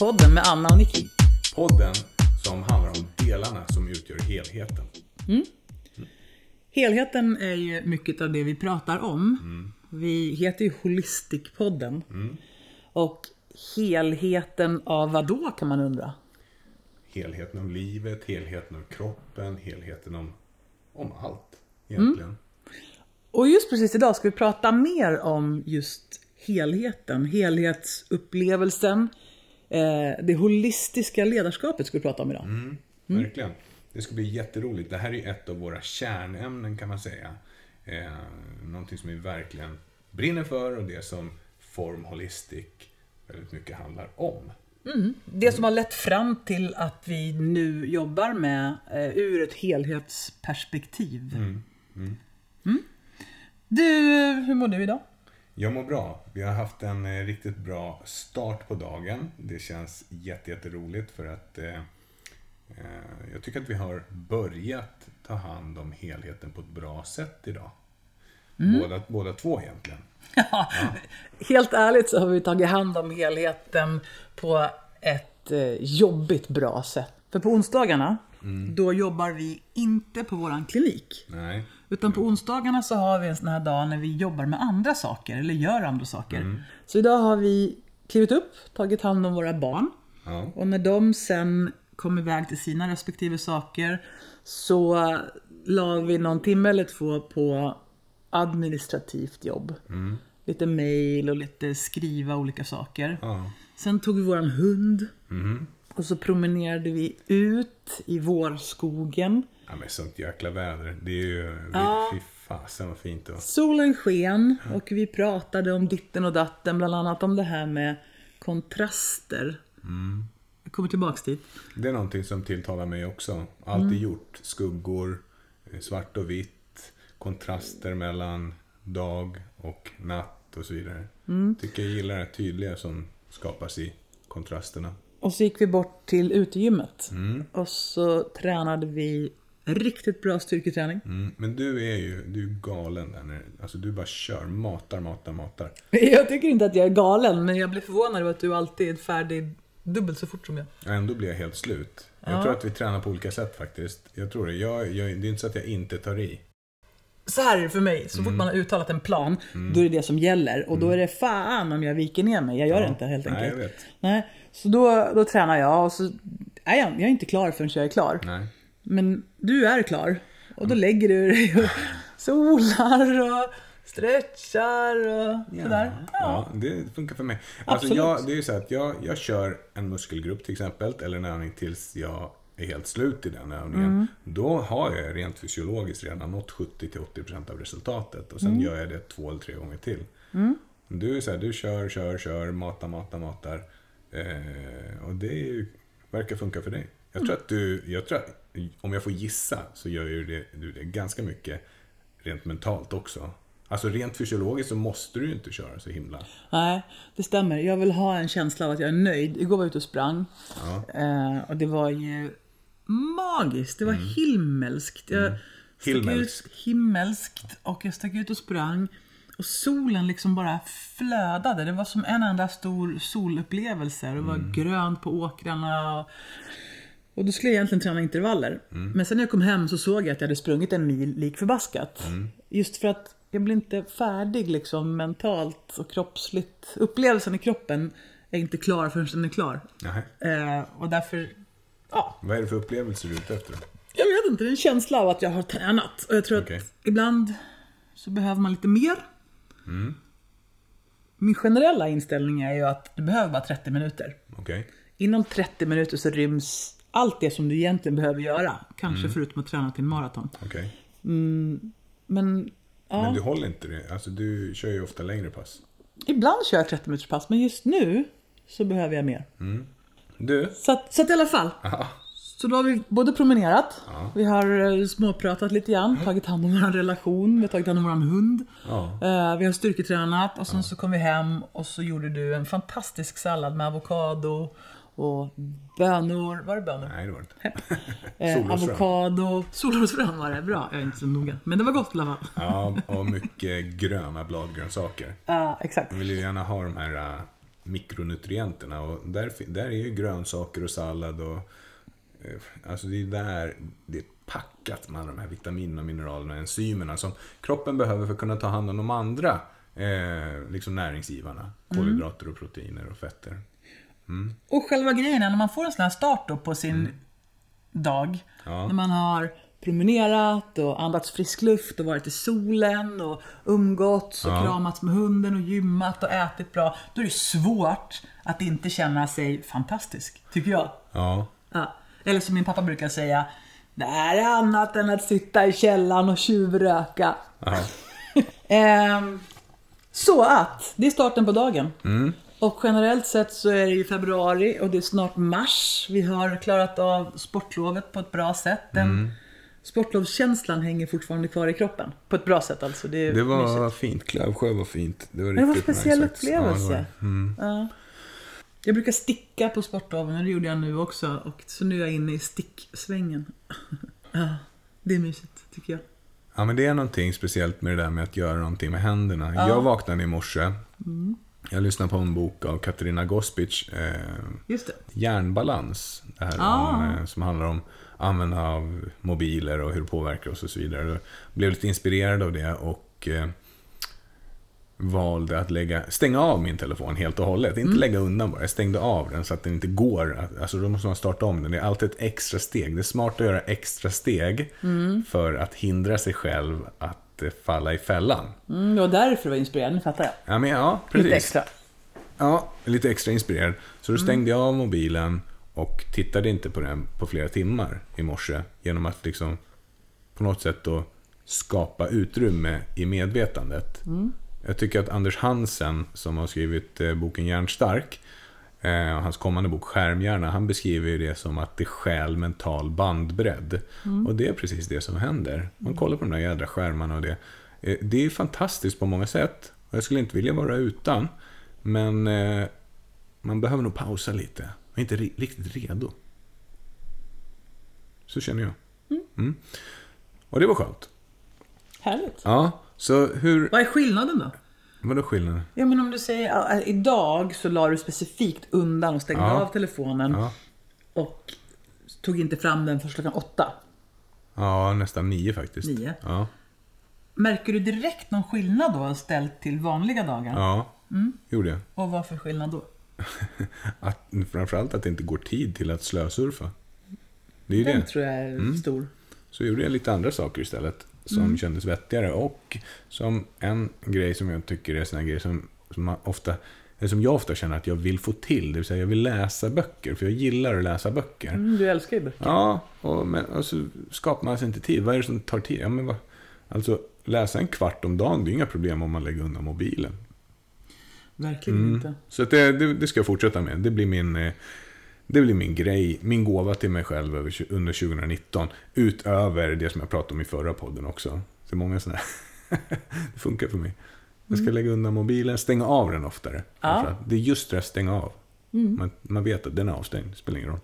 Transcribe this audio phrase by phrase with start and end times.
[0.00, 1.06] Holistic-podden med Anna och Nicky.
[1.54, 1.94] Podden
[2.44, 4.84] som handlar om delarna som utgör helheten.
[6.70, 9.38] Helheten är ju mycket av det vi pratar om.
[9.90, 12.02] Vi heter ju Holistic-podden.
[12.92, 13.20] Och
[13.76, 16.12] helheten av vad då kan man undra?
[17.12, 20.32] Helheten om livet, helheten om kroppen, helheten om,
[20.92, 21.56] om allt
[21.88, 22.36] egentligen.
[23.30, 29.08] Och just precis idag ska vi prata mer om just helheten, helhetsupplevelsen.
[29.70, 32.76] Eh, det holistiska ledarskapet ska vi prata om idag.
[33.06, 33.50] Verkligen.
[33.92, 34.90] Det ska bli jätteroligt.
[34.90, 37.34] Det här är ett av våra kärnämnen kan man säga.
[37.84, 38.12] Eh,
[38.62, 39.78] någonting som vi verkligen
[40.10, 42.66] brinner för och det som Form Holistic
[43.26, 44.52] väldigt mycket handlar om.
[45.24, 51.36] Det som har lett fram till att vi nu jobbar med eh, ur ett helhetsperspektiv.
[51.36, 51.62] Mm.
[53.68, 53.82] Du,
[54.46, 55.00] hur mår du idag?
[55.60, 56.20] Jag mår bra.
[56.32, 59.30] Vi har haft en eh, riktigt bra start på dagen.
[59.36, 61.74] Det känns jätte, jätteroligt för att eh,
[62.68, 67.40] eh, jag tycker att vi har börjat ta hand om helheten på ett bra sätt
[67.44, 67.70] idag.
[68.56, 69.98] Båda, båda två egentligen.
[70.34, 70.68] Ja,
[71.48, 74.00] Helt ärligt så har vi tagit hand om helheten
[74.36, 77.12] på ett eh, jobbigt bra sätt.
[77.30, 78.16] För på onsdagarna,
[78.76, 81.26] då jobbar vi inte på våran klinik.
[81.26, 81.64] Nej.
[81.92, 84.94] Utan på onsdagarna så har vi en sån här dag när vi jobbar med andra
[84.94, 86.64] saker, eller gör andra saker.
[86.86, 89.90] Så idag har vi klivit upp, tagit hand om våra barn.
[90.24, 90.52] Ja.
[90.54, 94.02] Och när de sen kom iväg till sina respektive saker
[94.44, 95.18] så
[95.64, 97.76] la vi någon timme eller två på
[98.30, 99.74] administrativt jobb.
[100.44, 103.18] Lite mail och lite skriva olika saker.
[103.22, 103.50] Ja.
[103.76, 105.06] Sen tog vi våran hund.
[105.94, 109.42] Och så promenerade vi ut i vårskogen.
[109.70, 110.96] Ja, men sånt jäkla väder.
[111.02, 111.70] Det är ju...
[111.72, 112.10] Ja.
[112.12, 113.40] Fy fasen vad fint det var.
[113.40, 117.96] Solen sken och vi pratade om ditten och datten, bland annat om det här med
[118.38, 119.60] kontraster.
[120.64, 121.42] Jag kommer tillbaks dit.
[121.76, 123.46] Det är någonting som tilltalar mig också.
[123.64, 124.38] Alltid gjort.
[124.42, 125.22] Skuggor,
[125.72, 128.54] eh, svart och vitt, kontraster mellan
[128.84, 131.04] dag och natt och så vidare.
[131.60, 133.92] Tycker jag gillar det tydliga som skapas i
[134.28, 134.94] kontrasterna.
[135.20, 137.10] Och så gick vi bort till utegymmet.
[137.52, 139.32] Och så tränade vi
[139.74, 141.00] riktigt bra styrketräning.
[141.04, 141.34] Mm.
[141.36, 143.22] Men du är ju du är galen där.
[143.22, 145.70] När, alltså du bara kör, matar, matar, matar.
[145.90, 148.88] Jag tycker inte att jag är galen, men jag blir förvånad över att du alltid
[148.88, 149.48] är färdig
[149.82, 150.66] dubbelt så fort som jag.
[150.96, 152.06] Ändå blir jag helt slut.
[152.20, 152.42] Jag Ja.
[152.42, 154.08] tror att vi tränar på olika sätt faktiskt.
[154.14, 154.52] Jag tror det.
[154.54, 156.40] Jag, jag, det är inte så att jag inte tar i.
[157.26, 159.36] Så här är det för mig, så fort man har uttalat en plan,
[159.74, 160.70] då är det det som gäller.
[160.70, 162.58] Och då är det fan om jag viker ner mig.
[162.58, 163.52] Jag gör det inte helt Nej, enkelt.
[163.52, 163.74] jag vet.
[164.00, 166.02] Nej, så då, då tränar jag och så
[166.64, 168.20] är jag, jag är inte klar förrän jag är klar.
[168.24, 168.46] Nej.
[168.82, 170.20] Men du är klar.
[170.56, 171.70] Och då lägger du dig och
[172.20, 173.54] solar och
[173.84, 175.92] stretchar och sådär.
[176.12, 176.18] Ja.
[176.20, 177.38] Ja, det funkar för mig.
[177.64, 181.16] Alltså jag, det är ju så att jag, jag kör en muskelgrupp till exempel, eller
[181.16, 183.90] en övning tills jag är helt slut i den övningen.
[183.90, 184.06] Mm.
[184.24, 188.60] Då har jag rent fysiologiskt redan nått 70-80% av resultatet och sen Mm.
[188.62, 190.04] gör jag det två eller tre gånger till.
[190.88, 193.62] Du är så här, du kör, kör, kör, matar, matar, matar.
[194.12, 195.66] Eh, och det är ju,
[196.10, 196.86] verkar funka för dig.
[197.12, 198.20] Jag tror att du, jag tror
[198.80, 201.68] om jag får gissa så gör ju det, du det ganska mycket
[202.18, 203.30] rent mentalt också.
[203.68, 206.82] Alltså rent fysiologiskt så måste du ju inte köra så himla Nej,
[207.16, 207.58] det stämmer.
[207.58, 209.36] Jag vill ha en känsla av att jag är nöjd.
[209.36, 210.24] Igår var jag ute och sprang.
[210.94, 212.30] Eh, och det var ju
[213.16, 213.78] magiskt.
[213.78, 215.10] Det var himmelskt.
[215.10, 215.32] Jag
[215.78, 216.46] stack Himmelskt.
[216.46, 217.56] Ut, himmelskt.
[217.62, 218.88] Och jag stack ut och sprang.
[219.38, 220.60] Och solen liksom bara
[220.96, 221.64] flödade.
[221.64, 224.06] Det var som en enda stor solupplevelse.
[224.06, 226.00] Det var grönt på åkrarna.
[226.00, 226.10] Och
[227.14, 228.60] då skulle jag egentligen träna intervaller.
[228.68, 231.14] Men sen när jag kom hem så såg jag att jag hade sprungit en mil
[231.16, 232.02] lik förbaskat.
[232.48, 236.66] Just för att jag blir inte färdig liksom mentalt och kroppsligt.
[236.76, 237.90] Upplevelsen i kroppen
[238.30, 239.60] är inte klar förrän den är klar.
[240.18, 241.28] Eh, och därför,
[241.90, 243.56] ja, Vad är det för upplevelser du är ute efter?
[243.94, 246.04] jag vet inte, det är en känsla av att jag har tränat.
[246.08, 246.56] Och jag tror Okej.
[246.56, 247.34] att ibland
[247.94, 248.96] så behöver man lite mer.
[251.18, 254.16] Min generella inställning är ju att du behöver bara 30 minuter.
[254.36, 254.70] Okej.
[254.96, 258.56] Inom 30 minuter så ryms allt det som du egentligen behöver göra.
[258.76, 260.28] Kanske förutom att träna till maraton.
[260.44, 260.76] Okej.
[262.06, 262.50] Men
[262.88, 263.92] ja, Men du håller inte det?
[263.92, 265.58] Alltså du kör ju ofta längre pass.
[266.06, 268.04] ibland kör jag 30 minuters pass, men just nu
[268.48, 269.24] så behöver jag mer.
[270.18, 270.50] Du?
[270.54, 271.50] Så, så att i alla fall.
[271.62, 271.86] Ja.
[272.14, 273.80] Så då har vi både promenerat,
[274.14, 277.78] vi har eh, småpratat lite grann, tagit hand om vår relation, vi har tagit hand
[277.78, 278.46] om vår hund.
[278.68, 278.84] Ja.
[278.84, 282.46] Eh, vi har styrketränat och sen så kom vi hem och så gjorde du en
[282.46, 284.54] fantastisk sallad med avokado
[284.94, 285.28] och
[285.78, 286.42] bönor.
[286.46, 286.88] Var det bönor?
[286.88, 287.78] Nej, det var det inte.
[288.18, 289.44] Eh, avokado.
[289.50, 290.68] Solrosfrön var det, bra.
[290.72, 291.36] Jag är inte så noga.
[291.44, 292.28] Men det var gott i alla fall.
[292.34, 295.14] Ja, och mycket gröna bladgrönsaker.
[295.26, 295.90] Ja, exakt.
[295.90, 297.20] Man vill ju gärna ha de här äh,
[297.62, 298.80] mikronutrienterna.
[298.80, 301.36] Och där, där är ju grönsaker och sallad och...
[302.24, 303.54] eh, Alltså det är där
[303.86, 308.12] det är packat med alla de här vitaminerna, mineralerna och enzymerna som kroppen behöver för
[308.12, 309.40] att kunna ta hand om de andra
[309.74, 311.50] eh, liksom näringsgivarna.
[311.74, 313.40] Kolhydrater och proteiner och fetter.
[314.48, 316.94] Och själva grejen är när man får en sån här start då på sin
[317.72, 318.06] dag.
[318.06, 318.18] Mm.
[318.44, 318.66] Ja.
[318.66, 319.30] När man har
[319.64, 324.42] promenerat och andats frisk luft och varit i solen och umgåtts och Ja.
[324.42, 326.76] kramats med hunden och gymmat och ätit bra.
[326.94, 330.70] Då är det svårt att inte känna sig fantastisk, tycker jag.
[330.92, 331.74] Ja, Ja.
[332.04, 333.24] Eller som min pappa brukar säga.
[333.74, 337.14] Det här är annat än att sitta i källaren och tjuvröka.
[338.48, 339.20] Ehm,
[339.92, 341.72] så att, det är starten på dagen.
[341.84, 342.12] Mm.
[342.40, 345.86] Och generellt sett så är det ju februari och det är snart mars.
[345.90, 348.60] Vi har klarat av sportlovet på ett bra sätt.
[348.72, 349.10] Den Mm.
[349.62, 351.92] Sportlovskänslan hänger fortfarande kvar i kroppen.
[352.08, 352.88] På ett bra sätt alltså.
[352.88, 353.80] Det, Det var mysigt.
[353.80, 354.04] fint.
[354.04, 355.08] Klövsjö var fint.
[355.12, 356.72] Det var det var en speciell nice upplevelse.
[356.98, 357.34] Ja, mm.
[357.38, 357.68] Ja.
[358.64, 361.22] Jag brukar sticka på sportloven och det gjorde jag nu också.
[361.24, 363.26] Och så nu är jag inne i sticksvängen.
[364.12, 364.28] ja,
[364.82, 365.80] det är mysigt tycker jag.
[366.34, 369.34] Ja, men det är någonting speciellt med det där med att göra någonting med händerna.
[369.34, 370.52] Jag vaknade i morse.
[371.50, 374.00] Jag lyssnade på en bok av Katarina Gospic, eh.
[374.92, 376.02] Järnbalans.
[376.18, 376.68] Det här Ah.
[376.76, 377.60] om, eh, som handlar om
[377.96, 380.88] användande av mobiler och hur det påverkar oss och så vidare.
[380.88, 380.98] Jag
[381.34, 383.28] blev lite inspirerad av det och eh,
[384.76, 387.56] valde att lägga, stänga av min telefon helt och hållet.
[387.58, 390.18] Inte lägga undan bara, jag stängde av den så att den inte går.
[390.18, 391.50] att- Alltså då måste man starta om den.
[391.50, 392.76] Det är alltid ett extra steg.
[392.76, 394.52] Det är smart att göra extra steg
[395.08, 398.26] för att hindra sig själv att eh, falla i fällan.
[398.48, 400.12] Mm, det var därför det var inspirerande, nu fattar jag.
[400.24, 401.04] Ja, men ja, precis.
[401.04, 401.42] Lite extra.
[402.18, 403.52] Ja, lite extra inspirerad.
[403.80, 405.22] Så då stängde jag av mobilen
[405.54, 408.40] och tittade inte på den på flera timmar i morse.
[408.62, 409.38] Genom att liksom
[410.14, 410.84] på något sätt då
[411.24, 413.82] skapa utrymme i medvetandet.
[414.46, 418.00] Jag tycker att Anders Hansen, som har skrivit eh, boken Hjärnstark,
[418.60, 422.70] eh, och hans kommande bok Skärmhjärna, han beskriver ju det som att det stjäl mental
[422.70, 423.60] bandbredd.
[424.06, 425.50] Och det är precis det som händer.
[425.58, 427.16] Man kollar på de där jädra skärmarna och det.
[427.60, 429.52] Eh, det är fantastiskt på många sätt.
[429.70, 431.08] Och jag skulle inte vilja vara utan.
[431.62, 432.46] Men eh,
[433.20, 434.42] man behöver nog pausa lite.
[434.42, 435.92] Man är inte ri- riktigt redo.
[438.06, 438.52] Så känner jag.
[439.18, 439.34] Mm.
[440.30, 440.88] Och det var skönt.
[441.80, 442.20] Härligt.
[442.24, 443.48] Ja, så hur...
[443.52, 444.30] Vad är skillnaden då?
[444.82, 445.40] Vadå skillnaden?
[445.54, 449.40] Ja men om du säger äh, idag så la du specifikt undan och stängde Ja.
[449.42, 450.32] av telefonen Ja.
[450.92, 451.32] och
[452.00, 453.52] tog inte fram den först klockan åtta.
[454.34, 455.68] ja, nästan nio faktiskt.
[455.68, 455.94] Nio.
[456.02, 456.26] Ja.
[457.14, 460.32] Märker du direkt någon skillnad då ställt till vanliga dagar?
[460.40, 460.72] Ja,
[461.28, 461.58] gjorde jag.
[461.74, 462.64] Och vad för skillnad då?
[463.80, 466.50] Att, framförallt att det inte går tid till att slösurfa.
[467.46, 467.86] Det är ju Den det.
[467.86, 468.56] tror jag är Mm.
[468.56, 468.86] stor.
[469.30, 470.86] Så gjorde jag lite andra saker istället.
[471.14, 472.12] Som kändes vettigare.
[472.12, 472.58] Och
[472.88, 476.34] som en grej som jag tycker är en grej som, som, man ofta,
[476.86, 478.52] som jag ofta känner att jag vill få till.
[478.52, 479.94] Det vill säga jag vill läsa böcker.
[479.94, 481.28] För jag gillar att läsa böcker.
[481.28, 482.24] Mm, du älskar ju böcker.
[482.24, 484.82] Ja, och, men, och så skapar man sig inte tid.
[484.82, 485.60] Vad är det som tar tid?
[485.60, 485.96] Ja, men vad,
[486.48, 489.92] alltså, läsa en kvart om dagen, det är inga problem om man lägger undan mobilen.
[491.16, 491.94] Verkligen inte.
[492.08, 493.58] Så det, det, det ska jag fortsätta med.
[493.58, 494.32] Det blir min, eh,
[495.12, 497.14] det blir min grej, min gåva till mig själv
[497.48, 498.48] under 2019.
[498.74, 501.20] Utöver det som jag pratade om i förra podden också.
[501.48, 501.98] Det är många sådana
[502.48, 502.58] här.
[503.14, 503.72] det funkar för mig.
[504.26, 506.42] Jag ska lägga undan mobilen, stänga av den oftare.
[506.60, 506.98] framförallt.
[507.06, 508.12] Det är just det att stänga av.
[508.50, 510.60] Man, man vet att den är avstängd, spelar ingen roll.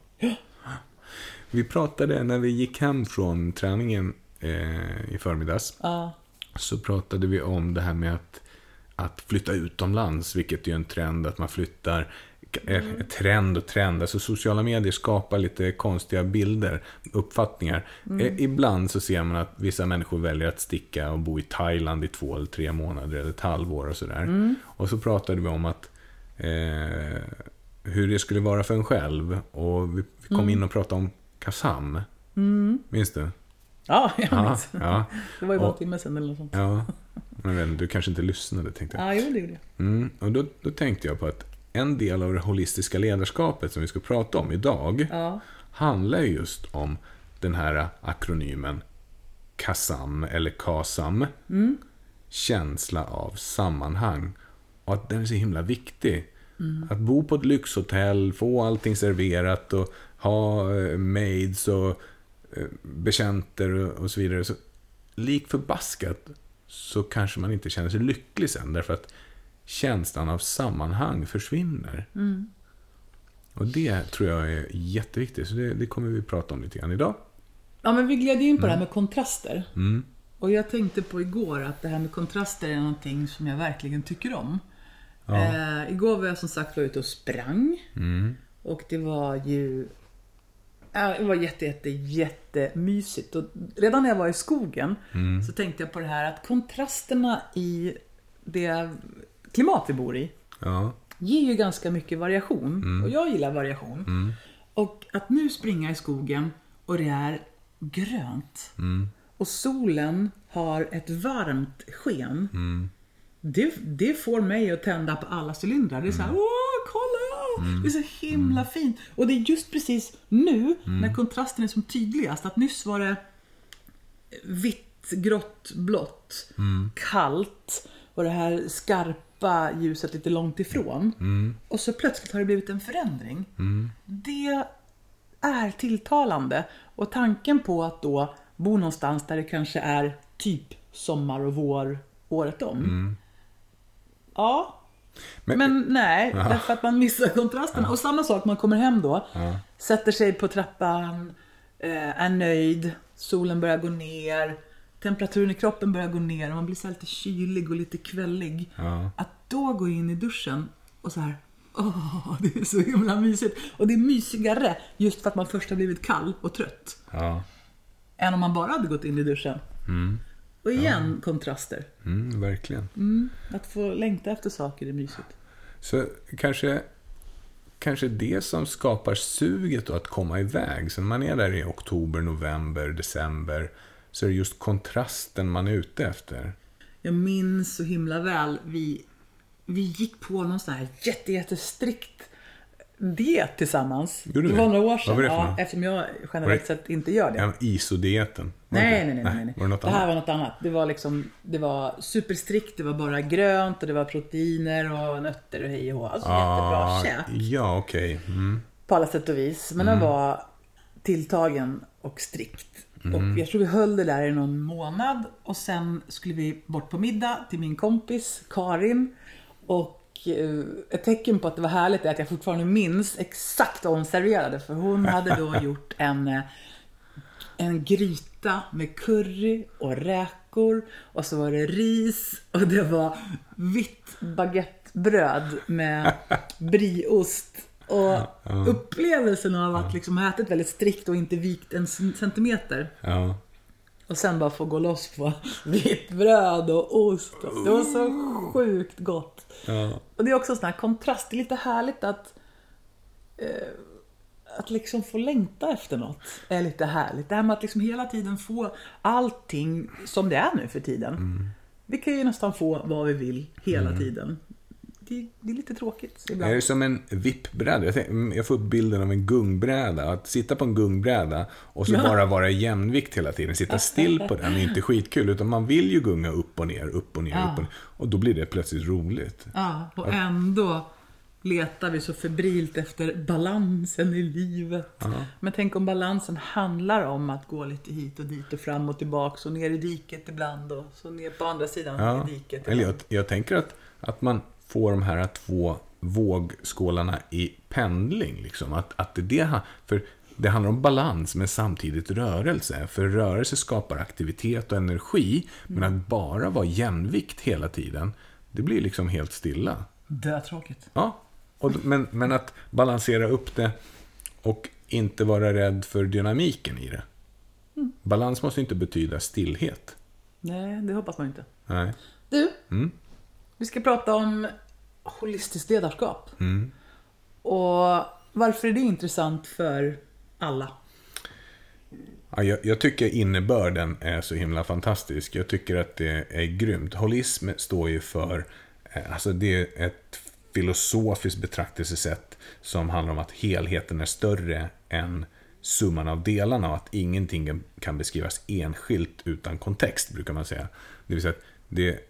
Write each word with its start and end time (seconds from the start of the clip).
Vi 1.51 1.65
pratade 1.65 2.23
när 2.23 2.39
vi 2.39 2.49
gick 2.49 2.81
hem 2.81 3.05
från 3.05 3.53
träningen 3.53 4.15
eh, 4.41 5.15
i 5.15 5.19
förmiddags 5.19 5.77
Ja. 5.83 6.13
så 6.57 6.79
pratade 6.79 7.27
vi 7.27 7.41
om 7.41 7.75
det 7.75 7.81
här 7.81 7.95
med 7.95 8.15
att, 8.15 8.41
att 8.97 9.21
flytta 9.21 9.53
utomlands, 9.53 10.37
vilket 10.37 10.69
är 10.69 10.75
en 10.75 10.85
trend 10.85 11.27
att 11.27 11.39
man 11.39 11.49
flyttar. 11.49 12.13
Eh, 12.67 12.83
Trend 13.19 13.59
och 13.59 13.67
trend, 13.67 14.03
alltså 14.03 14.19
sociala 14.19 14.63
medier 14.63 14.93
skapar 14.93 15.39
lite 15.39 15.73
konstiga 15.73 16.25
bilder, 16.25 16.83
uppfattningar. 17.13 17.87
Eh, 18.21 18.41
Ibland 18.43 18.91
så 18.91 19.01
ser 19.01 19.23
man 19.23 19.37
att 19.37 19.53
vissa 19.57 19.87
människor 19.87 20.19
väljer 20.19 20.49
att 20.49 20.61
sticka 20.61 21.11
och 21.11 21.19
bo 21.19 21.39
i 21.39 21.43
Thailand 21.43 22.05
i 22.05 22.09
två 22.09 22.37
eller 22.37 22.47
tre 22.47 22.73
månader 22.73 23.19
eller 23.19 23.31
ett 23.31 23.41
halvår 23.41 23.89
och 23.89 23.97
sådär. 23.97 24.55
Och 24.65 24.89
så 24.89 24.99
pratade 24.99 25.41
vi 25.41 25.49
om 25.49 25.65
att 25.65 25.91
eh, 26.37 27.23
hur 27.83 28.09
det 28.09 28.19
skulle 28.19 28.41
vara 28.41 28.65
för 28.65 28.75
en 28.75 28.85
själv. 28.85 29.39
Och 29.51 29.99
vi, 29.99 30.03
vi 30.29 30.37
kom 30.37 30.49
in 30.49 30.63
och 30.63 30.71
pratade 30.71 30.95
om 31.01 31.11
Kazam. 31.39 32.01
Minns 32.89 33.13
du? 33.13 33.29
Ja, 33.87 34.13
jag 34.19 34.29
Ja, 34.31 34.49
minns. 34.49 34.69
ja. 34.73 35.05
Det 35.41 35.47
var 35.47 35.55
ju 35.55 35.61
bara 35.61 35.73
en 35.73 35.79
timme 35.79 35.99
sedan 35.99 36.17
eller 36.17 36.27
något 36.27 36.37
sånt. 36.39 36.53
Ja, 36.55 36.85
men 37.31 37.77
du 37.77 37.87
kanske 37.87 38.11
inte 38.11 38.23
lyssnade 38.23 38.71
tänkte 38.71 38.97
jag. 38.97 39.07
Ja, 39.17 39.21
jo 39.27 39.33
det 39.33 39.39
gjorde 39.41 39.53
jag. 39.53 39.87
Mm, 39.87 40.11
och 40.19 40.33
då, 40.33 40.45
då 40.63 40.71
tänkte 40.71 41.09
jag 41.09 41.21
på 41.21 41.27
att 41.27 41.56
en 41.77 41.99
del 41.99 42.23
av 42.23 42.33
det 42.35 42.41
holistiska 42.41 42.99
ledarskapet 42.99 43.73
som 43.73 43.83
vi 43.83 43.89
ska 43.89 44.01
prata 44.01 44.39
om 44.39 44.53
idag 44.53 45.07
Ja. 45.11 45.41
handlar 45.71 46.21
ju 46.21 46.27
just 46.35 46.67
om 46.71 46.99
den 47.41 47.55
här 47.55 47.89
akronymen 48.01 48.83
KASAM 49.57 50.25
eller 50.25 50.51
KASAM. 50.51 51.27
Känsla 52.29 53.05
av 53.05 53.31
sammanhang. 53.37 54.33
Och 54.85 54.95
att 54.95 55.09
den 55.09 55.21
är 55.21 55.27
så 55.27 55.35
himla 55.35 55.63
viktig. 55.63 56.33
Att 56.91 56.99
bo 56.99 57.25
på 57.25 57.35
ett 57.35 57.45
lyxhotell, 57.45 58.33
få 58.33 58.63
allting 58.65 58.97
serverat 58.97 59.73
och 59.73 59.93
ha 60.19 60.75
eh, 60.75 60.99
maids 60.99 61.69
och 61.69 62.01
eh, 62.57 62.67
betjänter 62.83 63.71
och, 63.71 63.93
och 63.99 64.11
så 64.11 64.21
vidare. 64.21 64.45
Så, 64.45 64.55
lik 65.15 65.49
förbaskat 65.49 66.27
så 66.67 67.03
kanske 67.03 67.41
man 67.41 67.53
inte 67.53 67.71
känner 67.71 67.89
sig 67.89 68.01
lycklig 68.01 68.51
sen. 68.51 68.73
Därför 68.73 68.95
att 68.95 69.13
känslan 69.67 70.29
av 70.29 70.39
sammanhang 70.39 71.27
försvinner. 71.27 72.07
Och 73.55 73.67
det 73.67 74.03
tror 74.03 74.29
jag 74.29 74.53
är 74.53 74.67
jätteviktigt. 74.71 75.49
Så 75.49 75.55
det, 75.55 75.75
det 75.75 75.87
kommer 75.87 76.09
vi 76.09 76.23
prata 76.23 76.55
om 76.55 76.63
lite 76.63 76.79
grann 76.79 76.93
idag. 76.93 77.15
Ja, 77.83 77.93
men 77.93 78.07
vi 78.07 78.17
gled 78.17 78.43
in 78.43 78.59
på 78.59 78.67
det 78.67 78.73
här 78.73 78.79
med 78.79 78.91
kontraster. 78.91 79.65
Mm. 79.77 80.05
Och 80.39 80.51
jag 80.51 80.71
tänkte 80.71 81.03
på 81.03 81.21
igår 81.21 81.63
att 81.63 81.83
det 81.83 81.89
här 81.89 81.99
med 81.99 82.13
kontraster 82.13 82.69
är 82.69 82.77
någonting 82.77 83.29
som 83.29 83.47
jag 83.47 83.57
verkligen 83.57 84.03
tycker 84.03 84.35
om. 84.35 84.59
Ja. 85.27 85.45
Eh, 85.45 85.93
igår 85.93 86.17
var 86.17 86.27
jag 86.27 86.39
som 86.39 86.49
sagt 86.49 86.77
var 86.77 86.85
ute 86.85 86.99
och 86.99 87.05
sprang. 87.05 87.79
Mm. 87.97 88.37
Och 88.63 88.83
det 88.89 88.99
var 88.99 89.37
ju... 89.37 89.89
Det 90.93 91.25
var 91.25 91.35
jätte, 91.35 91.67
jätte, 91.67 91.91
jättemysigt. 91.91 93.37
Och 93.37 93.45
redan 93.77 94.03
när 94.03 94.11
jag 94.11 94.17
var 94.17 94.29
i 94.29 94.33
skogen 94.33 94.97
Mm. 95.13 95.43
så 95.43 95.53
tänkte 95.53 95.83
jag 95.83 95.93
på 95.93 96.01
det 96.01 96.07
här 96.07 96.33
att 96.33 96.47
kontrasterna 96.47 97.43
i 97.55 97.97
det 98.45 98.91
klimat 99.57 99.85
vi 99.89 99.93
bor 99.95 100.17
i 100.17 100.33
Ja. 100.61 100.93
ger 101.19 101.41
ju 101.51 101.55
ganska 101.55 101.91
mycket 101.91 102.19
variation. 102.19 103.03
Och 103.03 103.11
jag 103.11 103.29
gillar 103.29 103.53
variation. 103.53 104.33
Och 104.75 105.07
att 105.13 105.31
nu 105.31 105.49
springa 105.49 105.91
i 105.91 105.95
skogen 105.95 106.51
och 106.87 106.99
det 106.99 107.09
är 107.09 107.43
grönt. 107.79 108.73
Och 109.37 109.49
solen 109.49 110.31
har 110.49 110.89
ett 110.93 111.11
varmt 111.11 111.83
sken. 111.93 112.49
Det, 113.41 113.75
det 113.85 114.15
får 114.15 114.41
mig 114.41 114.71
att 114.71 114.83
tända 114.83 115.17
på 115.17 115.27
alla 115.27 115.55
cylindrar. 115.63 116.03
Det 116.03 116.09
är 116.09 116.13
så 116.13 116.23
här, 116.23 116.33
åh, 116.33 116.93
kolla! 116.93 117.83
Det 117.83 117.89
är 117.89 117.91
så 117.91 118.27
himla 118.27 118.65
fint. 118.65 118.97
Och 119.15 119.27
det 119.27 119.33
är 119.33 119.51
just 119.51 119.73
precis 119.73 120.17
nu, 120.29 120.77
när 120.85 121.15
kontrasten 121.15 121.65
är 121.65 121.69
som 121.69 121.83
tydligast, 121.83 122.47
att 122.47 122.57
nyss 122.57 122.87
var 122.87 123.01
det 123.01 123.17
vitt, 124.45 125.11
grått, 125.11 125.73
blått, 125.75 126.51
kallt 126.95 127.89
och 128.15 128.23
det 128.25 128.31
här 128.31 128.65
skarpa 128.69 129.21
ljuset 129.81 130.15
lite 130.15 130.31
långt 130.31 130.61
ifrån. 130.61 131.13
Och 131.69 131.81
så 131.81 131.93
plötsligt 131.93 132.33
har 132.33 132.39
det 132.39 132.45
blivit 132.47 132.71
en 132.71 132.81
förändring. 132.81 133.45
Det 134.05 134.65
är 135.41 135.71
tilltalande. 135.71 136.65
Och 136.97 137.13
tanken 137.13 137.59
på 137.59 137.85
att 137.85 138.03
då 138.03 138.35
bo 138.57 138.77
någonstans 138.77 139.27
där 139.27 139.37
det 139.37 139.43
kanske 139.43 139.81
är 139.81 140.17
typ 140.37 140.75
sommar 140.93 141.41
och 141.41 141.55
vår 141.55 141.99
året 142.29 142.63
om. 142.63 143.17
Ja, 144.35 144.81
Men- 145.45 145.59
men, 145.59 145.85
nej, 145.89 146.33
därför 146.35 146.73
att 146.73 146.83
man 146.83 146.99
missar 146.99 147.29
kontrasterna. 147.29 147.91
Och 147.91 147.99
samma 147.99 148.23
sak, 148.25 148.45
man 148.45 148.57
kommer 148.57 148.77
hem 148.77 149.01
då, 149.03 149.27
sätter 149.79 150.13
sig 150.13 150.33
på 150.33 150.49
trappan, 150.49 151.35
eh, 151.79 152.23
är 152.23 152.29
nöjd, 152.29 152.91
solen 153.17 153.61
börjar 153.61 153.79
gå 153.79 153.89
ner, 153.89 154.57
temperaturen 155.03 155.51
i 155.51 155.55
kroppen 155.55 155.93
börjar 155.93 156.09
gå 156.09 156.19
ner 156.19 156.51
och 156.51 156.57
man 156.57 156.67
blir 156.67 156.77
så 156.77 156.89
lite 156.89 157.07
kylig 157.07 157.71
och 157.71 157.77
lite 157.77 157.99
kvällig. 157.99 158.71
Ja. 158.77 159.11
Att 159.17 159.31
då 159.49 159.73
gå 159.73 159.89
in 159.89 160.11
i 160.11 160.15
duschen 160.15 160.69
och 161.01 161.13
så 161.13 161.21
här, 161.21 161.37
åh, 161.75 162.37
det 162.41 162.57
är 162.57 162.65
så 162.65 162.81
himla 162.81 163.21
mysigt. 163.21 163.57
Och 163.77 163.87
det 163.87 163.95
är 163.95 163.99
mysigare 163.99 164.77
just 164.97 165.23
för 165.23 165.31
att 165.31 165.37
man 165.37 165.47
först 165.47 165.71
har 165.71 165.77
blivit 165.77 166.07
kall 166.07 166.33
och 166.41 166.55
trött. 166.55 167.03
Ja. 167.11 167.43
Än 168.17 168.35
om 168.35 168.41
man 168.41 168.55
bara 168.55 168.73
hade 168.73 168.89
gått 168.89 169.05
in 169.05 169.19
i 169.19 169.23
duschen. 169.23 169.59
Och 170.63 170.73
igen, 170.73 171.21
kontraster. 171.25 171.85
Mm, 172.05 172.41
verkligen. 172.41 172.89
Att 173.51 173.67
få 173.67 173.95
längta 173.95 174.31
efter 174.31 174.51
saker 174.51 174.87
är 174.87 174.93
mysigt. 174.93 175.29
Så 175.81 176.05
kanske, 176.37 176.83
kanske 177.79 178.09
det 178.09 178.45
som 178.45 178.67
skapar 178.67 179.15
suget 179.15 179.87
då 179.87 179.93
att 179.93 180.07
komma 180.07 180.41
iväg. 180.41 180.93
Så 180.93 181.01
när 181.01 181.09
man 181.09 181.23
är 181.23 181.37
där 181.37 181.55
i 181.55 181.65
oktober, 181.65 182.21
november, 182.21 182.89
december 182.89 183.71
så 184.17 184.27
är 184.27 184.31
det 184.31 184.37
just 184.37 184.59
kontrasten 184.59 185.49
man 185.51 185.67
är 185.67 185.73
ute 185.73 186.07
efter. 186.07 186.53
Jag 187.03 187.15
minns 187.15 187.77
så 187.77 187.83
himla 187.83 188.21
väl, 188.21 188.59
vi, 188.65 189.05
vi 189.67 189.81
gick 189.81 190.21
på 190.21 190.43
någon 190.43 190.61
sån 190.61 190.75
här 190.75 190.89
jätte, 191.03 191.33
jättestrikt 191.33 192.23
diet 192.99 193.57
tillsammans. 193.57 194.23
Gjorde 194.27 194.49
det 194.49 194.55
var 194.55 194.69
några 194.69 194.81
år 194.81 194.99
sedan. 194.99 195.17
var 195.17 195.23
det 195.23 195.29
ja, 195.29 195.57
eftersom 195.59 195.83
jag 195.83 196.05
generellt 196.33 196.67
sett 196.67 196.91
inte 196.91 197.13
gör 197.13 197.31
det. 197.31 197.39
Ja, 197.39 197.53
ISO-dieten. 197.61 198.53
Nej, 198.69 199.05
nej, 199.07 199.15
nej, 199.15 199.25
nej, 199.25 199.45
nej. 199.45 199.55
Var 199.57 199.65
det 199.65 199.69
något 199.69 199.81
det 199.81 199.91
här 199.91 199.97
annat? 199.97 200.09
var 200.09 200.15
något 200.15 200.29
annat. 200.29 200.53
Det 200.63 200.71
var 200.71 200.87
liksom, 200.87 201.31
det 201.43 201.59
var 201.59 201.95
superstrikt, 202.01 202.77
det 202.77 202.83
var 202.83 202.95
bara 202.95 203.21
grönt 203.21 203.81
och 203.81 203.87
det 203.87 203.93
var 203.93 204.05
proteiner 204.05 204.93
och 204.93 205.23
nötter 205.23 205.65
och 205.65 205.69
hej 205.71 205.93
och 205.93 206.01
hå. 206.01 206.07
Alltså 206.07 206.29
Ah, 206.29 207.01
jättebra 207.03 207.25
käk. 207.25 207.43
Ja, 207.43 207.79
okej. 207.79 208.21
Mm. 208.27 208.61
På 208.87 208.95
alla 208.95 209.07
sätt 209.07 209.29
och 209.29 209.39
vis. 209.39 209.73
Men 209.75 209.87
den 209.87 210.01
var 210.01 210.43
tilltagen 211.03 211.85
och 212.01 212.21
strikt. 212.21 212.86
Och 213.15 213.39
jag 213.39 213.49
tror 213.49 213.59
vi 213.59 213.67
höll 213.67 213.97
det 213.97 214.05
där 214.05 214.23
i 214.23 214.33
någon 214.33 214.61
månad. 214.61 215.25
Och 215.43 215.57
sen 215.57 216.03
skulle 216.09 216.35
vi 216.35 216.63
bort 216.67 216.91
på 216.91 216.99
middag 216.99 217.39
till 217.51 217.59
min 217.59 217.77
kompis 217.77 218.43
Karin. 218.51 219.17
Och 219.67 220.19
eh, 220.27 220.65
ett 220.91 221.05
tecken 221.05 221.39
på 221.39 221.49
att 221.49 221.57
det 221.57 221.63
var 221.63 221.69
härligt 221.69 222.05
är 222.05 222.11
att 222.11 222.19
jag 222.19 222.29
fortfarande 222.29 222.65
minns 222.65 223.19
exakt 223.19 223.85
vad 223.85 223.95
hon 223.95 224.05
serverade. 224.05 224.61
För 224.61 224.75
hon 224.75 225.07
hade 225.07 225.37
då 225.37 225.57
gjort 225.63 225.95
en, 225.97 226.29
eh, 226.29 226.41
en 227.57 227.85
gryta 227.85 228.61
med 228.73 228.97
curry 228.97 229.65
och 229.79 229.97
räkor. 229.97 230.85
Och 231.13 231.27
så 231.27 231.37
var 231.37 231.51
det 231.51 231.67
ris 231.67 232.43
och 232.53 232.69
det 232.69 232.83
var 232.83 233.19
vitt 233.57 234.21
baguettebröd 234.21 235.59
med 235.67 236.13
brieost. 236.59 237.57
Och 237.89 238.69
upplevelsen 238.69 239.55
av 239.55 239.77
att 239.77 239.95
liksom 239.95 240.19
ha 240.19 240.29
ätit 240.29 240.51
väldigt 240.51 240.69
strikt 240.69 241.09
och 241.09 241.17
inte 241.17 241.37
vikt 241.37 241.73
en 241.73 241.87
centimeter. 241.87 242.91
Och 244.07 244.19
sen 244.19 244.39
bara 244.39 244.51
få 244.51 244.65
gå 244.65 244.79
loss 244.79 245.17
på 245.17 245.33
vitt 245.67 246.11
bröd 246.11 246.71
och 246.71 247.01
ost. 247.01 247.35
Det 247.65 247.71
var 247.71 247.85
så 247.85 248.11
sjukt 248.53 248.99
gott. 248.99 249.47
Ja. 249.67 250.01
Och 250.17 250.25
det 250.25 250.31
är 250.31 250.35
också 250.35 250.53
en 250.53 250.57
sån 250.57 250.67
här 250.67 250.77
kontrast. 250.77 251.31
Det 251.31 251.37
är 251.37 251.39
lite 251.39 251.55
härligt 251.55 252.05
att 252.05 252.35
eh, 253.37 253.69
att 254.59 254.71
liksom 254.71 255.03
få 255.03 255.19
längta 255.19 255.73
efter 255.73 255.97
något 255.97 256.19
är 256.49 256.63
lite 256.63 256.85
härligt. 256.85 257.29
Det 257.29 257.35
här 257.35 257.43
med 257.43 257.55
att 257.55 257.63
liksom 257.63 257.81
hela 257.81 258.05
tiden 258.05 258.39
få 258.39 258.75
allting 259.03 259.91
som 260.05 260.29
det 260.29 260.37
är 260.37 260.55
nu 260.55 260.69
för 260.69 260.81
tiden. 260.81 261.15
Vi 261.87 261.99
kan 261.99 262.19
ju 262.19 262.25
nästan 262.25 262.55
få 262.55 262.83
vad 262.85 263.07
vi 263.07 263.13
vill 263.13 263.47
hela 263.65 263.97
tiden. 263.97 264.39
Det, 265.09 265.27
det 265.41 265.53
är 265.53 265.57
lite 265.57 265.75
tråkigt 265.75 266.25
ibland. 266.31 266.51
Är 266.53 266.55
det 266.55 266.63
som 266.63 266.83
en 266.83 267.03
vippbräda? 267.11 267.85
Jag, 267.85 268.33
jag 268.37 268.47
får 268.47 268.55
upp 268.55 268.61
bilden 268.61 269.03
av 269.03 269.13
en 269.13 269.27
gungbräda. 269.27 270.11
Att 270.13 270.27
sitta 270.27 270.57
på 270.57 270.65
en 270.65 270.75
gungbräda 270.75 271.47
och 271.53 271.87
så 271.87 271.93
Ja. 271.95 272.03
bara 272.03 272.27
vara 272.27 272.51
i 272.51 272.55
jämvikt 272.59 273.17
hela 273.17 273.33
tiden. 273.33 273.57
Sitta 273.57 273.79
still 273.79 274.19
på 274.29 274.35
den 274.35 274.53
är 274.57 274.63
inte 274.63 274.83
skitkul. 274.83 275.29
Utan 275.29 275.47
man 275.47 275.67
vill 275.67 275.93
ju 275.93 276.01
gunga 276.01 276.31
upp 276.31 276.61
och 276.61 276.67
ner, 276.67 276.89
upp 276.89 277.17
och 277.17 277.25
ner, 277.25 277.31
Ja. 277.31 277.43
upp 277.53 277.59
och 277.59 277.63
ner. 277.63 277.71
Och 277.75 278.09
då 278.09 278.19
blir 278.19 278.35
det 278.35 278.47
plötsligt 278.47 278.87
roligt. 278.89 279.47
Ja, 279.55 279.91
och 279.97 280.13
ändå 280.15 280.87
letar 281.43 281.91
vi 281.91 282.01
så 282.01 282.13
febrilt 282.15 282.77
efter 282.77 283.15
balansen 283.15 284.15
i 284.15 284.23
livet. 284.23 285.05
Men 285.41 285.53
tänk 285.57 285.77
om 285.77 285.87
balansen 285.87 286.37
handlar 286.37 287.03
om 287.03 287.31
att 287.31 287.47
gå 287.49 287.65
lite 287.65 287.93
hit 287.93 288.19
och 288.19 288.25
dit 288.25 288.53
och 288.53 288.61
fram 288.61 288.89
och 288.89 288.99
tillbaks 288.99 289.47
och 289.47 289.53
ner 289.53 289.71
i 289.71 289.79
diket 289.79 290.29
ibland 290.29 290.73
och 290.73 290.85
så 290.95 291.11
ner 291.11 291.31
på 291.31 291.45
andra 291.45 291.69
sidan 291.69 291.97
Ja. 292.05 292.29
i 292.29 292.33
diket. 292.33 292.69
Eller 292.69 292.83
jag, 292.83 292.91
ibland. 292.91 293.05
jag 293.09 293.29
tänker 293.29 293.57
att, 293.57 293.75
att 294.01 294.23
man 294.23 294.41
får 294.67 294.91
de 294.91 295.03
här 295.03 295.27
två 295.27 295.77
vågskålarna 296.01 297.19
i 297.31 297.49
pendling. 297.69 298.43
Liksom. 298.43 298.73
Att, 298.73 298.93
att 298.97 299.15
det, 299.15 299.23
det, 299.23 299.61
för 299.87 300.03
det 300.37 300.49
handlar 300.49 300.71
om 300.71 300.83
balans 300.83 301.35
men 301.35 301.49
samtidigt 301.49 302.11
rörelse. 302.11 302.87
För 302.87 303.09
rörelse 303.09 303.57
skapar 303.57 303.97
aktivitet 303.97 304.73
och 304.73 304.79
energi. 304.79 305.49
Men 305.67 305.97
att 305.97 306.07
bara 306.07 306.51
vara 306.51 306.65
jämvikt 306.65 307.41
hela 307.41 307.69
tiden, 307.69 308.13
det 308.51 308.63
blir 308.63 308.81
liksom 308.81 309.09
helt 309.09 309.33
stilla. 309.33 309.85
Dötråkigt. 310.07 310.91
Ja, 310.93 311.21
och, 311.59 311.85
men, 311.85 312.09
men 312.11 312.33
att 312.33 312.55
balansera 312.71 313.29
upp 313.29 313.55
det 313.57 313.71
och 314.43 314.69
inte 314.89 315.25
vara 315.25 315.55
rädd 315.55 315.85
för 315.85 316.05
dynamiken 316.05 316.79
i 316.79 316.89
det. 316.89 317.03
Balans 318.03 318.43
måste 318.43 318.61
inte 318.61 318.75
betyda 318.75 319.21
stillhet. 319.21 319.97
Nej, 320.41 320.83
det 320.83 320.95
hoppas 320.95 321.19
man 321.19 321.27
inte. 321.27 321.45
Nej. 321.67 321.93
Du, 322.31 322.51
Mm. 322.71 322.91
Vi 323.57 323.67
ska 323.67 323.81
prata 323.81 324.15
om 324.15 324.47
holistiskt 325.03 325.71
ledarskap. 325.71 326.31
Mm. 326.41 326.73
Och 327.43 328.05
varför 328.33 328.69
är 328.69 328.73
det 328.73 328.81
intressant 328.81 329.47
för 329.47 329.99
alla? 330.39 330.73
Ja, 332.37 332.43
jag, 332.43 332.59
jag 332.63 332.81
tycker 332.81 333.15
innebörden 333.15 333.97
är 334.01 334.21
så 334.21 334.35
himla 334.35 334.65
fantastisk. 334.65 335.35
Jag 335.35 335.49
tycker 335.49 335.77
att 335.77 335.97
det 335.97 336.27
är 336.31 336.47
grymt. 336.47 336.95
Holism 336.95 337.51
står 337.57 337.91
ju 337.91 338.01
för, 338.01 338.47
eh, 338.85 339.13
alltså 339.13 339.33
det 339.33 339.55
är 339.55 339.87
ett 339.87 340.21
filosofiskt 340.55 341.41
betraktelsesätt 341.41 342.39
som 342.63 342.91
handlar 342.91 343.13
om 343.13 343.19
att 343.19 343.31
helheten 343.31 344.01
är 344.01 344.07
större 344.07 344.71
än 344.89 345.27
summan 345.61 346.09
av 346.09 346.23
delarna 346.23 346.69
och 346.69 346.77
att 346.77 346.95
ingenting 346.95 347.63
kan 347.81 347.99
beskrivas 347.99 348.41
enskilt 348.47 349.23
utan 349.25 349.59
kontext, 349.59 350.13
brukar 350.13 350.35
man 350.35 350.45
säga. 350.45 350.69
Det 351.07 351.15
vill 351.15 351.23
säga 351.23 351.35
att 351.35 351.43
det, 351.69 352.01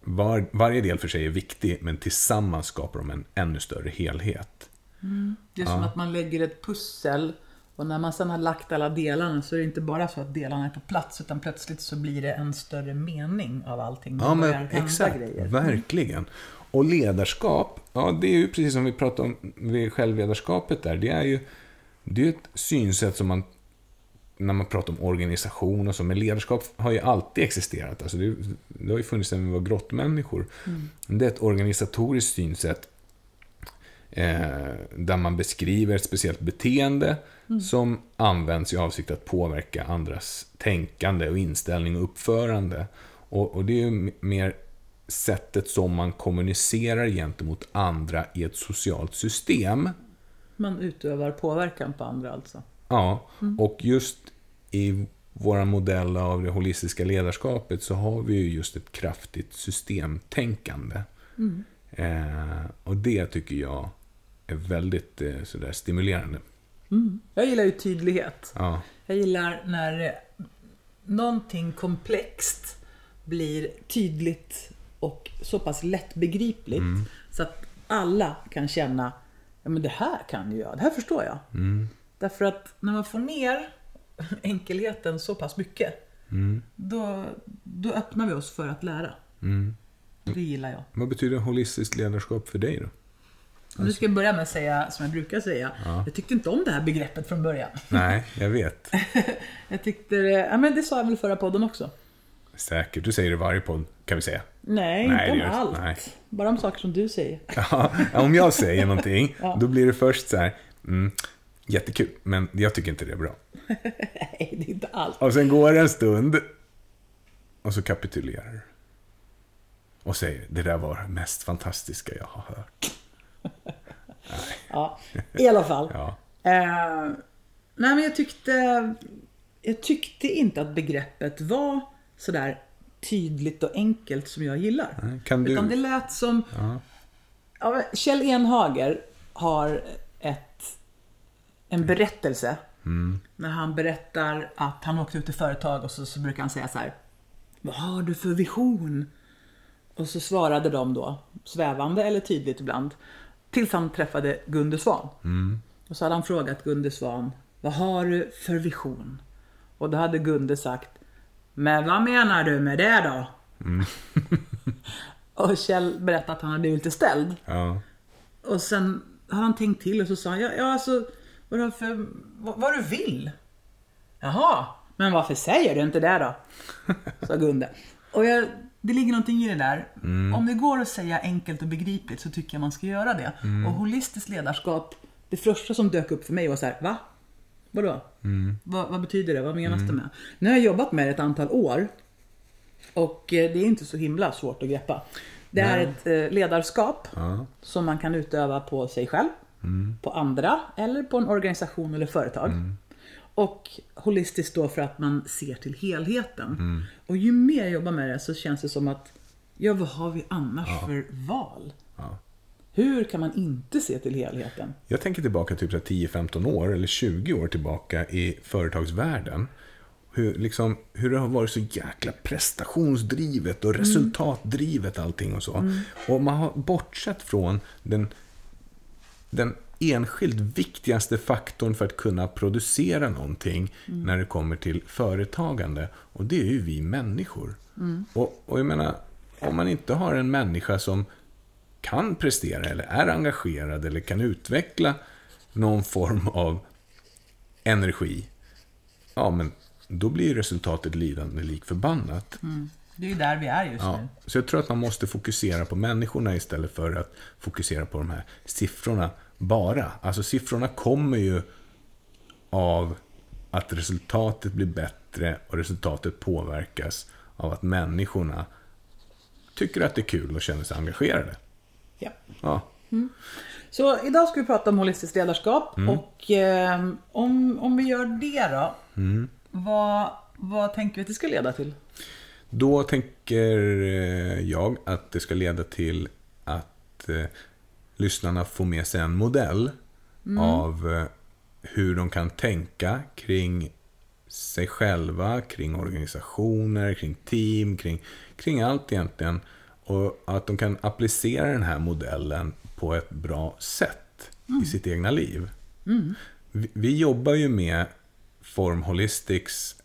var, 0.00 0.46
varje 0.52 0.80
del 0.80 0.98
för 0.98 1.08
sig 1.08 1.26
är 1.26 1.30
viktig, 1.30 1.78
men 1.82 1.96
tillsammans 1.96 2.66
skapar 2.66 3.00
de 3.00 3.10
en 3.10 3.24
ännu 3.34 3.60
större 3.60 3.90
helhet. 3.90 4.70
Det 5.54 5.62
är 5.62 5.66
som 5.66 5.82
att 5.82 5.96
man 5.96 6.12
lägger 6.12 6.40
ett 6.40 6.62
pussel 6.64 7.32
och 7.76 7.86
när 7.86 7.98
man 7.98 8.12
sedan 8.12 8.30
har 8.30 8.38
lagt 8.38 8.72
alla 8.72 8.88
delarna 8.88 9.42
så 9.42 9.54
är 9.54 9.58
det 9.58 9.64
inte 9.64 9.80
bara 9.80 10.08
så 10.08 10.20
att 10.20 10.34
delarna 10.34 10.66
är 10.66 10.70
på 10.70 10.80
plats 10.80 11.20
utan 11.20 11.40
plötsligt 11.40 11.80
så 11.80 11.96
blir 11.96 12.22
det 12.22 12.32
en 12.32 12.54
större 12.54 12.94
mening 12.94 13.62
av 13.66 13.80
allting. 13.80 14.18
Ja, 14.20 14.34
men 14.34 14.68
exakt. 14.70 15.16
grejer. 15.16 15.46
Verkligen. 15.46 16.26
Och 16.70 16.84
ledarskap, 16.84 17.80
ja 17.92 18.18
det 18.20 18.26
är 18.26 18.38
ju 18.38 18.46
precis 18.46 18.72
som 18.72 18.84
vi 18.84 18.92
pratade 18.92 19.28
om 19.28 19.36
vid 19.56 19.92
självledarskapet 19.92 20.82
där. 20.82 20.96
Det 20.96 21.08
är 21.08 21.22
ju 21.22 21.40
det 22.04 22.24
är 22.24 22.28
ett 22.28 22.48
synsätt 22.54 23.16
som 23.16 23.26
man 23.26 23.42
när 24.40 24.54
man 24.54 24.66
pratar 24.66 24.92
om 24.92 25.02
organisation 25.02 25.88
och 25.88 25.94
så, 25.94 26.04
men 26.04 26.18
ledarskap 26.18 26.64
har 26.76 26.90
ju 26.90 26.98
alltid 26.98 27.44
existerat. 27.44 28.02
Alltså 28.02 28.16
det, 28.16 28.34
det 28.68 28.90
har 28.90 28.98
ju 28.98 29.04
funnits 29.04 29.30
sedan 29.30 29.46
vi 29.46 29.52
var 29.52 29.60
grottmänniskor. 29.60 30.46
Det 31.06 31.24
är 31.24 31.28
ett 31.28 31.42
organisatoriskt 31.42 32.34
synsätt 32.34 32.88
eh, 34.10 34.40
där 34.96 35.16
man 35.16 35.36
beskriver 35.36 35.96
ett 35.96 36.04
speciellt 36.04 36.40
beteende 36.40 37.16
som 37.62 37.98
används 38.16 38.72
i 38.72 38.76
avsikt 38.76 39.10
att 39.10 39.24
påverka 39.24 39.84
andras 39.84 40.46
tänkande 40.58 41.28
och 41.28 41.38
inställning 41.38 41.96
och 41.96 42.04
uppförande. 42.04 42.86
Och, 43.28 43.54
och 43.54 43.64
det 43.64 43.72
är 43.72 43.90
ju 43.90 44.12
mer 44.20 44.54
sättet 45.08 45.68
som 45.68 45.94
man 45.94 46.12
kommunicerar 46.12 47.08
gentemot 47.08 47.68
andra 47.72 48.24
i 48.34 48.44
ett 48.44 48.56
socialt 48.56 49.14
system. 49.14 49.88
Man 50.56 50.78
utövar 50.78 51.30
påverkan 51.30 51.92
på 51.92 52.04
andra 52.04 52.32
alltså. 52.32 52.62
Ja, 52.88 53.28
och 53.58 53.78
just 53.80 54.18
i 54.70 55.06
vår 55.32 55.64
modell 55.64 56.16
av 56.16 56.42
det 56.42 56.50
holistiska 56.50 57.04
ledarskapet 57.04 57.82
så 57.82 57.94
har 57.94 58.22
vi 58.22 58.34
ju 58.34 58.48
just 58.50 58.76
ett 58.76 58.92
kraftigt 58.92 59.52
systemtänkande. 59.52 61.02
Eh, 61.90 62.64
och 62.84 62.96
det 62.96 63.26
tycker 63.26 63.56
jag 63.56 63.88
är 64.46 64.54
väldigt 64.54 65.22
eh, 65.22 65.42
sådär 65.44 65.72
stimulerande. 65.72 66.38
Jag 67.34 67.46
gillar 67.46 67.64
ju 67.64 67.70
tydlighet. 67.70 68.52
Ja, 68.54 68.82
Jag 69.06 69.16
gillar 69.16 69.62
när 69.66 70.00
eh, 70.00 70.44
någonting 71.04 71.72
komplext 71.72 72.76
blir 73.24 73.68
tydligt 73.88 74.70
och 75.00 75.30
så 75.42 75.58
pass 75.58 75.82
lättbegripligt 75.82 76.82
så 77.30 77.42
att 77.42 77.66
alla 77.86 78.36
kan 78.50 78.68
känna 78.68 79.12
ja 79.62 79.70
men 79.70 79.82
det 79.82 79.88
här 79.88 80.18
kan 80.28 80.52
ju 80.52 80.58
jag, 80.58 80.76
det 80.76 80.82
här 80.82 80.90
förstår 80.90 81.24
jag. 81.24 81.38
Därför 82.18 82.44
att 82.44 82.74
när 82.80 82.92
man 82.92 83.04
får 83.04 83.18
ner 83.18 83.68
enkelheten 84.42 85.18
så 85.20 85.34
pass 85.34 85.56
mycket 85.56 86.06
då, 86.76 87.24
då 87.62 87.92
öppnar 87.92 88.26
vi 88.26 88.32
oss 88.32 88.50
för 88.50 88.68
att 88.68 88.82
lära. 88.82 89.10
Det 90.24 90.40
gillar 90.40 90.70
jag. 90.70 90.82
vad 90.92 91.08
betyder 91.08 91.36
holistiskt 91.36 91.96
ledarskap 91.96 92.48
för 92.48 92.58
dig 92.58 92.78
då? 92.80 92.86
Och 93.78 93.84
nu 93.84 93.92
ska 93.92 94.04
jag 94.04 94.14
börja 94.14 94.32
med 94.32 94.42
att 94.42 94.48
säga 94.48 94.90
som 94.90 95.04
jag 95.04 95.12
brukar 95.12 95.40
säga. 95.40 95.72
Jag 96.06 96.14
tyckte 96.14 96.34
inte 96.34 96.48
om 96.50 96.62
det 96.64 96.70
här 96.72 96.80
begreppet 96.82 97.28
från 97.28 97.42
början. 97.42 97.70
Nej, 97.88 98.24
jag 98.40 98.50
vet. 98.50 98.90
Jag 99.68 99.82
tyckte 99.82 100.16
det, 100.16 100.30
ja 100.30 100.56
men 100.56 100.74
det 100.74 100.82
sa 100.82 100.96
jag 100.96 101.04
väl 101.06 101.16
förra 101.16 101.36
podden 101.36 101.62
också. 101.64 101.90
Säkert, 102.54 103.04
du 103.04 103.12
säger 103.12 103.30
det 103.30 103.36
varje 103.36 103.60
podd, 103.60 103.84
kan 104.04 104.16
vi 104.16 104.22
säga. 104.22 104.40
Nej, 104.60 105.08
Nej, 105.08 105.30
inte 105.30 105.46
om 105.46 105.52
allt. 105.52 105.78
nej. 105.78 105.96
Bara 106.28 106.48
om 106.48 106.58
saker 106.58 106.78
som 106.80 106.92
du 106.92 107.08
säger. 107.08 107.40
Ja, 107.56 107.92
om 108.14 108.34
jag 108.34 108.52
säger 108.52 108.86
någonting, 108.86 109.36
Ja. 109.40 109.56
då 109.60 109.68
blir 109.68 109.86
det 109.86 109.92
först 109.92 110.28
så 110.28 110.36
här, 110.36 110.54
mm, 110.86 111.10
jättekul, 111.70 112.10
men 112.22 112.48
jag 112.52 112.74
tycker 112.74 112.90
inte 112.90 113.04
det 113.04 113.12
är 113.12 113.16
bra. 113.16 113.36
Nej, 113.66 114.54
det 114.58 114.64
är 114.64 114.70
inte 114.70 114.88
allt. 114.92 115.22
Och 115.22 115.34
sen 115.34 115.48
går 115.48 115.72
det 115.72 115.80
en 115.80 115.88
stund, 115.88 116.36
och 117.62 117.74
så 117.74 117.82
kapitulerar 117.82 118.52
du. 118.52 118.60
Och 120.02 120.16
säger, 120.16 120.46
det 120.48 120.62
där 120.62 120.78
var 120.78 120.96
det 120.96 121.08
mest 121.08 121.42
fantastiska 121.42 122.14
jag 122.14 122.26
har 122.26 122.42
hört. 122.42 122.90
Ja, 124.68 125.00
i 125.38 125.48
alla 125.48 125.64
fall. 125.64 125.90
Ja. 125.94 126.16
Eh, 126.42 127.12
nej, 127.74 127.94
men 127.94 128.02
jag 128.02 128.16
tyckte, 128.16 128.94
jag 129.62 129.80
tyckte 129.82 130.28
inte 130.28 130.60
att 130.60 130.74
begreppet 130.74 131.40
var 131.40 131.80
sådär 132.16 132.62
tydligt 133.00 133.62
och 133.62 133.70
enkelt 133.74 134.28
som 134.28 134.44
jag 134.44 134.58
gillar. 134.58 135.20
Kan 135.24 135.44
du... 135.44 135.52
Utan 135.52 135.68
det 135.68 135.76
lät 135.76 136.12
som... 136.12 136.42
Ja. 137.60 137.82
Kjell 137.92 138.22
Enhager 138.22 139.00
har 139.32 139.84
ett, 140.20 140.78
en 141.70 141.86
berättelse. 141.86 142.56
När 143.36 143.48
han 143.48 143.74
berättar 143.74 144.52
att 144.56 144.84
han 144.84 144.98
åkte 144.98 145.18
ut 145.18 145.24
till 145.24 145.34
företag 145.34 145.84
och 145.84 145.90
så, 145.90 146.06
så 146.06 146.20
brukar 146.20 146.42
han 146.42 146.50
säga 146.50 146.68
så 146.68 146.78
här. 146.78 146.94
Vad 147.60 147.74
har 147.74 148.02
du 148.02 148.14
för 148.14 148.28
vision? 148.28 149.06
Och 149.94 150.08
så 150.08 150.20
svarade 150.20 150.70
de 150.70 150.94
då, 150.94 151.22
svävande 151.44 152.02
eller 152.02 152.20
tydligt 152.20 152.60
ibland. 152.60 152.94
Tills 153.50 153.72
han 153.72 153.90
träffade 153.90 154.40
Gunde 154.46 154.78
Svan. 154.78 155.08
Och 155.88 155.96
så 155.96 156.04
hade 156.04 156.14
han 156.14 156.22
frågat 156.22 156.64
Gunde 156.64 156.90
Svan, 156.90 157.32
vad 157.60 157.72
har 157.72 158.06
du 158.06 158.30
för 158.44 158.54
vision? 158.54 159.22
Och 159.78 159.90
då 159.90 159.98
hade 159.98 160.18
Gunde 160.18 160.56
sagt, 160.56 160.90
men 161.54 161.86
vad 161.86 162.02
menar 162.02 162.44
du 162.44 162.60
med 162.60 162.78
det 162.78 163.00
då? 163.04 163.26
och 165.42 165.56
Kjell 165.58 165.96
berättade 166.00 166.32
att 166.32 166.42
han 166.42 166.50
hade 166.50 166.60
blivit 166.60 166.84
lite 166.84 166.96
ställd. 166.96 167.36
Ja. 167.44 167.80
Och 168.42 168.62
sen 168.62 169.02
har 169.28 169.42
han 169.42 169.54
tänkt 169.54 169.82
till 169.82 170.00
och 170.00 170.06
så 170.06 170.16
sa 170.16 170.30
han, 170.30 170.40
ja, 170.40 170.50
ja 170.56 170.72
alltså, 170.72 171.04
vad, 171.50 171.60
har 171.60 171.70
för, 171.70 172.06
vad, 172.38 172.60
vad 172.60 172.74
du 172.74 172.82
vill. 172.82 173.30
Jaha, 174.20 174.66
men 174.96 175.12
varför 175.12 175.34
säger 175.34 175.74
du 175.74 175.80
inte 175.80 176.00
det 176.00 176.18
då? 176.18 176.34
Sa 177.26 177.36
Gunde. 177.36 177.68
Och 178.12 178.24
jag, 178.24 178.44
det 178.80 178.92
ligger 178.92 179.12
någonting 179.12 179.36
i 179.44 179.48
det 179.48 179.54
där. 179.54 179.88
Om 180.36 180.46
det 180.46 180.54
går 180.54 180.80
att 180.80 180.88
säga 180.88 181.18
enkelt 181.22 181.62
och 181.62 181.68
begripligt 181.68 182.20
så 182.20 182.30
tycker 182.30 182.54
jag 182.54 182.60
man 182.60 182.72
ska 182.72 182.86
göra 182.86 183.14
det. 183.14 183.32
Och 183.66 183.72
holistiskt 183.72 184.28
ledarskap, 184.28 184.94
det 185.28 185.36
första 185.36 185.74
som 185.74 185.88
dök 185.88 186.10
upp 186.10 186.24
för 186.24 186.32
mig 186.32 186.48
var 186.48 186.56
så 186.56 186.66
här, 186.66 186.76
va? 186.80 186.96
Vadå? 187.70 188.00
Vad, 188.64 188.88
vad 188.88 189.00
betyder 189.00 189.34
det? 189.34 189.42
Vad 189.42 189.56
menas 189.56 189.80
det 189.86 189.92
med? 189.92 190.08
Nu 190.38 190.48
har 190.50 190.56
jag 190.56 190.64
jobbat 190.64 190.92
med 190.92 191.06
det 191.06 191.10
ett 191.10 191.20
antal 191.20 191.48
år. 191.50 191.88
Och 192.94 193.32
eh, 193.34 193.52
det 193.52 193.58
är 193.58 193.64
inte 193.66 193.84
så 193.84 193.96
himla 193.96 194.32
svårt 194.32 194.62
att 194.62 194.68
greppa. 194.68 195.02
Det 195.50 195.60
är 195.60 195.78
ett 195.78 196.06
eh, 196.06 196.34
ledarskap 196.34 197.08
Ja. 197.16 197.46
som 197.62 197.84
man 197.84 197.98
kan 197.98 198.14
utöva 198.14 198.60
på 198.60 198.88
sig 198.88 199.06
själv, 199.06 199.28
på 200.02 200.10
andra 200.10 200.60
eller 200.76 201.02
på 201.02 201.18
en 201.18 201.28
organisation 201.28 201.94
eller 201.94 202.06
företag. 202.06 202.50
Och 203.34 203.70
holistiskt 203.94 204.54
då 204.54 204.68
för 204.68 204.82
att 204.82 204.98
man 204.98 205.24
ser 205.26 205.54
till 205.54 205.74
helheten. 205.74 206.84
Och 207.06 207.16
ju 207.16 207.32
mer 207.32 207.62
jag 207.62 207.70
jobbar 207.70 207.92
med 207.92 208.10
det 208.10 208.18
så 208.18 208.34
känns 208.34 208.60
det 208.60 208.68
som 208.68 208.88
att, 208.88 209.12
ja 209.56 209.74
vad 209.74 209.88
har 209.88 210.10
vi 210.10 210.24
annars 210.28 210.80
för 210.80 211.04
val? 211.10 211.72
Ja. 211.96 212.18
Hur 212.72 213.04
kan 213.04 213.20
man 213.20 213.34
inte 213.34 213.80
se 213.80 213.98
till 213.98 214.14
helheten? 214.14 214.74
Jag 214.86 215.00
tänker 215.00 215.22
tillbaka 215.22 215.56
typ 215.56 215.70
så 215.70 215.76
här 215.76 215.84
10-15 215.84 216.46
år 216.46 216.74
eller 216.74 216.86
20 216.86 217.32
år 217.32 217.48
tillbaka 217.48 218.06
i 218.06 218.38
företagsvärlden. 218.42 219.48
Hur, 220.12 220.34
liksom, 220.34 220.76
hur 220.92 221.10
det 221.10 221.18
har 221.18 221.28
varit 221.28 221.50
så 221.50 221.60
jäkla 221.60 222.12
prestationsdrivet 222.22 223.64
och 223.64 223.74
resultatdrivet 223.74 224.98
allting 224.98 225.34
och 225.34 225.42
så. 225.42 225.72
Och 226.08 226.22
man 226.22 226.36
har 226.36 226.52
bortsett 226.54 227.22
från 227.22 227.60
den, 227.82 228.08
den 229.30 229.54
enskilt 229.78 230.40
viktigaste 230.58 231.18
faktorn 231.18 231.74
för 231.74 231.84
att 231.84 231.96
kunna 231.96 232.26
producera 232.28 233.08
någonting 233.08 233.74
när 233.86 234.18
det 234.18 234.24
kommer 234.24 234.56
till 234.56 234.82
företagande. 234.86 235.88
Och 235.94 236.24
det 236.24 236.40
är 236.40 236.44
ju 236.44 236.62
vi 236.62 236.82
människor. 236.82 237.54
Och, 238.12 238.42
och 238.46 238.58
jag 238.58 238.66
menar, 238.66 238.96
om 239.38 239.56
man 239.56 239.68
inte 239.68 239.94
har 239.94 240.14
en 240.14 240.30
människa 240.30 240.78
som 240.78 241.04
kan 241.80 242.14
prestera 242.14 242.64
eller 242.64 242.84
är 242.84 243.08
engagerad 243.08 243.84
eller 243.84 244.00
kan 244.00 244.20
utveckla 244.20 244.94
någon 245.52 245.84
form 245.84 246.28
av 246.28 246.58
energi, 247.64 248.26
ja 249.14 249.30
men 249.30 249.52
då 249.88 250.08
blir 250.08 250.34
resultatet 250.34 250.94
lidande 250.94 251.42
lik 251.42 251.64
förbannat. 251.64 252.38
Det 253.00 253.06
är 253.06 253.08
ju 253.08 253.14
där 253.14 253.36
vi 253.36 253.46
är 253.46 253.64
just 253.64 253.84
Ja, 253.84 253.96
nu. 254.00 254.08
så 254.26 254.38
jag 254.38 254.46
tror 254.46 254.60
att 254.60 254.68
man 254.68 254.78
måste 254.78 255.06
fokusera 255.06 255.64
på 255.64 255.76
människorna 255.76 256.36
istället 256.36 256.74
för 256.74 256.96
att 256.96 257.12
fokusera 257.38 257.86
på 257.86 257.98
de 257.98 258.10
här 258.10 258.24
siffrorna 258.44 259.10
bara. 259.38 259.92
Alltså 260.00 260.22
siffrorna 260.22 260.68
kommer 260.68 261.18
ju 261.18 261.42
av 262.50 262.96
att 263.50 263.72
resultatet 263.72 264.52
blir 264.52 264.66
bättre 264.66 265.38
och 265.48 265.56
resultatet 265.56 266.20
påverkas 266.20 267.06
av 267.36 267.52
att 267.52 267.62
människorna 267.62 268.44
tycker 269.54 269.80
att 269.80 269.94
det 269.94 270.00
är 270.00 270.04
kul 270.08 270.34
och 270.36 270.42
känner 270.42 270.64
sig 270.64 270.76
engagerade. 270.76 271.36
Ja. 271.98 272.10
Ja, 272.40 272.60
Så 273.70 274.06
idag 274.06 274.28
ska 274.28 274.40
vi 274.40 274.46
prata 274.46 274.70
om 274.70 274.78
holistiskt 274.78 275.16
ledarskap 275.16 275.78
och 275.88 276.30
eh, 276.30 276.90
om, 277.12 277.58
om 277.60 277.76
vi 277.76 277.82
gör 277.82 278.06
det 278.06 278.48
då, 278.48 278.74
vad, 279.50 280.10
vad 280.36 280.74
tänker 280.74 280.96
vi 280.96 281.00
att 281.02 281.08
det 281.08 281.14
ska 281.14 281.26
leda 281.26 281.52
till? 281.52 281.74
Då 282.50 282.82
tänker 282.82 283.82
eh, 283.82 284.40
jag 284.40 284.76
att 284.84 285.12
det 285.12 285.20
ska 285.20 285.34
leda 285.34 285.64
till 285.64 286.08
att 286.44 287.08
eh, 287.08 287.24
lyssnarna 287.96 288.44
får 288.44 288.64
med 288.64 288.86
sig 288.86 289.00
en 289.00 289.16
modell 289.16 289.70
av 290.38 290.92
eh, 290.92 291.04
hur 291.62 291.94
de 291.96 292.10
kan 292.10 292.30
tänka 292.30 293.02
kring 293.14 293.72
sig 294.28 294.66
själva, 294.66 295.40
kring 295.40 295.74
organisationer, 295.74 296.94
kring 296.94 297.14
team, 297.14 297.76
kring, 297.76 298.02
kring 298.36 298.60
allt 298.60 298.92
egentligen. 298.92 299.40
Och 299.84 300.22
att 300.26 300.46
de 300.46 300.56
kan 300.56 300.78
applicera 300.80 301.52
den 301.52 301.62
här 301.62 301.78
modellen 301.78 302.52
på 302.76 302.94
ett 302.94 303.10
bra 303.10 303.56
sätt 303.58 304.30
i 304.62 304.66
sitt 304.66 304.86
egna 304.86 305.10
liv. 305.10 305.50
Vi, 306.52 306.70
vi 306.72 306.96
jobbar 306.96 307.34
ju 307.34 307.48
med 307.48 307.86
Form 308.42 308.82
Holistics 308.82 309.79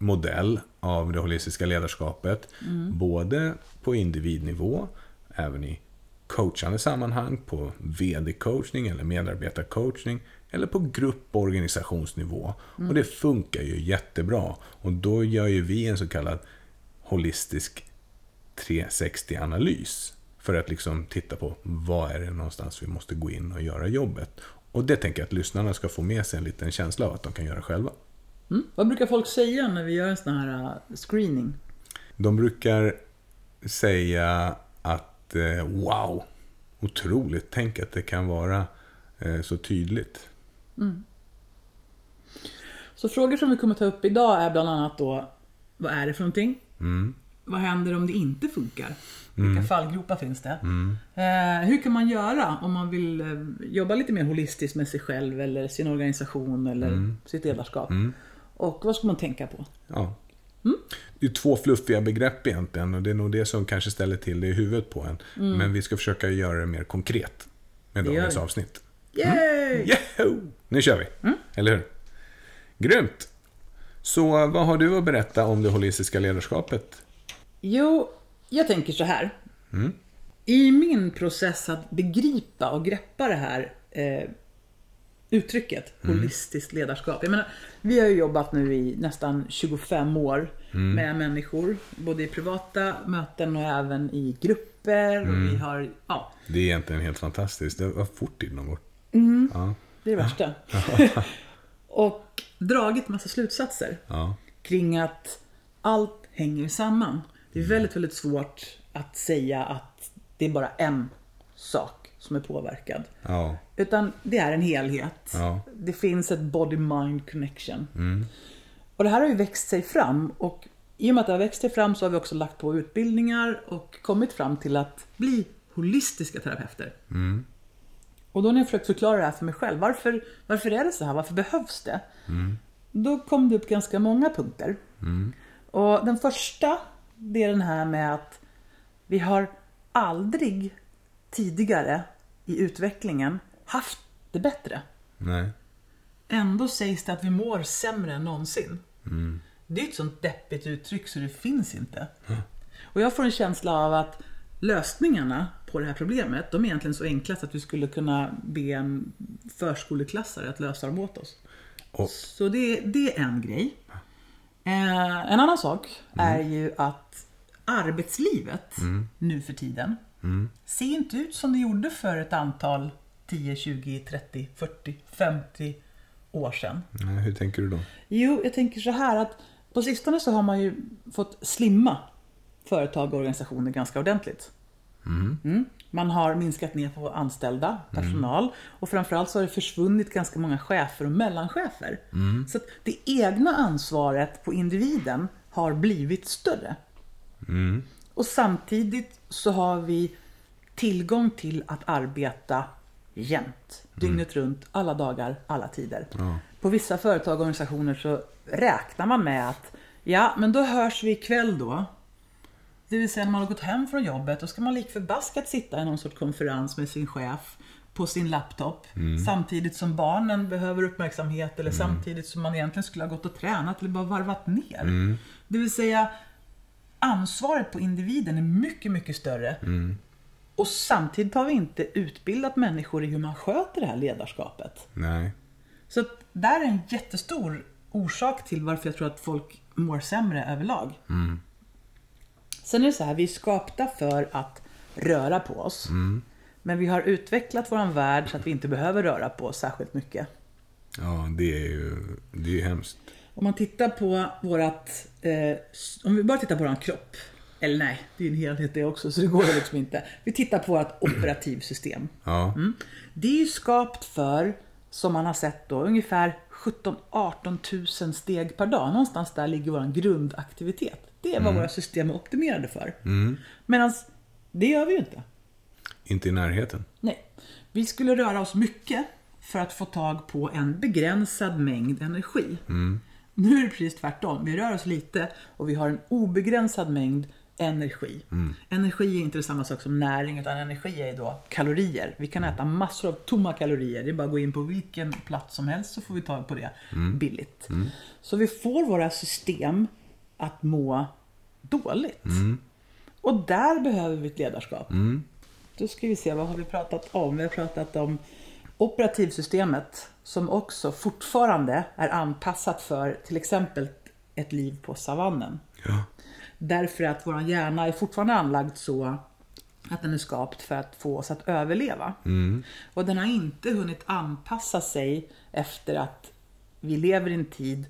modell 0.00 0.60
av 0.80 1.12
det 1.12 1.18
holistiska 1.18 1.66
ledarskapet. 1.66 2.48
Både 2.90 3.54
på 3.82 3.94
individnivå, 3.94 4.88
även 5.34 5.64
i 5.64 5.80
coachande 6.26 6.78
sammanhang, 6.78 7.40
på 7.46 7.72
vd-coachning 7.78 8.88
eller 8.88 9.04
medarbetarcoachning 9.04 10.20
eller 10.50 10.66
på 10.66 10.78
grupp 10.78 11.28
och 11.30 11.40
organisationsnivå. 11.40 12.54
Och 12.88 12.94
det 12.94 13.04
funkar 13.04 13.62
ju 13.62 13.80
jättebra. 13.80 14.56
Och 14.62 14.92
då 14.92 15.24
gör 15.24 15.46
ju 15.46 15.62
vi 15.62 15.86
en 15.86 15.98
så 15.98 16.08
kallad 16.08 16.38
holistisk 17.00 17.84
360-analys. 18.56 20.14
För 20.38 20.54
att 20.54 20.70
liksom 20.70 21.06
titta 21.06 21.36
på 21.36 21.54
vad 21.62 22.10
är 22.10 22.20
det 22.20 22.30
någonstans 22.30 22.82
vi 22.82 22.86
måste 22.86 23.14
gå 23.14 23.30
in 23.30 23.52
och 23.52 23.62
göra 23.62 23.88
jobbet. 23.88 24.40
Och 24.72 24.84
det 24.84 24.96
tänker 24.96 25.22
jag 25.22 25.26
att 25.26 25.32
lyssnarna 25.32 25.74
ska 25.74 25.88
få 25.88 26.02
med 26.02 26.26
sig 26.26 26.38
en 26.38 26.44
liten 26.44 26.70
känsla 26.70 27.06
av 27.06 27.14
att 27.14 27.22
de 27.22 27.32
kan 27.32 27.44
göra 27.44 27.62
själva. 27.62 27.90
Mm. 28.50 28.62
Vad 28.74 28.88
brukar 28.88 29.06
folk 29.06 29.26
säga 29.26 29.68
när 29.68 29.84
vi 29.84 29.92
gör 29.92 30.08
en 30.08 30.16
sån 30.16 30.36
här 30.36 30.62
uh, 30.62 30.96
screening? 30.96 31.54
De 32.16 32.36
brukar 32.36 32.94
säga 33.66 34.56
att 34.82 35.34
eh, 35.34 35.66
wow, 35.66 36.22
otroligt, 36.80 37.46
tänk 37.50 37.78
att 37.78 37.92
det 37.92 38.02
kan 38.02 38.26
vara 38.26 38.64
eh, 39.18 39.40
så 39.40 39.56
tydligt. 39.56 40.28
Så 42.94 43.08
frågor 43.08 43.36
som 43.36 43.50
vi 43.50 43.56
kommer 43.56 43.74
ta 43.74 43.84
upp 43.84 44.04
idag 44.04 44.42
är 44.42 44.50
bland 44.50 44.68
annat 44.68 44.98
då, 44.98 45.30
vad 45.76 45.92
är 45.92 46.06
det 46.06 46.14
för 46.14 46.22
någonting? 46.22 46.58
Mm. 46.80 47.14
Vad 47.44 47.60
händer 47.60 47.96
om 47.96 48.06
det 48.06 48.12
inte 48.12 48.48
funkar? 48.48 48.94
Vilka 49.34 49.62
fallgropar 49.62 50.16
finns 50.16 50.42
det? 50.42 50.58
Eh, 51.14 51.68
hur 51.68 51.82
kan 51.82 51.92
man 51.92 52.08
göra 52.08 52.56
om 52.62 52.72
man 52.72 52.90
vill 52.90 53.20
eh, 53.20 53.26
jobba 53.60 53.94
lite 53.94 54.12
mer 54.12 54.24
holistiskt 54.24 54.76
med 54.76 54.88
sig 54.88 55.00
själv 55.00 55.40
eller 55.40 55.68
sin 55.68 55.86
organisation 55.86 56.66
eller 56.66 57.14
sitt 57.24 57.44
ledarskap? 57.44 57.90
Och 58.60 58.84
vad 58.84 58.96
ska 58.96 59.06
man 59.06 59.16
tänka 59.16 59.46
på? 59.46 59.64
Ja. 59.86 60.14
Det 61.18 61.26
är 61.26 61.30
två 61.30 61.56
fluffiga 61.56 62.00
begrepp 62.00 62.46
egentligen 62.46 62.94
och 62.94 63.02
det 63.02 63.10
är 63.10 63.14
nog 63.14 63.32
det 63.32 63.46
som 63.46 63.64
kanske 63.64 63.90
ställer 63.90 64.16
till 64.16 64.40
det 64.40 64.46
i 64.46 64.52
huvudet 64.52 64.90
på 64.90 65.02
en. 65.02 65.18
Men 65.58 65.72
vi 65.72 65.82
ska 65.82 65.96
försöka 65.96 66.28
göra 66.28 66.60
det 66.60 66.66
mer 66.66 66.84
konkret 66.84 67.48
med 67.92 68.04
Det 68.04 68.10
dagens 68.10 68.36
avsnitt. 68.36 68.80
Yay! 69.12 69.84
Yahoo! 69.86 70.40
Nu 70.68 70.82
kör 70.82 70.98
vi! 70.98 71.32
Eller 71.54 71.72
hur? 71.72 71.86
Grymt! 72.78 73.28
Så 74.02 74.46
vad 74.46 74.66
har 74.66 74.78
du 74.78 74.98
att 74.98 75.04
berätta 75.04 75.46
om 75.46 75.62
det 75.62 75.68
holistiska 75.68 76.18
ledarskapet? 76.18 77.02
Jo, 77.60 78.10
jag 78.48 78.66
tänker 78.66 78.92
så 78.92 79.04
här. 79.04 79.34
I 80.44 80.72
min 80.72 81.10
process 81.10 81.68
att 81.68 81.90
begripa 81.90 82.70
och 82.70 82.84
greppa 82.84 83.28
det 83.28 83.34
här 83.34 83.72
eh, 83.90 84.30
uttrycket, 85.30 85.92
holistiskt 86.02 86.72
ledarskap. 86.72 87.22
Jag 87.22 87.30
menar, 87.30 87.48
vi 87.80 88.00
har 88.00 88.06
ju 88.06 88.14
jobbat 88.14 88.52
nu 88.52 88.74
i 88.74 88.96
nästan 88.96 89.44
25 89.48 90.16
år 90.16 90.50
med 90.70 91.16
människor, 91.16 91.76
både 91.96 92.22
i 92.22 92.26
privata 92.26 92.94
möten 93.06 93.56
och 93.56 93.62
även 93.62 94.10
i 94.14 94.36
grupper. 94.40 95.28
Och 95.28 95.34
vi 95.34 95.56
har, 95.56 95.90
ja, 96.06 96.32
Det 96.46 96.58
är 96.58 96.62
egentligen 96.62 97.02
helt 97.02 97.18
fantastiskt. 97.18 97.78
Det 97.78 97.88
var 97.88 98.04
fort 98.04 98.40
tiden 98.40 98.66
går. 98.66 98.78
Ja, 99.52 99.74
det 100.02 100.12
är 100.12 100.16
det 100.16 100.22
värsta. 100.22 100.54
och 101.88 102.42
dragit 102.58 103.08
massa 103.08 103.28
slutsatser. 103.28 103.98
ja, 104.06 104.36
kring 104.62 104.98
att 104.98 105.38
allt 105.80 106.26
hänger 106.32 106.68
samman. 106.68 107.20
Det 107.52 107.60
är 107.60 107.64
väldigt, 107.64 107.96
väldigt 107.96 108.14
svårt 108.14 108.78
att 108.92 109.16
säga 109.16 109.64
att 109.64 110.10
det 110.36 110.44
är 110.46 110.50
bara 110.50 110.68
en 110.68 111.10
sak 111.54 111.99
som 112.20 112.36
är 112.36 112.40
påverkad. 112.40 113.02
ja, 113.22 113.56
Utan 113.76 114.12
det 114.22 114.38
är 114.38 114.52
en 114.52 114.62
helhet. 114.62 115.30
Ja. 115.34 115.60
Det 115.74 115.92
finns 115.92 116.30
ett 116.30 116.40
body-mind 116.40 117.30
connection. 117.30 117.86
Och 118.96 119.04
det 119.04 119.10
här 119.10 119.20
har 119.20 119.28
ju 119.28 119.34
växt 119.34 119.68
sig 119.68 119.82
fram 119.82 120.32
och 120.38 120.68
i 120.98 121.10
och 121.10 121.14
med 121.14 121.20
att 121.20 121.26
det 121.26 121.32
har 121.32 121.38
växt 121.38 121.60
sig 121.60 121.70
fram 121.70 121.94
så 121.94 122.04
har 122.04 122.10
vi 122.10 122.16
också 122.16 122.34
lagt 122.34 122.58
på 122.58 122.74
utbildningar 122.76 123.60
och 123.68 124.02
kommit 124.02 124.32
fram 124.32 124.56
till 124.56 124.76
att 124.76 125.06
bli 125.16 125.44
holistiska 125.74 126.40
terapeuter. 126.40 126.92
Och 128.32 128.42
då 128.42 128.52
när 128.52 128.60
jag 128.60 128.66
försökt 128.66 128.86
förklara 128.86 129.16
det 129.16 129.22
här 129.24 129.32
för 129.32 129.44
mig 129.44 129.54
själv, 129.54 129.78
varför, 129.78 130.24
varför 130.46 130.70
är 130.70 130.84
det 130.84 130.92
så 130.92 131.04
här? 131.04 131.14
Varför 131.14 131.34
behövs 131.34 131.82
det? 131.82 132.00
Då 132.92 133.18
kom 133.18 133.48
det 133.48 133.54
upp 133.56 133.68
ganska 133.68 133.98
många 133.98 134.30
punkter. 134.30 134.76
Och 135.70 136.04
den 136.06 136.18
första, 136.18 136.78
det 137.16 137.42
är 137.42 137.48
den 137.48 137.60
här 137.60 137.84
med 137.84 138.14
att 138.14 138.40
vi 139.06 139.18
har 139.18 139.50
aldrig 139.92 140.74
tidigare 141.30 142.02
i 142.44 142.58
utvecklingen 142.58 143.38
haft 143.64 143.98
det 144.30 144.40
bättre. 144.40 144.82
nej, 145.18 145.50
Ändå 146.28 146.68
sägs 146.68 147.04
det 147.04 147.12
att 147.12 147.24
vi 147.24 147.30
mår 147.30 147.62
sämre 147.62 148.12
än 148.14 148.24
någonsin. 148.24 148.78
Det 149.66 149.80
är 149.80 149.88
ett 149.88 149.94
sånt 149.94 150.22
deppigt 150.22 150.66
uttryck 150.66 151.08
så 151.08 151.18
det 151.18 151.28
finns 151.28 151.74
inte. 151.74 152.06
Och 152.82 153.00
jag 153.00 153.16
får 153.16 153.24
en 153.24 153.30
känsla 153.30 153.72
av 153.72 153.94
att 153.94 154.22
lösningarna 154.60 155.46
på 155.72 155.80
det 155.80 155.86
här 155.86 155.94
problemet, 155.94 156.50
de 156.50 156.64
är 156.64 156.66
egentligen 156.68 156.94
så 156.94 157.04
enkla 157.04 157.34
att 157.42 157.54
vi 157.54 157.60
skulle 157.60 157.86
kunna 157.86 158.34
be 158.44 158.60
en 158.60 159.12
förskoleklassare 159.56 160.48
att 160.50 160.60
lösa 160.60 160.86
dem 160.86 160.98
åt 160.98 161.18
oss. 161.18 161.36
Och- 161.92 162.10
Så 162.10 162.48
det, 162.48 162.80
det 162.80 163.18
är 163.18 163.22
en 163.24 163.40
grej. 163.40 163.74
Eh, 164.64 165.32
en 165.32 165.40
annan 165.40 165.58
sak 165.58 165.88
är 166.16 166.40
ju 166.40 166.72
att 166.78 167.26
arbetslivet 167.64 168.74
nu 169.18 169.40
för 169.42 169.52
tiden 169.52 169.96
ser 170.64 170.84
inte 170.84 171.16
ut 171.16 171.34
som 171.34 171.52
det 171.52 171.58
gjorde 171.58 171.90
för 171.90 172.16
ett 172.16 172.32
antal 172.32 172.90
10, 173.26 173.56
20, 173.56 173.98
30, 173.98 174.48
40, 174.56 174.96
50 175.12 175.76
år 176.32 176.52
sedan. 176.52 176.82
nej. 176.90 177.24
Hur 177.24 177.32
tänker 177.32 177.62
du 177.62 177.68
då? 177.68 177.78
Jo, 178.08 178.40
jag 178.44 178.54
tänker 178.54 178.80
så 178.80 178.90
här 178.90 179.16
att 179.16 179.36
på 179.72 179.82
sistone 179.82 180.20
så 180.20 180.32
har 180.32 180.42
man 180.42 180.60
ju 180.60 180.74
fått 181.12 181.38
slimma 181.42 181.96
företag 182.68 183.12
och 183.14 183.18
organisationer 183.18 183.70
ganska 183.70 184.00
ordentligt. 184.00 184.50
Mm. 185.06 185.64
Man 185.90 186.10
har 186.10 186.34
minskat 186.34 186.74
ner 186.74 186.88
på 186.88 187.10
anställda, 187.10 187.80
personal 187.90 188.48
och 188.66 188.88
framförallt 188.88 189.30
så 189.30 189.38
har 189.38 189.42
det 189.42 189.52
försvunnit 189.52 190.12
ganska 190.12 190.38
många 190.38 190.58
chefer 190.58 191.04
och 191.04 191.12
mellanchefer. 191.12 192.00
Så 192.48 192.58
att 192.58 192.64
det 192.84 192.96
egna 193.06 193.50
ansvaret 193.50 194.44
på 194.44 194.52
individen 194.52 195.28
har 195.50 195.74
blivit 195.74 196.28
större. 196.28 196.76
Och 198.14 198.26
samtidigt 198.26 199.20
så 199.28 199.50
har 199.50 199.80
vi 199.80 200.16
tillgång 200.74 201.30
till 201.30 201.64
att 201.66 201.80
arbeta 201.86 202.64
jämt. 203.14 203.82
Dygnet 203.94 204.36
runt, 204.36 204.66
alla 204.72 204.94
dagar, 204.94 205.36
alla 205.46 205.68
tider. 205.68 206.06
På 206.60 206.68
vissa 206.68 206.98
företag 206.98 207.34
och 207.34 207.40
organisationer 207.40 207.94
så 207.94 208.22
räknar 208.44 209.06
man 209.06 209.24
med 209.24 209.48
att 209.48 209.72
ja, 210.04 210.34
men 210.38 210.52
då 210.52 210.62
hörs 210.62 211.04
vi 211.04 211.10
ikväll 211.10 211.58
då. 211.58 211.84
Det 212.88 212.98
vill 212.98 213.12
säga 213.12 213.24
när 213.24 213.32
man 213.32 213.40
har 213.40 213.48
gått 213.48 213.60
hem 213.60 213.86
från 213.86 214.04
jobbet, 214.04 214.40
då 214.40 214.46
ska 214.46 214.62
man 214.62 214.74
lik 214.74 214.90
förbaskat 214.90 215.48
sitta 215.48 215.82
i 215.82 215.84
någon 215.84 215.98
sorts 215.98 216.18
konferens 216.18 216.76
med 216.76 216.88
sin 216.88 217.06
chef 217.06 217.56
på 217.94 218.06
sin 218.06 218.30
laptop. 218.30 218.86
Samtidigt 219.26 219.76
som 219.76 219.96
barnen 219.96 220.48
behöver 220.48 220.82
uppmärksamhet 220.82 221.60
eller 221.60 221.70
samtidigt 221.70 222.26
som 222.26 222.42
man 222.42 222.54
egentligen 222.54 222.82
skulle 222.82 223.04
ha 223.04 223.10
gått 223.10 223.26
och 223.26 223.34
tränat 223.34 223.80
eller 223.80 223.90
bara 223.90 224.04
varvat 224.04 224.46
ner. 224.46 225.16
Det 225.48 225.58
vill 225.58 225.72
säga 225.72 226.10
ansvaret 227.00 227.72
på 227.72 227.80
individen 227.80 228.38
är 228.38 228.42
mycket, 228.42 228.92
mycket 228.92 229.16
större. 229.16 229.56
Och 230.54 230.66
samtidigt 230.66 231.34
har 231.34 231.44
vi 231.44 231.52
inte 231.52 231.98
utbildat 231.98 232.56
människor 232.56 233.04
i 233.04 233.06
hur 233.06 233.18
man 233.18 233.34
sköter 233.34 233.80
det 233.80 233.86
här 233.86 233.96
ledarskapet. 233.96 234.88
Nej. 234.94 235.30
Så 235.88 236.04
där 236.32 236.60
är 236.60 236.64
en 236.64 236.80
jättestor 236.88 237.66
orsak 237.90 238.48
till 238.48 238.62
varför 238.62 238.88
jag 238.88 238.96
tror 238.96 239.06
att 239.06 239.20
folk 239.20 239.62
mår 239.74 240.00
sämre 240.00 240.44
överlag. 240.44 240.92
Sen 242.64 242.82
är 242.82 242.86
det 242.86 242.92
så 242.92 243.04
här, 243.04 243.14
vi 243.14 243.22
är 243.22 243.26
skapta 243.26 243.86
för 243.86 244.28
att 244.32 244.62
röra 244.94 245.40
på 245.40 245.60
oss. 245.60 245.88
Men 246.62 246.78
vi 246.78 246.86
har 246.86 247.02
utvecklat 247.02 247.72
våran 247.72 247.92
värld 247.92 248.30
så 248.30 248.36
att 248.36 248.46
vi 248.46 248.50
inte 248.50 248.68
behöver 248.68 249.02
röra 249.02 249.28
på 249.28 249.46
oss 249.46 249.58
särskilt 249.58 249.94
mycket. 249.94 250.26
Ja, 250.98 251.28
det 251.38 251.56
är 251.56 251.68
ju 251.68 251.96
det 252.32 252.50
är 252.50 252.54
ju 252.54 252.62
hemskt. 252.62 252.98
Om 253.34 253.44
man 253.44 253.54
tittar 253.54 253.88
på 253.88 254.24
vårat, 254.42 255.06
eh, 255.22 255.56
om 256.04 256.16
vi 256.16 256.22
bara 256.22 256.38
tittar 256.38 256.56
på 256.56 256.62
våran 256.62 256.76
kropp. 256.76 257.16
Eller 257.60 257.78
nej, 257.78 258.00
det 258.16 258.24
är 258.24 258.28
en 258.28 258.36
helhet 258.36 258.74
det 258.74 258.84
också 258.84 259.12
så 259.12 259.20
det 259.20 259.26
går 259.26 259.54
liksom 259.54 259.78
inte. 259.78 260.04
Vi 260.24 260.32
tittar 260.32 260.58
på 260.58 260.72
vårt 260.72 261.02
operativsystem. 261.02 262.08
Ja, 262.24 262.54
Det 263.14 263.28
är 263.28 263.38
ju 263.40 263.46
skapt 263.46 264.04
för, 264.04 264.56
som 264.90 265.12
man 265.12 265.26
har 265.26 265.32
sett 265.34 265.68
då, 265.68 265.82
ungefär 265.82 266.38
17-18 266.50 268.02
000 268.04 268.14
steg 268.14 268.56
per 268.56 268.66
dag. 268.66 268.88
Någonstans 268.92 269.34
där 269.34 269.46
ligger 269.48 269.72
vår 269.72 269.92
grundaktivitet. 269.92 271.06
Det 271.20 271.34
är 271.36 271.40
vad 271.40 271.54
våra 271.54 271.68
system 271.68 272.10
är 272.10 272.14
optimerade 272.14 272.68
för. 272.68 272.94
Medan 273.66 273.92
det 274.50 274.66
gör 274.66 274.86
vi 274.86 274.92
ju 274.92 274.98
inte. 274.98 275.22
inte 276.04 276.28
i 276.28 276.32
närheten. 276.32 276.84
Nej. 277.00 277.24
Vi 277.72 277.86
skulle 277.86 278.14
röra 278.16 278.40
oss 278.40 278.54
mycket 278.54 279.06
för 279.40 279.58
att 279.58 279.72
få 279.72 279.84
tag 279.84 280.26
på 280.28 280.50
en 280.54 280.80
begränsad 280.80 281.60
mängd 281.60 282.02
energi. 282.02 282.56
Nu 283.40 283.58
är 283.58 283.64
det 283.64 283.70
precis 283.70 283.94
tvärtom. 283.94 284.44
Vi 284.44 284.56
rör 284.56 284.74
oss 284.74 284.86
lite 284.86 285.28
och 285.56 285.68
vi 285.68 285.74
har 285.74 285.88
en 285.88 286.00
obegränsad 286.08 286.90
mängd 286.90 287.26
energi. 287.56 288.22
Energi 288.68 289.16
är 289.18 289.20
inte 289.20 289.42
samma 289.42 289.64
sak 289.64 289.82
som 289.82 289.98
näring 289.98 290.38
utan 290.38 290.58
energi 290.58 291.02
är 291.02 291.16
då 291.16 291.42
kalorier. 291.48 292.14
Vi 292.18 292.26
kan 292.26 292.44
äta 292.44 292.64
massor 292.64 293.08
av 293.08 293.12
tomma 293.12 293.52
kalorier. 293.52 294.04
Det 294.04 294.10
är 294.10 294.12
bara 294.12 294.24
att 294.24 294.30
gå 294.30 294.38
in 294.38 294.52
på 294.52 294.60
vilken 294.62 295.12
plats 295.12 295.56
som 295.56 295.68
helst 295.68 295.94
så 295.94 296.00
får 296.00 296.14
vi 296.14 296.22
tag 296.22 296.48
på 296.48 296.54
det 296.54 296.70
billigt. 297.14 297.68
Så 298.22 298.36
vi 298.36 298.46
får 298.46 298.86
våra 298.86 299.10
system 299.10 299.86
att 300.36 300.62
må 300.62 301.06
dåligt. 301.60 302.24
Och 303.20 303.46
där 303.46 303.80
behöver 303.80 304.16
vi 304.16 304.26
ett 304.26 304.38
ledarskap. 304.38 304.88
Då 305.76 305.88
ska 305.88 306.06
vi 306.06 306.16
se, 306.16 306.34
vad 306.34 306.46
har 306.48 306.56
vi 306.56 306.64
pratat 306.64 307.08
om? 307.12 307.36
Vi 307.36 307.42
har 307.42 307.50
pratat 307.50 307.96
om 307.96 308.18
operativsystemet 308.80 310.10
som 310.22 310.50
också 310.50 310.92
fortfarande 310.92 311.84
är 311.96 312.08
anpassat 312.08 312.82
för 312.82 313.18
till 313.24 313.36
exempel 313.36 313.88
ett 314.34 314.52
liv 314.52 314.76
på 314.82 314.94
savannen. 314.94 315.60
Ja. 315.86 316.04
Därför 316.58 317.04
att 317.04 317.26
vår 317.26 317.40
hjärna 317.40 317.86
är 317.86 317.92
fortfarande 317.92 318.34
anlagd 318.34 318.76
så 318.76 319.18
att 319.90 320.02
den 320.02 320.14
är 320.14 320.18
skapt 320.18 320.62
för 320.62 320.74
att 320.74 320.96
få 320.96 321.18
oss 321.18 321.30
att 321.30 321.48
överleva. 321.48 322.14
Och 322.94 323.04
den 323.04 323.18
har 323.18 323.26
inte 323.26 323.70
hunnit 323.70 324.02
anpassa 324.06 324.80
sig 324.80 325.28
efter 325.52 325.94
att 325.94 326.32
vi 326.80 326.96
lever 326.96 327.30
i 327.30 327.34
en 327.34 327.44
tid 327.44 327.86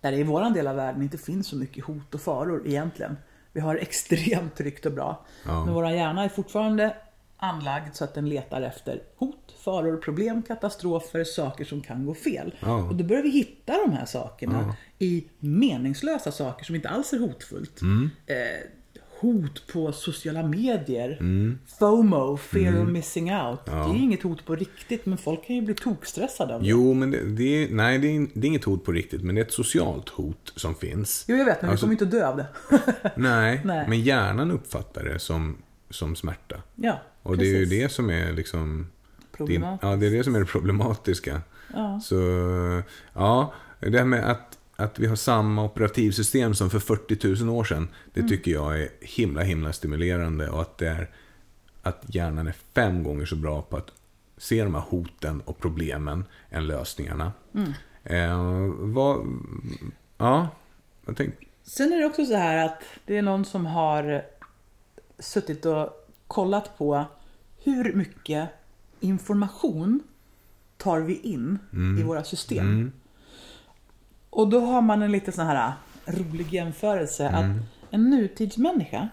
där 0.00 0.12
det 0.12 0.18
i 0.18 0.22
våran 0.22 0.52
del 0.52 0.66
av 0.66 0.76
världen 0.76 1.02
inte 1.02 1.18
finns 1.18 1.46
så 1.46 1.56
mycket 1.56 1.84
hot 1.84 2.14
och 2.14 2.20
faror 2.20 2.66
egentligen. 2.66 3.16
Vi 3.52 3.60
har 3.60 3.76
extremt 3.80 4.56
tryggt 4.56 4.86
och 4.86 4.92
bra. 4.92 5.26
Ja. 5.46 5.64
Men 5.64 5.74
vår 5.74 5.90
hjärna 5.90 6.24
är 6.24 6.28
fortfarande 6.28 6.96
anlagd 7.42 7.94
så 7.94 8.04
att 8.04 8.14
den 8.14 8.28
letar 8.28 8.62
efter 8.62 9.02
hot, 9.16 9.54
faror, 9.64 9.96
problem, 9.96 10.42
katastrofer, 10.42 11.24
saker 11.24 11.64
som 11.64 11.80
kan 11.80 12.06
gå 12.06 12.14
fel. 12.14 12.54
Ja. 12.60 12.76
Och 12.88 12.94
då 12.94 13.04
börjar 13.04 13.22
vi 13.22 13.30
hitta 13.30 13.72
de 13.86 13.92
här 13.92 14.06
sakerna 14.06 14.74
i 14.98 15.24
meningslösa 15.38 16.32
saker 16.32 16.64
som 16.64 16.74
inte 16.74 16.88
alls 16.88 17.12
är 17.12 17.18
hotfullt. 17.18 17.80
Eh, 18.26 18.36
hot 19.20 19.66
på 19.72 19.92
sociala 19.92 20.42
medier. 20.42 21.18
FOMO, 21.78 22.36
fear 22.36 22.82
of 22.82 22.88
missing 22.88 23.34
out. 23.34 23.64
Det 23.66 23.70
är 23.72 23.96
inget 24.02 24.22
hot 24.22 24.44
på 24.46 24.54
riktigt 24.56 25.06
men 25.06 25.18
folk 25.18 25.46
kan 25.46 25.56
ju 25.56 25.62
bli 25.62 25.74
tokstressade 25.74 26.54
av 26.54 26.62
det. 26.62 26.68
Jo, 26.68 26.94
men 26.94 27.10
det, 27.10 27.24
det, 27.24 27.64
är, 27.64 27.68
nej, 27.70 27.98
det 27.98 28.16
är, 28.16 28.26
det 28.34 28.46
är 28.46 28.48
inget 28.48 28.64
hot 28.64 28.84
på 28.84 28.92
riktigt, 28.92 29.22
men 29.22 29.34
det 29.34 29.40
är 29.40 29.44
ett 29.44 29.52
socialt 29.52 30.08
hot 30.08 30.52
som 30.56 30.74
finns. 30.74 31.24
Jo 31.28 31.36
jag 31.36 31.44
vet 31.44 31.62
men 31.62 31.70
Alltså- 31.70 31.86
vi 31.86 31.96
kommer 31.96 32.04
inte 32.04 32.16
dö 32.18 32.28
av 32.28 32.36
det. 32.36 32.46
Nej, 33.16 33.60
Nej. 33.64 33.88
men 33.88 34.00
hjärnan 34.00 34.50
uppfattar 34.50 35.04
det 35.04 35.18
som, 35.18 35.56
som 35.92 36.16
smärta. 36.16 36.62
ja, 36.74 36.98
Och 37.22 37.36
det 37.38 37.44
är 37.44 37.46
ju 37.46 37.58
precis. 37.64 37.70
det 37.82 37.88
som 37.92 38.10
är 38.10 38.32
liksom... 38.32 38.86
Din, 39.38 39.62
ja, 39.82 39.96
det 39.96 40.06
är 40.06 40.10
det 40.10 40.24
som 40.24 40.34
är 40.34 40.40
det 40.40 40.46
problematiska. 40.46 41.42
Ja. 41.74 42.00
Så, 42.00 42.16
ja, 43.12 43.52
det 43.80 43.98
här 43.98 44.04
med 44.04 44.30
att, 44.30 44.58
att 44.76 44.98
vi 44.98 45.06
har 45.06 45.16
samma 45.16 45.64
operativsystem 45.64 46.54
som 46.54 46.70
för 46.70 46.78
40 46.78 47.44
000 47.44 47.56
år 47.56 47.64
sedan, 47.64 47.88
det 48.14 48.20
Mm. 48.20 48.28
tycker 48.30 48.50
jag 48.50 48.80
är 48.82 48.88
himla, 49.00 49.42
himla 49.42 49.72
stimulerande. 49.72 50.48
Och 50.50 50.60
att 50.60 50.78
det 50.78 50.88
är 50.88 51.10
att 51.82 52.02
hjärnan 52.06 52.46
är 52.46 52.54
fem 52.74 53.02
gånger 53.02 53.26
så 53.26 53.36
bra 53.36 53.62
på 53.62 53.76
att 53.76 53.90
se 54.36 54.64
de 54.64 54.74
här 54.74 54.82
hoten 54.88 55.40
och 55.40 55.58
problemen 55.58 56.24
än 56.50 56.66
lösningarna. 56.66 57.32
Mm. 57.54 57.72
Eh, 58.04 58.72
vad, 58.78 59.26
ja, 60.18 60.48
jag 61.06 61.16
tänkte, 61.16 61.44
Sen 61.64 61.92
är 61.92 61.98
det 61.98 62.06
också 62.06 62.24
så 62.26 62.34
här 62.36 62.66
att 62.66 62.82
det 63.06 63.16
är 63.18 63.22
någon 63.22 63.44
som 63.44 63.66
har 63.66 64.24
suttit 65.22 65.66
och 65.66 66.08
kollat 66.26 66.78
på 66.78 67.04
hur 67.64 67.92
mycket 67.92 68.48
information 69.00 70.00
tar 70.76 71.00
vi 71.00 71.20
in 71.20 71.58
i 72.00 72.02
våra 72.02 72.24
system. 72.24 72.92
Och 74.30 74.48
då 74.48 74.60
har 74.60 74.82
man 74.82 75.02
en 75.02 75.12
lite 75.12 75.32
sån 75.32 75.46
här 75.46 75.72
rolig 76.06 76.52
jämförelse 76.54 77.28
att 77.28 77.44
en 77.90 78.10
nutidsmänniska 78.10 79.08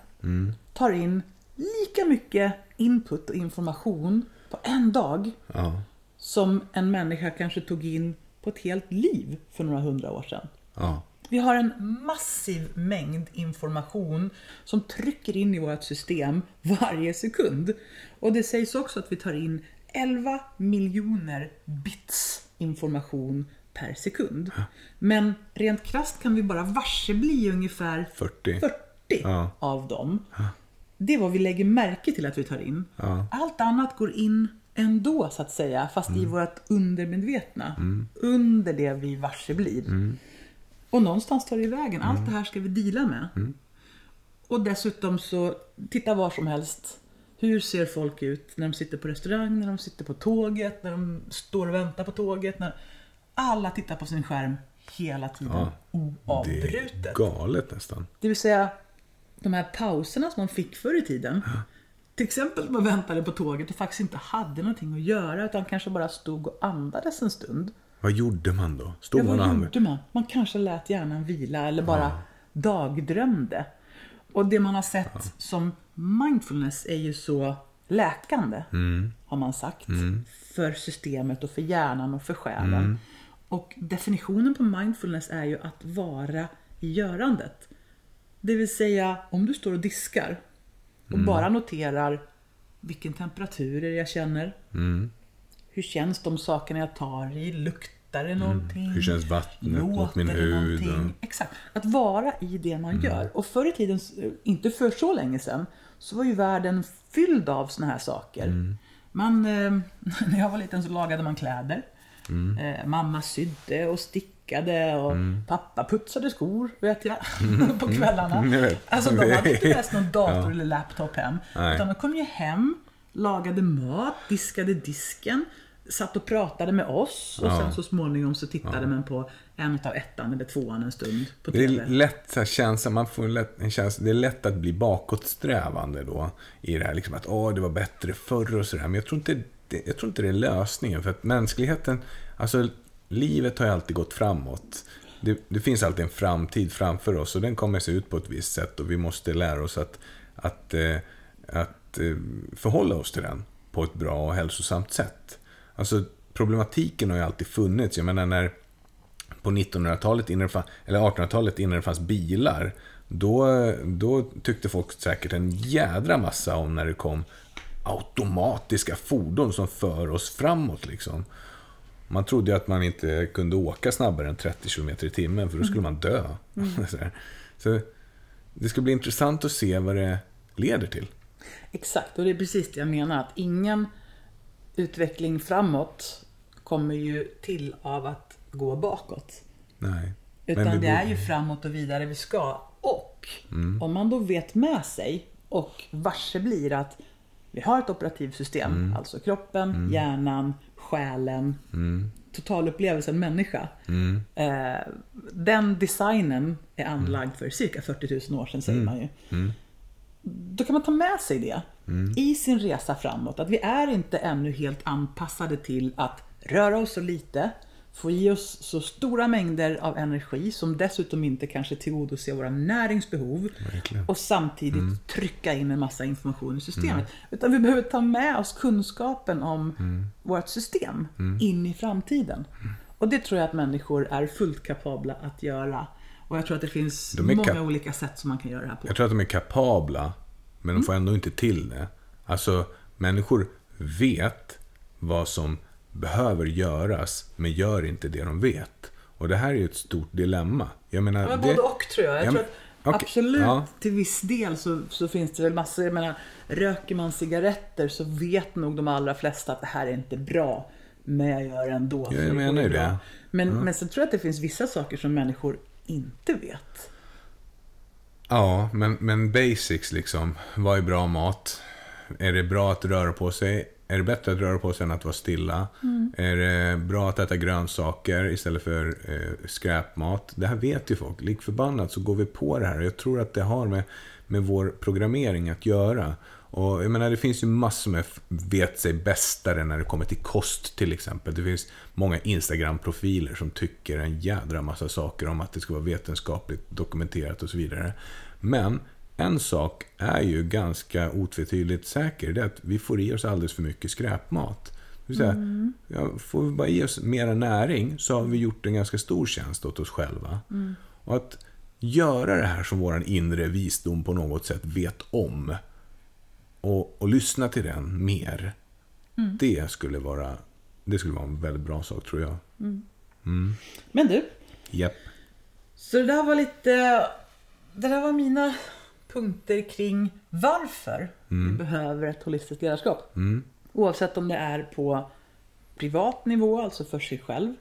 tar 0.73 0.91
in 0.91 1.21
lika 1.55 2.05
mycket 2.05 2.53
input 2.77 3.29
och 3.29 3.35
information 3.35 4.25
på 4.49 4.59
en 4.63 4.91
dag 4.91 5.31
ja, 5.53 5.81
som 6.17 6.61
en 6.73 6.91
människa 6.91 7.29
kanske 7.29 7.61
tog 7.61 7.85
in 7.85 8.15
på 8.41 8.49
ett 8.49 8.59
helt 8.59 8.91
liv 8.91 9.37
för 9.51 9.63
några 9.63 9.79
hundra 9.79 10.11
år 10.11 10.23
sedan. 10.23 10.47
ja, 10.73 11.01
Vi 11.29 11.37
har 11.37 11.55
en 11.55 11.71
massiv 12.05 12.69
mängd 12.73 13.27
information 13.33 14.29
som 14.63 14.81
trycker 14.81 15.37
in 15.37 15.55
i 15.55 15.59
vårt 15.59 15.83
system 15.83 16.41
varje 16.81 17.13
sekund. 17.13 17.73
Och 18.19 18.33
det 18.33 18.43
sägs 18.43 18.75
också 18.75 18.99
att 18.99 19.11
vi 19.11 19.15
tar 19.15 19.33
in 19.33 19.65
11 19.93 20.39
miljoner 20.57 21.51
bits 21.65 22.47
information 22.57 23.45
per 23.73 23.93
sekund. 23.93 24.51
Men 24.99 25.33
rent 25.53 25.83
krasst 25.83 26.21
kan 26.23 26.35
vi 26.35 26.43
bara 26.43 26.63
varsebli 26.63 27.49
ungefär 27.51 28.09
40. 28.15 28.59
40 28.59 28.73
Ja. 29.07 29.51
av 29.59 29.87
dem. 29.87 30.25
Det 30.97 31.13
är 31.13 31.17
vad 31.17 31.31
vi 31.31 31.39
lägger 31.39 31.65
märke 31.65 32.11
till 32.11 32.25
att 32.25 32.37
vi 32.37 32.43
tar 32.43 32.57
in. 32.59 32.85
Ja. 32.95 33.27
Allt 33.31 33.61
annat 33.61 33.97
går 33.97 34.11
in 34.11 34.47
ändå 34.75 35.29
så 35.29 35.41
att 35.41 35.51
säga, 35.51 35.89
fast 35.93 36.09
i 36.17 36.25
vårt 36.25 36.55
undermedvetna. 36.69 37.75
Under 38.15 38.73
det 38.73 38.93
vi 38.93 39.15
varse 39.15 39.53
blir. 39.53 39.83
Och 40.89 41.01
någonstans 41.01 41.45
tar 41.45 41.57
det 41.57 41.63
i 41.63 41.67
vägen. 41.67 42.01
Allt 42.01 42.25
det 42.25 42.31
här 42.31 42.43
ska 42.43 42.59
vi 42.59 42.69
dela 42.69 43.05
med. 43.07 43.53
Och 44.47 44.61
dessutom 44.63 45.19
så, 45.19 45.55
titta 45.89 46.13
var 46.13 46.29
som 46.29 46.47
helst. 46.47 46.99
Hur 47.37 47.59
ser 47.59 47.85
folk 47.85 48.21
ut 48.23 48.57
när 48.57 48.67
de 48.67 48.73
sitter 48.73 48.97
på 48.97 49.07
restaurang, 49.07 49.59
när 49.59 49.67
de 49.67 49.77
sitter 49.77 50.05
på 50.05 50.13
tåget, 50.13 50.83
när 50.83 50.91
de 50.91 51.21
står 51.29 51.67
och 51.67 51.73
väntar 51.73 52.03
på 52.03 52.11
tåget. 52.11 52.59
När... 52.59 52.75
Alla 53.33 53.71
tittar 53.71 53.95
på 53.95 54.05
sin 54.05 54.23
skärm 54.23 54.55
hela 54.97 55.29
tiden, 55.29 55.53
Ja. 55.55 55.71
Det 55.91 55.97
oavbrutet. 56.31 57.05
är 57.05 57.13
galet 57.13 57.71
nästan. 57.71 58.07
Det 58.19 58.27
vill 58.27 58.37
säga, 58.37 58.69
de 59.39 59.53
här 59.53 59.63
pauserna 59.63 60.31
som 60.31 60.41
man 60.41 60.47
fick 60.47 60.75
förr 60.75 60.97
i 60.97 61.01
tiden. 61.01 61.41
Till 62.15 62.23
exempel 62.25 62.65
när 62.65 62.71
man 62.71 62.83
väntade 62.83 63.23
på 63.23 63.31
tåget 63.31 63.69
och 63.69 63.75
faktiskt 63.75 63.99
inte 63.99 64.17
hade 64.17 64.61
någonting 64.61 64.93
att 64.93 65.01
göra 65.01 65.45
utan 65.45 65.65
kanske 65.65 65.89
bara 65.89 66.09
stod 66.09 66.47
och 66.47 66.57
andades 66.61 67.21
en 67.21 67.31
stund. 67.31 67.71
Vad 68.01 68.11
gjorde 68.11 68.53
man 68.53 68.77
då? 68.77 68.93
Stod 69.01 69.19
Ja, 69.21 69.23
man 69.23 69.37
vad 69.37 69.57
gjorde 69.63 69.79
man? 69.79 69.97
Man 70.11 70.23
kanske 70.23 70.57
lät 70.57 70.89
hjärnan 70.89 71.23
vila 71.23 71.67
eller 71.67 71.83
bara 71.83 72.11
dagdrömde. 72.53 73.65
Och 74.33 74.45
det 74.45 74.59
man 74.59 74.75
har 74.75 74.81
sett 74.81 75.33
som 75.37 75.71
mindfulness 75.93 76.85
är 76.89 76.95
ju 76.95 77.13
så 77.13 77.55
läkande, 77.87 78.63
Mm. 78.73 79.11
har 79.25 79.37
man 79.37 79.53
sagt. 79.53 79.85
För 80.55 80.71
systemet 80.73 81.43
och 81.43 81.49
för 81.49 81.61
hjärnan 81.61 82.13
och 82.13 82.23
för 82.23 82.33
själen. 82.33 82.73
Mm. 82.73 82.97
Och 83.47 83.73
definitionen 83.77 84.53
på 84.55 84.63
mindfulness 84.63 85.29
är 85.29 85.43
ju 85.43 85.59
att 85.61 85.85
vara 85.85 86.47
i 86.79 86.91
görandet. 86.93 87.67
Det 88.41 88.55
vill 88.55 88.75
säga, 88.75 89.17
om 89.29 89.45
du 89.45 89.53
står 89.53 89.73
och 89.73 89.79
diskar 89.79 90.39
och 91.07 91.13
Mm. 91.13 91.25
bara 91.25 91.49
noterar 91.49 92.21
vilken 92.79 93.13
temperatur 93.13 93.83
jag 93.83 94.09
känner? 94.09 94.55
Mm. 95.79 95.85
Hur 95.85 95.91
känns 95.91 96.19
de 96.23 96.37
sakerna 96.37 96.79
jag 96.79 96.95
tar 96.95 97.37
i? 97.37 97.51
Luktar 97.53 98.23
det 98.23 98.35
någonting? 98.35 98.81
Mm. 98.83 98.93
Hur 98.93 99.01
känns 99.01 99.25
vattnet 99.25 99.83
mot 99.83 100.15
min 100.15 100.29
hud? 100.29 100.81
någonting? 100.81 101.13
Exakt. 101.21 101.51
Att 101.73 101.85
vara 101.85 102.33
i 102.41 102.57
det 102.57 102.77
man 102.77 102.91
Mm. 102.91 103.03
gör. 103.05 103.29
Och 103.33 103.45
förr 103.45 103.65
i 103.65 103.71
tiden, 103.71 103.99
inte 104.43 104.69
för 104.69 104.91
så 104.91 105.13
länge 105.13 105.39
sedan, 105.39 105.65
så 105.99 106.15
var 106.15 106.23
ju 106.23 106.35
världen 106.35 106.83
fylld 107.11 107.49
av 107.49 107.67
såna 107.67 107.87
här 107.87 107.97
saker. 107.97 108.43
Mm. 108.43 108.77
Man, 109.11 109.45
eh, 109.45 109.71
när 110.27 110.39
jag 110.39 110.49
var 110.49 110.57
liten 110.57 110.83
så 110.83 110.89
lagade 110.89 111.23
man 111.23 111.35
kläder. 111.35 111.81
Mm. 112.29 112.57
Eh, 112.57 112.85
mamma 112.85 113.21
sydde 113.21 113.85
och 113.87 113.99
stickade 113.99 114.95
och 114.95 115.15
pappa 115.47 115.83
putsade 115.83 116.29
skor, 116.29 116.69
vet 116.79 117.05
jag, 117.05 117.17
på 117.79 117.87
kvällarna. 117.87 118.37
Mm. 118.37 118.75
Alltså 118.89 119.09
de 119.15 119.35
hade 119.35 119.51
inte 119.53 119.67
mest 119.75 119.93
någon 119.93 120.11
dator 120.11 120.51
eller 120.51 120.65
laptop 120.65 121.15
hem. 121.15 121.37
Nej. 121.55 121.75
Utan 121.75 121.87
de 121.87 121.95
kom 121.95 122.15
ju 122.15 122.23
hem, 122.23 122.75
lagade 123.13 123.61
mat, 123.61 124.13
diskade 124.29 124.73
disken, 124.73 125.45
satt 125.89 126.15
och 126.17 126.25
pratade 126.25 126.71
med 126.71 126.85
oss 126.87 127.39
och 127.41 127.47
Ja. 127.47 127.59
sen 127.59 127.73
så 127.73 127.83
småningom 127.83 128.35
så 128.35 128.47
tittade 128.47 128.87
man 128.87 129.03
på 129.03 129.29
en 129.55 129.75
utav 129.75 129.95
ettan 129.95 130.33
eller 130.33 130.45
tvåan 130.45 130.83
en 130.83 130.91
stund 130.91 131.25
på 131.43 131.51
Det 131.51 131.67
TV. 131.67 131.83
är 131.83 131.87
lätt 131.87 132.23
så 132.31 132.39
här, 132.39 132.45
känsla, 132.45 132.91
man 132.91 133.07
får 133.07 133.23
en 133.25 133.33
lätt, 133.33 133.61
en 133.61 133.71
känsla, 133.71 134.03
det 134.03 134.09
är 134.09 134.13
lätt 134.13 134.45
att 134.45 134.53
bli 134.55 134.73
bakåtsträvande 134.73 136.03
då. 136.03 136.31
I 136.61 136.77
det 136.77 136.85
här 136.85 136.93
liksom 136.93 137.13
att 137.13 137.27
åh, 137.27 137.53
det 137.53 137.61
var 137.61 137.69
bättre 137.69 138.13
förr 138.13 138.55
och 138.55 138.65
sådär. 138.65 138.83
Men 138.83 138.93
jag 138.95 139.05
tror, 139.05 139.17
inte, 139.19 139.41
det, 139.67 139.81
jag 139.87 139.97
tror 139.97 140.07
inte 140.09 140.21
det 140.21 140.27
är 140.27 140.33
lösningen. 140.33 141.03
För 141.03 141.09
att 141.09 141.23
mänskligheten, 141.23 142.01
alltså 142.37 142.67
livet 143.07 143.59
har 143.59 143.65
ju 143.65 143.71
alltid 143.71 143.95
gått 143.95 144.13
framåt. 144.13 144.85
Det, 145.21 145.39
det 145.49 145.59
finns 145.59 145.83
alltid 145.83 146.03
en 146.05 146.09
framtid 146.11 146.71
framför 146.71 147.15
oss 147.17 147.35
och 147.35 147.41
den 147.41 147.55
kommer 147.55 147.79
se 147.79 147.91
ut 147.91 148.09
på 148.09 148.17
ett 148.17 148.29
visst 148.29 148.51
sätt 148.51 148.79
och 148.79 148.91
vi 148.91 148.97
måste 148.97 149.33
lära 149.33 149.63
oss 149.63 149.77
att, 149.77 149.99
att, 150.35 150.73
eh, 150.73 150.95
att 151.47 151.99
eh, 151.99 152.15
förhålla 152.55 152.95
oss 152.95 153.11
till 153.11 153.23
den 153.23 153.43
på 153.71 153.83
ett 153.83 153.93
bra 153.93 154.25
och 154.27 154.33
hälsosamt 154.33 154.93
sätt. 154.93 155.38
Alltså 155.79 156.03
problematiken 156.33 157.09
har 157.09 157.17
ju 157.17 157.23
alltid 157.23 157.47
funnits. 157.47 157.97
Jag 157.97 158.05
menar 158.05 158.25
när 158.25 158.51
på 159.41 159.51
1900-talet, 159.51 160.29
innan 160.29 160.47
det 160.47 160.49
fann, 160.49 160.63
eller 160.85 160.99
1800-talet 160.99 161.59
innan 161.59 161.75
det 161.75 161.81
fanns 161.81 161.99
bilar, 161.99 162.73
då, 163.07 163.73
då 163.83 164.31
tyckte 164.43 164.69
folk 164.69 164.91
säkert 164.91 165.33
en 165.33 165.49
jädra 165.51 166.17
massa 166.17 166.55
om 166.55 166.75
när 166.75 166.85
det 166.85 166.93
kom 166.93 167.23
automatiska 167.83 168.95
fordon 168.95 169.53
som 169.53 169.67
för 169.67 170.09
oss 170.09 170.29
framåt. 170.29 170.85
Liksom. 170.85 171.25
Man 172.07 172.25
trodde 172.25 172.51
ju 172.51 172.57
att 172.57 172.67
man 172.67 172.83
inte 172.83 173.25
kunde 173.33 173.55
åka 173.55 173.91
snabbare 173.91 174.29
än 174.29 174.35
30 174.35 174.69
km 174.69 174.89
i 174.89 175.09
timmen 175.09 175.49
för 175.49 175.57
då 175.57 175.63
skulle 175.63 175.81
man 175.81 175.95
dö. 175.95 176.23
Här. 176.99 177.11
Så 177.57 177.79
det 178.53 178.69
ska 178.69 178.81
bli 178.81 178.91
intressant 178.91 179.45
att 179.45 179.51
se 179.51 179.79
vad 179.79 179.95
det 179.95 180.17
leder 180.55 180.87
till. 180.87 181.07
Exakt, 181.71 182.19
och 182.19 182.23
det 182.23 182.29
är 182.29 182.35
precis 182.35 182.71
det 182.71 182.79
jag 182.79 182.87
menar. 182.87 183.19
Att 183.19 183.31
ingen 183.35 183.85
utveckling 184.79 185.39
framåt 185.39 186.25
kommer 186.63 186.95
ju 186.95 187.23
till 187.41 187.75
av 187.81 188.05
att 188.05 188.37
gå 188.51 188.75
bakåt. 188.75 189.41
Nej. 189.77 190.13
Utan 190.45 190.81
det 190.81 190.87
är 190.87 191.05
ju 191.05 191.17
framåt 191.17 191.65
och 191.65 191.75
vidare 191.75 192.05
vi 192.05 192.15
ska. 192.15 192.61
Och 192.81 193.27
Mm. 193.51 193.81
om 193.81 193.93
man 193.93 194.09
då 194.09 194.19
vet 194.19 194.55
med 194.55 194.85
sig 194.85 195.27
och 195.49 195.83
varse 195.91 196.39
blir 196.39 196.73
att 196.73 196.97
Vi 197.51 197.61
har 197.61 197.79
ett 197.79 197.89
operativsystem, 197.89 198.71
Mm. 198.71 198.95
alltså 198.95 199.19
kroppen, 199.19 199.89
hjärnan, 199.91 200.53
själen, 200.75 201.55
Mm. 201.73 202.11
totalupplevelsen 202.33 203.19
människa. 203.19 203.67
Eh, 204.35 204.87
den 205.33 205.79
designen 205.79 206.57
är 206.75 206.85
anlagd 206.85 207.35
för 207.35 207.49
cirka 207.49 207.81
40 207.81 208.31
000 208.31 208.39
år 208.41 208.45
sedan 208.45 208.61
säger 208.61 208.83
man 208.83 208.97
ju. 208.97 209.07
Då 210.35 210.63
kan 210.63 210.73
man 210.73 210.83
ta 210.83 210.91
med 210.91 211.19
sig 211.19 211.39
det 211.39 211.61
i 212.15 212.35
sin 212.35 212.59
resa 212.59 212.95
framåt. 212.95 213.39
Att 213.39 213.49
vi 213.49 213.57
är 213.57 213.87
inte 213.87 214.17
ännu 214.17 214.51
helt 214.51 214.79
anpassade 214.83 215.57
till 215.57 215.93
att 215.95 216.23
röra 216.39 216.77
oss 216.77 216.93
så 216.93 217.01
lite, 217.01 217.51
få 217.93 218.11
i 218.11 218.29
oss 218.29 218.57
så 218.61 218.81
stora 218.81 219.27
mängder 219.27 219.75
av 219.81 219.97
energi 219.97 220.51
som 220.51 220.77
dessutom 220.77 221.23
inte 221.23 221.47
kanske 221.47 221.75
tillgodoser 221.75 222.33
våra 222.33 222.49
näringsbehov 222.49 223.49
Verkligen. 223.73 224.05
och 224.05 224.17
samtidigt 224.17 225.07
trycka 225.07 225.53
in 225.53 225.71
en 225.71 225.79
massa 225.79 226.05
information 226.05 226.57
i 226.57 226.61
systemet. 226.61 227.11
Utan 227.31 227.51
vi 227.51 227.59
behöver 227.59 227.81
ta 227.81 228.01
med 228.01 228.37
oss 228.37 228.53
kunskapen 228.53 229.43
om 229.43 229.75
vårt 230.23 230.47
system 230.47 231.07
in 231.39 231.65
i 231.65 231.73
framtiden. 231.73 232.45
Och 232.97 233.09
det 233.09 233.19
tror 233.19 233.39
jag 233.39 233.47
att 233.47 233.53
människor 233.53 234.07
är 234.11 234.27
fullt 234.27 234.63
kapabla 234.63 235.13
att 235.21 235.43
göra. 235.43 235.87
Och 236.29 236.37
jag 236.37 236.45
tror 236.45 236.55
att 236.55 236.61
det 236.61 236.67
finns 236.67 237.11
De 237.11 237.35
många 237.35 237.61
olika 237.61 237.93
sätt 237.93 238.19
som 238.19 238.27
man 238.29 238.37
kan 238.37 238.51
göra 238.51 238.61
det 238.61 238.67
här 238.67 238.75
på. 238.75 238.87
Jag 238.87 238.95
tror 238.95 239.05
att 239.05 239.11
de 239.11 239.19
är 239.19 239.23
kapabla, 239.25 240.13
men 240.61 240.75
de 240.75 240.83
får 240.83 240.93
ändå 240.93 241.13
inte 241.13 241.31
till 241.31 241.69
det. 241.69 241.87
Alltså, 242.25 242.65
människor 242.97 243.47
vet 243.77 244.57
vad 244.99 245.27
som 245.27 245.57
behöver 245.91 246.45
göras, 246.45 247.29
men 247.35 247.51
gör 247.51 247.85
inte 247.85 248.07
det 248.07 248.23
de 248.23 248.39
vet. 248.41 248.91
Och 249.17 249.27
det 249.27 249.35
här 249.35 249.49
är 249.49 249.53
ju 249.53 249.65
ett 249.65 249.75
stort 249.75 250.07
dilemma. 250.11 250.69
Jag 250.89 251.03
menar, 251.03 251.21
Ja, 251.21 251.27
men 251.27 251.41
det... 251.41 251.47
både 251.47 251.61
och 251.61 251.79
tror 251.95 252.07
jag. 252.07 252.15
Jag 252.15 252.25
Ja, 252.25 252.31
tror 252.31 252.33
men- 252.33 252.43
att 252.83 252.95
okej, 252.95 253.05
absolut 253.07 253.41
ja. 253.41 253.65
till 253.79 253.91
viss 253.91 254.21
del 254.21 254.57
så, 254.57 254.81
så 254.89 255.07
finns 255.07 255.31
det 255.31 255.43
väl 255.43 255.53
massor. 255.53 255.85
Jag 255.85 255.93
menar, 255.93 256.15
röker 256.47 256.95
man 256.95 257.11
cigaretter 257.11 257.87
så 257.87 258.03
vet 258.03 258.55
nog 258.55 258.75
de 258.75 258.87
allra 258.87 259.13
flesta 259.15 259.51
att 259.51 259.61
det 259.61 259.67
här 259.67 259.87
är 259.87 259.93
inte 259.93 260.17
bra. 260.17 260.71
Men 261.03 261.27
jag 261.27 261.43
gör 261.47 261.65
det 261.69 261.75
ändå. 261.75 262.07
Ja, 262.11 262.17
jag 262.17 262.25
det 262.27 262.33
menar 262.33 262.61
ju 262.61 262.69
det. 262.69 262.95
Men, 263.31 263.49
men 263.49 263.73
så 263.73 263.87
tror 263.87 264.01
jag 264.01 264.05
att 264.05 264.11
det 264.11 264.19
finns 264.19 264.39
vissa 264.39 264.67
saker 264.67 264.97
som 264.97 265.13
människor 265.13 265.57
inte 265.89 266.33
vet. 266.33 266.91
Ja, 268.29 268.69
men, 268.73 268.97
men 268.99 269.31
basics 269.31 269.91
liksom. 269.91 270.35
Vad 270.55 270.77
är 270.77 270.81
bra 270.81 271.07
mat? 271.07 271.61
Är 272.19 272.33
det 272.33 272.43
bra 272.43 272.71
att 272.71 272.85
röra 272.85 273.13
på 273.13 273.31
sig? 273.31 273.69
Är 273.87 273.97
det 273.97 274.03
bättre 274.03 274.31
att 274.31 274.37
röra 274.37 274.59
på 274.59 274.73
sig 274.73 274.83
än 274.83 274.91
att 274.91 275.05
vara 275.05 275.13
stilla? 275.13 275.67
Är 276.17 276.35
det 276.35 276.77
bra 276.77 277.09
att 277.09 277.19
äta 277.19 277.37
grönsaker 277.37 278.25
istället 278.25 278.63
för 278.63 278.87
eh, 278.87 279.47
skräpmat? 279.47 280.33
Det 280.35 280.47
här 280.47 280.55
vet 280.55 280.89
ju 280.89 280.95
folk. 280.95 281.21
Lik 281.21 281.41
förbannat 281.41 281.91
så 281.91 282.01
går 282.01 282.15
vi 282.15 282.25
på 282.25 282.59
det 282.59 282.65
här. 282.65 282.81
Jag 282.81 282.97
tror 282.97 283.19
att 283.21 283.33
det 283.33 283.43
har 283.43 283.67
med, 283.67 283.83
med 284.27 284.43
vår 284.43 284.73
programmering 284.79 285.49
att 285.49 285.65
göra. 285.65 286.15
Och 286.51 286.83
jag 286.83 286.91
menar, 286.91 287.09
det 287.09 287.17
finns 287.17 287.43
ju 287.43 287.47
massor 287.47 287.91
med 287.91 288.03
vet 288.27 288.79
sig 288.79 288.93
bästare 288.93 289.63
när 289.63 289.77
det 289.77 289.83
kommer 289.83 290.05
till 290.05 290.17
kost 290.17 290.75
till 290.75 290.93
exempel. 290.93 291.33
Det 291.33 291.43
finns 291.43 291.67
många 291.93 292.19
Instagram-profiler 292.19 293.35
som 293.35 293.49
tycker 293.49 293.97
en 293.97 294.19
jädra 294.19 294.61
massa 294.61 294.89
saker 294.89 295.27
om 295.27 295.41
att 295.41 295.53
det 295.53 295.59
ska 295.59 295.73
vara 295.73 295.83
vetenskapligt 295.83 296.69
dokumenterat 296.69 297.43
och 297.43 297.49
så 297.49 297.57
vidare. 297.57 297.93
Men 298.39 298.79
en 299.17 299.39
sak 299.39 299.85
är 299.97 300.21
ju 300.21 300.43
ganska 300.43 301.11
otvetydigt 301.11 301.87
säker. 301.87 302.33
Det 302.33 302.41
är 302.41 302.45
att 302.45 302.59
vi 302.61 302.79
får 302.79 302.99
i 302.99 303.13
oss 303.13 303.25
alldeles 303.25 303.53
för 303.53 303.61
mycket 303.61 303.91
skräpmat. 303.91 304.65
Det 304.73 305.13
vill 305.13 305.17
säga, 305.17 305.35
ja, 305.87 306.17
får 306.17 306.43
vi 306.43 306.51
bara 306.51 306.67
i 306.67 306.83
oss 306.83 306.99
mera 306.99 307.33
näring 307.33 307.99
så 307.99 308.19
har 308.19 308.23
vi 308.23 308.37
gjort 308.37 308.65
en 308.65 308.73
ganska 308.73 308.97
stor 308.97 309.25
tjänst 309.25 309.65
åt 309.65 309.79
oss 309.79 309.89
själva. 309.89 310.39
Och 311.03 311.15
att 311.15 311.45
göra 311.79 312.35
det 312.35 312.47
här 312.47 312.63
som 312.63 312.79
vår 312.79 313.03
inre 313.05 313.47
visdom 313.47 314.03
på 314.03 314.13
något 314.13 314.45
sätt 314.45 314.61
vet 314.63 315.01
om 315.11 315.55
och, 316.61 317.01
och 317.01 317.09
lyssna 317.09 317.47
till 317.49 317.63
den 317.63 318.05
mer. 318.05 318.53
Det, 319.39 319.71
skulle 319.71 319.99
vara, 319.99 320.37
det 320.85 320.99
skulle 320.99 321.13
vara 321.13 321.23
en 321.25 321.41
väldigt 321.41 321.63
bra 321.63 321.83
sak 321.83 322.05
tror 322.05 322.21
jag. 322.21 322.35
Men 323.91 324.07
du, 324.07 324.29
Japp. 324.69 324.93
så 325.75 325.97
det 325.97 326.03
där 326.05 326.23
var 326.23 326.35
lite... 326.35 327.05
Det 327.73 327.87
där 327.87 328.01
var 328.01 328.11
mina 328.11 328.55
punkter 329.13 329.69
kring 329.69 330.11
varför 330.29 331.09
vi 331.27 331.51
behöver 331.51 332.07
ett 332.07 332.23
holistiskt 332.23 332.61
ledarskap. 332.61 333.15
Oavsett 333.73 334.17
om 334.17 334.27
det 334.27 334.35
är 334.35 334.63
på 334.63 335.11
privat 335.77 336.25
nivå, 336.25 336.61
alltså 336.61 336.85
för 336.85 336.99
sig 336.99 337.19
själv. 337.19 337.53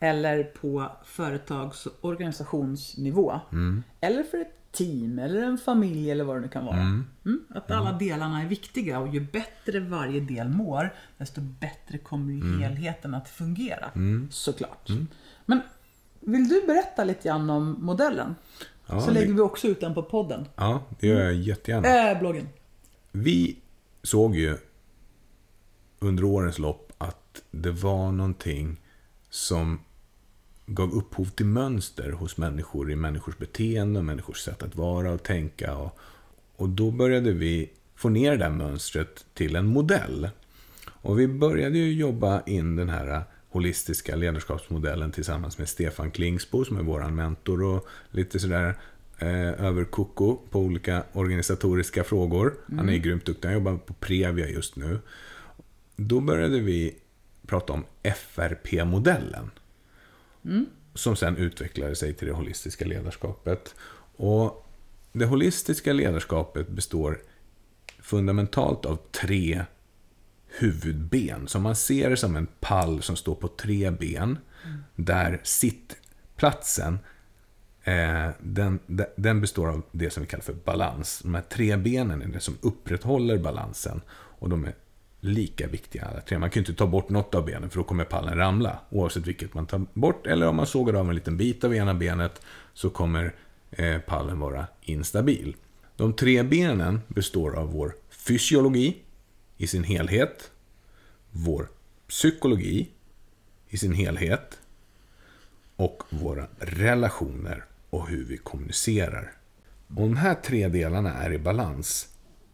Eller 0.00 0.44
på 0.44 0.90
företags 1.04 1.86
och 1.86 1.92
organisationsnivå. 2.00 3.40
Eller 4.00 4.22
för 4.22 4.38
ett 4.38 4.56
team 4.74 5.18
eller 5.18 5.42
en 5.42 5.58
familj 5.58 6.10
eller 6.10 6.24
vad 6.24 6.36
det 6.36 6.40
nu 6.40 6.48
kan 6.48 6.64
vara. 6.64 6.76
Mm. 6.80 7.04
Att 7.54 7.70
alla 7.70 7.92
delarna 7.92 8.42
är 8.42 8.46
viktiga 8.48 8.98
och 8.98 9.14
ju 9.14 9.20
bättre 9.20 9.80
varje 9.80 10.20
del 10.20 10.48
mår, 10.48 10.94
desto 11.18 11.40
bättre 11.40 11.98
kommer 11.98 12.32
ju 12.32 12.58
helheten 12.62 13.14
att 13.14 13.28
fungera. 13.28 13.90
Såklart. 14.30 14.88
Men 15.46 15.60
vill 16.20 16.48
du 16.48 16.62
berätta 16.66 17.04
lite 17.04 17.28
grann 17.28 17.50
om 17.50 17.76
modellen? 17.80 18.34
Ja, 18.86 19.00
Så 19.00 19.06
det- 19.06 19.12
lägger 19.20 19.32
vi 19.34 19.40
också 19.40 19.66
ut 19.68 19.80
den 19.80 19.94
på 19.94 20.02
podden. 20.02 20.46
Ja, 20.56 20.82
det 21.00 21.06
gör 21.06 21.20
jag 21.24 21.34
jättegärna. 21.34 22.10
Äh, 22.10 22.18
bloggen. 22.18 22.48
Vi 23.12 23.56
såg 24.02 24.36
ju 24.36 24.56
under 25.98 26.24
årens 26.24 26.58
lopp 26.58 26.92
att 26.98 27.42
det 27.50 27.70
var 27.70 28.12
någonting 28.12 28.80
som 29.30 29.80
gav 30.66 30.94
upphov 30.94 31.24
till 31.24 31.46
mönster 31.46 32.10
hos 32.10 32.36
människor 32.36 32.90
i 32.90 32.96
människors 32.96 33.38
beteende 33.38 33.98
och 33.98 34.04
människors 34.04 34.38
sätt 34.38 34.62
att 34.62 34.76
vara 34.76 35.12
och 35.12 35.22
tänka. 35.22 35.76
Och, 35.76 35.98
och 36.56 36.68
då 36.68 36.90
började 36.90 37.32
vi 37.32 37.70
få 37.96 38.08
ner 38.08 38.30
det 38.30 38.36
där 38.36 38.50
mönstret 38.50 39.24
till 39.34 39.56
en 39.56 39.66
modell. 39.66 40.28
Och 40.86 41.20
vi 41.20 41.28
började 41.28 41.78
ju 41.78 41.92
jobba 41.92 42.42
in 42.46 42.76
den 42.76 42.88
här 42.88 43.24
holistiska 43.48 44.16
ledarskapsmodellen 44.16 45.12
tillsammans 45.12 45.58
med 45.58 45.68
Stefan 45.68 46.10
Klingsbo 46.10 46.64
som 46.64 46.76
är 46.76 46.82
vår 46.82 47.10
mentor 47.10 47.62
och 47.62 47.86
lite 48.10 48.38
sådär 48.38 48.76
eh, 49.18 49.64
över 49.64 49.84
koko 49.84 50.38
på 50.50 50.60
olika 50.60 51.04
organisatoriska 51.12 52.04
frågor. 52.04 52.54
Han 52.76 52.88
är 52.88 52.96
grymt 52.96 53.24
duktig, 53.24 53.48
han 53.48 53.54
jobbar 53.54 53.76
på 53.76 53.94
Previa 53.94 54.48
just 54.48 54.76
nu. 54.76 54.98
Då 55.96 56.20
började 56.20 56.60
vi 56.60 56.94
prata 57.46 57.72
om 57.72 57.84
FRP-modellen. 58.02 59.50
Som 60.94 61.16
sen 61.16 61.36
utvecklade 61.36 61.96
sig 61.96 62.14
till 62.14 62.28
det 62.28 62.34
holistiska 62.34 62.84
ledarskapet. 62.84 63.74
Och 64.16 64.66
det 65.12 65.24
holistiska 65.24 65.92
ledarskapet 65.92 66.68
består 66.68 67.18
fundamentalt 67.98 68.86
av 68.86 68.98
tre 69.10 69.64
huvudben. 70.58 71.48
Så 71.48 71.60
man 71.60 71.76
ser 71.76 72.10
det 72.10 72.16
som 72.16 72.36
en 72.36 72.46
pall 72.60 73.02
som 73.02 73.16
står 73.16 73.34
på 73.34 73.48
tre 73.48 73.90
ben. 73.90 74.38
Där 74.96 75.40
sittplatsen, 75.42 76.98
eh, 77.84 78.28
den, 78.40 78.78
den 79.16 79.40
består 79.40 79.68
av 79.68 79.82
det 79.92 80.10
som 80.10 80.22
vi 80.22 80.26
kallar 80.26 80.44
för 80.44 80.52
balans. 80.52 81.20
De 81.22 81.34
här 81.34 81.42
tre 81.42 81.76
benen 81.76 82.22
är 82.22 82.26
det 82.26 82.40
som 82.40 82.58
upprätthåller 82.60 83.38
balansen. 83.38 84.00
Och 84.10 84.48
de 84.48 84.64
är 84.64 84.74
lika 85.24 85.66
viktiga 85.66 86.04
alla 86.04 86.20
tre. 86.20 86.38
Man 86.38 86.50
kan 86.50 86.62
ju 86.62 86.66
inte 86.68 86.78
ta 86.78 86.86
bort 86.86 87.08
något 87.08 87.34
av 87.34 87.44
benen 87.44 87.70
för 87.70 87.78
då 87.78 87.84
kommer 87.84 88.04
pallen 88.04 88.38
ramla. 88.38 88.78
Oavsett 88.90 89.26
vilket 89.26 89.54
man 89.54 89.66
tar 89.66 89.86
bort. 89.92 90.26
Eller 90.26 90.48
om 90.48 90.56
man 90.56 90.66
sågar 90.66 90.94
av 90.94 91.08
en 91.08 91.14
liten 91.14 91.36
bit 91.36 91.64
av 91.64 91.74
ena 91.74 91.94
benet 91.94 92.42
så 92.72 92.90
kommer 92.90 93.34
eh, 93.70 93.98
pallen 93.98 94.38
vara 94.38 94.66
instabil. 94.82 95.56
De 95.96 96.12
tre 96.12 96.42
benen 96.42 97.00
består 97.08 97.56
av 97.56 97.72
vår 97.72 97.96
fysiologi 98.10 98.96
i 99.56 99.66
sin 99.66 99.84
helhet. 99.84 100.50
Vår 101.30 101.68
psykologi 102.08 102.88
i 103.68 103.78
sin 103.78 103.92
helhet. 103.92 104.58
Och 105.76 106.02
våra 106.10 106.46
relationer 106.58 107.64
och 107.90 108.08
hur 108.08 108.24
vi 108.24 108.36
kommunicerar. 108.36 109.32
Om 109.88 109.96
de 109.96 110.16
här 110.16 110.34
tre 110.34 110.68
delarna 110.68 111.14
är 111.14 111.32
i 111.32 111.38
balans, 111.38 112.08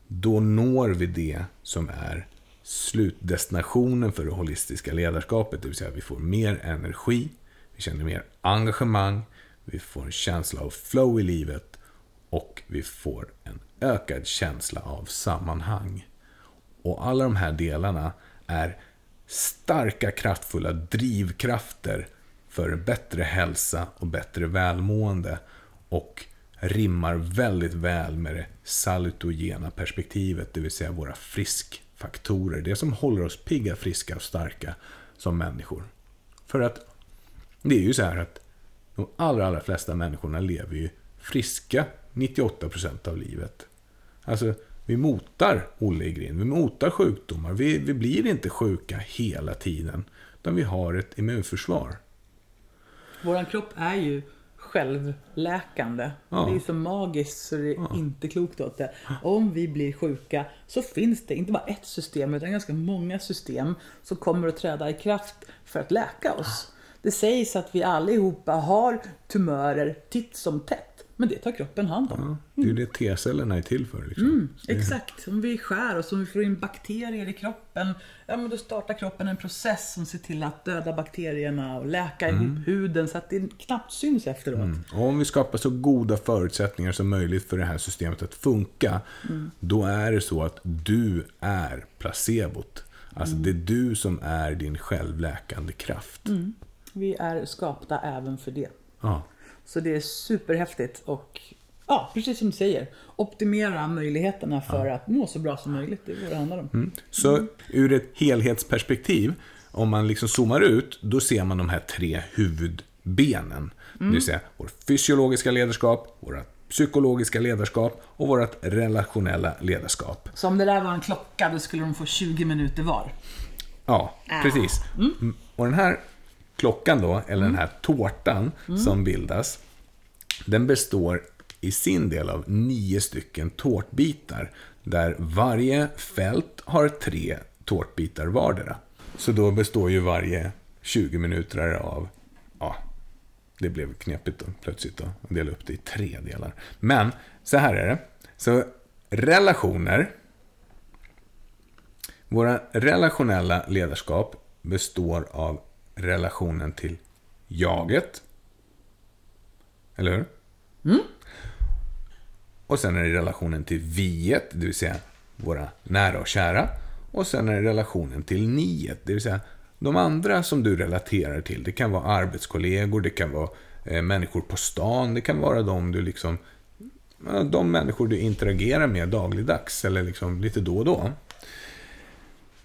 då 0.07 0.41
når 0.41 0.89
vi 0.89 1.07
det 1.07 1.45
som 1.63 1.89
är 1.89 2.27
slutdestinationen 2.71 4.13
för 4.13 4.25
det 4.25 4.31
holistiska 4.31 4.93
ledarskapet. 4.93 5.63
Det 5.63 5.69
vill 5.69 5.77
säga 5.77 5.91
vi 5.91 6.01
får 6.01 6.19
mer 6.19 6.61
energi, 6.63 7.29
vi 7.77 7.83
känner 7.83 8.05
mer 8.05 8.25
engagemang, 8.41 9.23
vi 9.65 9.79
får 9.79 10.05
en 10.05 10.13
känsla 10.13 10.61
av 10.61 10.71
flow 10.71 11.21
i 11.21 11.23
livet 11.23 11.79
och 12.31 12.63
vi 12.67 12.83
får 12.83 13.29
en 13.45 13.61
ökad 13.81 14.27
känsla 14.27 14.81
av 14.81 15.05
sammanhang. 15.05 16.09
Och 16.83 17.07
alla 17.07 17.25
de 17.25 17.37
här 17.37 17.53
delarna 17.53 18.13
är 18.47 18.79
starka, 19.27 20.11
kraftfulla 20.11 20.73
drivkrafter 20.73 22.09
för 22.49 22.77
bättre 22.77 23.23
hälsa 23.23 23.87
och 23.97 24.07
bättre 24.07 24.47
välmående. 24.47 25.39
Och 25.89 26.25
rimmar 26.53 27.15
väldigt 27.15 27.75
väl 27.75 28.19
med 28.19 28.35
det 28.35 28.47
salutogena 28.65 29.71
perspektivet, 29.71 30.55
det 30.55 30.61
vill 30.61 30.71
säga 30.71 30.91
våra 30.91 31.15
frisk 31.15 31.83
faktorer. 32.01 32.61
Det 32.61 32.77
som 32.77 32.93
håller 32.93 33.25
oss 33.25 33.45
pigga, 33.45 33.77
friska 33.77 34.17
och 34.17 34.23
starka 34.23 34.75
som 35.17 35.39
människor. 35.39 35.85
För 36.47 36.61
att 36.61 36.87
det 37.63 37.75
är 37.75 37.81
ju 37.81 37.95
så 37.95 38.03
här 38.03 38.17
att 38.17 38.41
de 38.95 39.09
allra, 39.17 39.47
allra 39.47 39.61
flesta 39.61 39.95
människorna 39.95 40.41
lever 40.41 40.77
ju 40.77 40.89
friska 41.19 41.85
98% 42.13 43.09
av 43.09 43.17
livet. 43.17 43.67
Alltså, 44.23 44.55
vi 44.87 44.97
motar 44.97 45.67
Olle 45.79 46.05
i 46.05 46.13
grind. 46.13 46.39
Vi 46.39 46.45
motar 46.45 46.91
sjukdomar. 46.91 47.53
Vi, 47.53 47.79
vi 47.79 47.95
blir 47.95 48.27
inte 48.27 48.51
sjuka 48.51 48.99
hela 48.99 49.55
tiden. 49.55 50.05
Utan 50.41 50.55
vi 50.55 50.63
har 50.63 50.95
ett 50.95 51.19
immunförsvar. 51.19 51.97
Vår 53.23 53.45
kropp 53.51 53.73
är 53.77 53.95
ju 53.95 54.23
självläkande. 54.71 56.11
Ja. 56.29 56.49
Det 56.51 56.57
är 56.57 56.61
så 56.61 56.73
magiskt 56.73 57.49
så 57.49 57.57
det 57.57 57.71
är 57.71 57.97
inte 57.97 58.29
klokt 58.29 58.61
åt 58.61 58.79
det. 58.79 58.91
Om 59.23 59.53
vi 59.53 59.69
blir 59.69 59.93
sjuka 59.93 60.45
så 60.67 60.83
finns 60.83 61.27
det 61.27 61.35
inte 61.35 61.53
bara 61.53 61.65
ett 61.67 61.87
system 61.87 62.35
utan 62.35 62.51
ganska 62.51 62.73
många 62.73 63.19
system 63.19 63.75
som 64.03 64.17
kommer 64.17 64.49
att 64.49 64.57
träda 64.57 64.91
i 64.91 64.93
kraft 64.93 65.35
för 65.65 65.81
att 65.81 65.91
läka 65.91 66.35
oss. 66.35 66.73
Det 67.03 67.11
sägs 67.11 67.57
att 67.57 67.75
vi 67.75 67.83
allihopa 67.83 68.53
har 68.53 69.03
tumörer 69.29 69.97
titt 70.11 70.37
som 70.37 70.61
tätt. 70.61 70.90
Men 71.21 71.29
det 71.29 71.39
tar 71.39 71.57
kroppen 71.57 71.87
hand 71.87 72.13
om. 72.13 72.39
Det 72.55 72.63
är 72.63 72.67
ju 72.67 72.73
det 72.73 72.87
T-cellerna 72.87 73.57
är 73.57 73.63
till 73.63 73.87
för. 73.87 74.05
Liksom. 74.05 74.25
Mm, 74.25 74.49
exakt. 74.69 75.29
Om 75.29 75.41
vi 75.41 75.59
skär 75.59 75.99
oss, 75.99 76.13
om 76.13 76.21
vi 76.21 76.27
får 76.27 76.43
in 76.43 76.59
bakterier 76.59 77.29
i 77.29 77.33
kroppen, 77.33 77.95
ja 78.27 78.37
men 78.37 78.51
då 78.51 78.57
startar 78.57 78.99
kroppen 78.99 79.29
en 79.29 79.37
process 79.37 79.95
som 79.95 80.07
ser 80.07 80.19
till 80.19 80.43
att 80.43 80.65
döda 80.65 80.93
bakterierna 80.93 81.79
och 81.79 81.87
läka 81.87 82.29
ihop 82.29 82.67
huden 82.67 83.09
så 83.09 83.19
att 83.19 83.31
det 83.31 83.59
knappt 83.59 83.93
syns 83.93 84.27
efteråt. 84.27 84.77
Och 84.93 85.03
om 85.03 85.19
vi 85.19 85.25
skapar 85.25 85.59
så 85.59 85.71
goda 85.71 86.17
förutsättningar 86.17 86.93
som 86.93 87.09
möjligt 87.09 87.49
för 87.49 87.59
det 87.59 87.65
här 87.65 87.79
systemet 87.79 88.23
att 88.23 88.35
funka, 88.35 89.01
då 89.61 89.85
är 89.85 90.13
det 90.13 90.21
så 90.21 90.43
att 90.43 90.59
du 90.63 91.27
är 91.41 91.85
placebot. 91.99 92.85
Alltså 93.15 93.37
det 93.37 93.51
är 93.51 93.55
du 93.55 93.95
som 93.95 94.21
är 94.23 94.55
din 94.55 94.79
självläkande 94.79 95.73
kraft. 95.73 96.29
Vi 96.93 97.15
är 97.15 97.45
skapta 97.45 97.99
även 97.99 98.39
för 98.39 98.51
det. 98.51 98.69
Ja. 99.01 99.23
Så 99.73 99.81
det 99.81 99.97
är 99.97 100.01
superhäftigt 100.01 101.03
och 101.05 101.41
ja, 101.87 102.11
precis 102.15 102.39
som 102.39 102.51
du 102.51 102.57
säger, 102.57 102.87
optimera 103.17 103.89
möjligheterna 103.89 104.61
för 104.61 104.87
att 104.87 105.09
må 105.09 105.27
så 105.27 105.39
bra 105.39 105.57
som 105.57 105.73
möjligt. 105.73 106.01
Det 106.07 106.13
är 106.13 106.17
vad 106.23 106.31
det 106.31 106.37
handlar 106.37 106.59
om. 106.59 106.91
Så 107.11 107.47
ur 107.69 107.93
ett 107.93 108.11
helhetsperspektiv, 108.15 109.35
om 109.71 109.89
man 109.89 110.09
liksom 110.09 110.29
zoomar 110.29 110.61
ut, 110.61 110.99
då 111.03 111.21
ser 111.21 111.45
man 111.45 111.59
de 111.59 111.69
här 111.69 111.79
tre 111.79 112.23
huvudbenen. 112.35 113.71
Det 113.99 114.05
vill 114.05 114.23
säga 114.23 114.41
vårt 114.57 114.85
fysiologiska 114.89 115.51
ledarskap, 115.51 116.17
vårt 116.21 116.69
psykologiska 116.69 117.41
ledarskap 117.41 118.03
och 118.05 118.29
vårt 118.29 118.57
relationella 118.61 119.55
ledarskap. 119.61 120.29
Så 120.35 120.49
om 120.49 120.59
det 120.59 120.65
där 120.65 120.85
var 120.85 120.95
en 120.95 121.01
klocka, 121.01 121.49
då 121.53 121.59
skulle 121.59 121.83
de 121.83 121.95
få 121.95 122.05
20 122.05 122.45
minuter 122.45 122.83
var. 122.83 123.13
Ja, 123.87 124.15
precis. 124.43 124.81
Mm. 124.99 125.35
Och 125.57 125.65
den 125.65 125.75
här 125.75 126.01
klockan 126.61 127.01
då, 127.01 127.23
eller 127.27 127.43
den 127.43 127.57
här 127.57 127.71
tårtan 127.81 128.53
som 128.85 129.05
bildas, 129.05 129.59
den 130.47 130.67
består 130.67 131.23
i 131.61 131.73
sin 131.73 132.09
del 132.09 132.31
av 132.31 132.45
nio 132.51 133.01
stycken 133.01 133.51
tårtbitar. 133.51 134.51
Där 134.83 135.15
varje 135.19 135.89
fält 135.97 136.63
har 136.65 136.89
tre 136.89 137.39
tårtbitar 137.65 138.27
vardera. 138.27 138.77
Så 139.17 139.33
då 139.33 139.51
består 139.51 139.91
ju 139.91 140.01
varje 140.01 140.53
20 140.83 141.19
minuter 141.19 141.73
av, 141.73 142.09
ja, 142.59 142.77
det 143.59 143.69
blev 143.69 143.95
knepigt 143.95 144.39
då, 144.39 144.47
plötsligt 144.63 144.97
då, 144.97 145.05
att 145.05 145.35
dela 145.35 145.51
upp 145.51 145.67
det 145.67 145.73
i 145.73 145.77
tre 145.77 146.19
delar. 146.23 146.55
Men, 146.81 147.13
så 147.45 147.57
här 147.57 147.75
är 147.75 147.87
det. 147.87 147.99
Så 148.37 148.65
relationer, 149.11 150.11
våra 152.29 152.61
relationella 152.73 153.65
ledarskap 153.69 154.37
består 154.63 155.27
av 155.31 155.61
relationen 156.01 156.73
till 156.73 156.97
jaget. 157.49 158.23
Eller 159.97 160.13
hur? 160.13 160.25
Och 162.67 162.79
sen 162.79 162.97
är 162.97 163.03
det 163.03 163.13
relationen 163.13 163.65
till 163.65 163.79
viet, 163.79 164.51
det 164.53 164.67
vill 164.67 164.75
säga 164.75 164.97
våra 165.37 165.69
nära 165.83 166.21
och 166.21 166.27
kära. 166.27 166.69
Och 167.13 167.27
sen 167.27 167.49
är 167.49 167.53
det 167.53 167.69
relationen 167.69 168.23
till 168.23 168.49
niet, 168.49 168.99
det 169.03 169.13
vill 169.13 169.23
säga 169.23 169.41
de 169.79 169.97
andra 169.97 170.43
som 170.43 170.63
du 170.63 170.77
relaterar 170.77 171.41
till. 171.41 171.63
Det 171.63 171.73
kan 171.73 171.91
vara 171.91 172.05
arbetskollegor, 172.05 173.01
det 173.01 173.11
kan 173.11 173.33
vara 173.33 173.49
eh, 173.85 174.03
människor 174.03 174.41
på 174.41 174.57
stan, 174.57 175.15
det 175.15 175.21
kan 175.21 175.41
vara 175.41 175.63
de 175.63 175.93
du 175.93 176.03
liksom 176.03 176.39
de 177.45 177.71
människor 177.71 178.09
du 178.09 178.19
interagerar 178.19 178.87
med 178.87 179.09
dagligdags 179.09 179.85
eller 179.85 180.03
liksom 180.03 180.41
lite 180.41 180.61
då 180.61 180.79
och 180.79 180.85
då. 180.85 181.13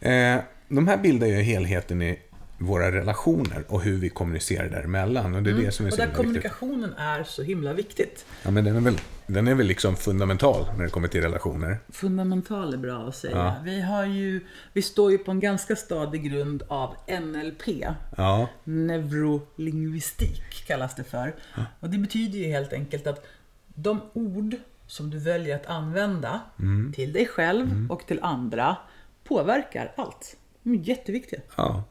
Eh, 0.07 0.37
de 0.67 0.87
här 0.87 0.97
bildar 0.97 1.27
ju 1.27 1.41
helheten 1.41 2.01
i 2.01 2.19
våra 2.57 2.91
relationer 2.91 3.63
och 3.67 3.81
hur 3.81 3.97
vi 3.97 4.09
kommunicerar 4.09 4.69
däremellan. 4.69 5.35
Och 5.35 5.43
det 5.43 5.49
är 5.49 5.53
det 5.53 5.71
som 5.71 5.85
är 5.85 5.89
Och 5.89 5.93
så 5.93 6.01
där 6.01 6.07
himla 6.07 6.21
viktigt. 6.21 6.51
kommunikationen 6.51 6.93
är 6.93 7.23
så 7.23 7.43
himla 7.43 7.73
viktigt. 7.73 8.25
Ja, 8.43 8.51
men 8.51 8.63
den 8.65 8.75
är, 8.75 8.79
väl, 8.81 8.97
den 9.27 9.47
är 9.47 9.55
väl 9.55 9.67
liksom 9.67 9.95
fundamental 9.95 10.65
när 10.77 10.83
det 10.83 10.89
kommer 10.89 11.07
till 11.07 11.21
relationer. 11.21 11.77
Fundamental 11.89 12.73
är 12.73 12.77
bra 12.77 13.07
att 13.07 13.15
säga. 13.15 13.37
Ja. 13.37 13.55
Vi, 13.63 13.81
har 13.81 14.05
ju, 14.05 14.41
vi 14.73 14.81
står 14.81 15.11
ju 15.11 15.17
på 15.17 15.31
en 15.31 15.39
ganska 15.39 15.75
stadig 15.75 16.31
grund 16.31 16.63
av 16.67 16.95
NLP. 17.21 17.67
Ja, 18.17 18.49
Neurolingvistik 18.63 20.65
kallas 20.67 20.95
det 20.95 21.03
för. 21.03 21.35
Och 21.79 21.89
det 21.89 21.97
betyder 21.97 22.39
ju 22.39 22.45
helt 22.45 22.73
enkelt 22.73 23.07
att 23.07 23.25
de 23.67 24.01
ord 24.13 24.55
som 24.87 25.09
du 25.09 25.19
väljer 25.19 25.55
att 25.55 25.65
använda 25.65 26.39
till 26.95 27.13
dig 27.13 27.25
själv 27.25 27.87
och 27.89 28.07
till 28.07 28.19
andra 28.21 28.77
påverkar 29.23 29.91
allt. 29.97 30.35
De 30.63 30.73
är 30.73 30.77
jätteviktiga. 30.77 31.39
ja. 31.57 31.83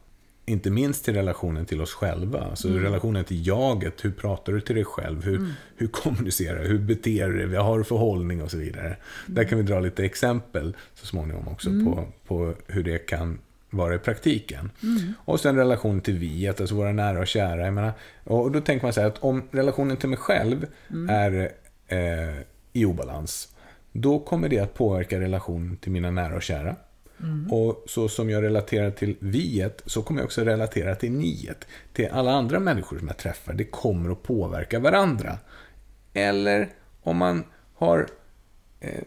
Inte 0.46 0.70
minst 0.70 1.04
till 1.04 1.14
relationen 1.14 1.66
till 1.66 1.80
oss 1.80 1.92
själva. 1.92 2.40
Alltså 2.40 2.68
relationen 2.68 3.24
till 3.24 3.46
jaget. 3.46 4.04
Hur 4.04 4.10
pratar 4.12 4.52
du 4.52 4.60
till 4.60 4.74
dig 4.74 4.84
själv? 4.84 5.24
Hur, 5.24 5.54
hur 5.76 5.86
kommunicerar 5.86 6.62
du? 6.62 6.68
Hur 6.68 6.78
beter 6.78 7.28
du 7.28 7.36
dig? 7.36 7.46
Vad 7.46 7.64
har 7.64 7.78
du 7.78 7.84
för 7.84 7.96
hållning? 7.96 8.42
Och 8.42 8.50
så 8.50 8.56
vidare. 8.56 8.96
Där 9.26 9.44
kan 9.44 9.58
vi 9.58 9.64
dra 9.64 9.80
lite 9.80 10.04
exempel 10.04 10.76
så 10.94 11.06
småningom 11.06 11.48
också 11.48 11.70
på, 11.70 12.08
på 12.26 12.54
hur 12.66 12.82
det 12.82 12.98
kan 12.98 13.38
vara 13.70 13.94
i 13.94 13.98
praktiken. 13.98 14.70
Och 15.24 15.40
sen 15.40 15.56
relationen 15.56 16.00
till 16.00 16.18
viet, 16.18 16.60
alltså 16.60 16.74
våra 16.74 16.92
nära 16.92 17.20
och 17.20 17.26
kära. 17.26 17.70
Menar, 17.70 17.92
och 18.24 18.50
då 18.52 18.60
tänker 18.60 18.86
man 18.86 18.92
så 18.92 19.00
här 19.00 19.08
att 19.08 19.18
om 19.18 19.42
relationen 19.50 19.96
till 19.96 20.08
mig 20.08 20.18
själv 20.18 20.66
är 21.08 21.50
eh, 21.88 22.38
i 22.72 22.84
obalans, 22.84 23.48
då 23.92 24.18
kommer 24.18 24.48
det 24.48 24.58
att 24.58 24.74
påverka 24.74 25.20
relationen 25.20 25.76
till 25.76 25.92
mina 25.92 26.10
nära 26.10 26.36
och 26.36 26.42
kära. 26.42 26.76
Och 27.50 27.84
så 27.86 28.08
som 28.08 28.30
jag 28.30 28.42
relaterar 28.42 28.90
till 28.90 29.16
viet, 29.18 29.82
så 29.86 30.02
kommer 30.02 30.20
jag 30.20 30.26
också 30.26 30.44
relatera 30.44 30.94
till 30.94 31.12
niet. 31.12 31.66
Till 31.92 32.08
alla 32.12 32.32
andra 32.32 32.60
människor 32.60 32.98
som 32.98 33.08
jag 33.08 33.16
träffar. 33.16 33.52
Det 33.52 33.64
kommer 33.64 34.10
att 34.10 34.22
påverka 34.22 34.78
varandra. 34.78 35.38
Eller 36.12 36.68
om 37.02 37.16
man 37.16 37.44
har 37.74 38.06
eh, 38.80 39.02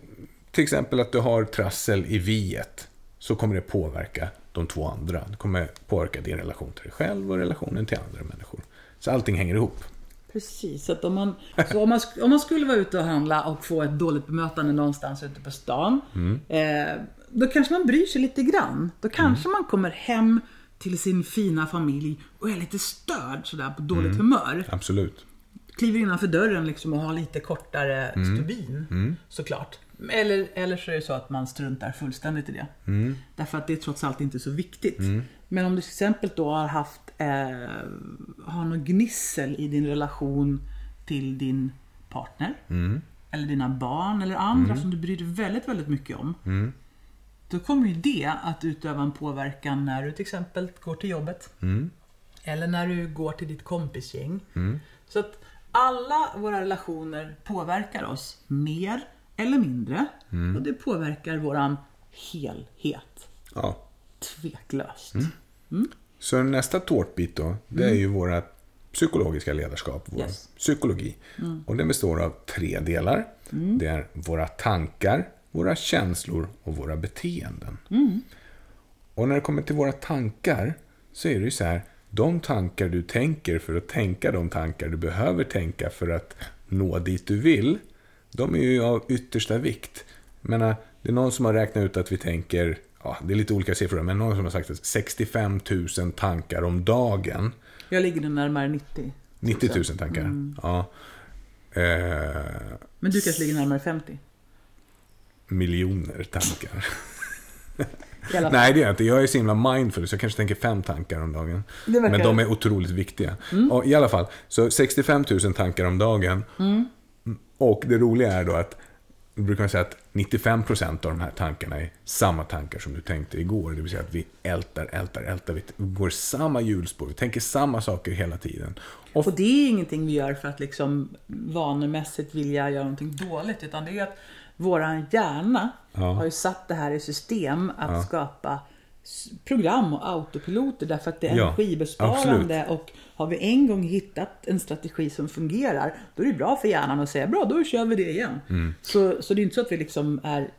till 0.51 0.63
exempel 0.63 0.99
att 0.99 1.11
du 1.11 1.19
har 1.19 1.43
trassel 1.43 2.05
i 2.05 2.17
viet, 2.17 2.87
så 3.19 3.35
kommer 3.35 3.55
det 3.55 3.61
påverka 3.61 4.27
de 4.51 4.67
två 4.67 4.87
andra. 4.87 5.23
Det 5.29 5.37
kommer 5.37 5.67
påverka 5.87 6.21
din 6.21 6.37
relation 6.37 6.71
till 6.71 6.83
dig 6.83 6.91
själv 6.91 7.31
och 7.31 7.37
relationen 7.37 7.85
till 7.85 7.97
andra 8.09 8.23
människor. 8.23 8.59
Så 8.99 9.11
allting 9.11 9.35
hänger 9.35 9.55
ihop. 9.55 9.83
Precis, 10.31 10.89
att 10.89 11.03
om, 11.03 11.13
man, 11.13 11.35
så 11.71 11.81
om, 11.81 11.89
man, 11.89 11.99
om 12.21 12.29
man 12.29 12.39
skulle 12.39 12.65
vara 12.65 12.77
ute 12.77 12.97
och 12.97 13.03
handla 13.03 13.43
och 13.43 13.65
få 13.65 13.83
ett 13.83 13.91
dåligt 13.91 14.27
bemötande 14.27 14.73
någonstans 14.73 15.23
ute 15.23 15.41
på 15.41 15.51
stan. 15.51 16.01
Eh, 16.47 17.01
då 17.29 17.47
kanske 17.47 17.73
man 17.73 17.87
bryr 17.87 18.05
sig 18.05 18.21
lite 18.21 18.43
grann. 18.43 18.91
Då 19.01 19.09
kanske 19.09 19.49
man 19.49 19.63
kommer 19.63 19.89
hem 19.89 20.41
till 20.77 20.99
sin 20.99 21.23
fina 21.23 21.67
familj 21.67 22.19
och 22.39 22.49
är 22.49 22.55
lite 22.55 22.79
störd 22.79 23.47
sådär 23.47 23.69
på 23.69 23.81
dåligt 23.81 24.15
humör. 24.17 24.65
Absolut. 24.69 25.25
Kliver 25.77 25.99
innanför 25.99 26.27
dörren 26.27 26.65
liksom 26.65 26.93
och 26.93 26.99
har 26.99 27.13
lite 27.13 27.39
kortare 27.39 28.11
stubin. 28.35 28.85
Såklart. 29.29 29.79
Eller, 30.09 30.47
eller 30.53 30.77
så 30.77 30.91
är 30.91 30.95
det 30.95 31.01
så 31.01 31.13
att 31.13 31.29
man 31.29 31.47
struntar 31.47 31.91
fullständigt 31.91 32.49
i 32.49 32.51
det. 32.51 32.67
Därför 33.35 33.57
att 33.57 33.67
det 33.67 33.73
är 33.73 33.77
trots 33.77 34.03
allt 34.03 34.21
inte 34.21 34.39
så 34.39 34.51
viktigt. 34.51 34.99
Men 35.47 35.65
om 35.65 35.75
du 35.75 35.81
till 35.81 35.89
exempel 35.89 36.29
då 36.35 36.49
har 36.49 36.67
haft 36.67 37.01
eh, 37.17 37.27
har 38.45 38.65
något 38.65 38.79
gnissel 38.87 39.55
i 39.59 39.67
din 39.67 39.85
relation 39.87 40.61
till 41.05 41.37
din 41.37 41.71
partner. 42.09 42.53
Eller 43.31 43.47
dina 43.47 43.69
barn 43.69 44.21
eller 44.21 44.35
andra 44.35 44.75
som 44.81 44.91
du 44.91 44.97
bryr 44.97 45.17
dig 45.17 45.27
väldigt, 45.27 45.67
väldigt 45.67 45.87
mycket 45.87 46.17
om. 46.17 46.35
Då 47.49 47.59
kommer 47.59 47.87
ju 47.87 47.93
det 47.93 48.33
att 48.43 48.63
utöva 48.65 49.01
en 49.01 49.11
påverkan 49.11 49.85
när 49.85 50.03
du 50.03 50.11
till 50.11 50.21
exempel 50.21 50.71
går 50.81 50.95
till 50.95 51.09
jobbet. 51.09 51.49
Eller 52.43 52.67
när 52.67 52.87
du 52.87 53.07
går 53.07 53.31
till 53.31 53.47
ditt 53.47 53.63
kompisgäng. 53.63 54.39
Så 55.07 55.19
att 55.19 55.31
alla 55.71 56.29
våra 56.37 56.61
relationer 56.61 57.35
påverkar 57.43 58.03
oss 58.03 58.37
mer 58.47 59.01
eller 59.37 59.57
mindre. 59.59 60.05
Och 60.55 60.61
det 60.61 60.73
påverkar 60.73 61.37
våran 61.37 61.77
helhet. 62.33 63.29
Ja. 63.55 63.77
Tveklöst. 64.19 65.13
Så 66.19 66.43
nästa 66.43 66.79
tårtbit 66.79 67.35
då, 67.35 67.55
det 67.67 67.83
är 67.83 67.93
ju 67.93 68.07
våra 68.07 68.43
psykologiska 68.93 69.53
ledarskap, 69.53 70.03
vår 70.05 70.19
Yes. 70.19 70.49
psykologi. 70.57 71.15
Och 71.65 71.75
den 71.77 71.87
består 71.87 72.21
av 72.23 72.33
tre 72.55 72.79
delar. 72.79 73.27
Det 73.49 73.85
är 73.85 74.07
våra 74.13 74.47
tankar, 74.47 75.27
våra 75.57 75.75
känslor 75.75 76.47
och 76.63 76.75
våra 76.75 76.97
beteenden. 76.97 77.77
Och 79.13 79.27
när 79.27 79.35
det 79.35 79.41
kommer 79.41 79.61
till 79.61 79.75
våra 79.75 79.91
tankar 79.91 80.73
så 81.13 81.27
är 81.27 81.39
det 81.39 81.45
ju 81.45 81.51
så 81.51 81.63
här, 81.63 81.83
de 82.09 82.39
tankar 82.39 82.89
du 82.89 83.01
tänker 83.01 83.59
för 83.59 83.75
att 83.75 83.87
tänka 83.87 84.31
de 84.31 84.49
tankar 84.49 84.89
du 84.89 84.97
behöver 84.97 85.43
tänka 85.43 85.89
för 85.89 86.09
att 86.09 86.35
nå 86.67 86.99
dit 86.99 87.27
du 87.27 87.39
vill, 87.39 87.77
de 88.31 88.55
är 88.55 88.59
ju 88.59 88.83
av 88.83 89.03
yttersta 89.09 89.57
vikt. 89.57 90.05
Jag 90.41 90.49
menar, 90.49 90.75
det 91.01 91.09
är 91.09 91.13
någon 91.13 91.31
som 91.31 91.45
har 91.45 91.53
räknat 91.53 91.83
ut 91.83 91.97
att 91.97 92.11
vi 92.11 92.17
tänker, 92.17 92.77
ja, 93.03 93.17
det 93.23 93.33
är 93.33 93.37
lite 93.37 93.53
olika 93.53 93.75
siffror, 93.75 94.03
men 94.03 94.17
någon 94.17 94.35
som 94.35 94.43
har 94.43 94.51
sagt 94.51 94.69
att 94.69 94.85
65 94.85 95.59
000 95.97 96.11
tankar 96.11 96.61
om 96.61 96.85
dagen. 96.85 97.51
Jag 97.89 98.01
ligger 98.01 98.21
nog 98.21 98.31
närmare 98.31 98.67
90. 98.67 99.13
90 99.39 99.69
000 99.75 99.83
tankar. 99.85 100.21
Mm. 100.21 100.55
Ja. 100.63 100.91
Eh, 101.71 101.81
Men 102.99 103.11
du 103.11 103.21
kanske 103.21 103.41
ligger 103.43 103.53
närmare 103.53 103.79
50? 103.79 104.17
Miljoner 105.47 106.23
tankar. 106.23 106.85
Nej, 108.51 108.73
det 108.73 108.79
är 108.79 108.83
jag 108.83 108.89
inte. 108.89 109.03
Jag 109.03 109.23
är 109.23 109.27
så 109.27 109.37
himla 109.37 109.53
mindful, 109.53 110.07
så 110.07 110.13
jag 110.13 110.21
kanske 110.21 110.37
tänker 110.37 110.55
fem 110.55 110.83
tankar 110.83 111.21
om 111.21 111.33
dagen. 111.33 111.63
Men 111.85 112.19
de 112.19 112.39
är 112.39 112.51
otroligt 112.51 112.91
viktiga. 112.91 113.37
Mm. 113.51 113.71
Och 113.71 113.85
I 113.85 113.95
alla 113.95 114.09
fall, 114.09 114.25
så 114.47 114.71
65 114.71 115.25
000 115.29 115.53
tankar 115.53 115.85
om 115.85 115.97
dagen. 115.97 116.43
Mm. 116.59 116.85
Och 117.57 117.83
det 117.87 117.97
roliga 117.97 118.31
är 118.33 118.43
då 118.45 118.53
att, 118.53 118.77
då 119.35 119.41
brukar 119.41 119.63
man 119.63 119.69
säga 119.69 119.81
att 119.81 119.97
95% 120.13 120.89
av 120.89 120.97
de 120.99 121.19
här 121.19 121.31
tankarna 121.31 121.79
är 121.81 121.91
samma 122.05 122.43
tankar 122.43 122.79
som 122.79 122.93
du 122.93 123.01
tänkte 123.01 123.39
igår. 123.39 123.71
Det 123.71 123.81
vill 123.81 123.91
säga 123.91 124.01
att 124.01 124.15
vi 124.15 124.25
ältar, 124.43 124.89
ältar, 124.91 125.23
ältar. 125.23 125.53
Vi 125.53 125.63
går 125.77 126.09
samma 126.09 126.61
hjulspår. 126.61 127.07
Vi 127.07 127.13
tänker 127.13 127.39
samma 127.39 127.81
saker 127.81 128.11
hela 128.11 128.37
tiden. 128.37 128.79
Och 129.13 129.27
Och 129.27 129.33
det 129.33 129.43
är 129.43 129.69
ingenting 129.69 130.05
vi 130.05 130.11
gör 130.11 130.33
för 130.33 130.47
att 130.47 130.59
liksom 130.59 131.09
vanemässigt 131.27 132.35
vilja 132.35 132.69
göra 132.69 132.83
någonting 132.83 133.15
dåligt. 133.15 133.63
Utan 133.63 133.85
det 133.85 133.99
är 133.99 134.03
att 134.03 134.17
våran 134.57 135.05
hjärna 135.11 135.69
Ja. 135.93 136.13
har 136.13 136.25
ju 136.25 136.31
satt 136.31 136.67
det 136.67 136.73
här 136.73 136.91
i 136.91 136.99
system 136.99 137.71
att 137.77 138.05
skapa 138.07 138.59
s- 139.03 139.27
program 139.45 139.93
och 139.93 140.09
autopiloter 140.09 140.85
därför 140.85 141.09
att 141.09 141.21
det 141.21 141.27
är 141.27 141.35
Ja, 141.37 141.47
energibesparande 141.47 142.65
och 142.69 142.91
har 143.15 143.27
vi 143.27 143.37
en 143.37 143.67
gång 143.67 143.83
hittat 143.83 144.29
en 144.47 144.59
strategi 144.59 145.09
som 145.09 145.29
fungerar 145.29 145.93
då 146.15 146.23
är 146.23 146.27
det 146.27 146.33
bra 146.33 146.55
för 146.55 146.67
hjärnan 146.67 146.99
att 146.99 147.09
säga 147.09 147.27
bra 147.27 147.45
då 147.45 147.63
kör 147.63 147.85
vi 147.85 147.95
det 147.95 148.09
igen. 148.09 148.39
Mm. 148.49 148.75
Så, 148.81 149.21
så 149.21 149.33
det 149.33 149.41
är 149.41 149.43
inte 149.43 149.55
så 149.55 149.61
att 149.61 149.71
vi 149.71 149.77
liksom 149.77 150.19
är 150.23 150.49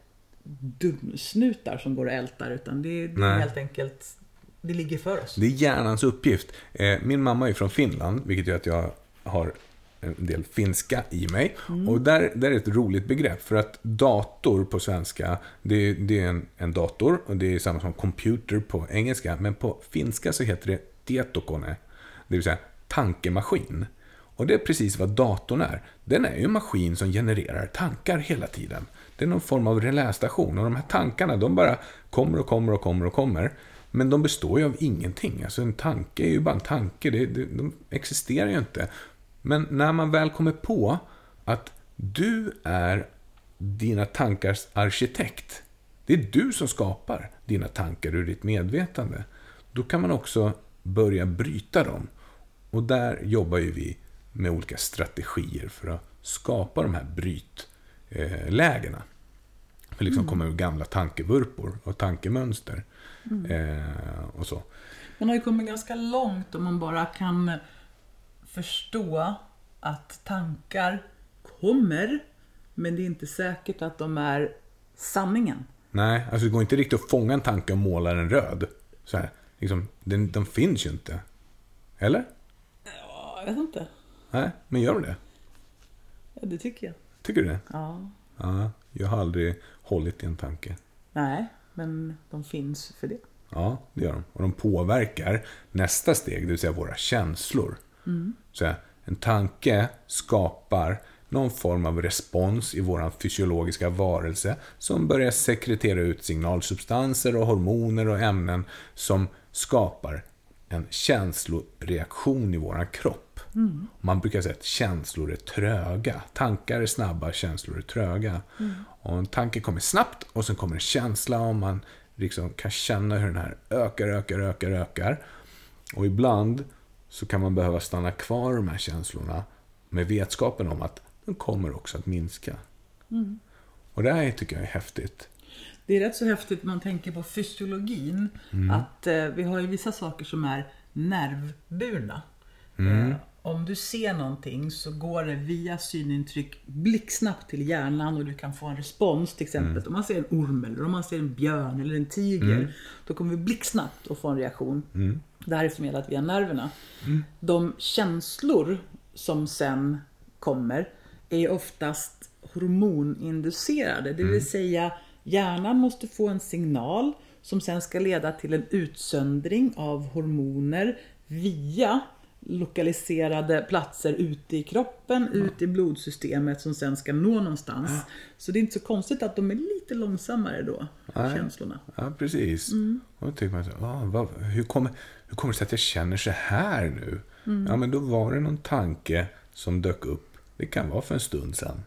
dumsnutar 0.60 1.78
som 1.78 1.94
går 1.94 2.06
och 2.06 2.12
ältar 2.12 2.50
utan 2.50 2.82
det, 2.82 3.04
är 3.04 3.08
Nej. 3.08 3.38
helt 3.40 3.56
enkelt 3.56 4.06
det 4.60 4.74
ligger 4.74 4.98
för 4.98 5.22
oss. 5.24 5.34
Det 5.34 5.46
är 5.46 5.50
hjärnans 5.50 6.02
uppgift. 6.04 6.52
Eh, 6.72 6.98
Min 7.02 7.22
mamma 7.22 7.48
är 7.48 7.52
från 7.52 7.70
Finland, 7.70 8.22
vilket 8.26 8.46
gör 8.46 8.56
att 8.56 8.66
jag 8.66 8.90
har 9.24 9.52
en 10.00 10.14
del 10.18 10.44
finska 10.44 11.04
i 11.10 11.28
mig. 11.28 11.56
Och 11.88 12.00
där, 12.00 12.32
där 12.34 12.50
är 12.50 12.56
ett 12.56 12.68
roligt 12.68 13.08
begrepp, 13.08 13.42
för 13.42 13.56
att 13.56 13.78
dator 13.82 14.64
på 14.64 14.80
svenska, 14.80 15.38
det, 15.62 15.92
det 15.92 16.20
är 16.20 16.28
en, 16.28 16.46
en 16.56 16.72
dator 16.72 17.20
och 17.26 17.36
det 17.36 17.54
är 17.54 17.58
samma 17.58 17.80
som 17.80 17.92
computer 17.92 18.60
på 18.60 18.86
engelska. 18.90 19.36
Men 19.40 19.54
på 19.54 19.78
finska 19.90 20.32
så 20.32 20.42
heter 20.42 20.66
det 20.66 21.04
tietokone, 21.04 21.76
det 22.28 22.34
vill 22.34 22.42
säga 22.42 22.58
tankemaskin. 22.88 23.86
Och 24.38 24.46
det 24.46 24.54
är 24.54 24.58
precis 24.58 24.98
vad 24.98 25.08
datorn 25.08 25.60
är. 25.60 25.82
Den 26.04 26.24
är 26.24 26.36
ju 26.36 26.44
en 26.44 26.52
maskin 26.52 26.96
som 26.96 27.12
genererar 27.12 27.66
tankar 27.66 28.18
hela 28.18 28.46
tiden. 28.46 28.86
Det 29.16 29.24
är 29.24 29.28
någon 29.28 29.40
form 29.40 29.66
av 29.66 29.80
relästation 29.80 30.58
och 30.58 30.64
de 30.64 30.76
här 30.76 30.84
tankarna 30.88 31.36
de 31.36 31.54
bara 31.54 31.78
kommer 32.10 32.38
och 32.38 32.46
kommer 32.46 32.72
och 32.72 32.80
kommer 32.80 33.06
och 33.06 33.12
kommer. 33.12 33.52
Men 33.90 34.10
de 34.10 34.22
består 34.22 34.58
ju 34.58 34.64
av 34.64 34.76
ingenting. 34.78 35.42
Alltså 35.44 35.62
en 35.62 35.72
tanke 35.72 36.22
är 36.22 36.30
ju 36.30 36.40
bara 36.40 36.54
en 36.54 36.60
tanke. 36.60 37.10
Det, 37.10 37.26
det, 37.26 37.44
de 37.44 37.72
existerar 37.90 38.50
ju 38.50 38.58
inte. 38.58 38.88
Men 39.48 39.66
när 39.70 39.92
man 39.92 40.10
väl 40.10 40.30
kommer 40.30 40.52
på 40.52 40.98
att 41.44 41.72
du 41.96 42.52
är 42.64 43.06
dina 43.58 44.04
tankars 44.04 44.66
arkitekt. 44.72 45.62
Det 46.06 46.12
är 46.12 46.28
du 46.32 46.52
som 46.52 46.68
skapar 46.68 47.30
dina 47.44 47.68
tankar 47.68 48.14
ur 48.14 48.26
ditt 48.26 48.42
medvetande. 48.42 49.24
Då 49.72 49.82
kan 49.82 50.00
man 50.00 50.10
också 50.10 50.52
börja 50.82 51.26
bryta 51.26 51.84
dem. 51.84 52.08
Och 52.70 52.82
där 52.82 53.20
jobbar 53.22 53.58
ju 53.58 53.72
vi 53.72 53.96
med 54.32 54.50
olika 54.50 54.76
strategier 54.76 55.68
för 55.68 55.88
att 55.88 56.04
skapa 56.22 56.82
de 56.82 56.94
här 56.94 57.06
brytlägena. 57.16 59.02
För 59.90 60.04
liksom 60.04 60.26
komma 60.26 60.44
ur 60.44 60.52
gamla 60.52 60.84
tankevurpor 60.84 61.78
och 61.84 61.98
tankemönster. 61.98 62.84
Eh, 63.48 64.28
och 64.34 64.46
så. 64.46 64.62
Man 65.18 65.28
har 65.28 65.36
ju 65.36 65.42
kommit 65.42 65.66
ganska 65.66 65.94
långt 65.94 66.54
om 66.54 66.64
man 66.64 66.78
bara 66.78 67.06
kan 67.06 67.52
förstå 68.62 69.34
att 69.80 70.20
tankar 70.24 71.02
kommer, 71.60 72.18
men 72.74 72.96
det 72.96 73.02
är 73.02 73.06
inte 73.06 73.26
säkert 73.26 73.82
att 73.82 73.98
de 73.98 74.18
är 74.18 74.52
sanningen. 74.96 75.64
Nej, 75.90 76.26
alltså 76.32 76.44
det 76.44 76.50
går 76.52 76.62
inte 76.62 76.76
riktigt 76.76 77.00
att 77.00 77.10
fånga 77.10 77.34
en 77.34 77.40
tanke 77.40 77.72
och 77.72 77.78
måla 77.78 78.14
den 78.14 78.30
röd. 78.30 78.64
Så 79.04 79.16
här, 79.16 79.30
liksom, 79.58 79.88
den, 80.04 80.30
de 80.30 80.46
finns 80.46 80.86
ju 80.86 80.90
inte. 80.90 81.20
Eller? 81.98 82.24
Ja, 82.84 83.34
jag 83.38 83.46
vet 83.46 83.58
inte. 83.58 83.86
Nej, 84.30 84.50
men 84.68 84.80
gör 84.80 84.94
de 84.94 85.02
det? 85.02 85.16
Ja, 86.34 86.42
det 86.46 86.58
tycker 86.58 86.86
jag. 86.86 86.94
Tycker 87.22 87.42
du 87.42 87.48
det? 87.48 87.58
Ja. 87.72 88.10
Ja, 88.36 88.70
jag 88.92 89.08
har 89.08 89.18
aldrig 89.20 89.60
hållit 89.82 90.22
i 90.22 90.26
en 90.26 90.36
tanke. 90.36 90.76
Nej, 91.12 91.46
men 91.74 92.18
de 92.30 92.44
finns 92.44 92.92
för 93.00 93.06
det. 93.06 93.18
Ja, 93.50 93.78
det 93.94 94.04
gör 94.04 94.12
de. 94.12 94.24
Och 94.32 94.42
de 94.42 94.52
påverkar 94.52 95.46
nästa 95.70 96.14
steg, 96.14 96.42
det 96.42 96.46
vill 96.46 96.58
säga 96.58 96.72
våra 96.72 96.94
känslor. 96.96 97.76
Så 98.04 98.47
här, 98.64 98.76
en 99.04 99.16
tanke 99.16 99.88
skapar 100.06 101.00
någon 101.28 101.50
form 101.50 101.86
av 101.86 102.02
respons 102.02 102.74
i 102.74 102.80
vår 102.80 103.10
fysiologiska 103.22 103.90
varelse 103.90 104.56
som 104.78 105.08
börjar 105.08 105.30
sekretera 105.30 106.00
ut 106.00 106.24
signalsubstanser 106.24 107.36
och 107.36 107.46
hormoner 107.46 108.08
och 108.08 108.20
ämnen 108.20 108.64
som 108.94 109.28
skapar 109.52 110.24
en 110.68 110.86
känsloreaktion 110.90 112.54
i 112.54 112.56
vår 112.56 112.92
kropp. 112.92 113.40
Man 114.00 114.20
brukar 114.20 114.40
säga 114.40 114.54
att 114.54 114.64
känslor 114.64 115.32
är 115.32 115.36
tröga. 115.36 116.22
Tankar 116.32 116.80
är 116.80 116.86
snabba, 116.86 117.32
känslor 117.32 117.78
är 117.78 117.82
tröga. 117.82 118.40
Och 119.02 119.18
en 119.18 119.26
tanke 119.26 119.60
kommer 119.60 119.80
snabbt 119.80 120.26
och 120.32 120.44
sen 120.44 120.56
kommer 120.56 120.74
en 120.74 120.80
känsla 120.80 121.40
och 121.40 121.54
man 121.54 121.80
liksom 122.14 122.50
kan 122.50 122.70
känna 122.70 123.16
hur 123.16 123.26
den 123.26 123.36
här 123.36 123.56
ökar, 123.70 124.08
ökar, 124.08 124.40
ökar, 124.40 124.70
ökar. 124.70 125.22
Och 125.94 126.06
ibland 126.06 126.64
så 127.08 127.26
kan 127.26 127.40
man 127.40 127.54
behöva 127.54 127.80
stanna 127.80 128.10
kvar 128.10 128.52
i 128.52 128.56
de 128.56 128.68
här 128.68 128.78
känslorna 128.78 129.44
med 129.88 130.08
vetskapen 130.08 130.68
om 130.68 130.82
att 130.82 131.02
de 131.24 131.34
kommer 131.34 131.76
också 131.76 131.98
att 131.98 132.06
minska. 132.06 132.56
Och 133.94 134.02
det 134.02 134.12
här 134.12 134.30
tycker 134.30 134.56
jag 134.56 134.62
är 134.62 134.68
häftigt. 134.68 135.28
Det 135.86 135.96
är 135.96 136.00
rätt 136.00 136.16
så 136.16 136.24
häftigt 136.24 136.62
när 136.62 136.72
man 136.72 136.80
tänker 136.80 137.12
på 137.12 137.22
fysiologin. 137.22 138.28
Att 138.72 139.06
eh, 139.06 139.24
vi 139.24 139.42
har 139.42 139.58
ju 139.58 139.66
vissa 139.66 139.92
saker 139.92 140.24
som 140.24 140.44
är 140.44 140.72
nervburna. 140.92 142.22
Eh, 142.76 143.16
om 143.48 143.64
du 143.64 143.74
ser 143.74 144.14
någonting 144.14 144.70
så 144.70 144.90
går 144.92 145.24
det 145.24 145.34
via 145.34 145.78
synintryck 145.78 146.66
blixtsnabbt 146.66 147.50
till 147.50 147.68
hjärnan 147.68 148.16
och 148.16 148.24
du 148.24 148.34
kan 148.34 148.54
få 148.54 148.66
en 148.66 148.76
respons. 148.76 149.34
Till 149.34 149.44
exempel 149.44 149.86
om 149.86 149.92
man 149.92 150.04
ser 150.04 150.18
en 150.18 150.38
orm 150.38 150.64
eller 150.64 150.84
om 150.84 150.90
man 150.90 151.04
ser 151.04 151.18
en 151.18 151.34
björn 151.34 151.80
eller 151.80 151.94
en 151.94 152.06
tiger. 152.06 152.74
Då 153.06 153.14
kommer 153.14 153.30
vi 153.30 153.36
blixtsnabbt 153.36 154.10
att 154.10 154.18
få 154.18 154.28
en 154.28 154.36
reaktion. 154.36 154.82
Det 155.46 155.56
här 155.56 155.64
är 155.64 155.68
förmedlat 155.68 156.10
via 156.10 156.20
nerverna. 156.20 156.70
De 157.40 157.74
känslor 157.78 158.78
som 159.14 159.46
sen 159.46 159.98
kommer 160.38 160.88
är 161.28 161.50
oftast 161.50 162.30
hormoninducerade. 162.52 164.12
Det 164.12 164.24
vill 164.24 164.46
säga 164.46 164.92
hjärnan 165.22 165.76
måste 165.76 166.06
få 166.06 166.28
en 166.28 166.40
signal 166.40 167.12
som 167.42 167.60
sen 167.60 167.82
ska 167.82 167.98
leda 167.98 168.32
till 168.32 168.54
en 168.54 168.66
utsöndring 168.70 169.72
av 169.76 170.06
hormoner 170.06 170.98
via 171.26 172.00
lokaliserade 172.48 173.66
platser 173.68 174.12
ute 174.12 174.56
i 174.56 174.62
kroppen, 174.62 175.28
ut 175.32 175.62
i 175.62 175.66
blodsystemet 175.66 176.60
som 176.60 176.74
sen 176.74 176.96
ska 176.96 177.12
nå 177.12 177.40
någonstans. 177.40 177.90
Så 178.38 178.52
det 178.52 178.58
är 178.58 178.60
inte 178.60 178.78
så 178.78 178.86
konstigt 178.86 179.22
att 179.22 179.36
de 179.36 179.50
är 179.50 179.54
lite 179.54 179.94
långsammare 179.94 180.62
då, 180.62 180.86
Nej. 181.14 181.36
känslorna. 181.36 181.80
Ja, 181.94 182.12
precis. 182.18 182.72
Och 183.18 183.26
då 183.26 183.32
tycker 183.32 183.52
man 183.54 183.64
så 183.64 183.70
ah, 183.70 184.02
vad, 184.04 184.28
hur, 184.42 184.64
kommer, 184.64 184.92
hur 185.28 185.36
kommer 185.36 185.52
det 185.54 185.58
sig 185.58 185.64
att 185.64 185.72
jag 185.72 185.78
känner 185.78 186.16
så 186.16 186.30
här 186.30 186.84
nu? 186.84 187.20
Ja, 187.68 187.76
men 187.76 187.90
då 187.90 187.98
var 187.98 188.32
det 188.32 188.40
någon 188.40 188.58
tanke 188.58 189.26
som 189.52 189.82
dök 189.82 190.06
upp. 190.06 190.36
Det 190.56 190.66
kan 190.66 190.90
vara 190.90 191.02
för 191.02 191.14
en 191.14 191.20
stund 191.20 191.56
sedan. 191.56 191.84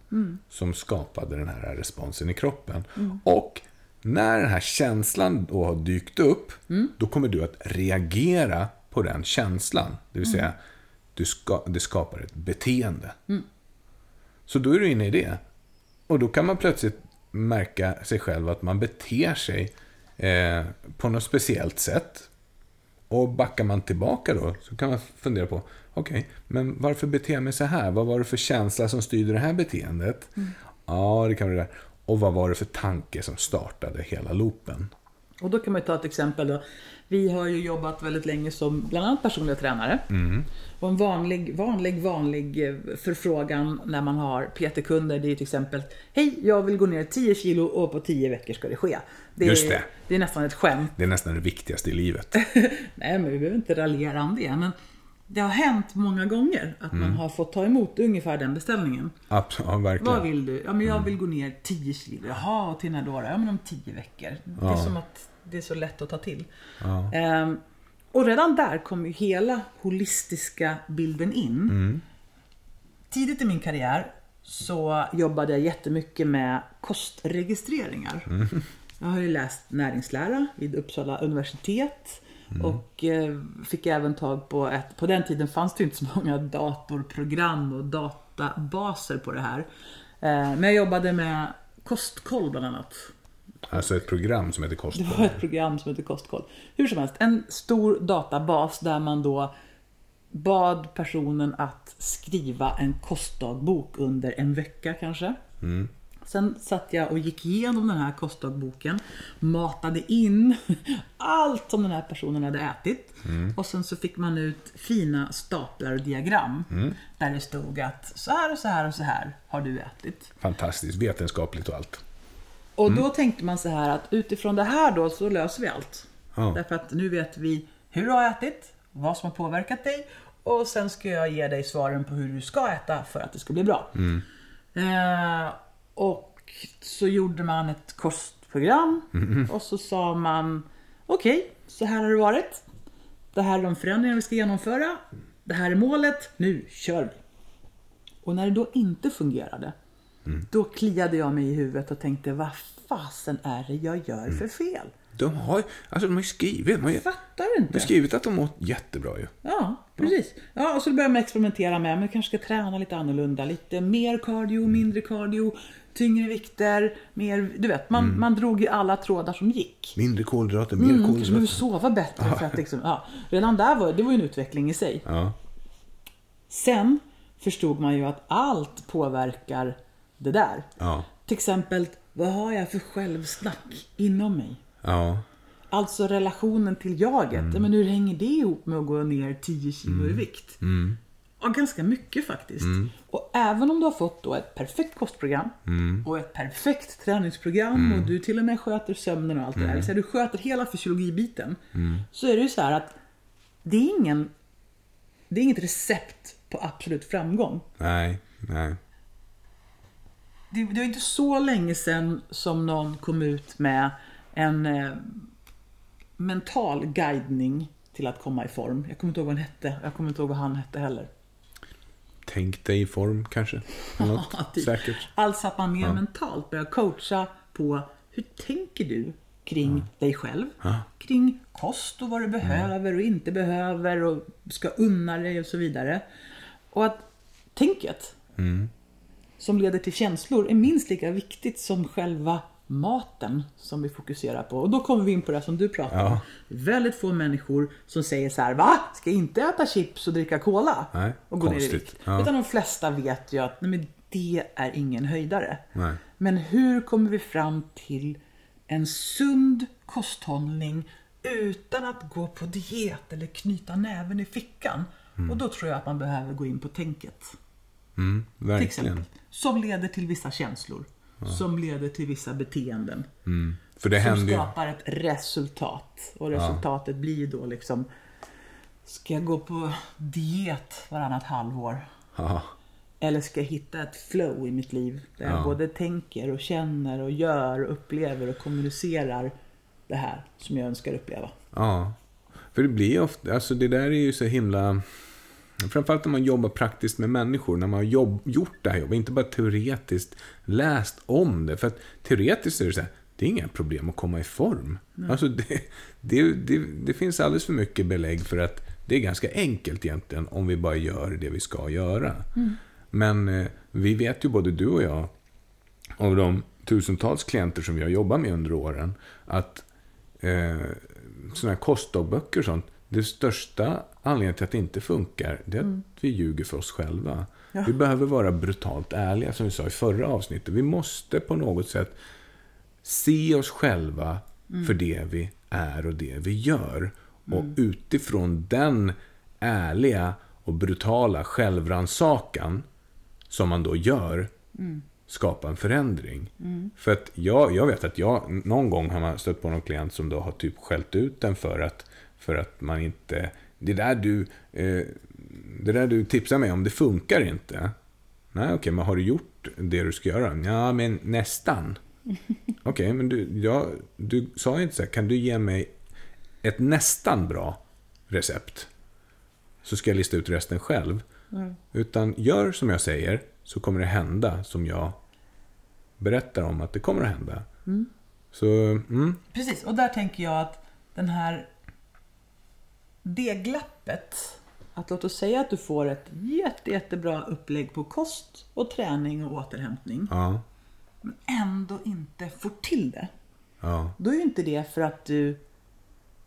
Som 0.50 0.74
skapade 0.74 1.36
den 1.38 1.48
här 1.48 1.76
responsen 1.76 2.30
i 2.30 2.34
kroppen. 2.34 2.84
Och 3.24 3.62
när 4.02 4.40
den 4.40 4.50
här 4.50 4.60
känslan 4.60 5.46
då 5.50 5.66
har 5.66 5.76
dykt 5.76 6.20
upp. 6.20 6.52
Då 6.98 7.08
kommer 7.08 7.28
du 7.28 7.44
att 7.44 7.56
reagera 7.60 8.68
på 8.92 9.02
den 9.02 9.24
känslan. 9.24 9.98
Det 10.12 10.20
vill 10.20 10.32
säga, 10.32 10.54
du 11.14 11.26
ska, 11.26 11.64
det 11.68 11.80
skapar 11.80 12.20
ett 12.20 12.36
beteende. 12.36 13.12
Så 14.46 14.60
då 14.60 14.72
är 14.74 14.80
du 14.80 14.90
inne 14.90 15.08
i 15.08 15.12
det. 15.12 15.38
Och 16.08 16.20
då 16.20 16.28
kan 16.28 16.46
man 16.46 16.58
plötsligt 16.58 17.00
märka 17.32 18.04
sig 18.04 18.20
själv 18.20 18.50
att 18.50 18.62
man 18.62 18.80
beter 18.80 19.36
sig 19.36 19.74
eh, 20.18 20.66
på 20.98 21.10
något 21.10 21.24
speciellt 21.24 21.80
sätt. 21.80 22.30
Och 23.08 23.30
backar 23.30 23.64
man 23.64 23.82
tillbaka 23.82 24.34
då 24.34 24.56
så 24.62 24.76
kan 24.76 24.90
man 24.90 25.00
fundera 25.18 25.46
på, 25.46 25.62
okej, 25.94 26.30
men 26.48 26.82
varför 26.82 27.08
beter 27.08 27.34
jag 27.34 27.44
mig 27.44 27.54
så 27.54 27.66
här? 27.66 27.92
Vad 27.92 28.06
var 28.06 28.20
det 28.20 28.26
för 28.26 28.38
känsla 28.38 28.88
som 28.88 29.02
styrde 29.02 29.34
det 29.34 29.40
här 29.40 29.54
beteendet? 29.54 30.30
Ja, 30.86 31.26
det 31.28 31.36
kan 31.36 31.48
vara 31.48 31.58
det 31.58 31.64
där. 31.64 31.72
Och 32.06 32.20
vad 32.20 32.34
var 32.34 32.50
det 32.50 32.56
för 32.56 32.66
tanke 32.66 33.22
som 33.22 33.38
startade 33.38 34.04
hela 34.04 34.34
loopen? 34.34 34.90
Och 35.42 35.50
då 35.50 35.60
kan 35.60 35.74
man 35.74 35.82
ju 35.82 35.86
ta 35.86 35.96
ett 35.96 36.06
exempel 36.06 36.48
då. 36.48 36.64
Vi 37.12 37.32
har 37.32 37.48
ju 37.48 37.58
jobbat 37.62 38.04
väldigt 38.04 38.26
länge 38.26 38.52
som 38.52 38.82
bland 38.90 39.06
annat 39.06 39.22
personliga 39.22 39.56
tränare. 39.56 40.00
Och 40.80 40.90
en 40.90 40.98
vanlig, 40.98 41.56
vanlig, 41.56 42.02
vanlig 42.02 42.68
eh, 42.70 42.76
förfrågan 43.04 43.82
när 43.86 44.02
man 44.02 44.16
har 44.18 44.46
PT-kunder 44.46 45.20
det 45.20 45.32
är 45.32 45.36
till 45.36 45.44
exempel 45.44 45.84
Hej, 46.14 46.36
jag 46.44 46.62
vill 46.64 46.78
gå 46.78 46.86
ner 46.86 47.04
10 47.04 47.36
kilo 47.36 47.64
och 47.66 47.92
på 47.92 48.00
10 48.00 48.30
veckor 48.30 48.54
ska 48.54 48.68
det 48.70 48.76
ske. 48.76 48.98
Det 49.36 49.46
är, 49.46 49.50
Just 49.50 49.70
det. 49.70 49.82
det 50.08 50.16
är 50.16 50.20
nästan 50.20 50.44
ett 50.44 50.54
skämt. 50.54 50.92
Det 50.96 51.04
är 51.04 51.08
nästan 51.08 51.34
det 51.34 51.40
viktigaste 51.40 51.90
i 51.90 51.94
livet. 51.94 52.36
Nej, 52.96 53.20
men 53.20 53.32
vi 53.32 53.40
behöver 53.40 53.56
inte 53.56 53.74
raljera 53.76 54.24
om 54.24 54.36
det. 54.36 54.56
Men 54.56 54.72
det 55.28 55.42
har 55.42 55.50
hänt 55.50 55.96
många 55.96 56.26
gånger 56.26 56.76
att 56.80 56.94
man 56.94 57.12
har 57.12 57.30
fått 57.30 57.54
ta 57.54 57.66
emot 57.66 58.00
ungefär 58.00 58.38
den 58.38 58.54
beställningen. 58.54 59.10
Absolut, 59.28 59.70
ja, 59.72 59.78
verkligen. 59.78 60.14
Vad 60.14 60.24
vill 60.24 60.46
du? 60.46 60.62
Ja, 60.66 60.74
men 60.74 60.88
jag 60.88 61.04
vill 61.06 61.18
gå 61.18 61.26
ner 61.26 61.52
10 61.64 61.94
kilo. 61.94 62.28
Jaha, 62.28 62.76
till 62.76 62.92
när 62.92 63.02
då? 63.02 63.12
Ja, 63.12 63.38
men 63.38 63.50
om 63.50 63.58
10 63.66 63.94
veckor. 63.94 64.30
Det 64.44 64.66
är 64.66 64.70
Ja. 64.70 64.78
som 64.78 64.98
att 64.98 65.28
det 65.52 65.58
är 65.58 65.62
så 65.62 65.76
lätt 65.76 66.02
att 66.02 66.10
ta 66.10 66.18
till. 66.18 66.46
Ja. 66.82 67.14
Ehm, 67.14 67.60
och 68.12 68.26
redan 68.26 68.56
där 68.56 68.78
kom 68.78 69.06
ju 69.06 69.12
hela 69.12 69.62
holistiska 69.82 70.76
bilden 70.88 71.34
in. 71.34 72.02
Tidigt 73.10 73.42
i 73.42 73.46
min 73.46 73.60
karriär 73.60 74.12
så 74.42 75.06
jobbade 75.14 75.52
jag 75.52 75.62
jättemycket 75.62 76.28
med 76.28 76.62
kostregistreringar. 76.82 78.26
Jag 79.00 79.08
har 79.08 79.20
ju 79.20 79.28
läst 79.28 79.62
näringslära 79.72 80.48
vid 80.56 80.76
Uppsala 80.76 81.18
universitet. 81.18 82.22
Och 82.64 83.04
eh, 83.04 83.42
fick 83.66 83.86
även 83.86 84.16
tag 84.16 84.50
på 84.50 84.68
ett, 84.68 84.98
på 84.98 85.08
den 85.08 85.24
tiden 85.24 85.48
fanns 85.48 85.76
det 85.76 85.84
inte 85.84 85.96
så 85.96 86.06
många 86.16 86.38
datorprogram 86.38 87.74
och 87.74 87.86
databaser 87.86 89.18
på 89.18 89.32
det 89.32 89.40
här. 89.40 89.60
Eh, 90.20 90.56
men 90.56 90.64
jag 90.64 90.74
jobbade 90.74 91.14
med 91.14 91.48
kostkoll 91.84 92.52
bland 92.52 92.66
annat. 92.66 92.94
Alltså 93.70 93.96
ett 93.96 94.08
program 94.08 94.52
som 94.52 94.64
heter 94.64 94.76
Det 94.76 94.82
Kostkoll. 94.82 95.08
var 95.18 95.26
ett 95.26 95.40
program 95.40 95.80
som 95.80 95.90
heter 95.92 96.04
Kostkoll. 96.04 96.44
Hur 96.76 96.88
som 96.88 96.98
helst, 96.98 97.14
en 97.20 97.44
stor 97.50 98.00
databas 98.00 98.80
där 98.80 99.00
man 99.00 99.24
då 99.24 99.56
bad 100.32 100.94
personen 100.94 101.56
att 101.58 101.96
skriva 101.98 102.76
en 102.80 102.96
kostdagbok 103.02 103.94
under 103.98 104.34
en 104.38 104.54
vecka 104.54 104.94
kanske. 104.94 105.34
Sen 106.26 106.56
satt 106.60 106.88
jag 106.92 107.12
och 107.12 107.20
gick 107.20 107.46
igenom 107.46 107.88
den 107.88 107.98
här 107.98 108.12
kostdagboken, 108.12 109.00
matade 109.40 110.14
in 110.14 110.56
allt 111.18 111.72
som 111.72 111.84
den 111.84 111.92
här 111.92 112.02
personen 112.02 112.44
hade 112.44 112.60
ätit. 112.60 113.14
Och 113.58 113.66
sen 113.66 113.84
så 113.84 113.96
fick 113.96 114.18
man 114.18 114.38
ut 114.38 114.74
fina 114.76 115.32
staplar 115.32 115.92
och 115.92 116.02
diagram. 116.02 116.64
Där 117.18 117.30
det 117.34 117.40
stod 117.40 117.80
att 117.80 118.18
så 118.18 118.32
här 118.32 118.52
och 118.52 118.58
så 118.58 118.68
här 118.68 118.88
och 118.88 118.96
så 118.96 119.04
här 119.04 119.38
har 119.48 119.62
du 119.62 119.80
ätit. 119.80 120.32
Fantastiskt, 120.40 121.02
vetenskapligt 121.02 121.70
och 121.70 121.76
allt. 121.76 122.04
Och 122.82 122.92
då 122.92 123.10
tänkte 123.10 123.46
man 123.46 123.58
så 123.58 123.70
här 123.70 123.90
att 123.90 124.08
utifrån 124.10 124.56
det 124.56 124.64
här 124.64 124.92
då 124.92 125.10
så 125.10 125.30
löser 125.30 125.62
vi 125.62 125.68
allt. 125.68 126.08
Ja. 126.36 126.52
Därför 126.56 126.76
att 126.76 126.92
nu 126.92 127.10
vet 127.10 127.38
vi 127.38 127.66
hur 127.90 128.06
du 128.06 128.12
har 128.12 128.30
ätit, 128.30 128.74
vad 128.92 129.18
som 129.18 129.30
har 129.30 129.36
påverkat 129.36 129.84
dig 129.84 130.08
och 130.44 130.68
sen 130.68 130.90
ska 130.90 131.10
jag 131.10 131.30
ge 131.30 131.48
dig 131.48 131.64
svaren 131.64 132.04
på 132.04 132.14
hur 132.14 132.34
du 132.34 132.42
ska 132.42 132.72
äta 132.72 133.04
för 133.04 133.20
att 133.20 133.34
det 133.34 133.40
ska 133.40 133.54
bli 133.54 133.64
bra. 133.64 133.92
Eh, 134.74 135.54
och 135.94 136.42
så 136.82 137.08
gjorde 137.08 137.44
man 137.44 137.70
ett 137.70 137.94
kostprogram 137.96 139.02
och 139.52 139.62
så 139.62 139.78
sa 139.78 140.16
man 140.16 140.64
okej, 141.06 141.54
så 141.68 141.86
här 141.86 142.04
har 142.04 142.10
det 142.10 142.18
varit. 142.18 142.64
Det 143.34 143.42
här 143.42 143.60
är 143.60 143.64
de 143.64 143.76
förändringar 143.76 144.16
vi 144.16 144.22
ska 144.22 144.36
genomföra. 144.36 144.98
Det 145.44 145.54
här 145.54 145.72
är 145.72 145.76
målet, 145.76 146.30
nu 146.38 146.66
kör 146.70 147.04
vi. 147.04 147.22
Och 148.24 148.36
när 148.36 148.46
det 148.46 148.52
då 148.52 148.70
inte 148.74 149.10
fungerade, 149.10 149.74
då 150.52 150.64
kliade 150.64 151.18
jag 151.18 151.34
mig 151.34 151.48
i 151.50 151.54
huvudet 151.54 151.92
och 151.92 152.00
tänkte, 152.00 152.34
vad 152.34 152.50
fasen 152.90 153.38
är 153.44 153.64
det 153.68 153.74
jag 153.76 154.02
gör 154.10 154.32
för 154.32 154.48
fel? 154.48 154.88
De 155.18 155.34
har 155.36 155.58
ju 155.58 155.64
alltså, 155.90 156.08
de 156.08 156.14
har 156.14 156.22
ju 156.22 156.28
skrivit, 156.28 156.76
de 156.76 156.84
har 156.84 156.90
ju 156.90 157.00
Fattar 157.00 157.20
du 157.38 157.44
de 157.56 157.62
har 157.62 157.68
inte? 157.68 157.80
skrivit 157.80 158.14
att 158.14 158.24
de 158.24 158.36
mår 158.36 158.48
jättebra 158.58 159.20
ju. 159.20 159.28
Ja, 159.42 159.76
precis. 159.96 160.34
Ja, 160.54 160.76
och 160.76 160.82
så 160.82 160.90
började 160.94 161.14
man 161.14 161.22
experimentera 161.22 161.80
med, 161.80 162.00
men 162.00 162.08
kanske 162.08 162.38
ska 162.38 162.48
träna 162.48 162.78
lite 162.78 162.96
annorlunda. 162.96 163.46
Lite 163.46 163.82
mer 163.82 164.18
cardio, 164.18 164.68
mindre 164.68 165.02
cardio, 165.02 165.56
tyngre 165.94 166.28
vikter, 166.30 166.96
mer, 167.14 167.52
du 167.58 167.68
vet, 167.68 167.90
man, 167.90 168.20
man 168.20 168.36
drog 168.36 168.62
i 168.64 168.68
alla 168.68 168.98
trådar 168.98 169.34
som 169.34 169.52
gick. 169.52 169.94
Mindre 169.98 170.24
kolhydrater, 170.24 170.76
mer 170.76 170.90
Mm, 170.94 171.06
kolhydrater. 171.08 171.46
sova 171.46 171.90
bättre 171.90 172.26
för 172.40 172.46
att 172.46 172.58
liksom, 172.58 172.80
ja, 172.84 173.06
redan 173.30 173.58
där 173.58 173.76
var 173.76 173.94
det 173.94 174.04
var 174.04 174.12
ju 174.12 174.16
en 174.16 174.22
utveckling 174.22 174.70
i 174.70 174.74
sig. 174.74 175.02
Ja. 175.06 175.34
Sen 176.50 177.00
förstod 177.40 177.80
man 177.80 177.98
ju 177.98 178.06
att 178.06 178.24
allt 178.28 178.88
påverkar 178.88 179.78
det 180.24 180.32
där. 180.32 180.64
Ja. 180.78 181.06
Till 181.26 181.38
exempel, 181.38 181.88
vad 182.14 182.34
har 182.34 182.52
jag 182.52 182.72
för 182.72 182.80
självsnack 182.80 183.88
inom 183.98 184.38
mig? 184.38 184.56
Ja. 184.82 185.20
Alltså 185.70 186.08
relationen 186.08 186.76
till 186.76 187.02
jaget. 187.02 187.46
Ja, 187.54 187.60
Men 187.60 187.74
hur 187.74 187.84
hänger 187.84 188.16
det 188.16 188.26
ihop 188.26 188.66
med 188.66 188.80
att 188.80 188.88
gå 188.88 189.04
ner 189.04 189.34
10 189.42 189.72
kilo 189.72 190.10
i 190.10 190.14
vikt? 190.14 190.58
Ja, 191.42 191.48
ganska 191.48 191.84
mycket 191.84 192.28
faktiskt. 192.28 192.66
Och 193.10 193.32
även 193.34 193.72
om 193.72 193.80
du 193.80 193.86
har 193.86 193.92
fått 193.92 194.24
då 194.24 194.36
ett 194.36 194.56
perfekt 194.56 194.96
kostprogram 194.96 195.50
och 196.06 196.20
ett 196.20 196.34
perfekt 196.34 197.06
träningsprogram 197.06 197.94
och 197.94 198.08
du 198.08 198.20
till 198.20 198.40
och 198.40 198.46
med 198.46 198.60
sköter 198.60 198.94
sömnen 198.94 199.40
och 199.40 199.46
allt 199.46 199.56
det 199.56 199.68
där. 199.68 199.74
Vill 199.74 199.84
säga 199.84 199.96
du 199.96 200.04
sköter 200.04 200.38
hela 200.38 200.66
fysiologibiten. 200.66 201.56
Så 202.12 202.28
är 202.28 202.36
det 202.36 202.42
ju 202.42 202.50
så 202.50 202.62
här 202.62 202.72
att 202.72 202.96
det 203.64 203.78
är 203.78 204.00
ingen 204.00 204.30
det 205.30 205.40
är 205.40 205.44
inget 205.44 205.64
recept 205.64 206.36
på 206.50 206.60
absolut 206.62 207.06
framgång. 207.06 207.62
Nej, 207.78 208.20
nej. 208.40 208.76
Det, 210.54 210.64
det 210.64 210.80
var 210.80 210.84
inte 210.84 211.00
så 211.00 211.40
länge 211.40 211.76
sedan 211.76 212.22
som 212.30 212.66
någon 212.66 212.98
kom 212.98 213.22
ut 213.22 213.60
med 213.60 213.92
en 214.34 214.66
eh, 214.66 214.92
mental 216.18 216.86
guidning 216.86 217.68
till 217.94 218.08
att 218.08 218.20
komma 218.20 218.46
i 218.46 218.48
form. 218.48 218.86
Jag 218.90 218.98
kommer 218.98 219.12
inte 219.12 219.20
ihåg 219.20 219.28
vad 219.28 219.36
den 219.36 219.44
hette. 219.44 219.76
Jag 219.84 219.94
kommer 219.94 220.10
inte 220.10 220.22
ihåg 220.22 220.30
vad 220.30 220.38
han 220.38 220.56
hette 220.56 220.80
heller. 220.80 221.08
Tänk 222.26 222.64
dig 222.64 222.82
i 222.82 222.86
form 222.86 223.26
kanske. 223.32 223.62
Något. 223.98 224.28
Ja, 224.38 224.44
typ. 224.54 224.66
Säkert. 224.66 225.08
Alltså 225.16 225.48
att 225.48 225.58
man 225.58 225.72
mer 225.72 225.94
mentalt 225.94 226.50
börjar 226.50 226.66
coacha 226.66 227.28
på 227.54 227.82
hur 228.10 228.24
tänker 228.46 228.86
du 228.86 229.14
kring 229.44 229.86
dig 230.00 230.14
själv? 230.14 230.46
Kring 230.98 231.40
kost 231.52 232.02
och 232.02 232.10
vad 232.10 232.22
du 232.22 232.28
behöver 232.28 232.96
och 232.96 233.02
inte 233.02 233.32
behöver 233.32 234.04
och 234.04 234.28
ska 234.50 234.68
unna 234.68 235.18
dig 235.18 235.40
och 235.40 235.46
så 235.46 235.58
vidare. 235.58 236.02
Och 236.70 236.86
att 236.86 236.98
tänket 237.54 238.16
som 239.42 239.58
leder 239.58 239.80
till 239.80 239.94
känslor 239.94 240.50
är 240.50 240.56
minst 240.56 240.90
lika 240.90 241.12
viktigt 241.12 241.60
som 241.60 241.88
själva 241.88 242.42
maten 242.68 243.44
som 243.58 243.82
vi 243.82 243.90
fokuserar 243.90 244.44
på. 244.44 244.58
Och 244.58 244.70
då 244.70 244.80
kommer 244.80 245.04
vi 245.04 245.12
in 245.12 245.22
på 245.22 245.32
det 245.32 245.42
som 245.42 245.58
du 245.58 245.70
pratar 245.70 246.06
om. 246.06 246.12
Ja. 246.12 246.22
Väldigt 246.48 246.96
få 246.96 247.14
människor 247.14 247.72
som 247.88 248.04
säger 248.04 248.30
så 248.30 248.42
här, 248.42 248.54
va? 248.54 248.80
Ska 248.96 249.10
jag 249.10 249.18
inte 249.18 249.42
äta 249.42 249.66
chips 249.66 250.08
och 250.08 250.14
dricka 250.14 250.40
cola? 250.40 250.86
Nej, 250.94 251.14
och 251.30 251.40
gå 251.40 251.50
ner 251.50 251.58
i 251.58 251.60
konstigt. 251.60 251.82
vikt. 251.82 251.96
Ja. 252.04 252.22
Utan 252.22 252.34
de 252.34 252.44
flesta 252.44 252.90
vet 252.92 253.34
ju 253.34 253.40
att 253.40 253.62
nej, 253.62 253.72
men 253.72 253.88
det 254.10 254.44
är 254.56 254.72
ingen 254.76 255.06
höjdare. 255.06 255.58
Nej. 255.74 255.96
Men 256.18 256.38
hur 256.38 256.82
kommer 256.82 257.10
vi 257.10 257.20
fram 257.20 257.64
till 257.74 258.18
en 258.68 258.88
sund 258.88 259.66
kosthållning 259.86 260.90
utan 261.24 261.86
att 261.86 262.10
gå 262.14 262.28
på 262.28 262.46
diet 262.46 263.14
eller 263.14 263.26
knyta 263.26 263.76
näven 263.76 264.20
i 264.20 264.26
fickan? 264.26 264.84
Och 265.30 265.38
då 265.38 265.48
tror 265.50 265.70
jag 265.70 265.78
att 265.78 265.86
man 265.86 266.00
behöver 266.00 266.34
gå 266.34 266.46
in 266.46 266.60
på 266.60 266.68
tänket. 266.68 267.24
Mm, 268.02 268.26
Till 268.58 268.68
exempel. 268.68 269.04
Som 269.30 269.62
leder 269.62 269.88
till 269.88 270.08
vissa 270.08 270.32
känslor. 270.32 270.86
Som 271.38 271.60
leder 271.60 271.90
till 271.90 272.06
vissa 272.06 272.34
beteenden. 272.34 273.04
Mm. 273.26 273.56
För 273.78 273.90
det 273.90 274.02
Som 274.04 274.10
händer 274.10 274.34
skapar 274.34 274.68
ett 274.68 274.84
resultat. 274.86 276.14
Och 276.18 276.30
resultatet 276.30 276.96
blir 276.96 277.28
då 277.28 277.46
liksom 277.46 277.86
Ska 278.86 279.14
jag 279.14 279.26
gå 279.26 279.40
på 279.40 279.72
diet 279.98 280.74
varannat 280.90 281.24
halvår? 281.24 281.78
Ja. 282.16 282.42
Eller 283.00 283.22
ska 283.22 283.40
jag 283.40 283.48
hitta 283.48 283.84
ett 283.84 283.96
flow 283.96 284.48
i 284.48 284.52
mitt 284.52 284.74
liv 284.74 285.02
där 285.18 285.26
jag 285.26 285.40
Ja. 285.40 285.44
både 285.44 285.68
tänker 285.68 286.30
och 286.30 286.40
känner 286.40 287.00
och 287.02 287.12
gör 287.12 287.64
och 287.64 287.72
upplever 287.72 288.28
och 288.28 288.38
kommunicerar 288.38 289.32
det 289.88 289.96
här 289.96 290.26
som 290.38 290.58
jag 290.58 290.68
önskar 290.68 290.94
uppleva. 290.94 291.30
Ja. 291.56 291.94
För 292.54 292.62
det 292.62 292.68
blir 292.70 293.02
ofta, 293.02 293.34
alltså 293.34 293.56
det 293.56 293.68
där 293.68 293.80
är 293.86 293.90
ju 293.92 294.14
så 294.14 294.26
himla... 294.26 294.82
Framförallt 295.70 296.06
när 296.06 296.12
man 296.12 296.24
jobbar 296.24 296.50
praktiskt 296.50 296.98
med 296.98 297.10
människor, 297.10 297.58
när 297.58 297.68
man 297.68 297.78
har 297.78 297.84
jobb, 297.84 298.22
gjort 298.26 298.58
det 298.62 298.70
här 298.70 298.78
jobbet, 298.78 298.96
inte 298.96 299.12
bara 299.12 299.26
teoretiskt 299.26 300.16
läst 300.46 301.02
om 301.06 301.46
det. 301.46 301.58
För 301.58 301.68
att 301.68 301.80
teoretiskt 302.04 302.62
är 302.62 302.66
det 302.66 302.74
så 302.74 302.82
här, 302.82 302.90
det 303.16 303.26
är 303.26 303.30
inga 303.30 303.48
problem 303.48 303.90
att 303.90 303.96
komma 303.96 304.20
i 304.20 304.24
form. 304.24 304.78
Alltså 305.10 305.28
det, 305.28 305.62
det, 306.02 306.34
det, 306.34 306.60
det 306.84 306.94
finns 306.94 307.20
alldeles 307.20 307.46
för 307.46 307.54
mycket 307.54 307.86
belägg 307.86 308.22
för 308.22 308.38
att 308.38 308.62
det 308.86 308.96
är 308.96 309.00
ganska 309.00 309.32
enkelt 309.34 309.86
egentligen 309.86 310.28
om 310.28 310.48
vi 310.48 310.58
bara 310.58 310.76
gör 310.76 311.18
det 311.22 311.30
vi 311.30 311.40
ska 311.40 311.70
göra. 311.70 312.16
Men 312.90 313.28
eh, 313.28 313.48
vi 313.72 313.94
vet 313.94 314.26
ju 314.26 314.30
både 314.30 314.52
du 314.52 314.68
och 314.68 314.84
jag, 314.84 315.10
av 315.98 316.16
de 316.16 316.44
tusentals 316.66 317.24
klienter 317.24 317.62
som 317.62 317.76
vi 317.76 317.82
har 317.82 317.90
jobbat 317.90 318.20
med 318.20 318.34
under 318.34 318.54
åren, 318.54 318.94
att 319.26 319.64
eh, 320.20 320.58
sådana 321.34 321.54
här 321.54 321.62
kostdagböcker 321.62 322.40
och 322.40 322.46
sånt, 322.46 322.66
det 322.92 323.04
största 323.04 323.84
anledningen 324.04 324.36
till 324.36 324.44
att 324.44 324.52
det 324.52 324.58
inte 324.58 324.82
funkar, 324.82 325.42
det 325.46 325.58
är 325.58 325.62
att 325.62 326.04
vi 326.04 326.10
ljuger 326.10 326.44
för 326.44 326.58
oss 326.58 326.72
själva. 326.72 327.26
Ja. 327.52 327.64
Vi 327.68 327.74
behöver 327.74 328.06
vara 328.06 328.32
brutalt 328.32 328.94
ärliga, 328.94 329.34
som 329.34 329.46
vi 329.46 329.52
sa 329.52 329.68
i 329.68 329.70
förra 329.70 330.08
avsnittet. 330.08 330.54
Vi 330.54 330.62
måste 330.62 331.20
på 331.20 331.36
något 331.36 331.70
sätt 331.70 331.96
se 332.84 333.36
oss 333.36 333.50
själva 333.50 334.18
för 334.68 334.74
det 334.74 335.02
vi 335.12 335.30
är 335.50 335.86
och 335.86 335.94
det 335.94 336.18
vi 336.18 336.40
gör. 336.40 336.92
Och 337.26 337.44
utifrån 337.58 338.48
den 338.50 338.94
ärliga 339.40 340.14
och 340.44 340.54
brutala 340.54 341.24
självrannsakan 341.24 342.64
som 343.28 343.50
man 343.50 343.64
då 343.64 343.76
gör 343.76 344.30
skapa 345.08 345.50
en 345.50 345.58
förändring. 345.58 346.32
För 346.76 346.92
att 346.92 347.12
jag, 347.14 347.56
jag 347.56 347.68
vet 347.68 347.84
att 347.84 347.98
jag, 347.98 348.46
någon 348.46 348.70
gång 348.70 348.90
har 348.90 349.00
man 349.00 349.20
stött 349.20 349.42
på 349.42 349.50
någon 349.50 349.62
klient 349.62 349.94
som 349.94 350.10
då 350.10 350.20
har 350.20 350.32
typ 350.32 350.58
skällt 350.58 350.96
ut 350.96 351.22
den 351.22 351.36
för 351.36 351.60
att, 351.60 351.86
för 352.22 352.36
att 352.36 352.62
man 352.62 352.82
inte, 352.82 353.32
det 353.60 353.74
där 353.74 353.96
du, 353.96 354.22
eh, 354.52 354.86
det 355.60 355.72
där 355.72 355.88
du 355.88 356.06
tipsar 356.06 356.38
mig 356.38 356.52
om, 356.52 356.64
det 356.64 356.70
funkar 356.70 357.22
inte. 357.22 357.72
Nej, 358.32 358.54
okej, 358.54 358.72
men 358.72 358.86
har 358.86 358.96
du 358.96 359.04
gjort 359.04 359.48
det 359.58 359.84
du 359.84 359.92
ska 359.92 360.10
göra? 360.10 360.38
Ja, 360.38 360.74
men 360.74 361.00
nästan. 361.04 361.78
Okej, 362.64 362.94
men 362.94 363.10
du, 363.10 363.40
jag, 363.40 363.72
du 363.98 364.30
sa 364.36 364.58
ju 364.58 364.64
inte 364.64 364.76
så 364.76 364.82
här, 364.82 364.90
kan 364.90 365.08
du 365.08 365.16
ge 365.16 365.40
mig 365.40 365.72
ett 366.42 366.60
nästan 366.60 367.28
bra 367.28 367.64
recept? 368.08 368.68
Så 369.64 369.76
ska 369.76 369.90
jag 369.90 369.98
lista 369.98 370.18
ut 370.18 370.30
resten 370.30 370.60
själv. 370.60 371.04
Utan 371.74 372.14
gör 372.18 372.52
som 372.52 372.70
jag 372.70 372.82
säger, 372.82 373.22
så 373.44 373.60
kommer 373.60 373.80
det 373.80 373.86
hända 373.86 374.44
som 374.44 374.66
jag 374.66 374.92
berättar 375.98 376.42
om 376.42 376.62
att 376.62 376.74
det 376.74 376.80
kommer 376.80 377.02
att 377.02 377.18
hända. 377.18 377.44
Så, 378.32 378.46
mm, 378.46 379.16
Precis, 379.34 379.64
och 379.64 379.76
där 379.76 379.88
tänker 379.88 380.24
jag 380.24 380.42
att 380.42 380.66
den 380.96 381.10
här 381.10 381.48
det 383.04 383.36
glappet, 383.36 384.16
att 384.74 384.90
låt 384.90 385.04
oss 385.04 385.18
säga 385.18 385.42
att 385.42 385.50
du 385.50 385.58
får 385.58 385.86
ett 385.86 386.06
jätte, 386.22 386.72
jättebra 386.72 387.22
upplägg 387.22 387.74
på 387.74 387.84
kost 387.84 388.46
och 388.54 388.72
träning 388.72 389.26
och 389.26 389.34
återhämtning, 389.34 390.08
ja, 390.12 390.42
men 391.02 391.14
ändå 391.42 391.80
inte 391.86 392.30
får 392.30 392.52
till 392.62 392.92
det. 392.92 393.08
ja, 393.60 393.92
Då 393.98 394.10
är 394.10 394.16
ju 394.16 394.22
inte 394.22 394.44
det 394.44 394.74
för 394.74 394.82
att 394.82 395.06
du 395.06 395.40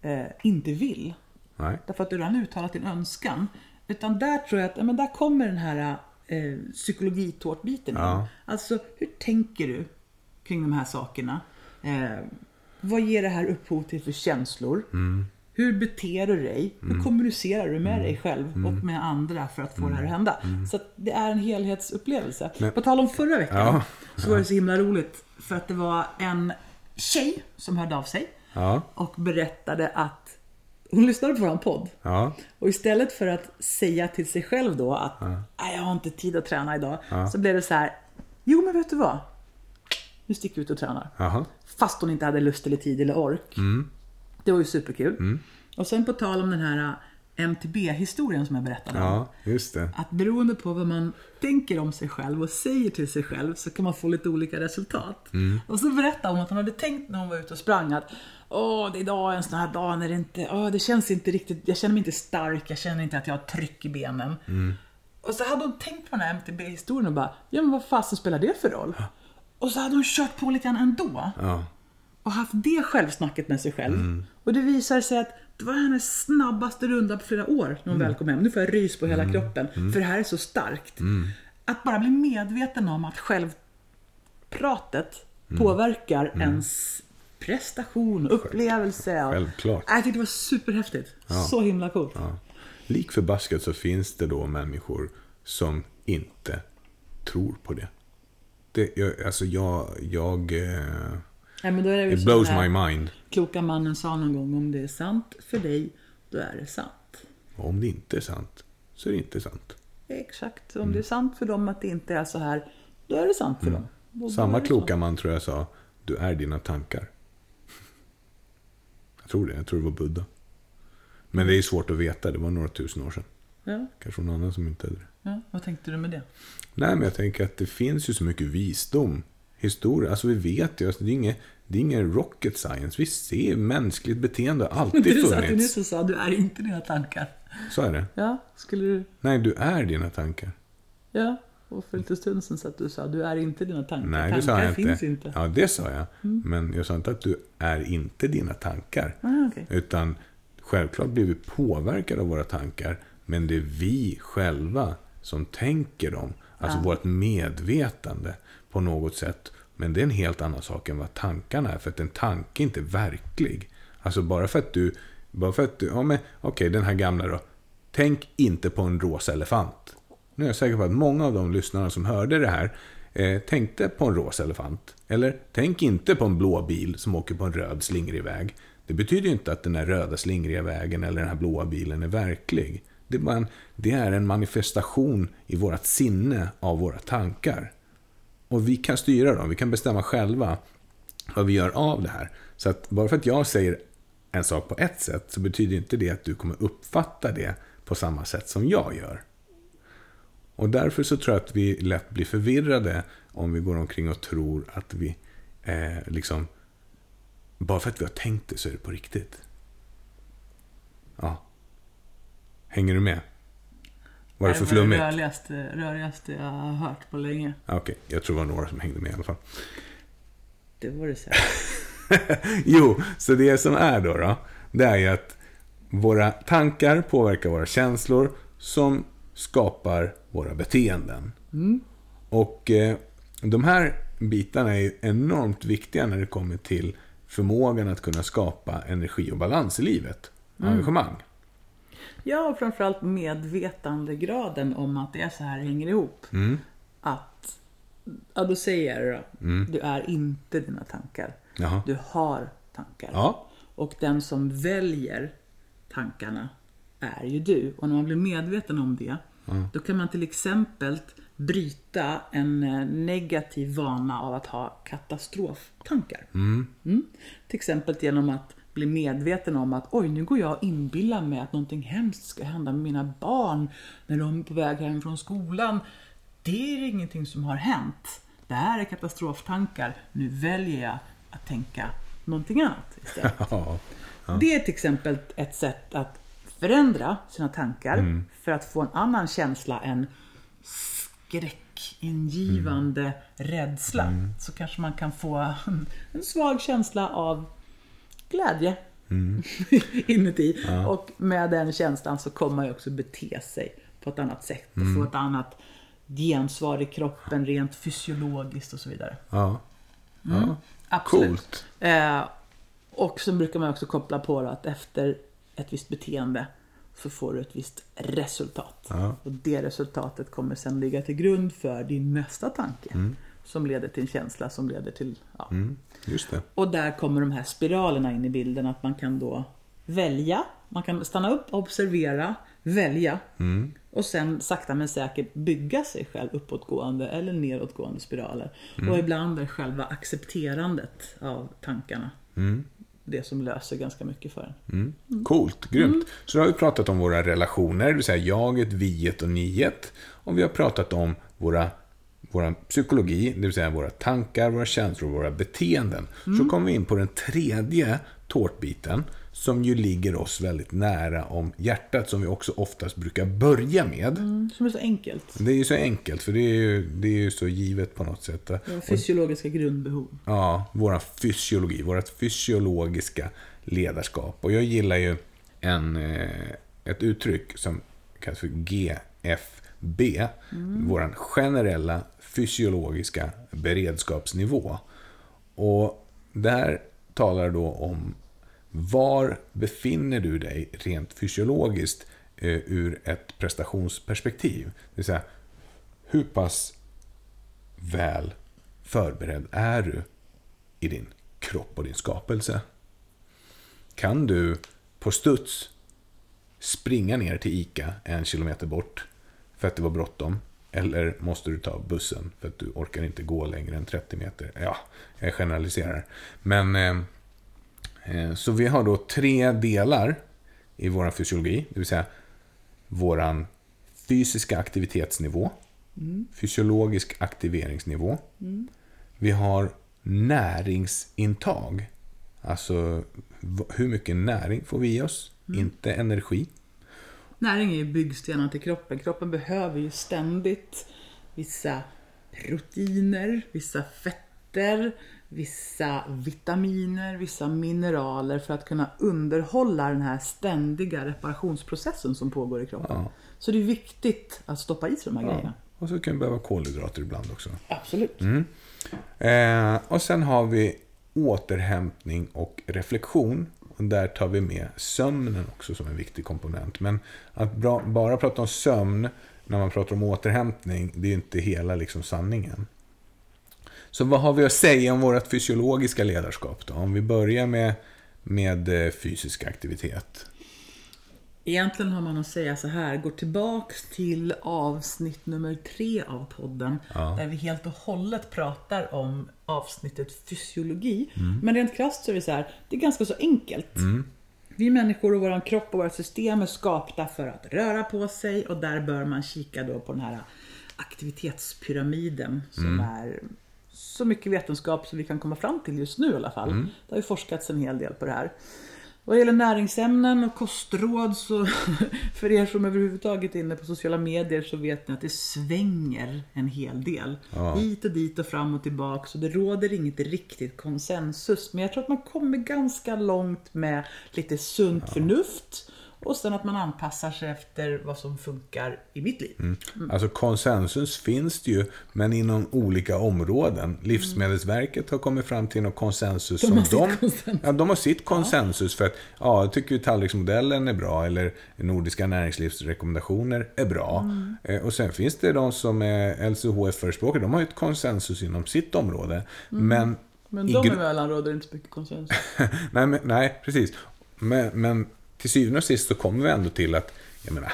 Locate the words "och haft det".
72.24-72.82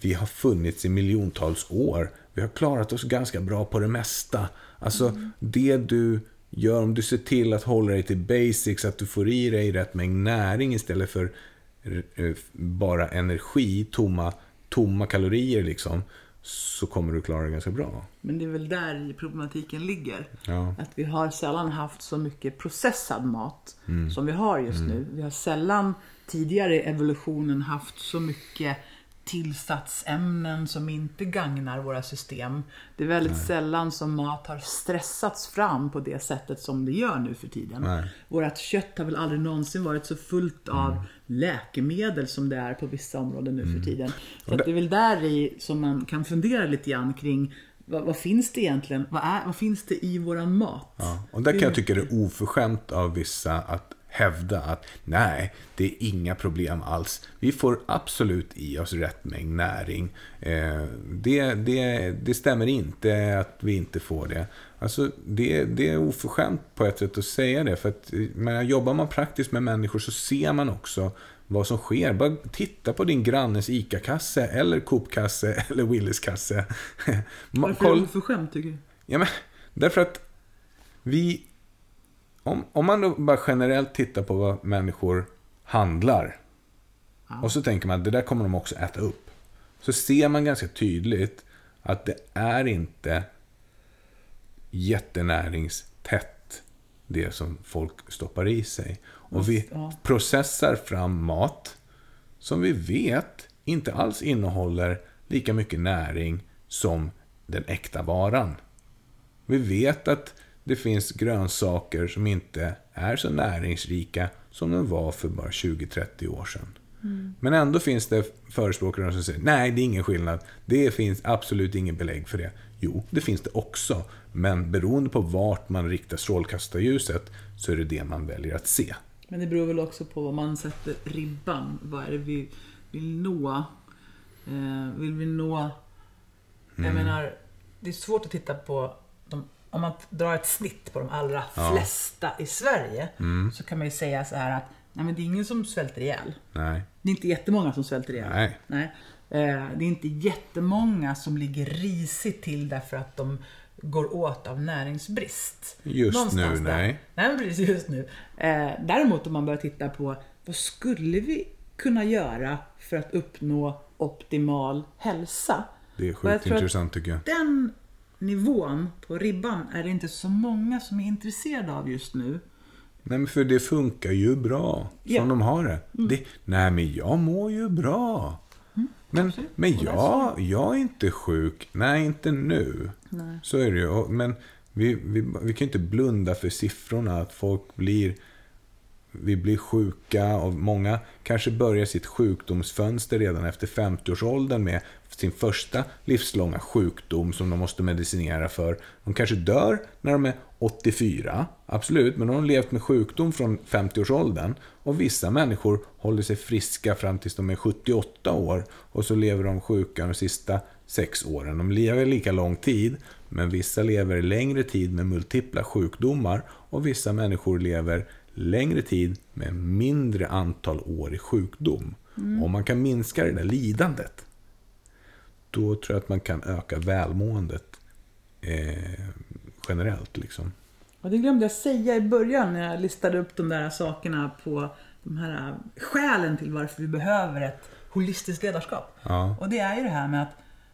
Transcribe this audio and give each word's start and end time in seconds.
vi 0.00 0.12
har 0.14 0.26
funnits 0.26 0.84
i 0.84 0.88
miljontals 0.88 1.66
år. 1.68 2.10
Vi 2.34 2.40
har 2.42 2.48
klarat 2.48 2.92
oss 2.92 3.02
ganska 3.02 3.40
bra 3.40 3.64
på 3.64 3.78
det 3.78 3.88
mesta. 3.88 4.48
Alltså, 4.78 5.18
det 5.38 5.76
du 5.76 6.20
gör, 6.50 6.82
om 6.82 6.94
du 6.94 7.02
ser 7.02 7.18
till 7.18 7.52
att 7.52 7.62
hålla 7.62 7.92
dig 7.92 8.02
till 8.02 8.16
basics, 8.16 8.84
att 8.84 8.98
du 8.98 9.06
får 9.06 9.28
i 9.28 9.50
dig 9.50 9.72
rätt 9.72 9.94
mängd 9.94 10.16
näring 10.24 10.74
istället 10.74 11.10
för 11.10 11.32
eh, 11.82 12.34
bara 12.52 13.08
energi, 13.08 13.86
tomma, 13.90 14.32
tomma 14.68 15.06
kalorier 15.06 15.62
liksom, 15.62 16.02
så 16.42 16.86
kommer 16.86 17.12
du 17.12 17.20
klara 17.22 17.42
dig 17.42 17.50
ganska 17.52 17.70
bra. 17.70 18.06
Men 18.20 18.38
det 18.38 18.44
är 18.44 18.48
väl 18.48 18.68
där 18.68 19.10
i 19.10 19.12
problematiken 19.14 19.86
ligger. 19.86 20.28
Ja. 20.46 20.74
Att 20.78 20.90
vi 20.94 21.04
har 21.04 21.30
sällan 21.30 21.72
haft 21.72 22.02
så 22.02 22.16
mycket 22.18 22.58
processad 22.58 23.24
mat 23.24 23.76
Mm. 23.86 24.10
som 24.10 24.26
vi 24.26 24.32
har 24.32 24.58
just 24.58 24.80
nu. 24.80 25.06
Vi 25.12 25.22
har 25.22 25.30
sällan 25.30 25.94
tidigare 26.32 26.76
i 26.76 26.78
evolutionen 26.78 27.62
haft 27.62 27.98
så 27.98 28.20
mycket 28.20 28.76
tillsatsämnen 29.24 30.68
som 30.68 30.88
inte 30.88 31.24
gagnar 31.24 31.80
våra 31.80 32.02
system. 32.02 32.62
Det 32.96 33.04
är 33.04 33.08
väldigt 33.08 33.36
sällan 33.36 33.92
som 33.92 34.14
mat 34.14 34.46
har 34.46 34.58
stressats 34.58 35.48
fram 35.48 35.90
på 35.90 36.00
det 36.00 36.22
sättet 36.22 36.60
som 36.60 36.84
det 36.84 36.92
gör 36.92 37.18
nu 37.18 37.34
för 37.34 37.48
tiden. 37.48 37.82
Nej. 37.82 38.04
Vårt 38.28 38.58
kött 38.58 38.98
har 38.98 39.04
väl 39.04 39.16
aldrig 39.16 39.40
någonsin 39.40 39.84
varit 39.84 40.06
så 40.06 40.16
fullt 40.16 40.68
av 40.68 41.04
läkemedel 41.26 42.28
som 42.28 42.48
det 42.48 42.56
är 42.56 42.74
på 42.74 42.86
vissa 42.86 43.18
områden 43.18 43.56
nu 43.56 43.72
för 43.72 43.84
tiden. 43.84 44.12
Så 44.44 44.56
det 44.56 44.70
är 44.70 44.74
väl 44.74 44.90
där 44.90 45.24
i 45.24 45.56
som 45.58 45.80
man 45.80 46.04
kan 46.04 46.24
fundera 46.24 46.66
lite 46.66 46.90
grann 46.90 47.14
kring 47.14 47.54
vad, 47.84 48.02
vad 48.02 48.16
finns 48.16 48.52
det 48.52 48.60
egentligen? 48.60 49.06
Vad, 49.10 49.22
är, 49.24 49.46
vad 49.46 49.56
finns 49.56 49.82
det 49.82 50.04
i 50.04 50.18
våran 50.18 50.56
mat? 50.56 50.94
Ja, 50.96 51.22
och 51.30 51.42
där 51.42 51.52
kan 51.52 51.60
jag 51.60 51.74
tycka 51.74 51.94
det 51.94 52.00
är 52.00 52.24
oförskämt 52.24 52.92
av 52.92 53.14
vissa 53.14 53.54
att 53.54 53.91
hävda 54.12 54.60
att 54.60 54.86
nej, 55.04 55.54
det 55.74 55.84
är 55.84 55.94
inga 55.98 56.34
problem 56.34 56.82
alls. 56.82 57.28
Vi 57.40 57.52
får 57.52 57.80
absolut 57.86 58.50
i 58.54 58.78
oss 58.78 58.92
rätt 58.92 59.24
mängd 59.24 59.56
näring. 59.56 60.14
Eh, 60.40 60.84
det, 61.10 61.54
det, 61.54 62.10
det 62.22 62.34
stämmer 62.34 62.66
inte 62.66 63.38
att 63.38 63.58
vi 63.60 63.76
inte 63.76 64.00
får 64.00 64.26
det. 64.26 64.46
Alltså, 64.78 65.10
det, 65.26 65.64
det 65.64 65.88
är 65.88 65.98
oförskämt 65.98 66.60
på 66.74 66.86
ett 66.86 66.98
sätt 66.98 67.18
att 67.18 67.24
säga 67.24 67.64
det. 67.64 67.76
För 67.76 67.88
att, 67.88 68.12
men 68.34 68.66
jobbar 68.66 68.94
man 68.94 69.08
praktiskt 69.08 69.52
med 69.52 69.62
människor 69.62 69.98
så 69.98 70.10
ser 70.10 70.52
man 70.52 70.68
också 70.68 71.12
vad 71.46 71.66
som 71.66 71.78
sker. 71.78 72.12
Bara 72.12 72.36
titta 72.52 72.92
på 72.92 73.04
din 73.04 73.22
grannes 73.22 73.70
ICA-kasse 73.70 74.46
eller 74.46 74.80
Coop-kasse 74.80 75.52
eller 75.68 75.84
Willys-kasse. 75.84 76.64
Varför 77.50 77.84
är 77.84 77.94
det 77.94 78.02
oförskämt 78.02 78.52
tycker 78.52 78.68
du? 78.68 78.76
Ja, 79.06 79.18
men, 79.18 79.28
därför 79.74 80.00
att 80.00 80.20
vi... 81.02 81.46
Om, 82.42 82.64
om 82.72 82.86
man 82.86 83.00
då 83.00 83.10
bara 83.10 83.38
generellt 83.46 83.94
tittar 83.94 84.22
på 84.22 84.34
vad 84.34 84.64
människor 84.64 85.26
handlar. 85.64 86.36
Och 87.42 87.52
så 87.52 87.62
tänker 87.62 87.86
man 87.88 87.98
att 87.98 88.04
det 88.04 88.10
där 88.10 88.22
kommer 88.22 88.42
de 88.44 88.54
också 88.54 88.74
äta 88.74 89.00
upp. 89.00 89.30
Så 89.80 89.92
ser 89.92 90.28
man 90.28 90.44
ganska 90.44 90.68
tydligt 90.68 91.44
att 91.82 92.06
det 92.06 92.16
är 92.34 92.66
inte 92.66 93.24
jättenäringstätt 94.70 96.62
det 97.06 97.34
som 97.34 97.58
folk 97.64 97.92
stoppar 98.12 98.48
i 98.48 98.64
sig. 98.64 99.00
Och 99.06 99.48
vi 99.48 99.68
Ja. 99.70 99.92
processar 100.02 100.76
fram 100.76 101.24
mat 101.24 101.76
som 102.38 102.60
vi 102.60 102.72
vet 102.72 103.48
inte 103.64 103.94
alls 103.94 104.22
innehåller 104.22 105.00
lika 105.28 105.52
mycket 105.54 105.80
näring 105.80 106.42
som 106.68 107.10
den 107.46 107.64
äkta 107.66 108.02
varan. 108.02 108.56
Vi 109.46 109.58
vet 109.58 110.08
att 110.08 110.34
det 110.64 110.76
finns 110.76 111.12
grönsaker 111.12 112.06
som 112.06 112.26
inte 112.26 112.74
är 112.92 113.16
så 113.16 113.30
näringsrika 113.30 114.28
som 114.50 114.70
de 114.70 114.88
var 114.88 115.12
för 115.12 115.28
bara 115.28 115.48
20-30 115.48 116.28
år 116.28 116.44
sedan. 116.44 116.66
Men 117.40 117.54
ändå 117.54 117.78
finns 117.78 118.06
det 118.06 118.34
förespråkare 118.50 119.12
som 119.12 119.24
säger 119.24 119.40
nej, 119.40 119.70
det 119.70 119.80
är 119.80 119.84
ingen 119.84 120.04
skillnad. 120.04 120.40
Det 120.66 120.94
finns 120.94 121.20
absolut 121.24 121.74
ingen 121.74 121.96
belägg 121.96 122.28
för 122.28 122.38
det. 122.38 122.50
Jo, 122.80 123.04
det 123.10 123.20
finns 123.20 123.40
det 123.40 123.50
också. 123.54 124.02
Men 124.32 124.70
beroende 124.70 125.10
på 125.10 125.20
vart 125.20 125.68
man 125.68 125.88
riktar 125.88 126.16
strålkastarljuset 126.16 127.30
så 127.58 127.72
är 127.72 127.76
det 127.76 127.84
det 127.84 128.04
man 128.04 128.26
väljer 128.26 128.56
att 128.56 128.66
se. 128.66 128.94
Men 129.28 129.40
det 129.40 129.46
beror 129.46 129.66
väl 129.66 129.78
också 129.78 130.04
på 130.04 130.22
vad 130.22 130.34
man 130.34 130.56
sätter 130.56 130.94
ribban. 131.04 131.78
Vad 131.82 132.04
är 132.04 132.10
det 132.10 132.18
vi 132.18 132.48
vill 132.90 133.16
nå? 133.16 133.64
Eh, 134.46 135.00
vill 135.00 135.12
vi 135.12 135.26
nå... 135.26 135.70
Jag 136.76 136.94
menar, 136.94 137.34
det 137.80 137.90
är 137.90 137.94
svårt 137.94 138.24
att 138.24 138.30
titta 138.30 138.54
på... 138.54 138.94
Om 139.74 139.80
man 139.80 139.92
drar 140.10 140.34
ett 140.34 140.46
snitt 140.46 140.92
på 140.92 140.98
de 140.98 141.08
allra 141.08 141.42
flesta 141.72 142.30
i 142.38 142.46
Sverige 142.46 143.08
så 143.52 143.64
kan 143.64 143.78
man 143.78 143.86
ju 143.86 143.90
säga 143.90 144.24
så 144.24 144.36
här 144.36 144.56
att 144.56 144.64
nej, 144.92 145.04
men 145.04 145.14
det 145.14 145.22
är 145.22 145.24
ingen 145.24 145.44
som 145.44 145.64
svälter 145.64 146.00
ihjäl. 146.00 146.34
Nej. 146.52 146.82
Det 147.02 147.08
är 147.08 147.10
inte 147.10 147.28
jättemånga 147.28 147.72
som 147.72 147.84
svälter 147.84 148.14
ihjäl. 148.14 148.30
Nej. 148.30 148.58
Nej. 148.66 148.92
Eh, 149.30 149.66
Det 149.76 149.84
är 149.84 149.88
inte 149.88 150.08
jättemånga 150.08 151.14
som 151.14 151.36
ligger 151.38 151.66
risigt 151.66 152.42
till 152.42 152.68
därför 152.68 152.96
att 152.96 153.16
de 153.16 153.38
går 153.76 154.14
åt 154.16 154.46
av 154.46 154.60
näringsbrist. 154.60 155.80
Just 155.82 156.14
Någonstans 156.14 156.60
nu, 156.60 156.66
där. 156.66 156.76
nej. 156.76 157.00
Nej, 157.14 157.38
precis 157.38 157.68
just 157.68 157.88
nu. 157.88 158.08
Eh, 158.36 158.70
däremot 158.84 159.26
om 159.26 159.32
man 159.32 159.46
börjar 159.46 159.60
titta 159.60 159.88
på 159.88 160.16
vad 160.44 160.56
skulle 160.56 161.20
vi 161.20 161.48
kunna 161.76 162.04
göra 162.04 162.58
för 162.78 162.96
att 162.96 163.14
uppnå 163.14 163.80
optimal 163.96 164.82
hälsa? 164.98 165.64
Det 165.96 166.08
är 166.08 166.12
sjukt 166.14 166.46
intressant 166.46 166.92
tycker 166.92 167.10
jag. 167.10 167.20
Den 167.24 167.72
nivån 168.22 168.88
på 169.06 169.18
ribban 169.18 169.66
är 169.72 169.82
det 169.82 169.90
inte 169.90 170.08
så 170.08 170.28
många 170.28 170.80
som 170.80 171.00
är 171.00 171.04
intresserade 171.04 171.72
av 171.72 171.90
just 171.90 172.14
nu. 172.14 172.40
Nej, 173.02 173.18
men 173.18 173.26
för 173.26 173.44
det 173.44 173.60
funkar 173.60 174.12
ju 174.12 174.36
bra. 174.36 174.90
Som 175.02 175.12
Ja. 175.14 175.22
Mm. 175.22 175.28
de 175.28 175.40
har 175.40 175.64
det. 175.64 175.78
det. 175.92 176.24
Nej, 176.44 176.70
men 176.70 176.92
jag 176.92 177.18
mår 177.18 177.50
ju 177.50 177.68
bra. 177.68 178.38
Men, 179.10 179.26
absolut. 179.26 179.50
men 179.54 179.76
där 179.76 179.84
jag, 179.84 180.40
jag 180.40 180.74
är 180.74 180.78
inte 180.78 181.10
sjuk. 181.10 181.68
Nej, 181.72 182.04
inte 182.04 182.32
nu. 182.32 182.90
Nej. 183.08 183.38
Så 183.42 183.58
är 183.58 183.72
det 183.72 183.78
ju. 183.78 184.08
Men 184.08 184.34
vi, 184.72 184.94
vi, 184.94 185.20
vi 185.20 185.54
kan 185.54 185.58
ju 185.58 185.64
inte 185.64 185.78
blunda 185.78 186.34
för 186.34 186.48
siffrorna. 186.48 187.20
Att 187.20 187.32
folk 187.32 187.76
blir... 187.76 188.14
Vi 189.14 189.36
blir 189.36 189.56
sjuka 189.56 190.36
och 190.36 190.52
många 190.54 190.98
kanske 191.22 191.50
börjar 191.50 191.86
sitt 191.86 192.06
sjukdomsfönster 192.06 193.18
redan 193.18 193.44
efter 193.44 193.66
50-årsåldern 193.66 194.64
med 194.64 194.80
sin 195.14 195.32
första 195.32 195.84
livslånga 196.04 196.58
sjukdom 196.58 197.32
som 197.32 197.50
de 197.50 197.58
måste 197.58 197.82
medicinera 197.82 198.48
för. 198.48 198.78
De 199.04 199.14
kanske 199.14 199.36
dör 199.36 199.78
när 200.00 200.12
de 200.12 200.26
är 200.26 200.34
84, 200.58 201.46
absolut, 201.66 202.16
men 202.16 202.28
de 202.28 202.36
har 202.36 202.42
levt 202.42 202.70
med 202.70 202.82
sjukdom 202.82 203.32
från 203.32 203.58
50-årsåldern. 203.58 204.54
Och 204.82 205.00
vissa 205.00 205.30
människor 205.30 205.78
håller 205.96 206.22
sig 206.22 206.36
friska 206.36 206.94
fram 206.94 207.18
tills 207.18 207.34
de 207.34 207.50
är 207.50 207.56
78 207.56 208.32
år 208.32 208.64
och 208.70 209.04
så 209.04 209.14
lever 209.14 209.44
de 209.44 209.60
sjuka 209.60 210.06
de 210.06 210.14
sista 210.14 210.60
sex 210.86 211.24
åren. 211.24 211.58
De 211.58 211.72
lever 211.72 212.06
lika 212.06 212.32
lång 212.32 212.56
tid, 212.56 212.96
men 213.28 213.50
vissa 213.50 213.82
lever 213.82 214.22
längre 214.22 214.62
tid 214.62 214.92
med 214.92 215.06
multipla 215.06 215.64
sjukdomar 215.64 216.42
och 216.48 216.86
vissa 216.86 217.12
människor 217.12 217.58
lever 217.58 218.06
längre 218.34 218.82
tid 218.82 219.18
med 219.34 219.54
mindre 219.54 220.26
antal 220.28 220.80
år 220.80 221.14
i 221.14 221.18
sjukdom. 221.18 221.94
Om 222.44 222.50
man 222.50 222.64
kan 222.64 222.82
minska 222.82 223.24
det 223.24 223.32
där 223.32 223.44
lidandet, 223.44 224.24
då 225.52 225.74
tror 225.74 225.82
jag 225.88 225.96
att 225.96 226.08
man 226.08 226.20
kan 226.20 226.42
öka 226.42 226.78
välmåendet 226.78 227.76
eh, 228.40 229.00
generellt. 229.68 230.16
Liksom. 230.16 230.52
Och 231.00 231.10
det 231.10 231.18
glömde 231.18 231.44
jag 231.44 231.52
säga 231.52 231.96
i 231.96 232.00
början 232.00 232.52
när 232.52 232.70
jag 232.72 232.80
listade 232.80 233.18
upp 233.18 233.36
de 233.36 233.48
där 233.48 233.70
sakerna 233.70 234.30
på 234.44 234.68
de 235.02 235.16
här 235.18 235.54
skälen 235.76 236.36
till 236.36 236.52
varför 236.52 236.82
vi 236.82 236.88
behöver 236.88 237.40
ett 237.40 237.60
holistiskt 237.90 238.42
ledarskap. 238.42 238.98
Ja. 239.02 239.36
Och 239.40 239.48
det 239.48 239.58
är 239.58 239.76
ju 239.76 239.82
det 239.82 239.88
här 239.88 240.08
med 240.08 240.22
att 240.22 240.28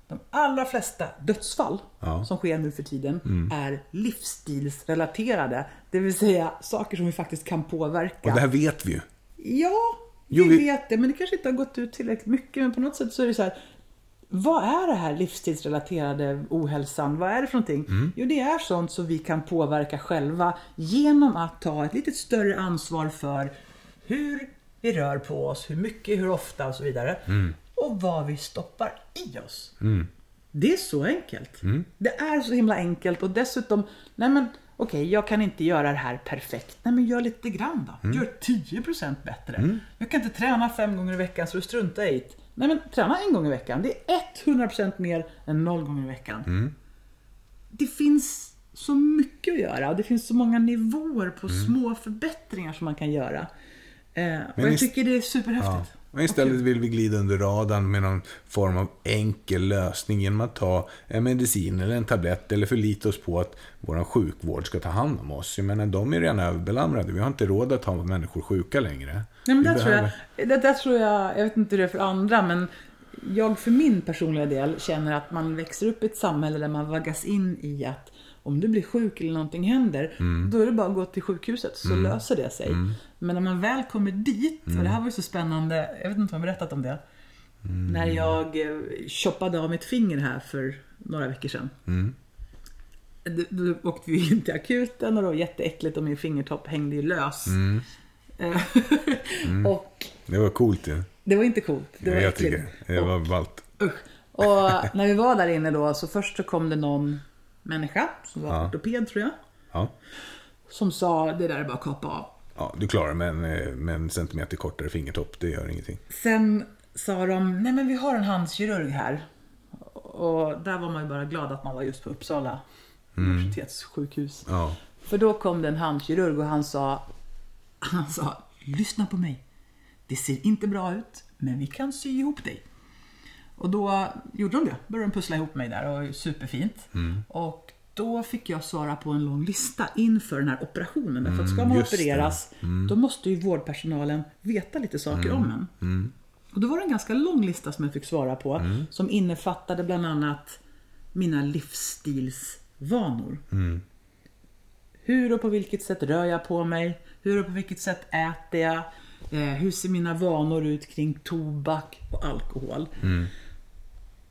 de 0.08 0.18
allra 0.30 0.64
flesta 0.64 1.04
dödsfall 1.20 1.78
Ja. 2.00 2.24
som 2.24 2.36
sker 2.36 2.58
nu 2.58 2.72
för 2.72 2.82
tiden 2.82 3.20
är 3.54 3.82
livsstilsrelaterade. 3.90 5.66
Det 5.90 5.98
vill 5.98 6.14
säga 6.18 6.52
saker 6.60 6.96
som 6.96 7.06
vi 7.06 7.12
faktiskt 7.12 7.44
kan 7.44 7.64
påverka. 7.64 8.28
Och 8.28 8.34
det 8.34 8.40
här 8.40 8.48
vet 8.48 8.86
vi 8.86 8.92
ju. 8.92 9.00
Ja, 9.36 9.96
vi, 10.26 10.36
Jo, 10.36 10.44
vi- 10.44 10.56
vet 10.58 10.88
det, 10.88 10.96
men 10.96 11.10
det 11.12 11.18
kanske 11.18 11.36
inte 11.36 11.48
har 11.48 11.56
gått 11.56 11.78
ut 11.78 11.92
tillräckligt 11.92 12.26
mycket. 12.26 12.62
Men 12.62 12.74
på 12.74 12.80
något 12.80 12.96
sätt 12.96 13.12
så 13.12 13.22
är 13.22 13.26
det 13.26 13.34
så 13.34 13.42
här. 13.42 13.56
Vad 14.28 14.64
är 14.64 14.86
det 14.86 14.94
här 14.94 15.16
livsstilsrelaterade 15.16 16.44
ohälsan? 16.50 17.18
Vad 17.18 17.30
är 17.30 17.40
det 17.40 17.46
för 17.46 17.54
någonting? 17.54 17.84
Mm. 17.88 18.12
Jo, 18.16 18.26
det 18.26 18.40
är 18.40 18.58
sånt 18.58 18.90
som 18.90 19.06
vi 19.06 19.18
kan 19.18 19.42
påverka 19.42 19.98
själva 19.98 20.58
genom 20.74 21.36
att 21.36 21.60
ta 21.60 21.84
ett 21.84 21.94
lite 21.94 22.12
större 22.12 22.58
ansvar 22.58 23.08
för 23.08 23.52
hur 24.06 24.48
vi 24.80 24.92
rör 24.92 25.18
på 25.18 25.46
oss, 25.46 25.70
hur 25.70 25.76
mycket, 25.76 26.18
hur 26.18 26.28
ofta 26.28 26.66
och 26.68 26.74
så 26.74 26.84
vidare. 26.84 27.16
Och 27.74 28.00
vad 28.00 28.26
vi 28.26 28.36
stoppar 28.36 28.92
i 29.14 29.38
oss. 29.38 29.74
Det 30.50 30.72
är 30.72 30.76
så 30.76 31.04
enkelt. 31.04 31.60
Det 31.98 32.20
är 32.20 32.40
så 32.40 32.52
himla 32.54 32.74
enkelt 32.74 33.22
och 33.22 33.30
dessutom, 33.30 33.82
nej 34.14 34.28
men 34.28 34.46
okej, 34.76 35.08
jag 35.08 35.26
kan 35.28 35.42
inte 35.42 35.64
göra 35.64 35.90
det 35.90 35.98
här 35.98 36.20
perfekt. 36.24 36.78
Nej 36.82 36.94
men 36.94 37.04
gör 37.04 37.20
lite 37.20 37.50
grann 37.50 37.90
då. 38.02 38.08
Gör 38.12 38.32
10% 38.40 39.14
bättre. 39.24 39.78
Jag 39.98 40.10
kan 40.10 40.22
inte 40.22 40.36
träna 40.38 40.68
fem 40.68 40.96
gånger 40.96 41.12
i 41.12 41.16
veckan 41.16 41.46
så 41.46 41.56
du 41.56 41.62
struntar 41.62 42.02
i 42.02 42.12
det. 42.12 42.34
Nej 42.58 42.68
men 42.68 42.78
träna 42.94 43.18
en 43.28 43.34
gång 43.34 43.46
i 43.46 43.50
veckan. 43.50 43.82
Det 43.82 44.12
är 44.12 44.44
100% 44.44 44.92
mer 44.96 45.26
än 45.46 45.64
noll 45.64 45.84
gånger 45.84 46.04
i 46.04 46.06
veckan. 46.06 46.42
Det 47.70 47.86
finns 47.86 48.54
så 48.72 48.94
mycket 48.94 49.54
att 49.54 49.60
göra 49.60 49.88
och 49.90 49.96
det 49.96 50.02
finns 50.02 50.26
så 50.26 50.34
många 50.34 50.58
nivåer 50.58 51.30
på 51.30 51.48
små 51.48 51.94
förbättringar 51.94 52.72
som 52.72 52.84
man 52.84 52.94
kan 52.94 53.12
göra. 53.12 53.46
Eh, 54.14 54.40
och 54.56 54.62
jag 54.62 54.78
tycker 54.78 55.04
det 55.04 55.16
är 55.16 55.20
superhäftigt. 55.20 55.97
Men 56.10 56.24
istället 56.24 56.54
vill 56.60 56.80
vi 56.80 56.88
glida 56.88 57.18
under 57.18 57.38
radarn 57.38 57.90
med 57.90 58.02
någon 58.02 58.22
form 58.48 58.76
av 58.76 58.88
enkel 59.04 59.62
lösning 59.68 60.20
genom 60.20 60.40
att 60.40 60.54
ta 60.56 60.88
en 61.06 61.24
medicin 61.24 61.80
eller 61.80 61.96
en 61.96 62.04
tablett 62.04 62.52
eller 62.52 62.66
förlita 62.66 63.08
oss 63.08 63.20
på 63.22 63.40
att 63.40 63.56
vår 63.80 64.04
sjukvård 64.04 64.66
ska 64.66 64.80
ta 64.80 64.88
hand 64.88 65.20
om 65.20 65.32
oss. 65.32 65.58
Jag 65.58 65.64
menar, 65.64 65.86
de 65.86 66.12
är 66.12 66.20
redan 66.20 66.38
överbelamrade. 66.38 67.12
Vi 67.12 67.18
har 67.18 67.26
inte 67.26 67.46
råd 67.46 67.72
att 67.72 67.84
ha 67.84 67.94
människor 68.04 68.40
sjuka 68.40 68.80
längre. 68.80 69.12
Nej, 69.14 69.24
men 69.56 69.58
Vi 69.58 69.64
där, 69.64 69.74
tror 69.78 69.92
jag, 69.92 70.02
behöver- 70.36 70.56
det 70.56 70.68
där 70.68 70.74
tror 70.74 70.98
jag, 70.98 71.38
jag 71.38 71.44
vet 71.44 71.56
inte 71.56 71.76
hur 71.76 71.78
det 71.78 71.84
är 71.84 71.88
för 71.88 71.98
andra, 71.98 72.42
men 72.42 72.68
jag 73.34 73.58
för 73.58 73.70
min 73.70 74.00
personliga 74.00 74.46
del 74.46 74.80
känner 74.80 75.12
att 75.12 75.30
man 75.30 75.56
växer 75.56 75.86
upp 75.86 76.02
i 76.02 76.06
ett 76.06 76.16
samhälle 76.16 76.58
där 76.58 76.68
man 76.68 76.88
vaggas 76.88 77.24
in 77.24 77.58
i 77.60 77.84
att 77.84 78.10
om 78.48 78.60
du 78.60 78.68
blir 78.68 78.82
sjuk 78.82 79.20
eller 79.20 79.32
någonting 79.32 79.62
händer, 79.64 80.12
Mm. 80.18 80.50
då 80.50 80.58
är 80.62 80.66
det 80.66 80.72
bara 80.72 80.86
att 80.88 80.94
gå 80.94 81.04
till 81.04 81.22
sjukhuset 81.22 81.76
så 81.76 81.94
löser 81.96 82.36
det 82.36 82.50
sig. 82.50 82.70
Men 83.18 83.34
när 83.34 83.40
man 83.40 83.60
väl 83.60 83.82
kommer 83.90 84.10
dit, 84.10 84.60
och 84.64 84.70
Mm. 84.72 84.84
det 84.84 84.90
här 84.90 84.98
var 84.98 85.06
ju 85.06 85.12
så 85.12 85.22
spännande, 85.22 85.90
jag 86.02 86.08
vet 86.08 86.18
inte 86.18 86.36
om 86.36 86.42
jag 86.42 86.48
har 86.48 86.54
berättat 86.54 86.72
om 86.72 86.82
det. 86.82 86.98
Mm. 87.64 87.86
När 87.92 88.06
jag 88.06 88.60
eh, 88.60 88.80
choppade 89.08 89.60
av 89.60 89.70
mitt 89.70 89.84
finger 89.84 90.18
här 90.18 90.38
för 90.40 90.74
några 90.98 91.28
veckor 91.28 91.48
sedan. 91.48 91.70
Mm. 91.86 92.14
Då, 93.48 93.74
åkte 93.90 94.10
vi 94.10 94.30
in 94.32 94.42
till 94.42 94.54
akuten 94.54 95.16
och 95.16 95.22
det 95.22 95.28
var 95.28 95.34
jätteäckligt 95.34 95.96
och 95.96 96.02
min 96.02 96.16
fingertopp 96.16 96.66
hängde 96.66 96.96
ju 96.96 97.02
lös. 97.02 97.46
Mm. 97.46 97.80
Eh, 98.38 99.66
och 99.72 100.06
Det 100.26 100.38
var 100.38 100.50
coolt 100.50 100.86
ju. 100.88 101.02
det 101.24 101.36
var 101.36 101.44
inte 101.44 101.60
coolt. 101.60 101.88
Det 101.98 102.10
var 102.10 102.16
jag 102.16 102.28
äckligt. 102.28 102.54
tycker. 102.56 102.94
Det 102.94 103.00
var 103.00 103.20
ballt. 103.28 103.62
Och 104.32 104.94
när 104.96 105.06
vi 105.06 105.14
var 105.14 105.34
där 105.36 105.48
inne 105.48 105.70
då 105.70 105.94
så 105.94 106.06
först 106.08 106.36
så 106.36 106.42
kom 106.42 106.70
det 106.70 106.76
någon 106.76 107.20
människa 107.68 108.08
som 108.24 108.42
var 108.42 108.54
Ja. 108.54 108.66
ortoped 108.68 109.08
tror 109.08 109.22
jag. 109.22 109.30
Ja. 109.72 109.88
Som 110.70 110.92
sa 110.92 111.32
det 111.32 111.48
där 111.48 111.56
är 111.56 111.64
bara 111.64 111.72
att 111.74 111.80
kapa 111.80 112.08
av. 112.08 112.26
Ja, 112.56 112.74
du 112.78 112.88
klarar 112.88 113.14
med 113.14 113.28
en, 113.28 113.44
eh, 113.44 113.68
med 113.74 113.94
en 113.94 114.10
centimeter 114.10 114.56
kortare 114.56 114.88
fingertopp. 114.88 115.40
Det 115.40 115.48
gör 115.50 115.68
ingenting. 115.70 115.98
Sen 116.22 116.66
sa 116.94 117.26
de, 117.26 117.62
nej 117.62 117.72
men 117.72 117.86
vi 117.88 117.94
har 117.94 118.14
en 118.14 118.24
handkirurg 118.24 118.88
här. 118.90 119.26
Och 119.92 120.60
där 120.60 120.78
var 120.78 120.90
man 120.90 121.02
ju 121.02 121.08
bara 121.08 121.24
glad 121.24 121.52
att 121.52 121.64
man 121.64 121.74
var 121.74 121.82
just 121.82 122.04
på 122.04 122.10
Uppsala 122.10 122.60
universitetssjukhus. 123.14 124.44
Ja. 124.48 124.76
För 125.02 125.18
då 125.18 125.32
kom 125.34 125.62
det 125.62 125.68
en 125.68 125.76
handkirurg 125.76 126.38
och 126.38 126.44
han 126.44 126.64
sa, 126.64 127.02
han 127.78 128.06
sa, 128.10 128.42
lyssna 128.64 129.06
på 129.06 129.16
mig. 129.16 129.44
Det 130.06 130.16
ser 130.16 130.46
inte 130.46 130.66
bra 130.66 130.94
ut, 130.94 131.24
men 131.38 131.58
vi 131.58 131.66
kan 131.66 131.92
sy 131.92 132.08
ihop 132.20 132.44
dig. 132.44 132.62
Och 133.58 133.70
då 133.70 134.08
gjorde 134.32 134.56
de 134.56 134.64
det. 134.64 134.76
Började 134.86 135.10
de 135.10 135.14
pussla 135.14 135.36
ihop 135.36 135.54
mig 135.54 135.68
där 135.68 135.86
och 136.08 136.14
superfint. 136.14 136.88
Och 137.28 137.72
då 137.94 138.22
fick 138.22 138.48
jag 138.50 138.64
svara 138.64 138.96
på 138.96 139.10
en 139.10 139.24
lång 139.24 139.44
lista 139.44 139.88
inför 139.96 140.38
den 140.38 140.48
här 140.48 140.62
operationen. 140.62 141.24
Därför 141.24 141.42
att 141.42 141.50
ska 141.50 141.64
man 141.64 141.76
just 141.78 141.94
opereras, 141.94 142.50
då 142.88 142.96
måste 142.96 143.30
ju 143.30 143.40
vårdpersonalen 143.40 144.22
veta 144.40 144.78
lite 144.78 144.98
saker 144.98 145.32
om 145.32 145.44
en. 145.44 145.66
Och 146.54 146.60
då 146.60 146.68
var 146.68 146.76
det 146.76 146.82
en 146.84 146.90
ganska 146.90 147.14
lång 147.14 147.46
lista 147.46 147.72
som 147.72 147.84
jag 147.84 147.92
fick 147.94 148.04
svara 148.04 148.36
på. 148.36 148.62
Som 148.90 149.10
innefattade 149.10 149.84
bland 149.84 150.06
annat 150.06 150.58
mina 151.12 151.42
livsstilsvanor. 151.42 153.38
Hur 155.04 155.32
och 155.32 155.40
på 155.40 155.48
vilket 155.48 155.82
sätt 155.82 156.02
rör 156.02 156.24
jag 156.24 156.44
på 156.44 156.64
mig? 156.64 157.00
Hur 157.22 157.40
och 157.40 157.46
på 157.46 157.52
vilket 157.52 157.80
sätt 157.80 158.06
äter 158.14 158.60
jag? 158.60 158.82
Eh, 159.30 159.38
hur 159.38 159.70
ser 159.70 159.88
mina 159.88 160.14
vanor 160.14 160.66
ut 160.66 160.86
kring 160.86 161.14
tobak 161.24 162.00
och 162.12 162.24
alkohol? 162.24 162.88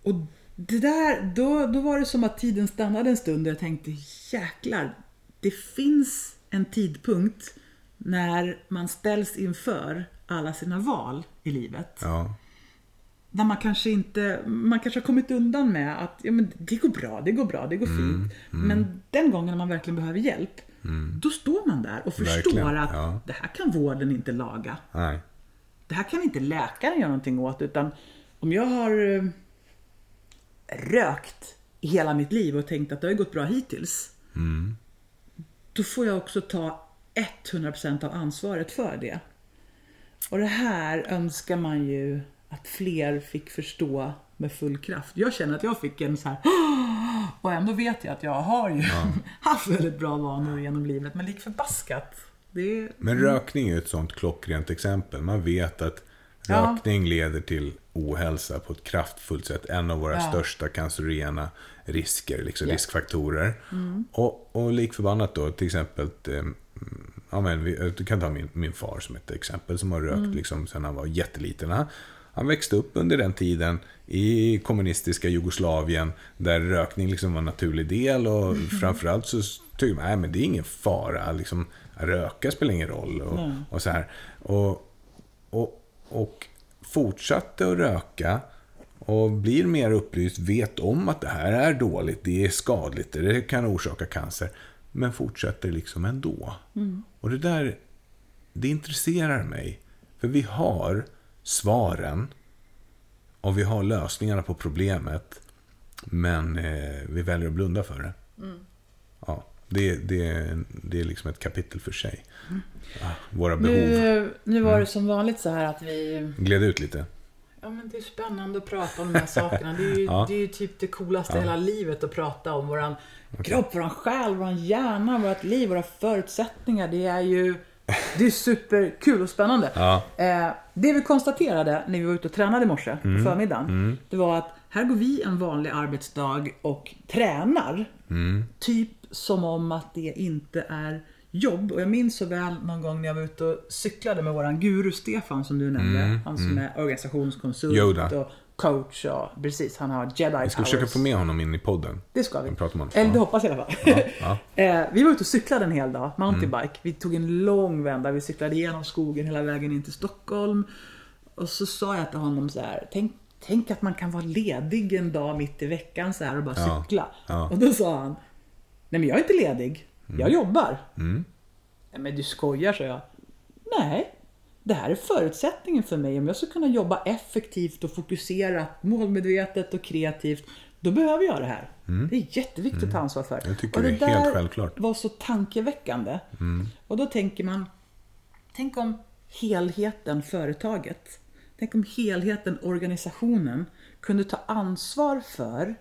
Och 0.08 0.16
det 0.56 0.80
där, 0.80 1.34
då, 1.36 1.68
då 1.68 1.82
var 1.82 2.00
det 2.00 2.06
som 2.06 2.24
att 2.24 2.38
tiden 2.38 2.68
stannade 2.68 3.10
en 3.10 3.18
stund 3.18 3.48
och 3.48 3.52
jag 3.52 3.60
tänkte 3.60 3.92
jäklar, 4.32 4.98
det 5.40 5.52
finns 5.52 6.36
en 6.50 6.66
tidpunkt 6.66 7.56
när 7.98 8.58
man 8.68 8.88
ställs 8.88 9.38
inför 9.38 10.06
alla 10.28 10.54
sina 10.54 10.80
val 10.80 11.24
i 11.44 11.52
livet. 11.52 12.00
Ja. 12.02 12.36
Där 13.32 13.44
man 13.44 13.58
kanske 13.58 13.90
inte, 13.90 14.40
man 14.46 14.80
kanske 14.80 15.00
har 15.00 15.06
kommit 15.06 15.32
undan 15.32 15.72
med 15.72 16.04
att 16.04 16.20
ja, 16.24 16.32
men 16.32 16.52
det 16.58 16.76
går 16.76 16.90
bra, 16.90 17.22
det 17.22 17.32
går 17.32 17.46
bra, 17.46 17.68
det 17.68 17.78
går 17.78 17.88
Mm, 17.88 18.22
fint. 18.22 18.34
Men 18.52 19.02
den 19.12 19.32
gången 19.32 19.48
när 19.48 19.58
man 19.58 19.70
verkligen 19.70 19.96
behöver 19.96 20.20
hjälp, 20.20 20.62
då 21.22 21.30
står 21.30 21.68
man 21.68 21.82
där 21.84 22.02
och 22.06 22.14
förstår 22.14 22.54
Verkligen, 22.54 22.78
att 22.78 22.90
ja. 22.94 23.20
det 23.26 23.34
här 23.34 23.48
kan 23.56 23.72
vården 23.72 24.12
inte 24.12 24.32
laga. 24.32 24.78
Nej. 24.92 25.20
Det 25.88 25.96
här 25.96 26.04
kan 26.04 26.24
inte 26.24 26.40
läkaren 26.40 27.00
göra 27.00 27.08
någonting 27.08 27.40
åt 27.40 27.62
utan 27.62 27.92
om 28.40 28.54
jag 28.54 28.66
har 28.66 29.16
eh, 29.16 29.24
rökt 30.68 31.56
i 31.82 31.88
hela 31.88 32.14
mitt 32.14 32.32
liv 32.32 32.58
och 32.58 32.68
tänkt 32.68 32.92
att 32.92 33.02
det 33.02 33.08
har 33.08 33.14
gått 33.14 33.32
bra 33.32 33.44
hittills. 33.44 34.12
Då 35.74 35.84
får 35.84 36.06
jag 36.06 36.18
också 36.18 36.42
ta 36.42 36.88
100% 37.52 38.06
av 38.06 38.12
ansvaret 38.12 38.72
för 38.72 38.98
det. 39.02 39.20
Och 40.30 40.38
det 40.38 40.46
här 40.46 41.06
önskar 41.10 41.58
man 41.58 41.88
ju 41.88 42.22
att 42.50 42.68
fler 42.68 43.20
fick 43.20 43.50
förstå 43.50 44.14
med 44.38 44.52
full 44.52 44.78
kraft. 44.78 45.12
Jag 45.14 45.34
känner 45.34 45.56
att 45.56 45.64
jag 45.64 45.80
fick 45.80 46.02
en 46.02 46.18
så 46.18 46.30
här 46.30 46.38
och 47.42 47.54
ändå 47.54 47.74
vet 47.74 48.04
jag 48.04 48.14
att 48.14 48.24
jag 48.24 48.42
har 48.42 48.70
ju 48.70 48.82
haft 49.42 49.68
väldigt 49.68 50.00
bra 50.00 50.18
vanor 50.18 50.60
genom 50.60 50.86
livet 50.86 51.16
men 51.16 51.26
lik 51.26 51.40
förbaskat. 51.40 52.16
Är, 52.56 52.92
Men 52.98 53.20
rökning 53.20 53.70
är 53.70 53.74
ju 53.74 53.78
ett 53.78 53.88
sånt 53.88 54.14
klockrent 54.14 54.70
exempel. 54.70 55.22
Man 55.22 55.42
vet 55.42 55.82
att 55.82 56.07
Ja. 56.48 56.76
rökning 56.76 57.06
leder 57.06 57.42
till 57.42 57.74
ohälsa 57.94 58.60
på 58.60 58.74
ett 58.74 58.84
kraftfullt 58.84 59.46
sätt. 59.46 59.66
En 59.66 59.92
av 59.92 60.00
våra 60.00 60.14
Ja. 60.14 60.20
största 60.22 60.70
cancerogena 60.70 61.50
risker, 61.86 62.44
liksom 62.44 62.68
Ja. 62.68 62.74
riskfaktorer. 62.74 63.54
Och, 64.12 64.50
och 64.56 64.72
lik 64.74 64.94
förbannat 64.94 65.36
då, 65.36 65.52
till 65.52 65.66
exempel, 65.68 66.10
eh, 66.28 66.44
ja, 67.30 67.42
men 67.42 67.64
vi, 67.64 67.94
du 67.98 68.06
kan 68.06 68.20
ta 68.20 68.30
min, 68.30 68.50
min 68.54 68.74
far 68.74 69.00
som 69.00 69.16
ett 69.16 69.32
exempel, 69.32 69.80
som 69.80 69.92
har 69.92 70.02
rökt 70.02 70.36
liksom 70.36 70.68
sedan 70.68 70.86
han 70.86 70.96
var 70.96 71.06
jätteliten. 71.06 71.70
Han, 71.72 71.86
han 72.34 72.48
växte 72.48 72.76
upp 72.76 72.90
under 72.94 73.18
den 73.18 73.34
tiden 73.34 73.80
i 74.06 74.60
kommunistiska 74.60 75.30
Jugoslavien 75.30 76.12
där 76.38 76.60
rökning 76.60 77.08
liksom 77.10 77.34
var 77.34 77.40
en 77.40 77.46
naturlig 77.46 77.88
del 77.88 78.28
och 78.28 78.58
framförallt 78.58 79.26
så 79.26 79.42
tyckte 79.78 79.96
man 80.04 80.26
att 80.26 80.34
det 80.34 80.40
är 80.40 80.44
ingen 80.44 80.64
fara. 80.64 81.32
Liksom, 81.32 81.66
röka 81.94 82.52
spelar 82.52 82.74
ingen 82.74 82.88
roll 82.88 83.22
och, 83.22 83.36
Nej. 83.36 83.52
och 83.70 83.82
så 83.82 83.90
här. 83.90 84.08
Och, 84.40 84.94
och, 85.50 85.84
och 86.10 86.48
fortsatte 86.82 87.72
att 87.72 87.78
röka 87.78 88.42
och 89.00 89.32
blir 89.32 89.66
mer 89.66 89.92
upplyst, 89.92 90.40
vet 90.40 90.80
om 90.80 91.10
att 91.10 91.22
det 91.22 91.28
här 91.28 91.52
är 91.52 91.74
dåligt, 91.74 92.24
det 92.24 92.46
är 92.46 92.50
skadligt, 92.50 93.12
det 93.12 93.42
kan 93.42 93.66
orsaka 93.66 94.06
cancer. 94.06 94.50
Men 94.92 95.14
fortsätter 95.14 95.72
liksom 95.72 96.06
ändå. 96.06 96.56
Och 97.20 97.30
det 97.30 97.38
där, 97.38 97.78
det 98.54 98.68
intresserar 98.68 99.44
mig. 99.44 99.80
För 100.20 100.28
vi 100.28 100.42
har 100.42 101.06
svaren 101.44 102.28
och 103.42 103.58
vi 103.58 103.64
har 103.64 103.84
lösningarna 103.84 104.42
på 104.44 104.54
problemet. 104.54 105.42
Men 106.06 106.58
eh, 106.58 107.02
vi 107.10 107.22
väljer 107.22 107.48
att 107.48 107.54
blunda 107.54 107.84
för 107.84 108.00
det. 108.00 108.14
Ja, 108.36 108.44
det, 109.70 109.96
det, 109.96 110.58
det 110.84 111.00
är 111.00 111.04
liksom 111.04 111.30
ett 111.30 111.40
kapitel 111.40 111.80
för 111.80 111.92
sig. 111.92 112.24
Ja, 113.02 113.08
våra 113.30 113.58
behov. 113.58 113.76
Nu, 113.78 114.34
nu 114.44 114.62
var 114.62 114.80
det 114.80 114.86
som 114.86 115.08
vanligt 115.08 115.40
så 115.40 115.50
här 115.50 115.66
att 115.66 115.82
vi... 115.82 116.34
Gled 116.38 116.64
ut 116.64 116.80
lite. 116.80 117.06
Ja 117.62 117.70
men 117.70 117.90
det 117.90 117.98
är 117.98 118.02
spännande 118.02 118.58
att 118.58 118.66
prata 118.66 119.02
om 119.02 119.14
de 119.14 119.20
här 119.20 119.26
sakerna. 119.28 119.74
Det 119.74 119.84
är 119.92 119.96
ju, 119.98 120.06
Ja. 120.06 120.26
det 120.28 120.34
är 120.34 120.40
ju 120.40 120.48
typ 120.48 120.80
det 120.80 120.88
coolaste 120.88 121.38
i 121.38 121.42
hela 121.42 121.56
livet 121.56 122.04
att 122.04 122.12
prata 122.16 122.54
om 122.54 122.68
våran 122.68 122.96
kropp, 123.44 123.76
våran 123.76 123.90
själ, 123.90 124.36
våran 124.36 124.58
hjärna, 124.66 125.18
vårt 125.18 125.44
liv, 125.44 125.70
våra 125.70 125.84
förutsättningar. 125.84 126.88
Det 126.88 127.06
är 127.06 127.22
ju 127.22 127.56
det 128.18 128.26
är 128.26 128.32
superkul 128.32 129.22
och 129.22 129.30
spännande. 129.30 129.72
Ja. 129.76 130.04
Eh, 130.18 130.48
det 130.74 130.94
vi 130.94 131.02
konstaterade 131.02 131.84
när 131.88 132.00
vi 132.00 132.06
var 132.06 132.14
ute 132.14 132.28
och 132.28 132.34
tränade 132.34 132.64
i 132.64 132.68
morse 132.68 132.98
Mm. 133.04 133.24
på 133.26 133.30
förmiddagen. 133.30 133.98
Det 134.10 134.18
var 134.18 134.38
att 134.38 134.50
här 134.70 134.84
går 134.84 134.96
vi 134.96 135.22
en 135.22 135.38
vanlig 135.40 135.70
arbetsdag 135.74 136.48
och 136.62 136.96
tränar. 137.08 137.90
Mm. 138.10 138.46
Typ 138.60 138.90
som 139.12 139.44
om 139.44 139.72
att 139.72 139.94
det 139.94 140.14
inte 140.16 140.66
är 140.70 141.04
jobb. 141.32 141.72
Och 141.72 141.82
jag 141.82 141.90
minns 141.90 142.18
så 142.18 142.26
väl 142.26 142.56
någon 142.64 142.82
gång 142.82 143.02
när 143.02 143.08
jag 143.08 143.16
var 143.16 143.22
ute 143.22 143.44
och 143.44 143.58
cyklade 143.70 144.22
med 144.22 144.34
våran 144.34 144.60
guru 144.60 144.92
Stefan 144.92 145.46
som 145.46 145.60
du 145.60 145.72
nämnde. 145.72 146.20
Han 146.26 146.38
som 146.38 146.58
är 146.58 146.74
organisationskonsult 146.78 147.74
Mm. 147.78 147.88
Yoda. 147.88 148.20
och 148.20 148.32
coach 148.56 149.06
och 149.06 149.42
precis, 149.44 149.78
han 149.78 149.92
har 149.92 150.12
jedi 150.16 150.38
Vi 150.44 150.50
ska 150.50 150.58
powers. 150.58 150.70
försöka 150.72 150.88
få 150.88 151.00
med 151.00 151.16
honom 151.16 151.40
in 151.40 151.56
i 151.56 151.60
podden. 151.60 152.02
Det 152.14 152.24
ska 152.24 152.42
vi. 152.42 152.50
Eller 152.94 153.14
det 153.14 153.20
hoppas 153.20 153.44
jag 153.44 153.52
i 153.52 153.54
alla 153.56 153.66
fall. 153.66 153.76
Ja, 153.86 153.98
ja. 154.22 154.38
Eh, 154.64 154.86
vi 154.94 155.04
var 155.04 155.12
ute 155.12 155.20
och 155.20 155.26
cyklade 155.28 155.66
en 155.66 155.72
hel 155.72 155.92
dag, 155.92 156.12
mountainbike. 156.18 156.58
Mm. 156.64 156.70
Vi 156.82 156.94
tog 156.94 157.16
en 157.16 157.46
lång 157.46 157.84
vända, 157.84 158.12
vi 158.12 158.22
cyklade 158.22 158.56
igenom 158.56 158.84
skogen 158.84 159.26
hela 159.26 159.42
vägen 159.42 159.72
in 159.72 159.84
till 159.84 159.94
Stockholm. 159.94 160.64
Och 161.36 161.50
så 161.50 161.66
sa 161.66 161.98
jag 161.98 162.10
till 162.10 162.20
honom 162.20 162.50
så 162.50 162.60
här, 162.60 162.88
tänk, 162.92 163.12
tänk 163.48 163.72
att 163.72 163.82
man 163.82 163.94
kan 163.94 164.12
vara 164.12 164.24
ledig 164.24 164.94
en 164.94 165.12
dag 165.12 165.38
mitt 165.38 165.62
i 165.62 165.66
veckan 165.68 166.14
så 166.14 166.24
här 166.24 166.38
och 166.38 166.44
bara 166.44 166.56
cykla. 166.56 167.08
Mm. 167.30 167.42
Och 167.42 167.58
då 167.58 167.74
sa 167.74 167.98
han, 168.00 168.16
nej 168.90 169.00
men 169.00 169.10
jag 169.10 169.18
är 169.18 169.22
inte 169.22 169.34
ledig, 169.34 169.88
jag 170.18 170.30
jobbar. 170.30 170.78
Nej 171.92 172.02
men 172.02 172.16
du 172.16 172.24
skojar, 172.24 172.74
sa 172.74 172.84
jag. 172.84 173.02
Nej, 173.80 174.14
det 174.64 174.74
här 174.74 174.90
är 174.90 174.96
förutsättningen 174.96 175.84
för 175.84 175.98
mig. 175.98 176.20
Om 176.20 176.28
jag 176.28 176.36
ska 176.36 176.46
kunna 176.46 176.68
jobba 176.68 177.04
effektivt 177.04 177.84
och 177.84 177.96
fokuserat, 177.96 178.84
målmedvetet 178.84 179.74
och 179.74 179.84
kreativt, 179.84 180.46
då 180.80 180.92
behöver 180.92 181.24
jag 181.24 181.42
det 181.42 181.46
här. 181.46 181.72
Det 182.10 182.16
är 182.16 182.38
jätteviktigt 182.38 182.84
att 182.84 182.92
ta 182.92 183.00
ansvar 183.00 183.24
för. 183.24 183.36
Mm. 183.36 183.50
Jag 183.50 183.60
tycker 183.60 183.78
och 183.78 183.84
det 183.84 183.90
är 183.90 184.08
helt 184.08 184.26
där 184.26 184.34
självklart. 184.34 184.80
var 184.80 184.94
så 184.94 185.10
tankeväckande. 185.10 186.20
Och 186.88 186.98
då 186.98 187.06
tänker 187.06 187.44
man, 187.44 187.66
tänk 188.56 188.78
om 188.78 188.98
helheten 189.42 190.24
företaget, 190.24 191.20
tänk 191.60 191.76
om 191.76 191.86
helheten 191.98 192.60
organisationen 192.62 193.66
kunde 194.00 194.24
ta 194.24 194.40
ansvar 194.46 195.20
för 195.20 195.76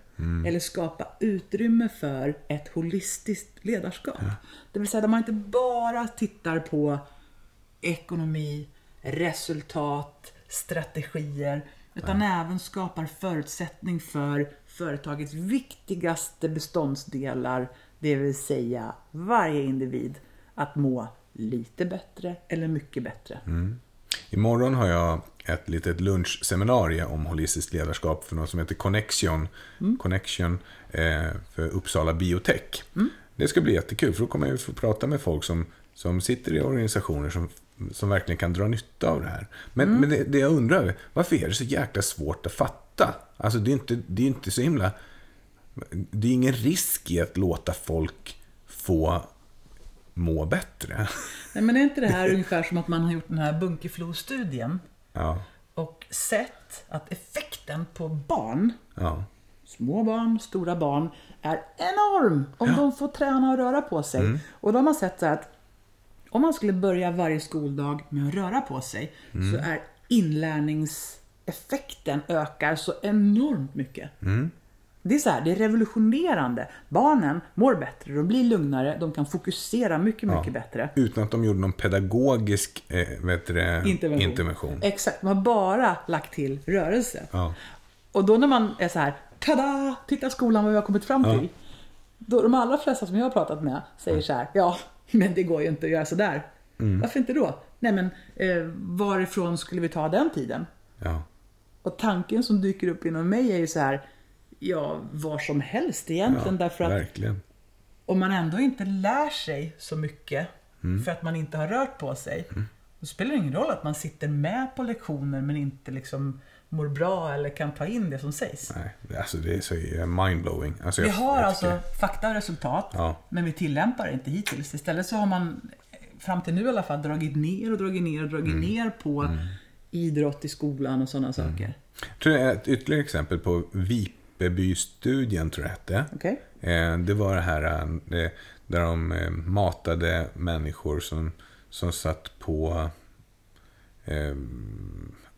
eller 0.47 0.59
skapa 0.59 1.09
utrymme 1.21 1.89
för 1.89 2.39
ett 2.49 2.69
holistiskt 2.69 3.65
ledarskap. 3.65 4.21
Det 4.73 4.79
vill 4.79 4.89
säga 4.89 5.01
där 5.01 5.09
man 5.09 5.19
inte 5.19 5.33
bara 5.33 6.09
tittar 6.09 6.59
på 6.59 6.99
ekonomi, 7.81 8.69
resultat, 9.01 10.33
strategier, 10.49 11.65
utan 11.95 12.23
även 12.23 12.59
skapar 12.59 13.07
förutsättning 13.07 14.01
för 14.01 14.49
företagets 14.67 15.33
viktigaste 15.35 16.49
beståndsdelar, 16.49 17.69
det 17.99 18.15
vill 18.15 18.35
säga 18.35 18.95
varje 19.11 19.63
individ, 19.63 20.15
att 20.55 20.77
må 20.77 21.09
lite 21.33 21.85
bättre 21.85 22.37
eller 22.49 22.69
mycket 22.69 23.03
bättre. 23.03 23.41
Imorgon 24.31 24.75
har 24.75 24.87
jag 24.87 25.21
ett 25.47 25.69
litet 25.69 26.01
lunchseminarium 26.01 27.13
om 27.13 27.27
holistiskt 27.27 27.73
ledarskap 27.73 28.25
för 28.25 28.37
något 28.37 28.51
som 28.51 28.59
heter 28.59 28.75
Connection. 28.75 29.49
Connection 29.99 30.59
eh, 30.91 31.27
för 31.55 31.69
Uppsala 31.69 32.15
Biotech. 32.15 32.83
Det 33.37 33.49
ska 33.49 33.61
bli 33.61 33.75
jättekul 33.75 34.13
för 34.13 34.21
då 34.21 34.27
kommer 34.27 34.47
jag 34.47 34.61
få 34.61 34.73
prata 34.73 35.07
med 35.07 35.21
folk 35.21 35.45
som, 35.45 35.67
som 35.95 36.21
sitter 36.21 36.55
i 36.55 36.61
organisationer 36.61 37.31
som, 37.31 37.49
som 37.93 38.09
verkligen 38.09 38.37
kan 38.37 38.53
dra 38.53 38.69
nytta 38.69 39.11
av 39.11 39.21
det 39.21 39.29
här. 39.29 39.47
Men, 39.75 40.01
men 40.01 40.11
det, 40.11 40.25
det 40.25 40.39
jag 40.39 40.53
undrar, 40.53 40.97
varför 41.13 41.37
är 41.37 41.49
det 41.49 41.55
så 41.55 41.65
jäkla 41.65 42.03
svårt 42.03 42.47
att 42.47 42.53
fatta? 42.53 43.15
Alltså 43.37 43.59
det 43.59 43.71
är 43.71 43.73
inte, 43.73 43.99
det 44.07 44.23
är 44.23 44.27
inte 44.27 44.51
så 44.51 44.63
himla... 44.63 44.91
Det 45.91 46.29
är 46.29 46.33
ingen 46.33 46.53
risk 46.53 47.11
i 47.11 47.21
att 47.21 47.37
låta 47.37 47.73
folk 47.73 48.43
få 48.67 49.23
må 50.15 50.47
bättre. 50.47 51.09
Nej, 51.55 51.65
men 51.65 51.77
är 51.77 51.81
inte 51.81 52.01
det 52.01 52.07
här 52.07 52.31
ungefär 52.33 52.63
som 52.63 52.79
att 52.79 52.89
man 52.89 53.03
har 53.03 53.13
gjort 53.13 53.29
den 53.29 53.39
här 53.39 53.61
Bunkeflo-studien 53.61 54.81
Ja, 55.17 55.39
och 55.75 56.07
sett 56.11 56.85
att 56.89 57.13
effekten 57.13 57.87
på 57.95 58.09
barn, 58.09 58.73
ja, 58.95 59.25
små 59.65 60.05
barn, 60.05 60.39
stora 60.41 60.77
barn, 60.77 61.11
är 61.43 61.61
enorm 61.77 62.45
om 62.59 62.75
de 62.77 62.93
får 62.93 63.09
träna 63.09 63.51
och 63.51 63.57
röra 63.57 63.83
på 63.83 64.03
sig. 64.03 64.23
Och 64.51 64.73
då 64.73 64.79
har 64.79 64.83
man 64.85 64.95
sett 64.95 65.23
att 65.23 65.49
om 66.31 66.43
man 66.43 66.55
skulle 66.55 66.73
börja 66.73 67.11
varje 67.11 67.41
skoldag 67.41 68.03
med 68.09 68.29
att 68.29 68.35
röra 68.35 68.61
på 68.61 68.81
sig 68.81 69.13
så 69.53 69.57
är 69.57 69.83
inlärningseffekten 70.09 72.21
ökar 72.29 72.77
så 72.77 72.95
enormt 73.03 73.75
mycket. 73.75 74.11
Det 75.09 75.15
är 75.15 75.19
så 75.19 75.31
här, 75.31 75.41
det 75.41 75.51
är 75.53 75.57
revolutionerande. 75.57 76.69
Barnen 76.89 77.41
mår 77.55 77.75
bättre, 77.75 78.15
de 78.15 78.29
blir 78.29 78.45
lugnare, 78.45 78.97
de 79.01 79.13
kan 79.13 79.27
fokusera 79.27 79.99
mycket, 79.99 80.29
mycket 80.29 80.53
bättre. 80.53 80.89
Utan 80.95 81.25
att 81.25 81.31
de 81.31 81.45
gjorde 81.45 81.59
någon 81.59 81.73
pedagogisk 81.73 82.85
eh, 82.89 83.25
vet 83.25 83.47
det, 83.47 83.83
Intervention. 83.87 84.31
intervention. 84.31 84.79
Exakt, 84.83 85.23
man 85.23 85.37
har 85.37 85.43
bara 85.45 85.97
lagt 86.07 86.35
till 86.35 86.59
rörelse. 86.67 87.27
Ja. 87.31 87.55
Och 88.13 88.25
då 88.25 88.37
när 88.37 88.47
man 88.47 88.75
är 88.79 88.89
så 88.89 88.99
här, 88.99 89.15
tada, 89.39 89.95
titta 90.09 90.31
skolan 90.31 90.65
vad 90.65 90.73
vi 90.73 90.79
har 90.79 90.87
kommit 90.87 91.05
fram 91.05 91.25
till. 91.25 91.49
Då 92.19 92.43
de 92.43 92.55
allra 92.55 92.79
flesta 92.79 93.07
som 93.07 93.17
jag 93.17 93.25
har 93.25 93.31
pratat 93.31 93.63
med 93.63 93.83
säger 93.99 94.21
så 94.21 94.33
här, 94.33 94.49
ja, 94.53 94.77
men 95.11 95.35
det 95.35 95.43
går 95.43 95.63
ju 95.63 95.69
inte 95.69 95.87
att 95.87 95.93
göra 95.93 96.05
sådär. 96.05 96.47
Mm. 96.79 97.01
Varför 97.01 97.21
inte 97.21 97.33
då? 97.33 97.59
Nej 97.79 97.93
men, 97.93 98.11
eh, 98.37 98.63
varifrån 98.77 99.59
skulle 99.59 99.81
vi 99.81 99.89
ta 99.89 100.09
den 100.09 100.31
tiden? 100.31 100.67
Ja. 100.99 101.23
Och 101.83 101.97
tanken 101.99 102.43
som 102.43 102.61
dyker 102.61 102.89
upp 102.89 103.07
inom 103.07 103.29
mig 103.29 103.53
är 103.53 103.59
ju 103.59 103.67
så 103.67 103.81
här, 103.81 104.03
ja, 104.59 105.01
var 105.13 105.39
som 105.39 105.61
helst 105.61 106.11
egentligen. 106.11 106.57
därför 106.57 106.85
att 106.85 106.91
verkligen. 106.93 107.41
om 108.07 108.19
man 108.19 108.33
ändå 108.33 108.59
inte 108.59 108.85
lär 108.85 109.31
sig 109.31 109.75
så 109.79 109.97
mycket 109.97 110.47
Mm. 110.85 111.03
för 111.05 111.11
att 111.13 111.23
man 111.23 111.37
inte 111.37 111.57
har 111.57 111.69
rört 111.69 111.99
på 111.99 112.15
sig. 112.15 112.45
Då 113.01 113.07
spelar 113.07 113.31
det 113.31 113.37
ingen 113.37 113.53
roll 113.55 113.71
att 113.71 113.85
man 113.85 113.95
sitter 113.95 114.29
med 114.29 114.77
på 114.77 114.83
lektioner 114.83 115.41
men 115.41 115.57
inte 115.57 115.91
liksom 115.91 116.41
mår 116.69 116.89
bra 116.89 117.33
eller 117.35 117.49
kan 117.57 117.73
ta 117.75 117.87
in 117.87 118.11
det 118.11 118.19
som 118.19 118.33
sägs. 118.33 118.73
Nej, 118.77 119.19
alltså 119.19 119.37
det 119.37 119.55
är 119.55 119.61
så 119.61 119.75
mindblowing. 120.07 120.75
Alltså 120.85 121.03
Vi 121.03 121.09
har 121.09 121.37
jag 121.37 121.45
alltså 121.47 121.79
fakta 122.01 122.29
och 122.29 122.35
resultat, 122.35 122.91
Ja. 122.93 123.17
men 123.29 123.45
vi 123.45 123.53
tillämpar 123.53 124.07
det 124.07 124.13
inte 124.13 124.31
hittills. 124.31 124.75
Istället 124.75 125.07
så 125.07 125.17
har 125.17 125.27
man 125.27 125.71
fram 126.19 126.43
till 126.43 126.55
nu 126.55 126.63
i 126.65 126.69
alla 126.69 126.83
fall 126.83 127.03
dragit 127.03 127.37
ner 127.37 127.73
och 127.73 127.79
dragit 127.79 128.03
ner 128.03 128.23
och 128.25 128.29
dragit 128.31 128.55
Mm. 128.55 128.61
ner 128.61 128.91
på 128.91 129.37
idrott 129.91 130.45
i 130.45 130.49
skolan 130.49 131.03
och 131.03 131.09
sådana 131.09 131.33
saker. 131.33 131.75
Jag 132.01 132.19
tror 132.23 132.33
det 132.33 132.41
är 132.41 132.53
ett 132.53 132.69
ytterligare 132.69 133.03
exempel 133.03 133.39
på 133.39 133.63
Vipebystudien, 134.39 135.51
tror 135.51 135.67
jag 135.67 135.77
det 135.87 135.95
hette. 135.95 136.15
Okej? 136.17 136.41
Eh, 136.61 136.99
Det 136.99 137.15
var 137.15 137.35
det 137.35 137.41
här 137.41 137.63
eh, 138.11 138.31
där 138.67 138.81
de 138.81 139.13
eh, 139.13 139.31
matade 139.31 140.27
människor 140.35 141.01
som, 141.01 141.33
som 141.71 141.93
satt 141.93 142.39
på 142.39 142.89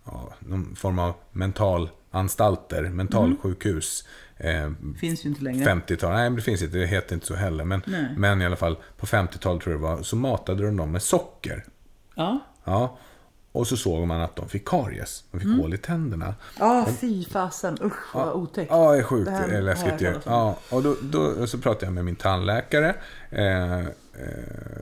ja, 0.04 0.32
någon 0.40 0.76
form 0.76 0.98
av 0.98 1.14
mentalanstalter, 1.32 2.82
mentalsjukhus. 2.82 4.04
Eh, 4.36 4.70
Finns 4.98 5.24
ju 5.24 5.28
inte 5.28 5.42
längre. 5.44 5.64
50-tal, 5.74 6.12
nej 6.12 6.30
det 6.30 6.42
finns 6.42 6.62
inte, 6.62 6.78
det 6.78 6.86
heter 6.86 7.14
inte 7.14 7.26
så 7.26 7.34
heller. 7.34 7.64
Men, 7.64 7.82
Nej. 7.86 8.06
men 8.16 8.42
i 8.42 8.46
alla 8.46 8.56
fall 8.56 8.76
på 8.96 9.06
50-talet 9.06 9.62
tror 9.62 9.74
jag 9.74 9.82
det 9.82 9.86
var, 9.96 10.02
så 10.02 10.16
matade 10.16 10.62
de 10.64 10.76
dem 10.76 10.92
med 10.92 11.02
socker. 11.02 11.64
Ja. 12.14 12.38
Ja. 12.64 12.98
Och 13.58 13.66
så 13.66 13.76
såg 13.76 14.06
man 14.06 14.20
att 14.20 14.36
de 14.36 14.48
fick 14.48 14.68
karies, 14.68 15.24
de 15.30 15.40
fick 15.40 15.48
hål 15.60 15.74
i 15.74 15.78
tänderna. 15.78 16.34
Ja, 16.58 16.86
fy 17.00 17.24
fasen. 17.24 17.78
Usch 17.82 18.14
vad 18.14 18.32
otäckt. 18.32 18.70
Ja, 18.70 18.92
det 18.92 18.98
är 18.98 19.02
sjukt 19.02 19.26
Det 19.26 19.30
här 19.30 19.62
läskigt 19.62 20.00
ju. 20.00 20.14
Ja, 20.24 20.58
och 20.70 20.82
då, 20.82 20.96
då 21.02 21.46
så 21.46 21.58
pratade 21.58 21.86
jag 21.86 21.92
med 21.92 22.04
min 22.04 22.16
tandläkare 22.16 22.94
eh, 23.30 23.78
eh, 23.80 23.86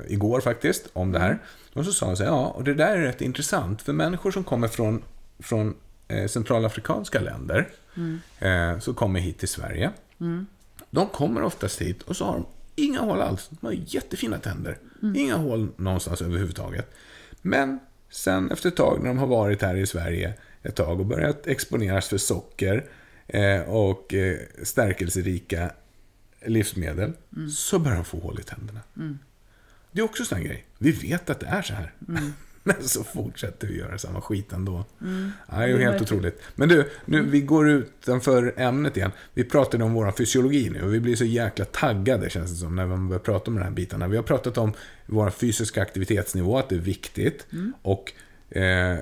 igår 0.09 0.41
faktiskt 0.41 0.87
om 0.93 1.13
det 1.13 1.19
här. 1.19 1.29
Mm. 1.31 1.39
Och 1.73 1.85
så 1.85 1.93
sa 1.93 2.07
han 2.07 2.17
så 2.17 2.23
här, 2.23 2.31
ja, 2.31 2.47
och 2.47 2.65
det 2.65 2.75
där 2.75 2.97
är 2.97 3.01
rätt 3.03 3.21
intressant. 3.21 3.83
För 3.83 3.93
människor 3.93 4.31
som 4.31 4.45
kommer 4.45 4.69
från, 4.69 5.03
från 5.39 5.75
eh, 6.09 6.27
centralafrikanska 6.27 7.21
länder, 7.21 7.69
Mm. 7.97 8.19
eh, 8.39 8.79
så 8.81 8.95
kommer 8.95 9.21
hit 9.21 9.39
till 9.39 9.49
Sverige. 9.49 9.91
De 10.91 11.09
kommer 11.09 11.43
oftast 11.43 11.81
hit 11.81 12.03
och 12.03 12.17
så 12.17 12.25
har 12.25 12.33
de 12.33 12.47
inga 12.75 13.01
hål 13.01 13.21
alls. 13.21 13.49
De 13.61 13.67
har 13.67 13.75
jättefina 13.87 14.39
tänder. 14.39 14.79
Mm. 15.03 15.17
Inga 15.17 15.37
hål 15.37 15.69
någonstans 15.77 16.23
överhuvudtaget. 16.23 16.95
Men 17.43 17.79
sen 18.11 18.51
efter 18.51 18.69
ett 18.69 18.77
tag 18.77 18.99
när 19.01 19.09
de 19.09 19.19
har 19.19 19.27
varit 19.27 19.63
här 19.63 19.77
i 19.77 19.87
Sverige 19.87 20.35
ett 20.63 20.75
tag 20.75 21.01
och 21.01 21.07
börjat 21.07 21.47
exponeras 21.47 22.09
för 22.09 22.19
socker 22.19 22.85
eh, 23.27 23.61
och 23.61 24.15
eh, 24.15 24.39
stärkelserika 24.63 25.71
livsmedel 26.45 27.13
så 27.57 27.79
börjar 27.79 27.97
de 27.97 28.05
få 28.05 28.21
hål 28.21 28.41
i 28.41 28.43
tänderna. 28.43 28.81
Det 29.93 30.01
är 30.01 30.05
också 30.05 30.23
en 30.23 30.27
sån 30.27 30.45
grej. 30.45 30.67
Vi 30.79 30.93
vet 30.93 31.31
att 31.31 31.41
det 31.41 31.47
är 31.47 31.63
så 31.63 31.75
här. 31.75 31.93
Men 32.67 32.77
så 32.89 33.05
fortsätter 33.05 33.69
vi 33.69 33.79
göra 33.79 33.99
samma 33.99 34.21
skit 34.21 34.53
ändå. 34.53 34.85
Ja, 35.49 35.57
det 35.57 35.65
är 35.65 35.67
ju 35.67 35.79
helt 35.79 36.03
otroligt. 36.03 36.43
Men 36.55 36.69
du, 36.69 36.91
nu, 37.05 37.23
vi 37.23 37.41
går 37.41 37.69
utanför 37.69 38.55
ämnet 38.57 38.97
igen. 38.97 39.11
Vi 39.35 39.45
pratade 39.45 39.85
om 39.85 39.95
vår 39.95 40.13
fysiologi 40.13 40.71
nu 40.71 40.83
och 40.83 40.95
vi 40.95 41.01
blir 41.01 41.17
så 41.17 41.25
jäkla 41.25 41.65
taggade 41.65 42.31
känns 42.31 42.51
det 42.51 42.57
som 42.57 42.77
när 42.77 42.87
vi 42.87 42.97
börjar 42.97 43.21
prata 43.21 43.51
om 43.51 43.57
de 43.57 43.63
här 43.63 43.71
bitarna. 43.71 44.09
Vi 44.09 44.17
har 44.17 44.23
pratat 44.23 44.59
om 44.59 44.73
vår 45.07 45.31
fysiska 45.31 45.83
aktivitetsnivå, 45.83 46.59
att 46.59 46.69
det 46.69 46.75
är 46.75 46.81
viktigt. 46.81 47.47
Och 47.83 48.13
eh, 48.59 48.99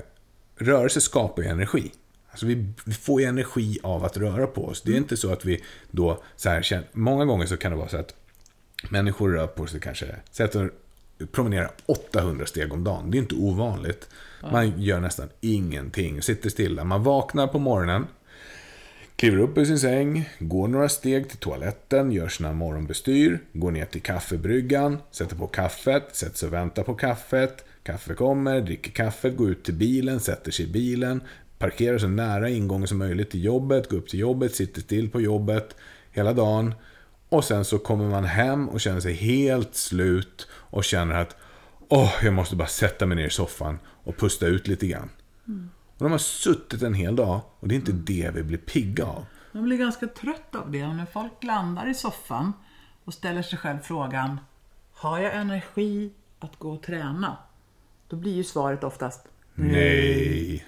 rörelse 0.57 1.01
skapar 1.01 1.43
ju 1.43 1.49
energi. 1.49 1.93
Alltså 2.31 2.47
vi, 2.47 2.73
får 3.01 3.20
ju 3.20 3.27
energi 3.27 3.78
av 3.82 4.05
att 4.05 4.16
röra 4.16 4.47
på 4.47 4.66
oss. 4.66 4.82
Det 4.82 4.93
är 4.93 4.97
inte 4.97 5.16
så 5.16 5.32
att 5.32 5.45
vi 5.45 5.62
då, 5.91 6.23
så 6.36 6.49
här, 6.49 6.89
många 6.93 7.24
gånger 7.24 7.47
så 7.47 7.57
kan 7.57 7.70
det 7.70 7.78
vara 7.78 7.89
så 7.89 7.97
att 7.97 8.15
människor 8.91 9.32
rör 9.32 9.47
på 9.47 9.66
sig 9.66 9.81
kanske, 9.81 10.16
sätter, 10.31 10.70
promenerar 11.32 11.70
800 11.86 12.47
steg 12.47 12.73
om 12.73 12.85
dagen. 12.85 13.11
Det 13.11 13.19
är 13.19 13.23
inte 13.23 13.35
ovanligt. 13.35 14.09
Man 14.53 14.81
gör 14.81 15.01
nästan 15.01 15.28
ingenting, 15.41 16.23
sitter 16.23 16.51
stilla. 16.51 16.85
Man 16.85 17.03
vaknar 17.03 17.47
på 17.47 17.59
morgonen, 17.59 18.07
kliver 19.16 19.39
upp 19.39 19.59
ur 19.59 19.65
sin 19.65 19.78
säng, 19.78 20.31
går 20.39 20.69
några 20.69 20.89
steg 20.89 21.28
till 21.28 21.39
toaletten, 21.39 22.12
gör 22.12 22.28
sina 22.28 22.53
morgonbestyr, 22.53 23.39
går 23.53 23.70
ner 23.70 23.85
till 23.85 24.03
kaffebryggan, 24.03 24.99
sätter 25.11 25.36
på 25.36 25.47
kaffet, 25.47 26.05
sätter 26.12 26.36
sig 26.36 26.47
och 26.47 26.53
väntar 26.53 26.82
på 26.82 26.95
kaffet. 26.95 27.65
Kaffe 27.82 28.15
kommer, 28.15 28.61
dricker 28.61 28.91
kaffet, 28.91 29.36
går 29.36 29.51
ut 29.51 29.65
till 29.65 29.74
bilen, 29.74 30.20
sätter 30.20 30.51
sig 30.51 30.65
i 30.65 30.69
bilen, 30.69 31.23
parkera 31.59 31.99
så 31.99 32.09
nära 32.09 32.49
ingången 32.49 32.89
som 32.89 32.99
möjligt 32.99 33.31
till 33.31 33.45
jobbet, 33.45 33.91
gå 33.91 33.97
upp 33.97 34.09
till 34.09 34.20
jobbet, 34.20 34.55
sitter 34.55 34.81
still 34.81 35.11
på 35.11 35.20
jobbet 35.20 35.77
hela 36.12 36.32
dagen. 36.32 36.74
Och 37.28 37.45
sen 37.45 37.65
så 37.65 37.78
kommer 37.78 38.09
man 38.09 38.24
hem 38.24 38.69
och 38.69 38.81
känner 38.81 39.01
sig 39.01 39.12
helt 39.12 39.74
slut 39.74 40.49
och 40.74 40.84
känner 40.84 41.14
att 41.14 41.36
åh, 41.88 42.12
jag 42.22 42.34
måste 42.34 42.56
bara 42.56 42.68
sätta 42.68 43.06
mig 43.06 43.16
ner 43.16 43.26
i 43.26 43.30
soffan 43.30 43.78
och 44.05 44.16
pusta 44.16 44.46
ut 44.46 44.66
lite 44.66 44.86
grann. 44.86 45.10
Mm. 45.48 45.70
Och 45.98 46.05
de 46.05 46.12
har 46.12 46.18
suttit 46.18 46.82
en 46.82 46.94
hel 46.94 47.16
dag 47.16 47.40
och 47.60 47.68
det 47.68 47.74
är 47.74 47.76
inte 47.76 47.92
det 47.92 48.30
vi 48.34 48.42
blir 48.42 48.59
pigga 48.59 49.05
av. 49.05 49.26
Man 49.52 49.64
blir 49.64 49.78
ganska 49.78 50.06
trött 50.06 50.55
av 50.55 50.70
det. 50.70 50.84
Och 50.84 50.94
när 50.94 51.06
folk 51.06 51.44
landar 51.44 51.90
i 51.90 51.94
soffan 51.94 52.52
och 53.05 53.14
ställer 53.14 53.42
sig 53.42 53.59
själv 53.59 53.78
frågan 53.78 54.40
Har 54.92 55.18
jag 55.18 55.34
energi 55.34 56.12
att 56.38 56.59
gå 56.59 56.70
och 56.70 56.82
träna? 56.82 57.36
Då 58.09 58.16
blir 58.16 58.34
ju 58.34 58.44
svaret 58.44 58.84
oftast 58.84 59.28
Nej. 59.55 60.66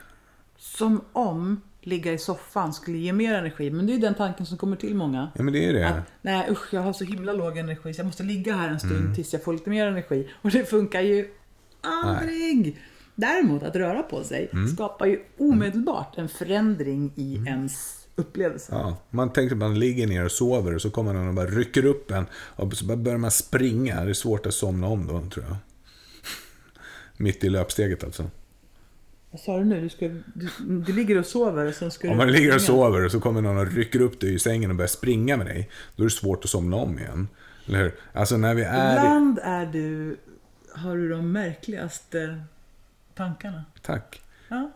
Som 0.57 1.05
om 1.13 1.61
ligga 1.87 2.13
i 2.13 2.19
soffan 2.19 2.73
skulle 2.73 2.99
ge 2.99 3.13
mer 3.13 3.35
energi. 3.35 3.71
Men 3.71 3.87
det 3.87 3.95
är 3.95 3.99
den 3.99 4.15
tanken 4.15 4.47
som 4.47 4.59
kommer 4.59 4.77
till 4.77 4.95
många. 4.95 5.31
Ja 5.35 5.43
men 5.43 5.53
det 5.53 5.65
är 5.65 5.73
det. 5.73 5.89
Att, 5.89 5.97
nej 6.23 6.47
usch, 6.51 6.75
jag 6.75 6.81
har 6.81 6.93
så 6.93 7.05
himla 7.05 7.33
låg 7.33 7.59
energi 7.59 7.95
så 7.95 8.01
jag 8.01 8.07
måste 8.07 8.23
ligga 8.23 8.55
här 8.57 8.69
en 8.69 8.79
stund 8.81 8.97
Mm. 9.01 9.15
tills 9.15 9.33
jag 9.33 9.43
får 9.45 9.53
lite 9.53 9.71
mer 9.71 9.87
energi. 9.87 10.29
Och 10.43 10.51
det 10.51 10.65
funkar 10.71 11.01
ju 11.01 11.29
aldrig. 11.81 12.79
Däremot 13.15 13.63
att 13.63 13.77
röra 13.77 14.03
på 14.03 14.25
sig 14.25 14.49
Mm. 14.53 14.69
skapar 14.69 15.07
ju 15.07 15.21
omedelbart 15.39 16.19
en 16.19 16.29
förändring 16.29 17.13
i 17.17 17.37
ens 17.47 18.07
upplevelse. 18.17 18.73
Ja, 18.73 18.97
man 19.11 19.33
tänker 19.33 19.55
att 19.55 19.59
man 19.59 19.79
ligger 19.79 20.07
ner 20.07 20.25
och 20.25 20.33
sover 20.33 20.75
och 20.75 20.83
så 20.83 20.91
kommer 20.91 21.13
någon 21.13 21.29
och 21.29 21.35
bara 21.35 21.47
rycker 21.47 21.85
upp 21.85 22.11
en 22.11 22.27
och 22.35 22.75
så 22.75 22.97
börjar 22.97 23.19
man 23.19 23.31
springa. 23.31 24.05
Det 24.05 24.11
är 24.11 24.15
svårt 24.15 24.47
att 24.47 24.55
somna 24.55 24.87
om 24.87 25.07
då, 25.07 25.21
tror 25.31 25.45
jag. 25.49 25.57
Mitt 27.17 27.45
i 27.45 27.49
löpsteget 27.51 28.05
alltså. 28.05 28.31
Vad 29.37 29.41
sa 29.41 29.59
du 29.59 29.65
nu? 29.65 29.81
Du, 29.81 29.89
ska, 29.89 30.09
du, 30.35 30.49
du 30.87 30.93
ligger 30.93 31.19
och 31.19 31.27
sover 31.27 31.67
och 31.67 31.75
sen 31.75 31.91
ska 31.91 32.09
Om 32.09 32.13
du... 32.13 32.17
man 32.25 32.33
ligger 32.33 32.55
och 32.55 32.61
sover 32.61 33.05
och 33.05 33.11
så 33.13 33.21
kommer 33.21 33.41
någon 33.43 33.59
och 33.59 33.73
rycker 33.73 34.01
upp 34.01 34.21
dig 34.21 34.35
i 34.35 34.39
sängen 34.39 34.71
och 34.71 34.77
börjar 34.77 34.89
springa 34.89 35.37
med 35.37 35.47
dig. 35.47 35.71
Då 35.97 36.03
är 36.03 36.07
det 36.07 36.11
svårt 36.11 36.45
att 36.45 36.51
somna 36.51 36.77
om 36.77 36.99
igen. 36.99 37.29
Eller 37.67 37.79
hur? 37.79 37.95
Alltså 38.13 38.37
när 38.37 38.55
vi 38.55 38.63
är... 38.63 38.97
Ibland 38.97 39.39
är 39.43 39.67
du... 39.67 40.17
Har 40.75 40.97
du 40.97 41.09
de 41.09 41.33
märkligaste 41.33 42.43
tankarna. 43.15 43.65
Tack. 43.83 44.23
Ja, 44.49 44.71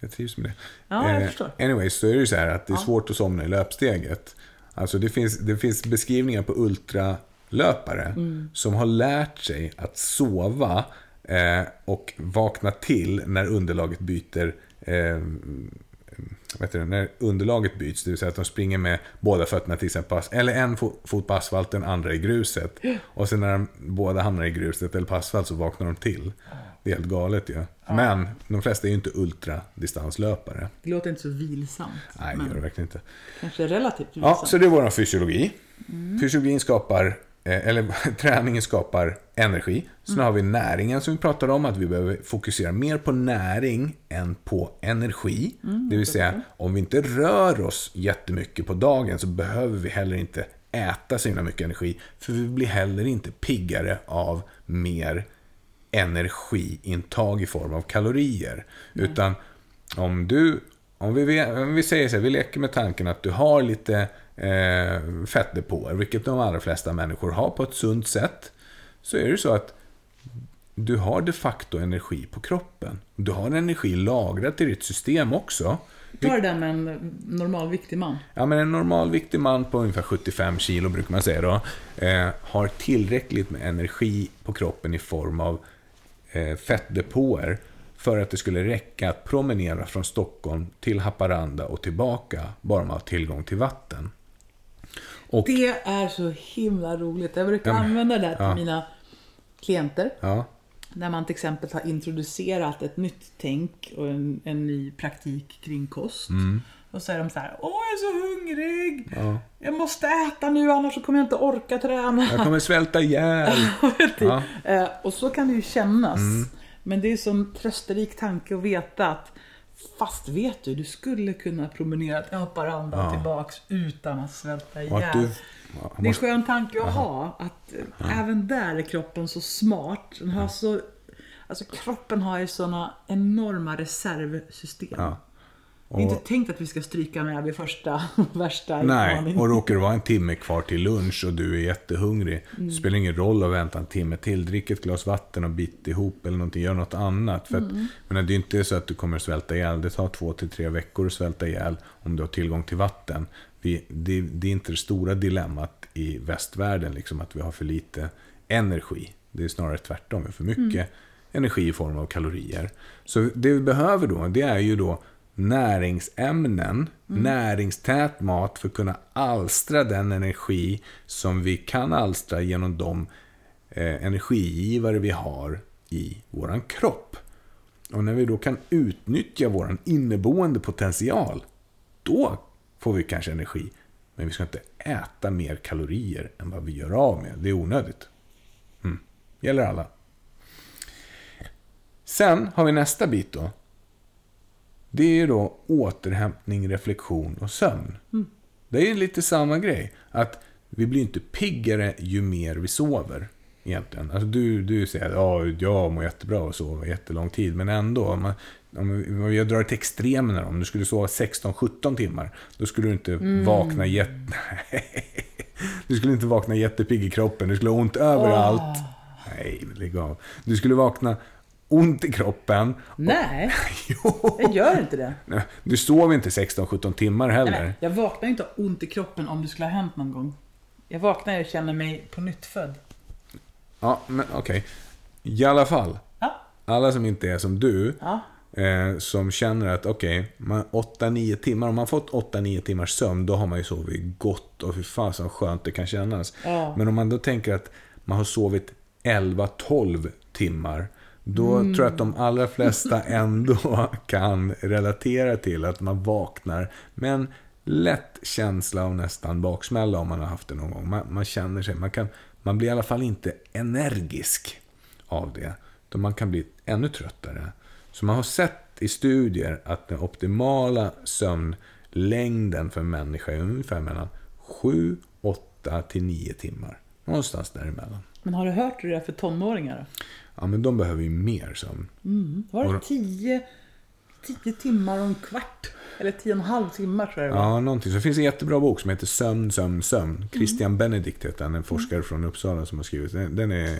Jag 0.00 0.10
trivs 0.10 0.36
med 0.36 0.50
det. 0.50 0.54
ja 0.88 1.12
jag 1.12 1.22
Eh, 1.22 1.26
förstår. 1.28 1.50
Anyways, 1.58 1.94
så 1.94 2.06
är 2.06 2.12
det 2.12 2.18
ju 2.20 2.26
så 2.26 2.36
här 2.36 2.48
att 2.48 2.66
det 2.66 2.72
är 2.72 2.76
svårt 2.76 3.10
att 3.10 3.16
somna 3.16 3.44
i 3.44 3.48
löpsteget. 3.48 4.36
Alltså 4.74 4.98
det 4.98 5.08
finns, 5.08 5.38
det 5.38 5.56
finns 5.56 5.84
beskrivningar 5.84 6.42
på 6.42 6.52
ultralöpare 6.56 8.04
Mm. 8.16 8.50
som 8.54 8.74
har 8.74 8.86
lärt 8.86 9.38
sig 9.38 9.72
att 9.76 9.96
sova 9.96 10.84
eh, 11.36 11.62
och 11.84 12.12
vakna 12.16 12.70
till 12.70 13.22
när 13.26 13.46
underlaget 13.46 13.98
byter 13.98 14.54
eh, 14.80 15.20
heter 16.60 16.78
det, 16.78 16.84
när 16.84 17.08
underlaget 17.18 17.78
byts, 17.78 18.04
det 18.04 18.10
vill 18.10 18.18
säga 18.18 18.28
att 18.28 18.34
de 18.34 18.44
springer 18.44 18.78
med 18.78 18.98
båda 19.20 19.46
fötterna 19.46 19.76
till 19.76 19.86
exempel, 19.86 20.22
eller 20.30 20.52
en 20.54 20.76
fo- 20.76 20.96
fot 21.04 21.26
på 21.26 21.34
asfalten, 21.34 21.84
andra 21.84 22.14
i 22.14 22.18
gruset. 22.18 22.78
Och 23.04 23.28
sen 23.28 23.40
när 23.40 23.52
de 23.52 23.68
båda 23.80 24.22
hamnar 24.22 24.44
i 24.44 24.50
gruset 24.50 24.94
eller 24.94 25.06
på 25.06 25.14
asfalt 25.14 25.46
så 25.46 25.54
vaknar 25.54 25.86
de 25.86 25.96
till. 25.96 26.32
Det 26.82 26.90
är 26.90 26.94
helt 26.96 27.08
galet 27.08 27.48
ju. 27.48 27.64
Men 27.88 28.28
de 28.48 28.62
flesta 28.62 28.86
är 28.86 28.88
ju 28.88 28.94
inte 28.94 29.10
ultradistanslöpare. 29.14 30.68
Det 30.82 30.90
låter 30.90 31.10
inte 31.10 31.22
så 31.22 31.28
vilsamt. 31.28 31.90
Nej, 32.20 32.36
det 32.36 32.44
gör 32.46 32.54
det 32.54 32.60
verkligen 32.60 32.86
inte. 32.88 33.00
Kanske 33.40 33.66
relativt 33.66 34.06
vilsamt. 34.16 34.38
Ja, 34.40 34.46
så 34.46 34.58
det 34.58 34.66
är 34.66 34.70
vår 34.70 34.90
fysiologi. 34.90 35.52
Fysiologin 36.20 36.60
skapar, 36.60 37.18
eller 37.44 38.12
träningen 38.18 38.62
skapar 38.62 39.18
energi. 39.34 39.88
Sen 40.04 40.18
har 40.18 40.32
vi 40.32 40.42
näringen 40.42 41.00
som 41.00 41.14
vi 41.14 41.18
pratar 41.18 41.48
om, 41.48 41.64
att 41.64 41.76
vi 41.76 41.86
behöver 41.86 42.18
fokusera 42.24 42.72
mer 42.72 42.98
på 42.98 43.12
näring 43.12 43.96
än 44.08 44.34
på 44.34 44.70
energi. 44.80 45.54
det 45.90 45.96
vill 45.96 46.06
säga, 46.06 46.42
om 46.56 46.74
vi 46.74 46.80
inte 46.80 47.00
rör 47.00 47.60
oss 47.60 47.90
jättemycket 47.94 48.66
på 48.66 48.74
dagen 48.74 49.18
så 49.18 49.26
behöver 49.26 49.78
vi 49.78 49.88
heller 49.88 50.16
inte 50.16 50.46
äta 50.72 51.18
så 51.18 51.28
himla 51.28 51.42
mycket 51.42 51.64
energi. 51.64 51.98
För 52.18 52.32
vi 52.32 52.48
blir 52.48 52.66
heller 52.66 53.06
inte 53.06 53.30
piggare 53.30 53.98
av 54.06 54.42
mer 54.66 55.24
energiintag 55.90 57.42
i 57.42 57.46
form 57.46 57.74
av 57.74 57.82
kalorier. 57.82 58.66
Utan 58.94 59.34
om 59.96 60.28
du, 60.28 60.60
om 60.98 61.14
vi, 61.14 61.44
om 61.44 61.74
vi 61.74 61.82
säger 61.82 62.08
så 62.08 62.16
här, 62.16 62.22
vi 62.22 62.30
leker 62.30 62.60
med 62.60 62.72
tanken 62.72 63.06
att 63.06 63.22
du 63.22 63.30
har 63.30 63.62
lite 63.62 64.08
eh, 64.36 65.24
fettdepåer, 65.26 65.94
vilket 65.94 66.24
de 66.24 66.38
allra 66.38 66.60
flesta 66.60 66.92
människor 66.92 67.30
har 67.30 67.50
på 67.50 67.62
ett 67.62 67.74
sunt 67.74 68.08
sätt. 68.08 68.52
Så 69.02 69.16
är 69.16 69.28
det 69.28 69.38
så 69.38 69.54
att 69.54 69.74
du 70.74 70.96
har 70.96 71.20
de 71.20 71.32
facto 71.32 71.78
energi 71.78 72.26
på 72.26 72.40
kroppen. 72.40 73.00
Du 73.16 73.32
har 73.32 73.50
energi 73.50 73.96
lagrad 73.96 74.60
i 74.60 74.64
ditt 74.64 74.82
system 74.82 75.32
också. 75.32 75.78
Ta 76.20 76.28
det 76.28 76.40
där 76.40 76.54
med 76.54 76.70
en 76.70 77.14
normalviktig 77.26 77.98
man. 77.98 78.16
Ja, 78.34 78.46
men 78.46 78.58
en 78.58 78.72
normalviktig 78.72 79.40
man 79.40 79.64
på 79.64 79.78
ungefär 79.78 80.02
75 80.02 80.58
kilo 80.58 80.88
brukar 80.88 81.12
man 81.12 81.22
säga 81.22 81.40
då, 81.40 81.60
eh, 82.06 82.28
har 82.40 82.68
tillräckligt 82.68 83.50
med 83.50 83.68
energi 83.68 84.30
på 84.44 84.52
kroppen 84.52 84.94
i 84.94 84.98
form 84.98 85.40
av 85.40 85.58
eh, 86.32 86.56
fettdepåer 86.56 87.58
för 87.96 88.18
att 88.18 88.30
det 88.30 88.36
skulle 88.36 88.64
räcka 88.64 89.10
att 89.10 89.24
promenera 89.24 89.86
från 89.86 90.04
Stockholm 90.04 90.66
till 90.80 91.00
Haparanda 91.00 91.66
och 91.66 91.82
tillbaka 91.82 92.42
bara 92.60 92.84
man 92.84 92.90
har 92.90 93.00
tillgång 93.00 93.44
till 93.44 93.56
vatten. 93.56 94.10
Och, 95.32 95.44
Det 95.46 95.66
är 95.84 96.08
så 96.08 96.32
himla 96.38 96.96
roligt. 96.96 97.36
Jag 97.36 97.46
brukar 97.46 97.70
Ja, 97.70 97.74
men- 97.82 97.84
använda 97.90 98.18
det 98.18 98.26
här 98.26 98.34
till 98.36 98.44
ja. 98.44 98.54
mina 98.54 98.82
klienter. 99.60 100.10
ja, 100.20 100.44
När 100.92 101.10
man 101.10 101.24
till 101.24 101.34
exempel 101.34 101.70
har 101.72 101.86
introducerat 101.86 102.82
ett 102.82 102.96
nytt 102.96 103.32
tänk 103.38 103.92
och 103.96 104.08
en, 104.08 104.40
en 104.44 104.66
ny 104.66 104.90
praktik 104.90 105.60
kring 105.64 105.86
kost. 105.86 106.28
Och 106.90 107.02
så 107.02 107.12
är 107.12 107.18
de 107.18 107.30
så 107.30 107.38
här, 107.38 107.56
åh 107.60 107.70
jag 107.70 107.92
är 107.92 107.98
så 107.98 108.28
hungrig! 108.28 109.12
Mm. 109.16 109.26
ja. 109.26 109.38
Jag 109.58 109.74
måste 109.74 110.06
äta 110.06 110.50
nu 110.50 110.70
annars 110.72 111.02
kommer 111.04 111.18
jag 111.18 111.26
inte 111.26 111.36
orka 111.36 111.78
träna. 111.78 112.28
Jag 112.32 112.44
kommer 112.44 112.58
svälta 112.58 113.00
ihjäl. 113.00 113.52
Ja. 114.18 114.42
Eh, 114.64 114.88
och 115.02 115.12
så 115.14 115.30
kan 115.30 115.48
det 115.48 115.54
ju 115.54 115.62
kännas. 115.62 116.18
Mm. 116.18 116.44
Men 116.82 117.00
det 117.00 117.12
är 117.12 117.16
som 117.16 117.54
trösterik 117.58 118.16
tanke 118.16 118.54
att 118.56 118.62
veta 118.62 119.06
att 119.08 119.32
Fast 119.98 120.28
vet 120.28 120.64
du, 120.64 120.74
du 120.74 120.84
skulle 120.84 121.32
kunna 121.32 121.68
promenera 121.68 122.22
till 122.22 122.38
Haparanda 122.38 122.96
Ja. 122.96 123.10
tillbaks 123.10 123.60
utan 123.68 124.18
att 124.18 124.34
svälta 124.34 124.82
ihjäl. 124.82 125.10
du, 125.12 125.22
ja, 125.22 125.28
Det 125.80 125.84
är 125.84 125.98
en 125.98 126.04
måste, 126.04 126.26
skön 126.26 126.44
tanke 126.44 126.82
att 126.82 126.94
ha. 126.94 127.36
Att 127.38 127.72
eh, 128.00 128.18
även 128.20 128.46
där 128.48 128.76
är 128.76 128.82
kroppen 128.82 129.28
så 129.28 129.40
smart. 129.40 130.14
Den 130.18 130.30
har 130.30 130.48
så, 130.48 130.80
alltså 131.46 131.64
kroppen 131.64 132.22
har 132.22 132.38
ju 132.38 132.46
såna 132.46 132.94
enorma 133.06 133.76
reservsystem. 133.76 135.00
Ja. 135.92 135.96
Det 135.96 136.02
är 136.02 136.02
inte 136.02 136.14
Och- 136.14 136.24
tänkt 136.24 136.50
att 136.50 136.60
vi 136.60 136.66
ska 136.66 136.82
stryka 136.82 137.24
med 137.24 137.44
vid 137.44 137.56
första 137.56 138.02
värsta 138.32 138.82
Nej, 138.82 139.12
utmaning. 139.14 139.36
och 139.38 139.48
råkar 139.48 139.74
det 139.74 139.80
vara 139.80 139.92
en 139.92 140.00
timme 140.00 140.34
kvar 140.34 140.62
till 140.62 140.82
lunch 140.82 141.24
och 141.26 141.32
du 141.32 141.54
är 141.54 141.60
jättehungrig. 141.60 142.44
Mm. 142.56 142.68
Det 142.68 142.74
spelar 142.74 142.98
ingen 142.98 143.16
roll 143.16 143.42
att 143.42 143.50
vänta 143.52 143.78
en 143.78 143.86
timme 143.86 144.16
till. 144.16 144.44
Drick 144.46 144.70
ett 144.70 144.82
glas 144.82 145.06
vatten 145.06 145.44
och 145.44 145.50
bit 145.50 145.88
ihop 145.88 146.26
eller 146.26 146.36
någonting. 146.38 146.62
Gör 146.62 146.74
något 146.74 146.94
annat. 146.94 147.48
För 147.48 147.56
att, 147.56 147.70
Mm. 147.70 147.86
men 148.08 148.26
det 148.26 148.32
är 148.32 148.36
inte 148.36 148.64
så 148.64 148.74
att 148.76 148.86
du 148.86 148.94
kommer 148.94 149.16
att 149.16 149.22
svälta 149.22 149.56
ihjäl. 149.56 149.80
Det 149.82 149.90
tar 149.90 150.08
två 150.08 150.32
till 150.32 150.48
tre 150.48 150.68
veckor 150.68 151.06
att 151.06 151.12
svälta 151.12 151.48
ihjäl 151.48 151.76
om 152.02 152.16
du 152.16 152.22
har 152.22 152.28
tillgång 152.28 152.62
till 152.62 152.76
vatten. 152.76 153.26
Vi, 153.60 153.84
det, 153.88 154.20
det 154.20 154.46
är 154.46 154.52
inte 154.52 154.72
det 154.72 154.76
stora 154.78 155.14
dilemmat 155.14 155.86
i 155.94 156.18
västvärlden, 156.18 156.92
liksom, 156.92 157.20
att 157.20 157.36
vi 157.36 157.40
har 157.40 157.52
för 157.52 157.64
lite 157.64 158.08
energi. 158.48 159.12
Det 159.32 159.44
är 159.44 159.48
snarare 159.48 159.78
tvärtom. 159.78 160.20
Vi 160.20 160.26
har 160.26 160.32
för 160.32 160.44
mycket 160.44 160.62
Mm. 160.74 160.86
energi 161.32 161.68
i 161.68 161.72
form 161.72 161.98
av 161.98 162.06
kalorier. 162.06 162.70
Så 163.04 163.28
det 163.34 163.52
vi 163.52 163.60
behöver 163.60 164.06
då, 164.06 164.28
det 164.28 164.40
är 164.40 164.58
ju 164.58 164.76
då 164.76 165.02
näringsämnen, 165.34 166.88
näringstät 167.06 168.20
mat 168.20 168.58
för 168.58 168.68
att 168.68 168.74
kunna 168.74 168.96
alstra 169.12 169.84
den 169.84 170.12
energi 170.12 170.82
som 171.06 171.42
vi 171.42 171.56
kan 171.56 171.92
alstra 171.92 172.40
genom 172.40 172.78
de 172.78 173.06
eh, 173.70 174.04
energigivare 174.04 174.98
vi 174.98 175.10
har 175.10 175.60
i 175.88 176.22
våran 176.30 176.60
kropp. 176.60 177.16
Och 177.92 178.04
när 178.04 178.14
vi 178.14 178.24
då 178.24 178.38
kan 178.38 178.56
utnyttja 178.70 179.48
våran 179.48 179.78
inneboende 179.84 180.60
potential, 180.60 181.44
då 182.02 182.38
får 182.78 182.92
vi 182.92 183.02
kanske 183.02 183.32
energi. 183.32 183.70
Men 184.14 184.26
vi 184.26 184.32
ska 184.32 184.42
inte 184.42 184.60
äta 184.78 185.30
mer 185.30 185.56
kalorier 185.56 186.30
än 186.38 186.50
vad 186.50 186.64
vi 186.64 186.72
gör 186.72 186.90
av 186.90 187.22
med. 187.22 187.38
Det 187.38 187.48
är 187.48 187.52
onödigt. 187.52 188.08
Mm. 188.84 188.98
Gäller 189.40 189.62
alla. 189.62 189.86
Sen 192.04 192.50
har 192.54 192.64
vi 192.64 192.72
nästa 192.72 193.06
bit 193.06 193.32
då. 193.32 193.50
Det 194.94 195.20
är 195.20 195.26
då 195.26 195.56
återhämtning, 195.66 196.68
reflektion 196.68 197.36
och 197.40 197.50
sömn. 197.50 197.96
Det 198.68 198.90
är 198.90 198.94
lite 198.94 199.22
samma 199.22 199.58
grej. 199.58 199.92
Att 200.10 200.44
vi 200.70 200.86
blir 200.86 201.00
inte 201.00 201.20
piggare 201.20 201.94
ju 201.98 202.22
mer 202.22 202.56
vi 202.56 202.68
sover. 202.68 203.28
Egentligen. 203.64 204.10
Alltså 204.10 204.26
du, 204.26 204.62
du 204.62 204.86
säger 204.86 205.06
att 205.06 205.12
ja, 205.12 205.46
jag 205.46 205.92
mår 205.92 206.04
jättebra 206.04 206.40
och 206.40 206.54
sover 206.54 206.86
jättelång 206.86 207.30
tid. 207.30 207.56
Men 207.56 207.68
ändå, 207.68 208.04
om, 208.06 208.22
man, 208.22 208.34
om 208.76 209.34
jag 209.34 209.48
drar 209.48 209.62
till 209.62 209.74
extremerna. 209.74 210.46
Om 210.46 210.58
du 210.58 210.64
skulle 210.64 210.84
sova 210.84 211.06
16-17 211.06 211.96
timmar. 211.96 212.34
Då 212.58 212.66
skulle 212.66 212.86
du 212.86 212.92
inte 212.92 213.16
vakna 213.44 213.86
jätte... 213.86 214.34
du 215.86 215.96
skulle 215.96 216.12
inte 216.12 216.26
vakna 216.26 216.54
jättepigg 216.54 217.04
i 217.04 217.10
kroppen. 217.10 217.48
Du 217.48 217.56
skulle 217.56 217.70
ha 217.70 217.78
ont 217.78 217.96
överallt. 217.96 218.78
Nej, 219.36 219.62
men 219.66 219.76
lägg 219.76 219.96
av. 219.96 220.16
Du 220.44 220.56
skulle 220.56 220.74
vakna 220.74 221.16
ont 221.72 222.04
i 222.04 222.12
kroppen. 222.12 222.74
Nej, 222.96 223.52
jag 224.40 224.54
gör 224.54 224.80
inte 224.80 224.96
det. 224.96 225.14
Du 225.64 225.76
sover 225.76 226.14
inte 226.14 226.28
16-17 226.28 226.92
timmar 226.92 227.28
heller. 227.28 227.50
Nej, 227.64 227.72
jag 227.80 227.90
vaknar 227.90 228.28
inte 228.28 228.42
har 228.42 228.64
ont 228.64 228.82
i 228.82 228.86
kroppen 228.86 229.28
om 229.28 229.42
det 229.42 229.48
skulle 229.48 229.66
ha 229.66 229.72
hänt 229.72 229.96
någon 229.96 230.12
gång. 230.12 230.34
Jag 230.88 231.00
vaknar 231.00 231.40
och 231.40 231.46
känner 231.46 231.72
mig 231.72 232.06
på 232.14 232.20
nytt 232.20 232.46
född. 232.46 232.74
Ja, 233.80 234.00
men 234.06 234.26
okej. 234.34 234.64
I 235.22 235.44
alla 235.44 235.66
fall. 235.66 235.98
Ja. 236.18 236.40
Alla 236.64 236.92
som 236.92 237.06
inte 237.06 237.28
är 237.30 237.38
som 237.38 237.60
du, 237.60 237.94
Ja. 238.00 238.20
eh, 238.62 238.98
som 238.98 239.30
känner 239.30 239.66
att 239.66 239.86
okej, 239.86 240.32
man 240.36 240.64
8-9 240.70 241.36
timmar, 241.36 241.68
om 241.68 241.74
man 241.74 241.86
fått 241.86 242.10
8-9 242.10 242.60
timmars 242.60 242.90
sömn, 242.90 243.26
då 243.26 243.36
har 243.36 243.46
man 243.46 243.58
ju 243.58 243.64
sovit 243.64 244.18
gott 244.18 244.62
och 244.62 244.74
fan 244.74 245.12
så 245.12 245.28
skönt 245.28 245.64
det 245.64 245.70
kan 245.70 245.86
kännas. 245.86 246.32
Ja. 246.44 246.74
Men 246.76 246.88
om 246.88 246.94
man 246.94 247.08
då 247.08 247.18
tänker 247.18 247.54
att 247.54 247.70
man 248.04 248.16
har 248.18 248.24
sovit 248.24 248.72
11-12 249.02 250.10
timmar, 250.32 250.86
då 251.24 251.56
Mm. 251.56 251.74
tror 251.74 251.84
jag 251.86 251.92
att 251.92 251.98
de 251.98 252.14
allra 252.16 252.48
flesta 252.48 253.02
ändå 253.06 253.90
kan 254.06 254.52
relatera 254.60 255.36
till 255.36 255.64
att 255.64 255.80
man 255.80 256.02
vaknar 256.02 256.72
med 256.94 257.14
en 257.14 257.28
lätt 257.64 258.18
känsla 258.22 258.84
av 258.84 258.94
nästan 258.94 259.42
baksmälla 259.42 259.98
om 259.98 260.08
man 260.08 260.20
har 260.20 260.26
haft 260.26 260.48
det 260.48 260.54
någon 260.54 260.70
gång. 260.70 260.88
Man, 260.88 261.06
man 261.10 261.24
känner 261.24 261.62
sig, 261.62 261.74
man, 261.74 261.90
kan, 261.90 262.06
man 262.42 262.58
blir 262.58 262.68
i 262.68 262.70
alla 262.70 262.82
fall 262.82 263.02
inte 263.02 263.34
energisk 263.52 264.60
av 265.06 265.32
det. 265.32 265.52
Utan 265.88 266.00
man 266.00 266.14
kan 266.14 266.30
bli 266.30 266.46
ännu 266.64 266.88
tröttare. 266.88 267.52
Så 267.92 268.04
man 268.04 268.16
har 268.16 268.22
sett 268.22 268.52
i 268.78 268.88
studier 268.88 269.60
att 269.64 269.88
den 269.88 269.98
optimala 269.98 270.90
sömnlängden 271.04 272.70
för 272.70 272.80
en 272.80 272.90
människa 272.90 273.32
är 273.32 273.38
ungefär 273.38 273.80
mellan 273.80 274.08
7, 274.38 274.96
8 275.20 275.82
till 275.82 276.02
9 276.04 276.32
timmar. 276.34 276.78
Någonstans 277.04 277.50
däremellan. 277.50 277.98
Men 278.22 278.34
har 278.34 278.46
du 278.46 278.50
hört 278.52 278.84
hur 278.84 278.88
det 278.90 278.96
är 278.96 279.00
för 279.00 279.12
tonåringar 279.12 279.76
då? 279.78 280.04
Ja, 280.34 280.46
men 280.46 280.62
de 280.62 280.76
behöver 280.76 281.02
ju 281.02 281.10
mer 281.10 281.54
sömn. 281.54 281.88
Var 282.50 282.64
det 282.64 282.76
Och- 282.76 282.82
10, 282.84 283.42
10 284.44 284.52
timmar 284.52 284.98
och 284.98 285.04
en 285.06 285.14
kvart? 285.14 285.70
Eller 285.98 286.10
10 286.10 286.32
och 286.32 286.38
en 286.38 286.44
halv 286.44 286.68
timmar 286.68 287.06
tror 287.06 287.24
jag 287.26 287.34
det 287.34 287.38
var. 287.38 287.44
Ja, 287.44 287.60
någonting. 287.60 287.92
Så 287.92 287.96
det 287.96 288.02
finns 288.02 288.18
en 288.18 288.24
jättebra 288.24 288.60
bok 288.60 288.80
som 288.80 288.90
heter 288.90 289.06
Sömn, 289.06 289.50
sömn, 289.50 289.82
sömn. 289.82 290.24
Christian 290.32 290.76
Benedict 290.78 291.24
heter 291.24 291.44
han, 291.44 291.54
en 291.54 291.62
forskare 291.62 292.02
från 292.02 292.24
Uppsala 292.24 292.66
som 292.66 292.78
har 292.78 292.82
skrivit 292.82 293.12
den. 293.12 293.36
Den 293.36 293.52
är 293.52 293.78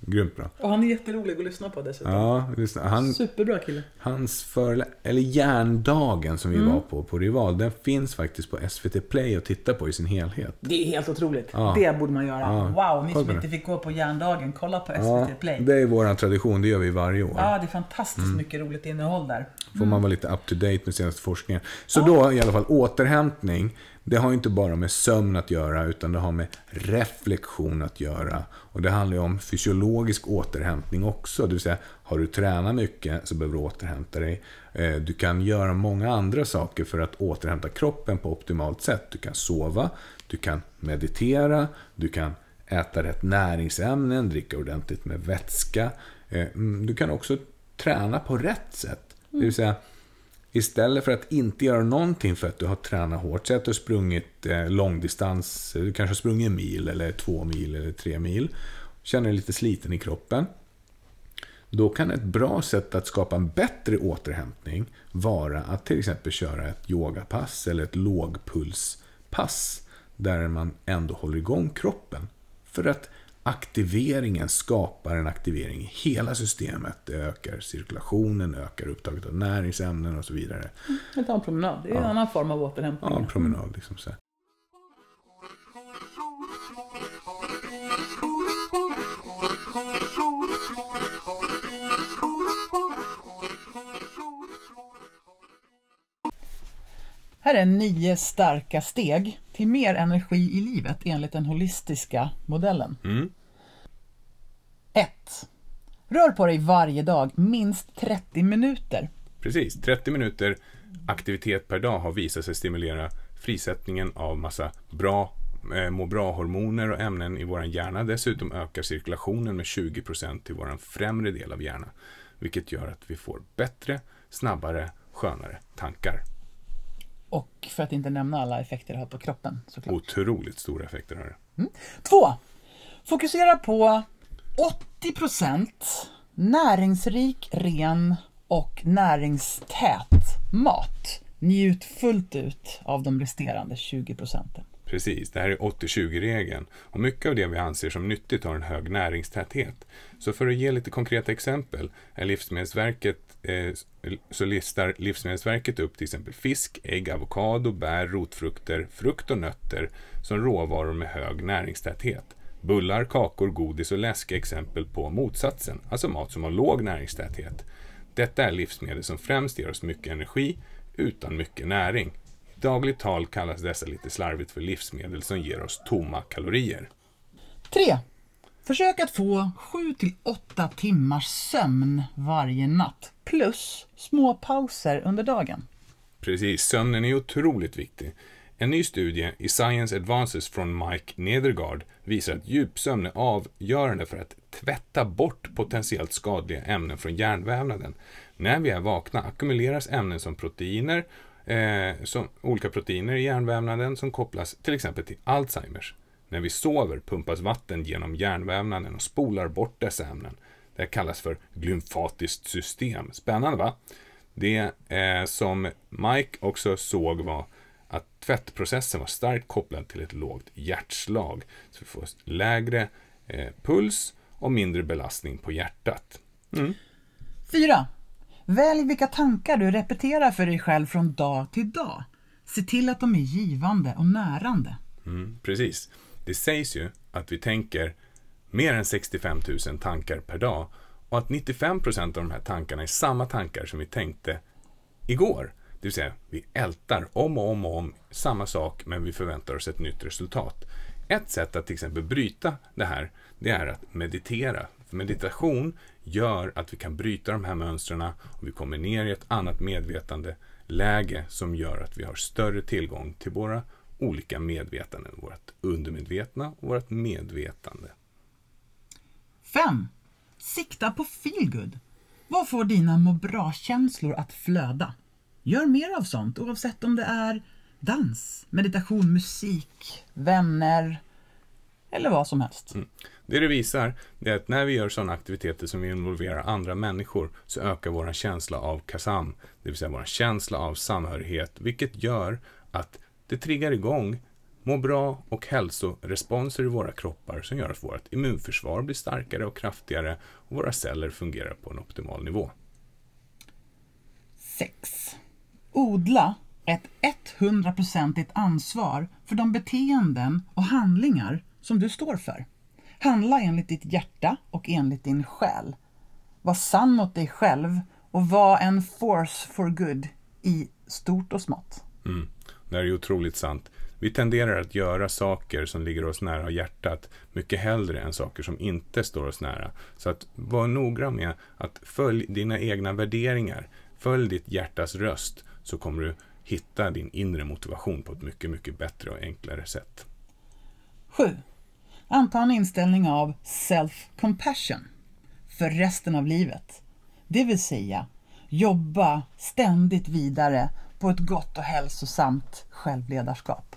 grymt 0.00 0.36
bra. 0.36 0.50
Och 0.58 0.68
han 0.70 0.84
är 0.84 0.88
jätterolig 0.88 1.38
att 1.38 1.44
lyssna 1.44 1.68
på 1.70 1.82
dessutom. 1.82 2.12
Ja, 2.12 2.44
lyssna. 2.56 2.82
han, 2.88 3.14
Superbra 3.14 3.58
kille. 3.58 3.82
hans 3.98 4.44
förelä- 4.44 4.84
eller 5.02 5.20
Hjärndagen 5.20 6.38
som 6.38 6.50
vi 6.50 6.56
Mm. 6.56 6.72
var 6.72 6.80
på, 6.80 7.02
på 7.02 7.18
Rival, 7.18 7.58
den 7.58 7.70
finns 7.84 8.14
faktiskt 8.14 8.50
på 8.50 8.58
SVT 8.68 9.00
Play 9.08 9.36
att 9.36 9.44
titta 9.44 9.74
på 9.74 9.88
i 9.88 9.92
sin 9.92 10.06
helhet. 10.06 10.56
Det 10.60 10.74
är 10.82 10.86
helt 10.86 11.08
otroligt. 11.08 11.48
Ja. 11.52 11.74
Det 11.76 11.98
borde 11.98 12.12
man 12.12 12.26
göra. 12.26 12.40
Ja. 12.40 12.94
Wow, 12.94 13.06
ni 13.06 13.12
som 13.12 13.30
inte 13.30 13.48
fick 13.48 13.66
gå 13.66 13.78
på 13.78 13.90
järndagen, 13.90 14.52
kolla 14.52 14.80
på 14.80 14.92
SVT 14.92 15.04
Ja, 15.04 15.28
Play. 15.40 15.60
det 15.60 15.74
är 15.74 15.86
vår 15.86 16.14
tradition, 16.14 16.62
det 16.62 16.68
gör 16.68 16.78
vi 16.78 16.90
varje 16.90 17.22
år. 17.22 17.32
Ja, 17.36 17.58
det 17.58 17.64
är 17.64 17.66
fantastiskt 17.66 18.24
Mm. 18.24 18.36
mycket 18.36 18.60
roligt 18.60 18.86
innehåll 18.86 19.28
där. 19.28 19.48
Får 19.78 19.84
man 19.86 20.02
vara 20.02 20.10
lite 20.10 20.28
up 20.28 20.46
to 20.46 20.54
date 20.54 20.80
med 20.84 20.94
senaste 20.94 21.22
forskningen. 21.22 21.43
Så 21.86 22.00
då 22.00 22.32
i 22.32 22.40
alla 22.40 22.52
fall 22.52 22.64
återhämtning. 22.68 23.76
Det 24.06 24.16
har 24.16 24.30
ju 24.30 24.34
inte 24.34 24.48
bara 24.48 24.76
med 24.76 24.90
sömn 24.90 25.36
att 25.36 25.50
göra 25.50 25.84
utan 25.84 26.12
det 26.12 26.18
har 26.18 26.32
med 26.32 26.46
reflektion 26.66 27.82
att 27.82 28.00
göra. 28.00 28.42
Och 28.52 28.82
det 28.82 28.90
handlar 28.90 29.16
ju 29.16 29.22
om 29.22 29.38
fysiologisk 29.38 30.28
återhämtning 30.28 31.04
också. 31.04 31.46
Det 31.46 31.52
vill 31.52 31.60
säga, 31.60 31.76
har 31.84 32.18
du 32.18 32.26
tränat 32.26 32.74
mycket 32.74 33.28
så 33.28 33.34
behöver 33.34 33.58
du 33.58 33.64
återhämta 33.64 34.20
dig. 34.20 34.42
Eh, 34.72 34.94
du 34.94 35.12
kan 35.12 35.40
göra 35.40 35.74
många 35.74 36.12
andra 36.12 36.44
saker 36.44 36.84
för 36.84 36.98
att 36.98 37.14
återhämta 37.14 37.68
kroppen 37.68 38.18
på 38.18 38.32
optimalt 38.32 38.82
sätt. 38.82 39.10
Du 39.10 39.18
kan 39.18 39.34
sova, 39.34 39.90
du 40.26 40.36
kan 40.36 40.62
meditera, 40.80 41.68
du 41.94 42.08
kan 42.08 42.32
äta 42.66 43.02
rätt 43.02 43.22
näringsämnen, 43.22 44.28
dricka 44.28 44.58
ordentligt 44.58 45.04
med 45.04 45.20
vätska. 45.20 45.90
Eh, 46.28 46.46
mm, 46.54 46.86
du 46.86 46.94
kan 46.94 47.10
också 47.10 47.36
träna 47.76 48.20
på 48.20 48.36
rätt 48.36 48.66
sätt. 48.70 49.16
Det 49.30 49.38
vill 49.38 49.54
säga, 49.54 49.74
istället 50.56 51.04
för 51.04 51.12
att 51.12 51.32
inte 51.32 51.64
göra 51.64 51.82
någonting 51.82 52.36
för 52.36 52.48
att 52.48 52.58
du 52.58 52.66
har 52.66 52.76
tränat 52.76 53.22
hårt, 53.22 53.46
säg 53.46 53.56
att 53.56 53.64
du 53.64 53.68
har 53.68 53.74
sprungit 53.74 54.46
eh, 54.46 54.70
långdistans, 54.70 55.72
du 55.72 55.92
kanske 55.92 56.10
har 56.10 56.14
sprungit 56.14 56.46
en 56.46 56.54
mil 56.54 56.88
eller 56.88 57.12
två 57.12 57.44
mil 57.44 57.74
eller 57.74 57.92
tre 57.92 58.18
mil, 58.18 58.48
känner 59.02 59.28
dig 59.28 59.36
lite 59.36 59.52
sliten 59.52 59.92
i 59.92 59.98
kroppen. 59.98 60.46
Då 61.70 61.88
kan 61.88 62.10
ett 62.10 62.22
bra 62.22 62.62
sätt 62.62 62.94
att 62.94 63.06
skapa 63.06 63.36
en 63.36 63.48
bättre 63.48 63.98
återhämtning 63.98 64.86
vara 65.12 65.62
att 65.62 65.86
till 65.86 65.98
exempel 65.98 66.32
köra 66.32 66.68
ett 66.68 66.90
yogapass 66.90 67.66
eller 67.66 67.84
ett 67.84 67.96
lågpulspass 67.96 69.82
där 70.16 70.48
man 70.48 70.72
ändå 70.86 71.14
håller 71.14 71.36
igång 71.36 71.70
kroppen. 71.70 72.28
För 72.64 72.84
att 72.84 73.10
aktiveringen 73.46 74.48
skapar 74.48 75.16
en 75.16 75.26
aktivering 75.26 75.80
i 75.80 75.90
hela 75.92 76.34
systemet. 76.34 76.98
Det 77.04 77.14
ökar 77.14 77.60
cirkulationen, 77.60 78.54
ökar 78.54 78.86
upptaget 78.86 79.26
av 79.26 79.34
näringsämnen 79.34 80.18
och 80.18 80.24
så 80.24 80.34
vidare. 80.34 80.70
Vi 81.16 81.24
tar 81.24 81.34
en 81.34 81.40
promenad. 81.40 81.82
Det 81.82 81.90
är 81.90 81.96
en 81.96 82.04
annan 82.04 82.28
form 82.28 82.50
av 82.50 82.62
återhämtning. 82.62 83.10
Ja, 83.10 83.18
en 83.18 83.26
promenad 83.26 83.72
liksom 83.74 83.96
så 83.96 84.10
här. 97.44 97.54
Är 97.54 97.64
nio 97.64 98.16
starka 98.16 98.80
steg 98.80 99.40
till 99.52 99.68
mer 99.68 99.94
energi 99.94 100.58
i 100.58 100.60
livet 100.60 100.98
enligt 101.04 101.32
den 101.32 101.46
holistiska 101.46 102.30
modellen. 102.46 102.96
Mm. 103.04 103.30
1. 104.92 105.08
Rör 106.08 106.30
på 106.30 106.46
dig 106.46 106.58
varje 106.58 107.02
dag 107.02 107.30
minst 107.34 107.96
30 107.96 108.42
minuter. 108.42 109.08
Precis, 109.40 109.80
30 109.80 110.10
minuter 110.10 110.56
aktivitet 111.08 111.68
per 111.68 111.78
dag 111.78 111.98
har 111.98 112.12
visat 112.12 112.44
sig 112.44 112.54
stimulera 112.54 113.10
frisättningen 113.40 114.12
av 114.14 114.38
massa 114.38 114.72
bra 114.90 115.32
eh, 115.74 115.90
må 115.90 116.06
bra-hormoner 116.06 116.90
och 116.90 117.00
ämnen 117.00 117.38
i 117.38 117.44
vår 117.44 117.64
hjärna. 117.64 118.04
Dessutom 118.04 118.52
ökar 118.52 118.82
cirkulationen 118.82 119.56
med 119.56 119.64
20% 119.64 120.50
i 120.50 120.52
vår 120.52 120.76
främre 120.80 121.30
del 121.30 121.52
av 121.52 121.62
hjärnan. 121.62 121.90
Vilket 122.38 122.72
gör 122.72 122.86
att 122.86 123.10
vi 123.10 123.16
får 123.16 123.42
bättre, 123.56 124.00
snabbare, 124.30 124.90
skönare 125.12 125.58
tankar. 125.76 126.33
Och 127.34 127.68
för 127.70 127.82
att 127.82 127.92
inte 127.92 128.10
nämna 128.10 128.42
alla 128.42 128.60
effekter 128.60 128.94
det 128.94 129.00
har 129.00 129.06
på 129.06 129.18
kroppen 129.18 129.60
såklart. 129.66 129.94
Otroligt 129.94 130.58
stora 130.58 130.84
effekter 130.84 131.16
har 131.16 131.24
det. 131.24 131.68
2. 132.02 132.32
Fokusera 133.04 133.56
på 133.56 134.02
80% 135.02 135.68
näringsrik, 136.34 137.48
ren 137.52 138.14
och 138.48 138.82
näringstät 138.84 140.52
mat. 140.52 141.20
Njut 141.38 141.84
fullt 141.84 142.36
ut 142.36 142.80
av 142.82 143.02
de 143.02 143.20
resterande 143.20 143.76
20 143.76 144.14
procenten. 144.14 144.64
Precis, 144.84 145.30
det 145.30 145.40
här 145.40 145.50
är 145.50 145.56
80-20-regeln. 145.56 146.66
Och 146.74 147.00
mycket 147.00 147.28
av 147.28 147.34
det 147.34 147.46
vi 147.46 147.58
anser 147.58 147.90
som 147.90 148.08
nyttigt 148.08 148.44
har 148.44 148.54
en 148.54 148.62
hög 148.62 148.90
näringstäthet. 148.90 149.86
Så 150.18 150.32
för 150.32 150.46
att 150.46 150.54
ge 150.54 150.72
lite 150.72 150.90
konkreta 150.90 151.32
exempel 151.32 151.90
är 152.14 152.24
Livsmedelsverket, 152.24 153.23
Eh, 153.44 153.74
så 154.30 154.44
listar 154.44 154.94
Livsmedelsverket 154.98 155.78
upp 155.78 155.96
till 155.96 156.04
exempel 156.04 156.34
fisk, 156.34 156.80
ägg, 156.82 157.10
avokado, 157.10 157.72
bär, 157.72 158.06
rotfrukter, 158.06 158.86
frukt 158.90 159.30
och 159.30 159.38
nötter 159.38 159.90
som 160.22 160.44
råvaror 160.44 160.92
med 160.92 161.08
hög 161.08 161.44
näringstäthet. 161.44 162.24
Bullar, 162.60 163.04
kakor, 163.04 163.48
godis 163.48 163.92
och 163.92 163.98
läsk 163.98 164.32
är 164.32 164.36
exempel 164.36 164.86
på 164.86 165.10
motsatsen, 165.10 165.80
alltså 165.90 166.08
mat 166.08 166.32
som 166.32 166.44
har 166.44 166.50
låg 166.50 166.82
näringstäthet. 166.82 167.64
Detta 168.14 168.44
är 168.44 168.52
livsmedel 168.52 169.02
som 169.02 169.18
främst 169.18 169.58
ger 169.58 169.70
oss 169.70 169.82
mycket 169.82 170.12
energi 170.12 170.58
utan 170.94 171.36
mycket 171.36 171.68
näring. 171.68 172.12
I 172.56 172.60
dagligt 172.60 172.98
tal 172.98 173.26
kallas 173.26 173.62
dessa 173.62 173.86
lite 173.86 174.10
slarvigt 174.10 174.50
för 174.50 174.60
livsmedel 174.60 175.22
som 175.22 175.40
ger 175.40 175.62
oss 175.62 175.82
tomma 175.86 176.22
kalorier. 176.22 176.88
3. 177.70 177.98
Försök 178.64 179.00
att 179.00 179.10
få 179.10 179.50
7-8 179.58 180.68
timmars 180.76 181.26
sömn 181.26 182.02
varje 182.14 182.66
natt. 182.66 183.13
Plus 183.24 183.86
små 183.96 184.34
pauser 184.34 185.02
under 185.04 185.22
dagen. 185.22 185.66
Precis, 186.20 186.62
sömnen 186.62 187.04
är 187.04 187.14
otroligt 187.14 187.76
viktig. 187.76 188.12
En 188.58 188.70
ny 188.70 188.84
studie 188.84 189.30
i 189.38 189.48
Science 189.48 189.96
Advances 189.96 190.48
från 190.48 190.78
Mike 190.78 191.12
Nedergaard 191.16 191.84
visar 192.04 192.36
att 192.36 192.48
djupsömn 192.48 193.06
är 193.06 193.12
avgörande 193.14 194.06
för 194.06 194.16
att 194.16 194.36
tvätta 194.50 195.04
bort 195.04 195.48
potentiellt 195.56 196.12
skadliga 196.12 196.62
ämnen 196.62 196.98
från 196.98 197.14
hjärnvävnaden. 197.14 197.94
När 198.36 198.60
vi 198.60 198.70
är 198.70 198.80
vakna 198.80 199.20
ackumuleras 199.20 199.88
ämnen 199.88 200.20
som 200.20 200.34
proteiner, 200.34 201.04
eh, 201.44 202.04
som 202.04 202.28
olika 202.40 202.70
proteiner 202.70 203.14
i 203.14 203.22
hjärnvävnaden 203.22 203.96
som 203.96 204.10
kopplas 204.10 204.56
till 204.62 204.74
exempel 204.74 205.04
till 205.04 205.16
Alzheimers. 205.24 205.94
När 206.28 206.40
vi 206.40 206.50
sover 206.50 207.00
pumpas 207.06 207.40
vatten 207.40 207.82
genom 207.82 208.14
hjärnvävnaden 208.14 208.94
och 208.94 209.02
spolar 209.02 209.48
bort 209.48 209.80
dessa 209.80 210.06
ämnen. 210.06 210.36
Det 210.76 210.86
kallas 210.86 211.20
för 211.20 211.38
glymfatiskt 211.54 212.48
system. 212.48 213.12
Spännande 213.12 213.56
va? 213.56 213.76
Det 214.34 214.72
eh, 214.88 215.24
som 215.24 215.70
Mike 215.88 216.38
också 216.40 216.76
såg 216.76 217.20
var 217.20 217.46
att 217.88 218.20
tvättprocessen 218.20 219.00
var 219.00 219.06
starkt 219.06 219.48
kopplad 219.48 219.88
till 219.88 220.00
ett 220.00 220.12
lågt 220.12 220.50
hjärtslag. 220.54 221.44
Så 221.70 221.78
vi 221.80 221.86
får 221.86 222.04
lägre 222.24 222.88
eh, 223.26 223.48
puls 223.62 224.14
och 224.30 224.52
mindre 224.52 224.82
belastning 224.82 225.38
på 225.38 225.52
hjärtat. 225.52 226.20
Mm. 226.56 226.74
4. 227.52 227.86
Välj 228.46 228.84
vilka 228.84 229.06
tankar 229.06 229.56
du 229.56 229.70
repeterar 229.70 230.30
för 230.30 230.46
dig 230.46 230.58
själv 230.58 230.86
från 230.86 231.14
dag 231.14 231.46
till 231.52 231.70
dag. 231.70 232.04
Se 232.44 232.62
till 232.62 232.88
att 232.88 233.00
de 233.00 233.14
är 233.14 233.18
givande 233.18 233.94
och 233.98 234.06
närande. 234.06 234.76
Mm, 235.06 235.38
precis. 235.42 235.90
Det 236.24 236.34
sägs 236.34 236.76
ju 236.76 236.90
att 237.12 237.32
vi 237.32 237.38
tänker 237.38 237.94
mer 238.54 238.74
än 238.74 238.84
65 238.84 239.40
000 239.66 239.78
tankar 239.78 240.20
per 240.20 240.38
dag 240.38 240.68
och 241.08 241.18
att 241.18 241.28
95 241.28 241.80
procent 241.80 242.16
av 242.16 242.22
de 242.22 242.30
här 242.30 242.40
tankarna 242.40 242.82
är 242.82 242.86
samma 242.86 243.26
tankar 243.26 243.66
som 243.66 243.78
vi 243.78 243.86
tänkte 243.86 244.38
igår. 245.06 245.52
Det 245.72 245.86
vill 245.86 245.92
säga, 245.92 246.12
vi 246.30 246.44
ältar 246.52 247.08
om 247.12 247.38
och 247.38 247.50
om 247.50 247.64
och 247.64 247.76
om 247.76 247.94
samma 248.10 248.46
sak 248.46 248.86
men 248.86 249.04
vi 249.04 249.12
förväntar 249.12 249.54
oss 249.54 249.68
ett 249.68 249.78
nytt 249.78 250.04
resultat. 250.04 250.64
Ett 251.08 251.30
sätt 251.30 251.56
att 251.56 251.66
till 251.66 251.74
exempel 251.74 252.02
bryta 252.02 252.56
det 252.74 252.84
här, 252.84 253.10
det 253.38 253.50
är 253.50 253.66
att 253.66 253.94
meditera. 253.94 254.66
För 254.86 254.96
meditation 254.96 255.78
gör 256.02 256.52
att 256.54 256.72
vi 256.72 256.76
kan 256.76 256.96
bryta 256.96 257.32
de 257.32 257.44
här 257.44 257.54
mönstren 257.54 258.02
och 258.02 258.48
vi 258.48 258.52
kommer 258.52 258.78
ner 258.78 259.04
i 259.04 259.10
ett 259.10 259.26
annat 259.28 259.60
medvetande 259.60 260.36
läge 260.66 261.24
som 261.28 261.54
gör 261.54 261.78
att 261.78 261.98
vi 261.98 262.04
har 262.04 262.14
större 262.14 262.62
tillgång 262.62 263.14
till 263.18 263.32
våra 263.32 263.62
olika 263.98 264.38
medvetanden. 264.38 265.12
Vårt 265.16 265.52
undermedvetna 265.60 266.54
och 266.60 266.68
vårt 266.68 266.90
medvetande. 266.90 267.88
5. 269.54 269.88
Sikta 270.38 270.90
på 270.90 271.04
feelgood. 271.04 271.78
Vad 272.28 272.48
får 272.48 272.64
dina 272.64 272.98
må 272.98 273.12
bra-känslor 273.12 274.14
att 274.14 274.32
flöda? 274.32 274.94
Gör 275.42 275.66
mer 275.66 275.96
av 275.98 276.02
sånt 276.02 276.38
oavsett 276.38 276.84
om 276.84 276.96
det 276.96 277.02
är 277.02 277.42
dans, 277.80 278.46
meditation, 278.50 279.12
musik, 279.12 280.04
vänner 280.14 281.02
eller 281.90 282.10
vad 282.10 282.26
som 282.26 282.40
helst. 282.40 282.74
Mm. 282.74 282.88
Det 283.26 283.40
det 283.40 283.48
visar 283.48 283.94
det 284.18 284.30
är 284.30 284.36
att 284.36 284.48
när 284.48 284.64
vi 284.64 284.72
gör 284.72 284.88
sådana 284.88 285.12
aktiviteter 285.12 285.66
som 285.66 285.84
involverar 285.84 286.42
andra 286.42 286.74
människor 286.74 287.30
så 287.46 287.60
ökar 287.60 287.90
vår 287.90 288.12
känsla 288.12 288.58
av 288.58 288.78
kasam, 288.78 289.34
det 289.62 289.68
vill 289.68 289.78
säga 289.78 289.88
vår 289.88 290.04
känsla 290.04 290.58
av 290.58 290.74
samhörighet, 290.74 291.52
vilket 291.60 292.02
gör 292.02 292.38
att 292.70 292.98
det 293.26 293.36
triggar 293.36 293.72
igång 293.72 294.22
må 294.64 294.78
bra 294.78 295.22
och 295.28 295.46
hälsoresponser 295.46 296.62
i 296.62 296.66
våra 296.66 296.92
kroppar 296.92 297.42
som 297.42 297.58
gör 297.58 297.70
att 297.70 297.84
vårt 297.84 298.12
immunförsvar 298.12 298.82
blir 298.82 298.94
starkare 298.94 299.46
och 299.46 299.56
kraftigare 299.56 300.16
och 300.24 300.56
våra 300.56 300.72
celler 300.72 301.10
fungerar 301.10 301.54
på 301.54 301.70
en 301.70 301.78
optimal 301.78 302.24
nivå. 302.24 302.50
6. 304.36 305.16
Odla 305.72 306.34
ett 306.66 307.34
100% 307.38 308.26
ansvar 308.32 309.08
för 309.26 309.34
de 309.34 309.52
beteenden 309.52 310.42
och 310.54 310.62
handlingar 310.62 311.44
som 311.60 311.78
du 311.78 311.88
står 311.88 312.16
för. 312.16 312.44
Handla 312.98 313.40
enligt 313.40 313.68
ditt 313.68 313.92
hjärta 313.92 314.36
och 314.50 314.68
enligt 314.68 315.04
din 315.04 315.24
själ. 315.24 315.76
Var 316.42 316.54
sann 316.54 316.92
mot 316.92 317.14
dig 317.14 317.28
själv 317.28 317.80
och 318.10 318.28
var 318.28 318.58
en 318.58 318.82
force 318.82 319.48
for 319.52 319.68
good 319.68 320.08
i 320.42 320.68
stort 320.86 321.32
och 321.32 321.42
smått. 321.42 321.84
Mm. 322.06 322.28
Det 322.70 322.78
är 322.78 322.94
otroligt 322.94 323.36
sant. 323.36 323.70
Vi 324.04 324.10
tenderar 324.10 324.60
att 324.60 324.74
göra 324.74 325.08
saker 325.08 325.66
som 325.66 325.82
ligger 325.82 326.04
oss 326.04 326.22
nära 326.22 326.50
hjärtat 326.50 327.08
mycket 327.32 327.60
hellre 327.60 328.00
än 328.00 328.12
saker 328.12 328.42
som 328.42 328.60
inte 328.60 329.04
står 329.04 329.26
oss 329.26 329.40
nära. 329.40 329.70
Så 329.96 330.10
att 330.10 330.26
var 330.34 330.66
noggrann 330.66 331.16
med 331.16 331.32
att 331.56 331.80
följ 331.82 332.26
dina 332.28 332.58
egna 332.58 332.92
värderingar. 332.92 333.68
Följ 333.98 334.28
ditt 334.28 334.44
hjärtas 334.52 334.94
röst 334.94 335.44
så 335.62 335.78
kommer 335.78 336.02
du 336.02 336.14
hitta 336.42 336.90
din 336.90 337.10
inre 337.12 337.44
motivation 337.44 338.02
på 338.02 338.12
ett 338.12 338.22
mycket, 338.22 338.50
mycket 338.50 338.78
bättre 338.78 339.10
och 339.10 339.22
enklare 339.22 339.66
sätt. 339.66 340.06
7. 341.08 341.36
Anta 342.08 342.42
en 342.42 342.50
inställning 342.50 343.08
av 343.08 343.32
self-compassion 343.44 344.84
för 345.48 345.70
resten 345.70 346.14
av 346.14 346.26
livet. 346.26 346.82
Det 347.28 347.44
vill 347.44 347.62
säga 347.62 348.06
jobba 348.48 349.22
ständigt 349.36 350.08
vidare 350.08 350.70
på 350.98 351.10
ett 351.10 351.20
gott 351.20 351.58
och 351.58 351.64
hälsosamt 351.64 352.66
självledarskap. 352.70 353.76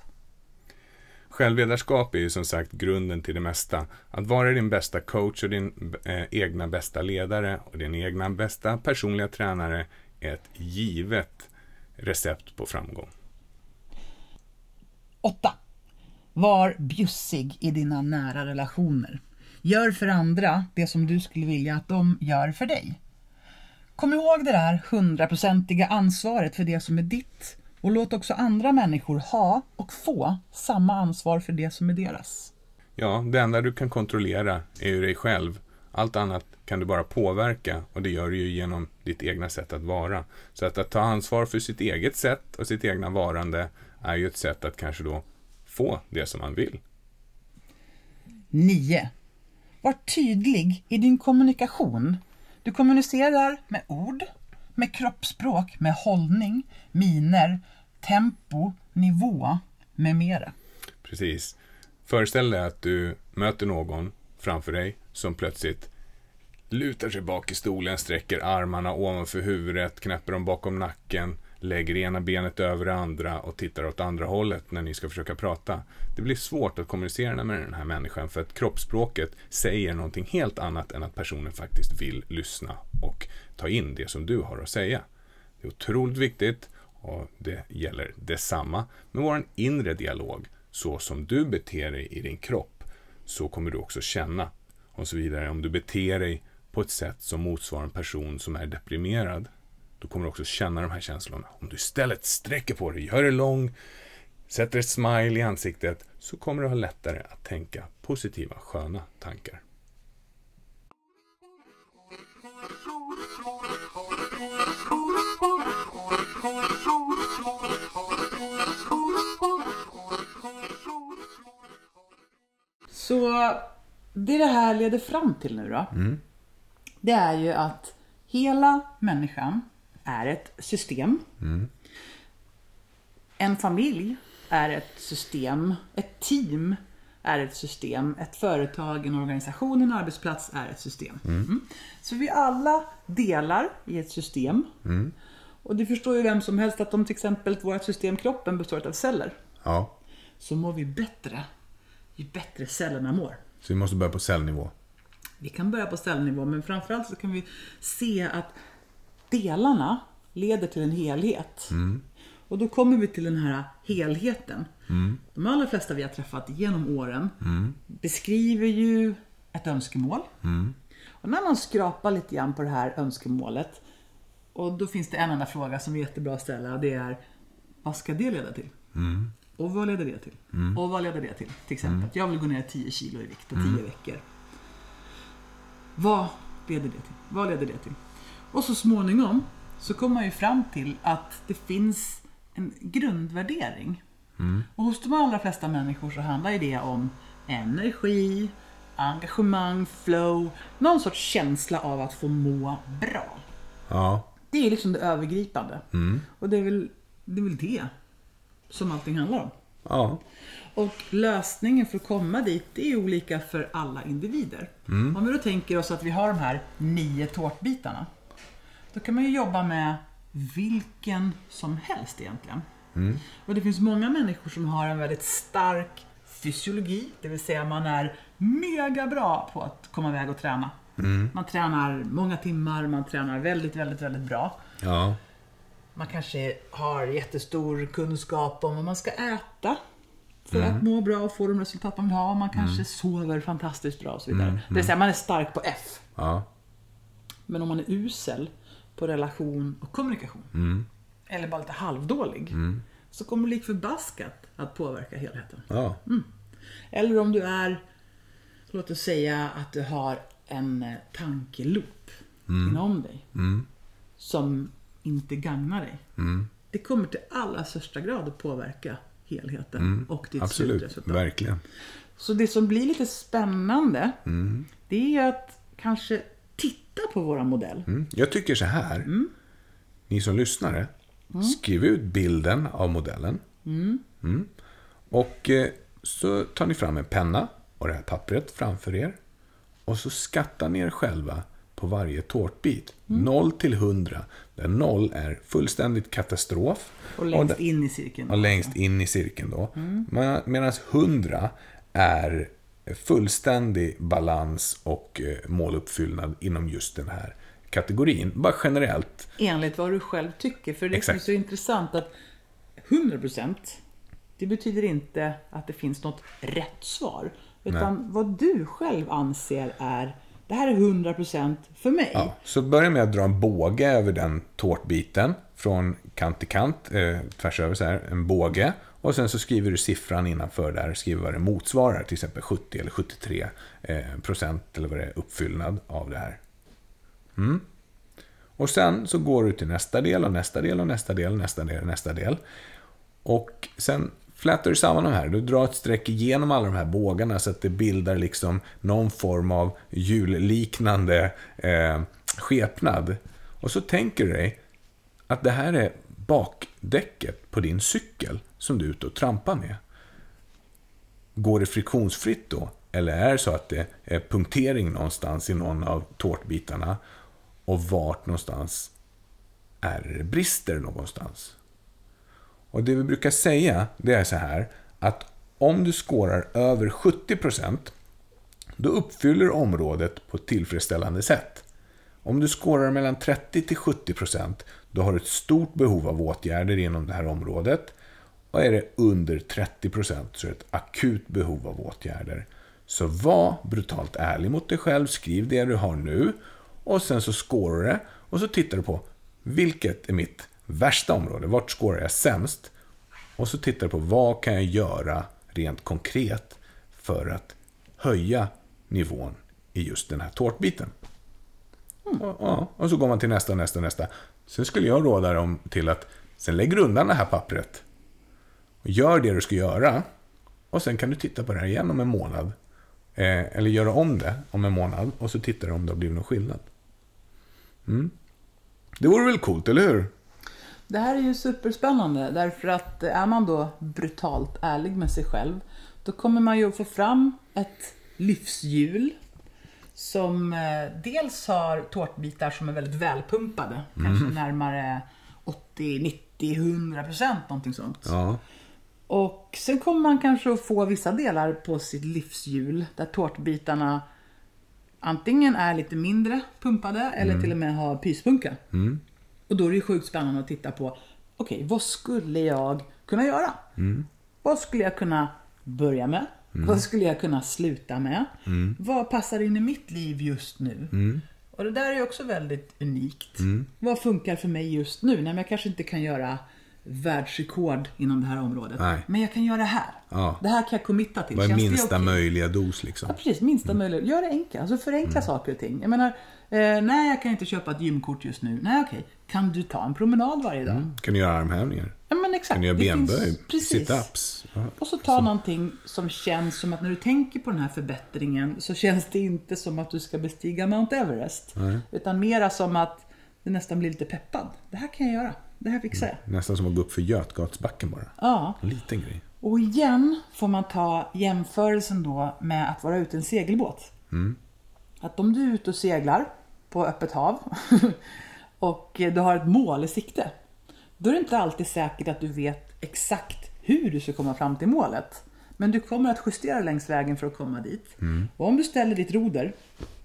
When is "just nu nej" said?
474.75-475.23, 488.25-488.83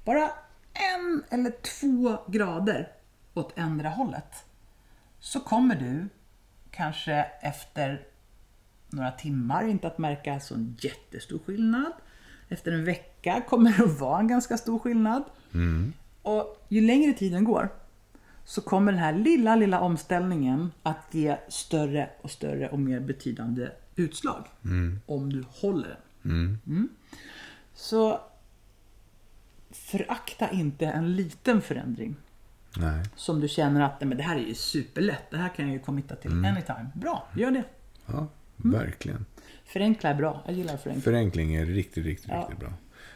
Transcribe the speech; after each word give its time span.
bara 0.04 0.30
en 0.72 1.24
eller 1.30 1.50
två 1.50 2.18
grader 2.26 2.88
åt 3.34 3.58
ändra 3.58 3.88
hållet 3.88 4.44
så 5.22 5.40
kommer 5.40 5.76
du 5.76 6.08
kanske 6.70 7.12
efter 7.40 8.06
några 8.90 9.10
timmar 9.10 9.68
inte 9.68 9.86
att 9.86 9.98
märka 9.98 10.40
så 10.40 10.54
en 10.54 10.76
jättestor 10.80 11.38
skillnad. 11.46 11.92
Efter 12.48 12.72
en 12.72 12.84
vecka 12.84 13.42
kommer 13.48 13.78
det 13.78 13.84
att 13.84 14.00
vara 14.00 14.20
en 14.20 14.28
ganska 14.28 14.58
stor 14.58 14.78
skillnad. 14.78 15.24
Och 16.22 16.66
ju 16.68 16.80
längre 16.80 17.12
tiden 17.12 17.44
går 17.44 17.68
så 18.44 18.60
kommer 18.60 18.92
den 18.92 19.00
här 19.00 19.12
lilla, 19.12 19.56
lilla 19.56 19.80
omställningen 19.80 20.72
att 20.82 21.06
ge 21.10 21.36
större 21.48 22.10
och 22.22 22.30
större 22.30 22.68
och 22.68 22.78
mer 22.78 23.00
betydande 23.00 23.70
utslag. 23.96 24.46
Om 25.06 25.32
du 25.32 25.44
håller 25.48 25.98
den. 26.22 26.58
Mm. 26.66 26.88
Så 27.74 28.20
förakta 29.70 30.50
inte 30.50 30.86
en 30.86 31.16
liten 31.16 31.62
förändring 31.62 32.16
Nej. 32.76 33.02
som 33.16 33.40
du 33.40 33.48
känner 33.48 33.80
att 33.80 34.00
"Nej, 34.00 34.08
men 34.08 34.16
det 34.18 34.22
här 34.24 34.36
är 34.36 34.40
ju 34.40 34.54
superlätt. 34.54 35.30
Det 35.30 35.36
här 35.36 35.48
kan 35.48 35.64
jag 35.64 35.74
ju 35.74 35.80
committa 35.80 36.16
till 36.16 36.30
anytime. 36.30 36.86
Bra, 36.94 37.28
gör 37.36 37.50
det. 37.50 37.64
Ja, 38.06 38.26
Mm. 38.64 38.78
verkligen. 38.78 39.24
Förenkla 39.64 40.10
är 40.10 40.14
bra. 40.14 40.42
Jag 40.46 40.54
gillar 40.54 40.76
förenkla. 40.76 41.02
Förenkling 41.02 41.54
är 41.54 41.66
riktigt, 41.66 42.04
riktigt, 42.06 42.30
Ja. 42.30 42.40
riktigt 42.40 42.58
bra. 42.58 42.72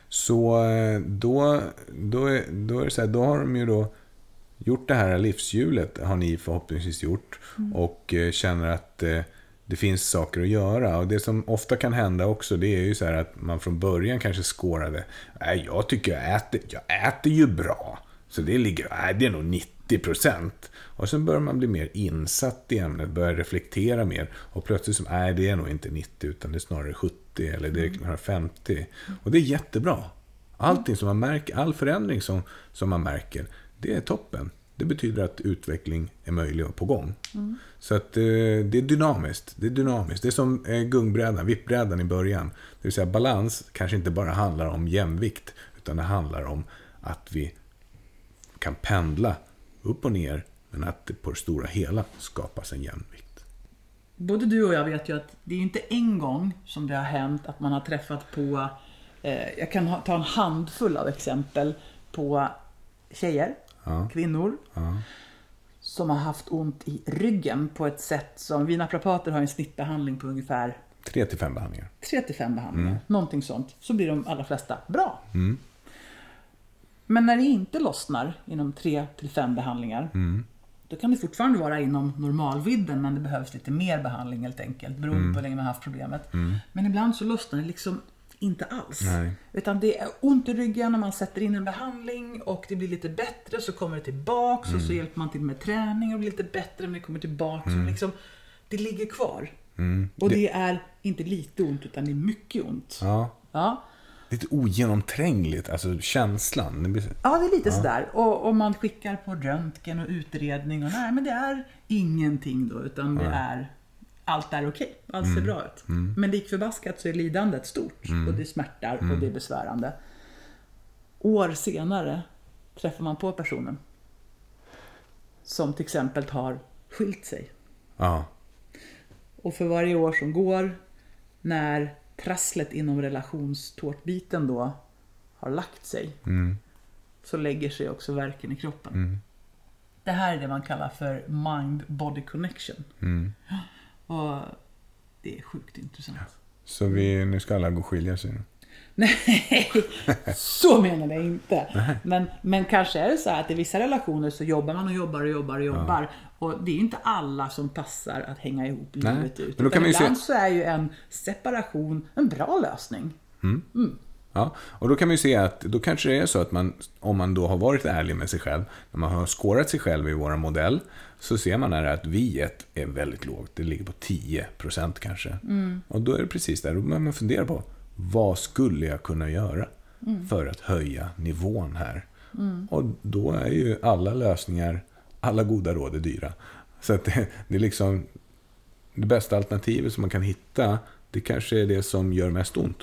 Så 0.09 0.65
eh, 0.71 1.01
då, 1.01 1.63
då, 1.93 2.27
är, 2.27 2.43
då 2.51 2.81
är 2.81 2.85
det 2.85 2.91
så 2.91 3.01
här, 3.01 3.09
då 3.09 3.25
har 3.25 3.39
de 3.39 3.57
ju 3.57 3.67
då 3.67 3.93
gjort 4.59 4.89
det 4.89 4.95
här 4.95 5.19
livshjulet, 5.19 5.99
har 6.05 6.17
ni 6.17 6.37
förhoppningsvis 6.37 7.03
gjort. 7.03 7.39
Och 7.75 8.15
eh, 8.15 8.31
känner 8.31 8.69
att 8.69 9.03
eh, 9.03 9.21
det 9.65 9.77
finns 9.77 10.09
saker 10.09 10.41
att 10.41 10.49
göra. 10.49 10.99
Och 10.99 11.07
det 11.07 11.21
som 11.21 11.45
ofta 11.47 11.77
kan 11.77 11.93
hända 11.93 12.27
också, 12.27 12.57
det 12.57 12.67
är 12.67 12.81
ju 12.83 12.95
så 12.95 13.05
här 13.05 13.13
att 13.13 13.41
man 13.41 13.61
från 13.61 13.79
början 13.79 14.19
kanske 14.19 14.43
skårade. 14.43 15.05
Nej, 15.41 15.63
jag 15.67 15.89
tycker 15.89 16.13
jag 16.13 16.35
äter, 16.37 16.61
jag 16.69 17.09
äter 17.09 17.33
ju 17.33 17.47
bra. 17.47 17.99
Så 18.29 18.43
det 18.43 18.59
ligger, 18.59 18.89
nej, 18.91 19.15
det 19.15 19.27
är 19.27 19.31
nog 19.31 19.45
90 19.45 19.99
procent. 19.99 20.71
Och 20.77 21.09
sen 21.09 21.25
börjar 21.25 21.41
man 21.41 21.59
bli 21.59 21.69
mer 21.69 21.89
insatt 21.95 22.65
i 22.69 22.79
ämnet, 22.79 23.09
börjar 23.09 23.35
reflektera 23.35 24.05
mer. 24.05 24.31
Och 24.35 24.65
plötsligt 24.65 24.97
så, 24.97 25.03
nej 25.03 25.35
det 25.35 25.49
är 25.49 25.57
nog 25.57 25.69
inte 25.69 25.91
90 25.91 26.31
utan 26.31 26.53
det 26.53 26.59
är 26.59 26.61
snarare 26.61 26.95
70 26.95 27.47
eller 27.49 27.71
det 27.71 27.87
är 27.87 27.93
snarare 27.93 28.17
50. 28.17 28.87
Och 29.23 29.31
det 29.31 29.39
är 29.39 29.43
jättebra. 29.43 30.05
Allting 30.57 30.97
som 30.97 31.07
man 31.07 31.19
märker, 31.19 31.57
all 31.57 31.75
förändring 31.75 32.21
som, 32.21 32.43
som 32.73 32.89
man 32.89 33.03
märker, 33.03 33.47
det 33.79 33.95
är 33.95 34.01
toppen. 34.01 34.51
Det 34.77 34.85
betyder 34.85 35.25
att 35.25 35.41
utveckling 35.41 36.13
är 36.25 36.33
möjlig 36.33 36.67
och 36.67 36.77
på 36.77 36.85
gång. 36.85 37.15
Så 37.79 37.95
att 37.95 38.17
eh, 38.17 38.23
det 38.23 38.79
är 38.79 38.83
dynamiskt. 38.83 39.55
Det 39.57 39.67
är 39.67 39.71
dynamiskt. 39.71 40.23
Det 40.23 40.29
är 40.29 40.31
som 40.31 40.65
eh, 40.65 40.83
gungbrädan, 40.83 41.47
vippbrädan 41.47 42.01
i 42.01 42.05
början. 42.05 42.47
Det 42.49 42.83
vill 42.83 42.93
säga 42.93 43.07
balans 43.07 43.65
kanske 43.73 43.97
inte 43.97 44.11
bara 44.11 44.33
handlar 44.33 44.67
om 44.67 44.89
jämvikt, 44.89 45.55
utan 45.77 45.97
det 45.97 46.03
handlar 46.03 46.45
om 46.45 46.65
att 47.01 47.29
vi 47.33 47.55
kan 48.59 48.75
pendla 48.75 49.37
upp 49.83 50.05
och 50.05 50.13
ner, 50.13 50.45
men 50.71 50.85
att 50.85 51.07
det 51.07 51.15
på 51.23 51.31
det 51.31 51.37
stora 51.37 51.67
hela 51.67 52.05
skapas 52.19 52.73
en 52.73 52.83
jämvikt. 52.83 53.45
Både 54.17 54.47
du 54.47 54.65
och 54.67 54.75
jag 54.75 54.85
vet 54.85 55.09
ju 55.09 55.17
att 55.17 55.37
det 55.45 55.55
är 55.55 55.59
inte 55.59 55.79
en 55.79 56.19
gång 56.19 56.53
som 56.65 56.87
det 56.87 56.97
har 56.97 57.03
hänt 57.05 57.47
att 57.47 57.61
man 57.61 57.73
har 57.73 57.81
träffat 57.81 58.31
på, 58.35 58.69
eh, 59.23 59.59
jag 59.59 59.73
kan 59.73 60.03
ta 60.05 60.15
en 60.15 60.21
handfull 60.21 60.97
av 60.97 61.09
exempel 61.09 61.75
på 62.13 62.49
tjejer, 63.11 63.55
Ja. 63.85 64.09
kvinnor, 64.13 64.57
Ja. 64.75 64.97
som 65.81 66.11
har 66.11 66.17
haft 66.17 66.45
ont 66.49 66.89
i 66.89 67.03
ryggen 67.07 67.69
på 67.75 67.87
ett 67.87 68.01
sätt 68.01 68.33
som, 68.37 68.67
vi 68.67 68.77
naprapater 68.77 69.31
har 69.31 69.41
en 69.41 69.49
snittbehandling 69.49 70.17
på 70.19 70.27
ungefär 70.27 70.77
Tre 71.05 71.27
till 71.27 71.39
fem 71.39 71.55
behandlingar. 71.55 71.89
3 72.11 72.21
till 72.21 72.35
5 72.35 72.55
behandlingar, 72.55 72.99
någonting 73.07 73.43
sånt, 73.43 73.77
så 73.81 73.95
blir 73.95 74.09
de 74.09 74.27
allra 74.27 74.45
flesta 74.45 74.79
bra. 74.87 75.21
Men 77.07 77.27
när 77.27 77.37
det 77.37 77.43
inte 77.43 77.79
lossnar 77.79 78.41
inom 78.47 78.73
3 78.73 79.07
till 79.17 79.31
5 79.31 79.55
behandlingar, 79.55 80.11
då 80.89 80.97
kan 80.97 81.11
det 81.11 81.17
fortfarande 81.17 81.59
vara 81.59 81.81
inom 81.81 82.13
normalvidden 82.19 83.03
men 83.03 83.15
det 83.15 83.21
behövs 83.21 83.55
lite 83.55 83.71
mer 83.71 84.03
behandling 84.03 84.41
helt 84.41 84.61
enkelt 84.61 84.99
beroende 84.99 85.33
på 85.33 85.39
hur 85.39 85.43
länge 85.43 85.57
man 85.57 85.65
har 85.65 85.73
haft 85.73 85.85
problemet. 85.85 86.33
Men 86.73 86.87
ibland 86.87 87.17
så 87.17 87.25
lossnar 87.25 87.61
det 87.61 87.67
liksom 87.67 88.01
inte 88.39 88.65
alls. 88.65 89.01
Nej. 89.03 89.31
Utan 89.53 89.81
det 89.81 89.99
är 89.99 90.09
ont 90.21 90.49
i 90.49 90.55
ryggen 90.55 90.93
när 90.93 90.99
man 90.99 91.13
sätter 91.13 91.43
in 91.43 91.55
en 91.55 91.65
behandling 91.65 92.43
och 92.43 92.67
det 92.69 92.77
blir 92.77 92.89
lite 92.89 93.09
bättre 93.09 93.61
så 93.61 93.73
kommer 93.73 93.97
det 93.97 94.03
tillbaks 94.03 94.75
och 94.75 94.81
så 94.81 94.93
hjälper 94.93 95.19
man 95.19 95.31
till 95.31 95.41
med 95.41 95.61
träning 95.61 96.09
och 96.09 96.15
det 96.15 96.19
blir 96.19 96.31
lite 96.31 96.45
bättre 96.53 96.87
men 96.87 96.93
det 96.93 97.01
kommer 97.01 97.19
tillbaks. 97.19 97.67
Och 97.67 97.87
liksom, 97.87 98.13
det 98.69 98.77
ligger 98.77 99.07
kvar. 99.07 99.51
Och 100.21 100.29
det 100.29 100.51
är 100.51 100.83
inte 101.03 101.23
lite 101.23 101.63
ont 101.63 101.85
utan 101.85 102.05
det 102.05 102.11
är 102.11 102.15
mycket 102.15 102.65
ont. 102.65 102.99
Ja. 103.03 103.31
Ja. 103.53 103.83
Lite 104.29 104.47
ogenomträngligt, 104.51 105.69
alltså 105.69 105.99
känslan. 105.99 106.83
Det 106.83 106.89
blir... 106.89 107.05
Ja, 107.23 107.39
det 107.39 107.47
är 107.47 107.57
lite 107.57 107.73
sådär. 107.73 108.09
Och, 108.13 108.49
och 108.49 108.57
man 108.57 108.75
skickar 108.75 109.17
på 109.17 109.35
röntgen 109.35 110.01
och 110.01 110.09
utredning 110.09 110.85
och 110.85 110.91
nej, 110.91 111.13
men 111.13 111.25
det 111.25 111.31
är 111.31 111.65
ingenting 111.87 112.69
då, 112.69 112.83
utan 112.83 113.15
det 113.15 113.25
är 113.25 113.73
allt 114.25 114.53
är 114.53 114.69
okej. 114.69 114.97
Allt 115.13 115.35
ser 115.35 115.41
bra 115.41 115.65
ut. 115.65 115.85
Men 116.17 116.31
lik 116.31 116.49
förbaskat 116.49 117.01
så 117.01 117.09
är 117.09 117.13
lidandet 117.13 117.67
stort 117.67 118.05
och 118.29 118.35
det 118.35 118.45
smärtar 118.45 118.97
och 118.97 119.19
det 119.19 119.27
är 119.27 119.31
besvärande. 119.31 119.93
År 121.19 121.53
senare 121.53 122.23
träffar 122.81 123.05
man 123.05 123.17
på 123.17 123.33
personen 123.33 123.79
som 125.43 125.73
till 125.73 125.85
exempel 125.85 126.25
har 126.31 126.59
skilt 126.91 127.25
sig. 127.25 127.51
Ja. 127.97 128.25
Och 129.43 129.55
för 129.55 129.65
varje 129.65 129.95
år 129.95 130.13
som 130.13 130.33
går, 130.33 130.79
när 131.41 131.95
trasslet 132.17 132.73
inom 132.73 133.03
relationstårtbiten 133.03 134.47
då 134.47 134.73
har 135.37 135.51
lagt 135.51 135.87
sig, 135.87 136.17
så 137.25 137.37
lägger 137.37 137.71
sig 137.71 137.91
också 137.91 138.15
verken 138.15 138.53
i 138.53 138.57
kroppen. 138.57 139.21
Det 140.05 140.11
här 140.11 140.37
är 140.37 140.41
det 140.41 140.49
man 140.49 140.63
kallar 140.63 140.89
för 140.89 141.25
mind-body 141.27 142.25
connection. 142.25 142.85
Och 144.07 144.41
det 145.23 145.39
är 145.39 145.43
sjukt 145.43 145.79
intressant. 145.79 146.19
Så 146.65 146.87
vi, 146.87 147.25
nu 147.25 147.41
ska 147.41 147.55
alla 147.55 147.71
gå 147.71 147.79
och 147.81 147.87
skilja 147.87 148.17
sig. 148.17 148.35
Nej, 148.99 149.73
så 150.37 150.81
menar 150.81 151.15
jag 151.15 151.25
inte. 151.25 151.67
Men, 152.03 152.25
men 152.43 152.65
kanske 152.65 152.99
är 152.99 153.09
det 153.09 153.19
så 153.19 153.31
här 153.31 153.41
att 153.41 153.51
i 153.51 153.55
vissa 153.55 153.79
relationer 153.81 154.31
så 154.31 154.45
jobbar 154.45 154.75
man 154.75 154.85
och 154.87 154.93
jobbar 154.93 155.21
och 155.23 155.29
jobbar 155.29 155.59
och 155.59 155.65
jobbar. 155.65 156.11
Och 156.39 156.65
det 156.65 156.71
är 156.71 156.77
inte 156.79 156.97
alla 157.03 157.49
som 157.49 157.69
passar 157.69 158.21
att 158.29 158.39
hänga 158.39 158.67
ihop 158.67 158.91
Nej, 158.93 159.15
livet 159.15 159.41
ut. 159.41 159.59
men 159.59 159.65
då 159.65 159.71
kan 159.71 159.83
man 159.83 159.89
ju 159.89 159.95
se- 159.95 160.03
ibland 160.05 160.19
så 160.19 160.33
är 160.33 160.49
ju 160.49 160.63
en 160.63 160.89
separation 161.11 162.09
en 162.15 162.29
bra 162.29 162.59
lösning. 162.63 163.11
Ja, 164.33 164.55
och 164.59 164.89
då 164.89 164.97
kan 164.97 165.09
man 165.09 165.13
ju 165.15 165.19
se 165.19 165.37
att 165.37 165.61
då 165.61 165.79
kanske 165.79 166.09
det 166.09 166.19
är 166.19 166.27
så 166.27 166.41
att 166.41 166.53
man, 166.53 166.73
om 167.01 167.17
man 167.17 167.35
då 167.35 167.47
har 167.47 167.57
varit 167.57 167.85
ärlig 167.85 168.17
med 168.17 168.31
sig 168.31 168.41
själv, 168.41 168.65
när 168.91 168.99
man 169.01 169.13
har 169.13 169.27
skårat 169.27 169.71
sig 169.71 169.81
själv 169.81 170.09
i 170.09 170.13
vår 170.13 170.37
modell, 170.37 170.81
så 171.21 171.39
ser 171.39 171.57
man 171.59 171.73
här 171.73 171.85
att 171.85 172.07
viet 172.07 172.67
är 172.75 172.87
väldigt 172.87 173.27
lågt. 173.27 173.51
Det 173.55 173.63
ligger 173.63 173.85
på 173.85 173.93
10% 173.93 174.93
kanske. 175.01 175.39
Och 175.89 176.01
då 176.01 176.15
är 176.15 176.19
det 176.19 176.27
precis 176.27 176.63
där, 176.63 176.75
då 176.75 176.81
börjar 176.81 176.99
man 176.99 177.13
fundera 177.13 177.45
på, 177.45 177.63
vad 177.97 178.39
skulle 178.39 178.87
jag 178.87 179.03
kunna 179.03 179.31
göra 179.31 179.69
för 180.29 180.47
att 180.47 180.61
höja 180.61 181.09
nivån 181.17 181.77
här? 181.77 182.07
Och 182.71 182.85
då 183.03 183.33
är 183.33 183.49
ju 183.51 183.77
alla 183.83 184.15
lösningar, 184.15 184.85
alla 185.21 185.43
goda 185.45 185.75
råd 185.75 185.95
är 185.95 185.99
dyra. 186.01 186.33
Så 186.81 186.93
att 186.95 187.05
det, 187.05 187.29
det 187.49 187.55
är 187.55 187.59
liksom, 187.59 188.07
det 188.95 189.07
bästa 189.07 189.37
alternativet 189.37 189.93
som 189.93 190.01
man 190.01 190.11
kan 190.11 190.23
hitta, 190.23 190.79
det 191.11 191.21
kanske 191.21 191.61
är 191.61 191.67
det 191.67 191.83
som 191.83 192.13
gör 192.13 192.31
mest 192.31 192.57
ont. 192.57 192.79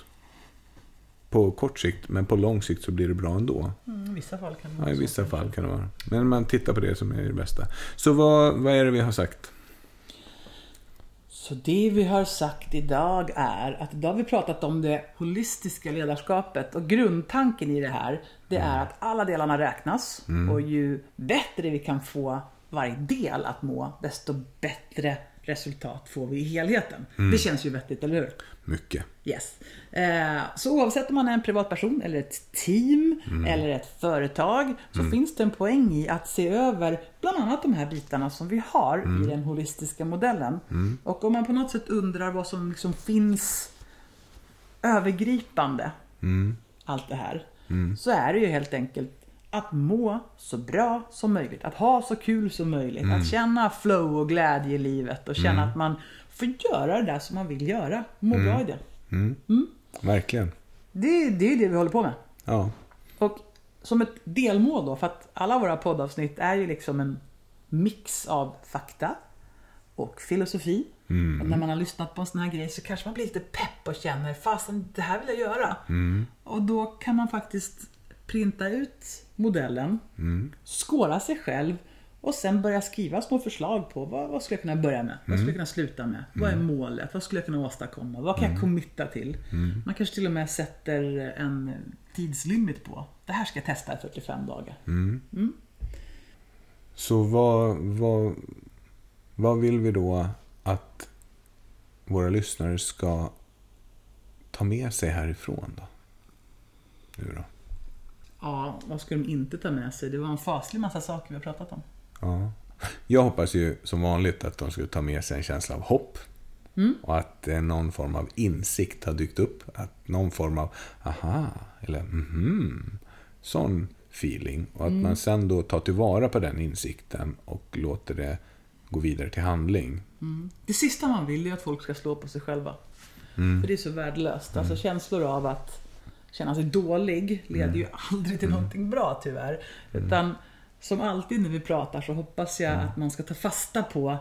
på 1.29 1.51
kort 1.51 1.79
sikt, 1.79 2.09
men 2.09 2.25
på 2.25 2.35
lång 2.35 2.61
sikt 2.61 2.83
så 2.83 2.91
blir 2.91 3.07
det 3.07 3.13
bra 3.13 3.35
ändå. 3.35 3.71
Mm, 3.87 4.11
I 4.11 4.13
vissa 4.13 4.37
fall 4.37 4.55
kan 4.55 4.71
det 4.71 4.77
Ja, 4.77 4.81
vara 4.83 4.91
i 4.91 4.95
så, 4.95 5.01
vissa 5.01 5.25
fall 5.25 5.51
kan 5.51 5.63
det 5.63 5.69
vara. 5.69 5.89
Men 6.11 6.27
man 6.27 6.45
tittar 6.45 6.73
på 6.73 6.79
det 6.79 6.95
som 6.95 7.11
är 7.11 7.23
det 7.23 7.33
bästa. 7.33 7.67
Så 7.95 8.13
vad, 8.13 8.57
vad 8.59 8.73
är 8.73 8.85
det 8.85 8.91
vi 8.91 8.99
har 8.99 9.11
sagt? 9.11 9.51
Så 11.43 11.53
det 11.53 11.89
vi 11.89 12.03
har 12.03 12.23
sagt 12.23 12.73
idag 12.73 13.31
är 13.35 13.77
att 13.81 13.93
idag 13.93 14.09
har 14.09 14.17
vi 14.17 14.23
pratat 14.23 14.63
om 14.63 14.81
det 14.81 15.05
holistiska 15.17 15.91
ledarskapet 15.91 16.75
och 16.75 16.87
grundtanken 16.87 17.71
i 17.71 17.81
det 17.81 17.87
här 17.87 18.21
det 18.47 18.57
är 18.57 18.81
att 18.81 18.95
alla 18.99 19.25
delarna 19.25 19.57
räknas 19.57 20.25
och 20.51 20.61
ju 20.61 21.03
bättre 21.15 21.69
vi 21.69 21.79
kan 21.79 22.01
få 22.01 22.41
varje 22.69 22.95
del 22.95 23.45
att 23.45 23.61
må 23.61 23.93
desto 24.01 24.33
bättre 24.61 25.17
resultat 25.45 26.09
får 26.09 26.27
vi 26.27 26.39
i 26.39 26.43
helheten. 26.43 27.05
Det 27.31 27.37
känns 27.37 27.65
ju 27.65 27.69
vettigt, 27.69 28.03
eller 28.03 28.15
hur? 28.15 28.29
Mycket. 28.65 29.05
Yes. 29.23 29.57
Eh, 29.91 30.41
så 30.55 30.71
oavsett 30.71 31.09
om 31.09 31.15
man 31.15 31.27
är 31.27 31.33
en 31.33 31.43
privatperson 31.43 32.01
eller 32.03 32.19
ett 32.19 32.51
team 32.51 33.21
eller 33.47 33.69
ett 33.69 33.99
företag 34.01 34.73
så 34.91 35.03
finns 35.11 35.35
det 35.35 35.43
en 35.43 35.51
poäng 35.51 35.93
i 35.93 36.09
att 36.09 36.27
se 36.29 36.47
över 36.49 37.01
bland 37.21 37.37
annat 37.37 37.61
de 37.61 37.73
här 37.73 37.85
bitarna 37.85 38.29
som 38.29 38.47
vi 38.47 38.61
har 38.67 38.97
i 38.99 39.27
den 39.29 39.43
holistiska 39.43 40.05
modellen. 40.05 40.59
Och 41.03 41.23
om 41.23 41.33
man 41.33 41.45
på 41.45 41.53
något 41.53 41.71
sätt 41.71 41.89
undrar 41.89 42.31
vad 42.31 42.47
som 42.47 42.69
liksom 42.69 42.93
finns 42.93 43.69
övergripande 44.81 45.91
allt 46.85 47.09
det 47.09 47.15
här 47.15 47.45
så 47.97 48.11
är 48.11 48.33
det 48.33 48.39
ju 48.39 48.45
helt 48.45 48.73
enkelt 48.73 49.22
att 49.53 49.71
må 49.71 50.19
så 50.37 50.57
bra 50.57 51.01
som 51.09 51.33
möjligt, 51.33 51.63
att 51.63 51.73
ha 51.73 52.01
så 52.01 52.15
kul 52.15 52.51
som 52.51 52.69
möjligt, 52.69 53.03
att 53.13 53.27
känna 53.27 53.69
flow 53.69 54.17
och 54.17 54.29
glädje 54.29 54.75
i 54.75 54.77
livet 54.77 55.29
och 55.29 55.35
känna 55.35 55.63
att 55.63 55.75
man 55.75 55.95
får 56.29 56.47
göra 56.47 56.97
det 56.97 57.05
där 57.05 57.19
som 57.19 57.35
man 57.35 57.47
vill 57.47 57.67
göra, 57.67 58.03
må 58.19 58.35
bra 58.37 58.61
i 58.61 58.63
det. 58.63 58.77
Verkligen. 60.01 60.51
Det, 60.91 61.29
det 61.29 61.53
är 61.53 61.57
det 61.57 61.67
vi 61.67 61.75
håller 61.75 61.91
på 61.91 62.01
med. 62.01 62.13
Ja. 62.45 62.69
Och 63.17 63.39
som 63.81 64.01
ett 64.01 64.13
delmål 64.23 64.85
då, 64.85 64.95
för 64.95 65.07
att 65.07 65.29
alla 65.33 65.59
våra 65.59 65.77
poddavsnitt 65.77 66.39
är 66.39 66.55
ju 66.55 66.67
liksom 66.67 66.99
en 66.99 67.19
mix 67.69 68.27
av 68.27 68.55
fakta 68.63 69.15
och 69.95 70.21
filosofi. 70.21 70.85
Och 71.41 71.49
när 71.49 71.57
man 71.57 71.69
har 71.69 71.75
lyssnat 71.75 72.15
på 72.15 72.21
en 72.21 72.27
sån 72.27 72.41
här 72.41 72.51
grej 72.51 72.69
så 72.69 72.81
kanske 72.81 73.07
man 73.07 73.13
blir 73.13 73.23
lite 73.23 73.39
pepp 73.39 73.87
och 73.87 73.95
känner 73.95 74.33
fasen 74.33 74.89
det 74.95 75.01
här 75.01 75.19
vill 75.19 75.29
jag 75.29 75.37
göra. 75.37 75.75
Och 76.43 76.61
då 76.61 76.85
kan 76.85 77.15
man 77.15 77.27
faktiskt 77.27 77.89
printa 78.27 78.69
ut 78.69 79.25
modellen, 79.35 79.99
skåra 80.63 81.19
sig 81.19 81.39
själv 81.39 81.77
och 82.21 82.33
sen 82.35 82.61
börja 82.61 82.81
skriva 82.81 83.21
små 83.21 83.39
förslag 83.39 83.89
på 83.89 84.05
vad, 84.05 84.29
vad 84.29 84.43
skulle 84.43 84.55
jag 84.55 84.61
kunna 84.61 84.75
börja 84.75 85.03
med? 85.03 85.17
Vad 85.25 85.37
skulle 85.37 85.49
jag 85.49 85.55
kunna 85.55 85.65
sluta 85.65 86.05
med? 86.07 86.23
Vad 86.33 86.51
är 86.51 86.55
målet? 86.55 87.13
Vad 87.13 87.23
skulle 87.23 87.39
jag 87.39 87.45
kunna 87.45 87.59
åstadkomma? 87.59 88.21
Vad 88.21 88.35
kan 88.39 88.51
jag 88.51 88.59
committa 88.61 89.05
till? 89.07 89.37
Man 89.85 89.95
kanske 89.95 90.15
till 90.15 90.25
och 90.25 90.31
med 90.31 90.49
sätter 90.49 91.03
en 91.37 91.71
tidslimit 92.15 92.83
på. 92.83 93.05
Det 93.25 93.31
här 93.33 93.45
ska 93.45 93.59
jag 93.59 93.65
testa 93.65 93.93
i 93.93 93.97
45 94.01 94.45
dagar. 94.45 94.77
Så 96.95 97.23
vad, 97.23 97.77
vad, 97.77 98.35
vad 99.35 99.59
vill 99.59 99.79
vi 99.79 99.91
då 99.91 100.27
att 100.63 101.09
våra 102.05 102.29
lyssnare 102.29 102.79
ska 102.79 103.29
ta 104.51 104.63
med 104.63 104.93
sig 104.93 105.09
härifrån 105.09 105.73
då? 105.77 105.83
Nu 107.15 107.33
då? 107.35 107.43
Ja, 108.43 108.79
vad 108.85 109.01
ska 109.01 109.15
de 109.15 109.29
inte 109.29 109.57
ta 109.57 109.71
med 109.71 109.93
sig? 109.93 110.09
Det 110.09 110.17
var 110.17 110.29
en 110.29 110.37
faslig 110.37 110.79
massa 110.79 111.01
saker 111.01 111.29
vi 111.29 111.35
har 111.35 111.41
pratat 111.41 111.71
om. 111.71 111.81
Ja. 112.21 112.51
Jag 113.07 113.23
hoppas 113.23 113.53
ju 113.53 113.77
som 113.83 114.01
vanligt 114.01 114.43
att 114.43 114.57
de 114.57 114.71
skulle 114.71 114.87
ta 114.87 115.01
med 115.01 115.23
sig 115.23 115.37
en 115.37 115.43
känsla 115.43 115.75
av 115.75 115.81
hopp. 115.81 116.17
Och 117.01 117.17
att 117.17 117.47
eh, 117.47 117.61
någon 117.61 117.91
form 117.91 118.15
av 118.15 118.29
insikt 118.35 119.03
har 119.03 119.13
dykt 119.13 119.39
upp. 119.39 119.63
Att 119.73 120.07
någon 120.07 120.31
form 120.31 120.57
av 120.57 120.69
aha, 121.03 121.47
eller 121.81 122.03
mhm, 122.03 122.99
sån 123.41 123.87
feeling. 124.11 124.65
Och 124.73 124.87
att 124.87 124.93
man 124.93 125.15
sen 125.15 125.47
då 125.47 125.61
tar 125.61 125.79
tillvara 125.79 126.29
på 126.29 126.39
den 126.39 126.59
insikten 126.61 127.35
och 127.45 127.67
låter 127.71 128.13
det 128.13 128.37
gå 128.89 128.99
vidare 128.99 129.29
till 129.29 129.41
handling. 129.41 130.01
Det 130.65 130.73
sista 130.73 131.07
man 131.07 131.25
vill 131.25 131.47
är 131.47 131.53
att 131.53 131.61
folk 131.61 131.81
ska 131.81 131.93
slå 131.93 132.15
på 132.15 132.27
sig 132.27 132.41
själva. 132.41 132.75
För 133.35 133.67
det 133.67 133.73
är 133.73 133.77
så 133.77 133.89
värdelöst. 133.89 134.57
Alltså 134.57 134.75
känslor 134.75 135.23
av 135.23 135.45
att 135.45 135.82
känna 136.33 136.55
sig 136.55 136.63
dålig 136.63 137.43
leder 137.47 137.75
ju 137.75 137.87
aldrig 138.11 138.39
till 138.39 138.49
någonting 138.49 138.89
bra 138.89 139.19
tyvärr. 139.23 139.59
Utan 139.91 140.35
som 140.79 141.01
alltid 141.01 141.41
när 141.41 141.49
vi 141.49 141.59
pratar 141.59 142.01
så 142.01 142.13
hoppas 142.13 142.59
jag 142.59 142.73
att 142.73 142.97
man 142.97 143.11
ska 143.11 143.23
ta 143.23 143.33
fasta 143.33 143.83
på 143.83 144.17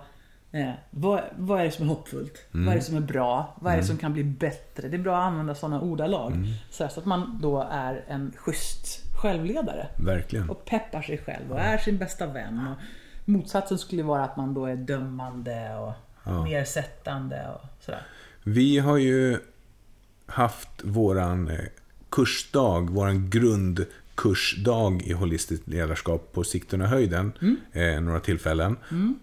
eh, 0.53 0.71
vad, 0.91 1.21
vad 1.37 1.61
är 1.61 1.65
det 1.65 1.71
som 1.71 1.85
är 1.85 1.89
hoppfullt? 1.89 2.47
Vad 2.51 2.69
är 2.69 2.75
det 2.75 2.83
som 2.83 2.97
är 2.97 3.01
bra? 3.01 3.57
Vad 3.61 3.73
är 3.73 3.77
det 3.77 3.85
som 3.85 3.99
kan 3.99 4.13
bli 4.13 4.25
bättre? 4.25 4.89
Det 4.89 4.97
är 4.97 5.03
bra 5.03 5.17
att 5.17 5.27
använda 5.27 5.55
sådana 5.55 5.81
ordalag. 5.81 6.33
Så, 6.71 6.89
så 6.89 7.01
att 7.01 7.07
man 7.07 7.39
då 7.43 7.69
är 7.71 8.05
en 8.09 8.33
schysst 8.37 9.17
självledare. 9.17 9.87
Verkligen. 9.97 10.51
Och 10.51 10.65
peppar 10.65 11.03
sig 11.03 11.19
själv 11.19 11.53
och 11.53 11.61
är 11.61 11.79
sin 11.79 11.99
bästa 11.99 12.27
vän. 12.27 12.67
Och 12.67 12.83
motsatsen 13.29 13.79
skulle 13.79 14.03
vara 14.03 14.25
att 14.25 14.37
man 14.37 14.55
då 14.55 14.67
är 14.67 14.77
dömande 14.77 15.75
och 15.75 15.93
nersättande 16.45 17.49
och 17.55 17.85
sådär. 17.85 18.07
Vi 18.45 18.79
har 18.79 18.97
ju 18.97 19.39
haft 20.27 20.85
våran 20.85 21.49
eh, 21.49 21.59
kursdag, 22.13 22.91
våran 22.91 23.31
grundkursdag 23.31 25.03
i 25.05 25.13
holistiskt 25.13 25.69
ledarskap 25.69 26.33
på 26.33 26.45
Sigtuna 26.45 26.87
höjden 26.87 27.33
eh, 27.73 28.01
några 28.01 28.21
tillfällen. 28.21 28.77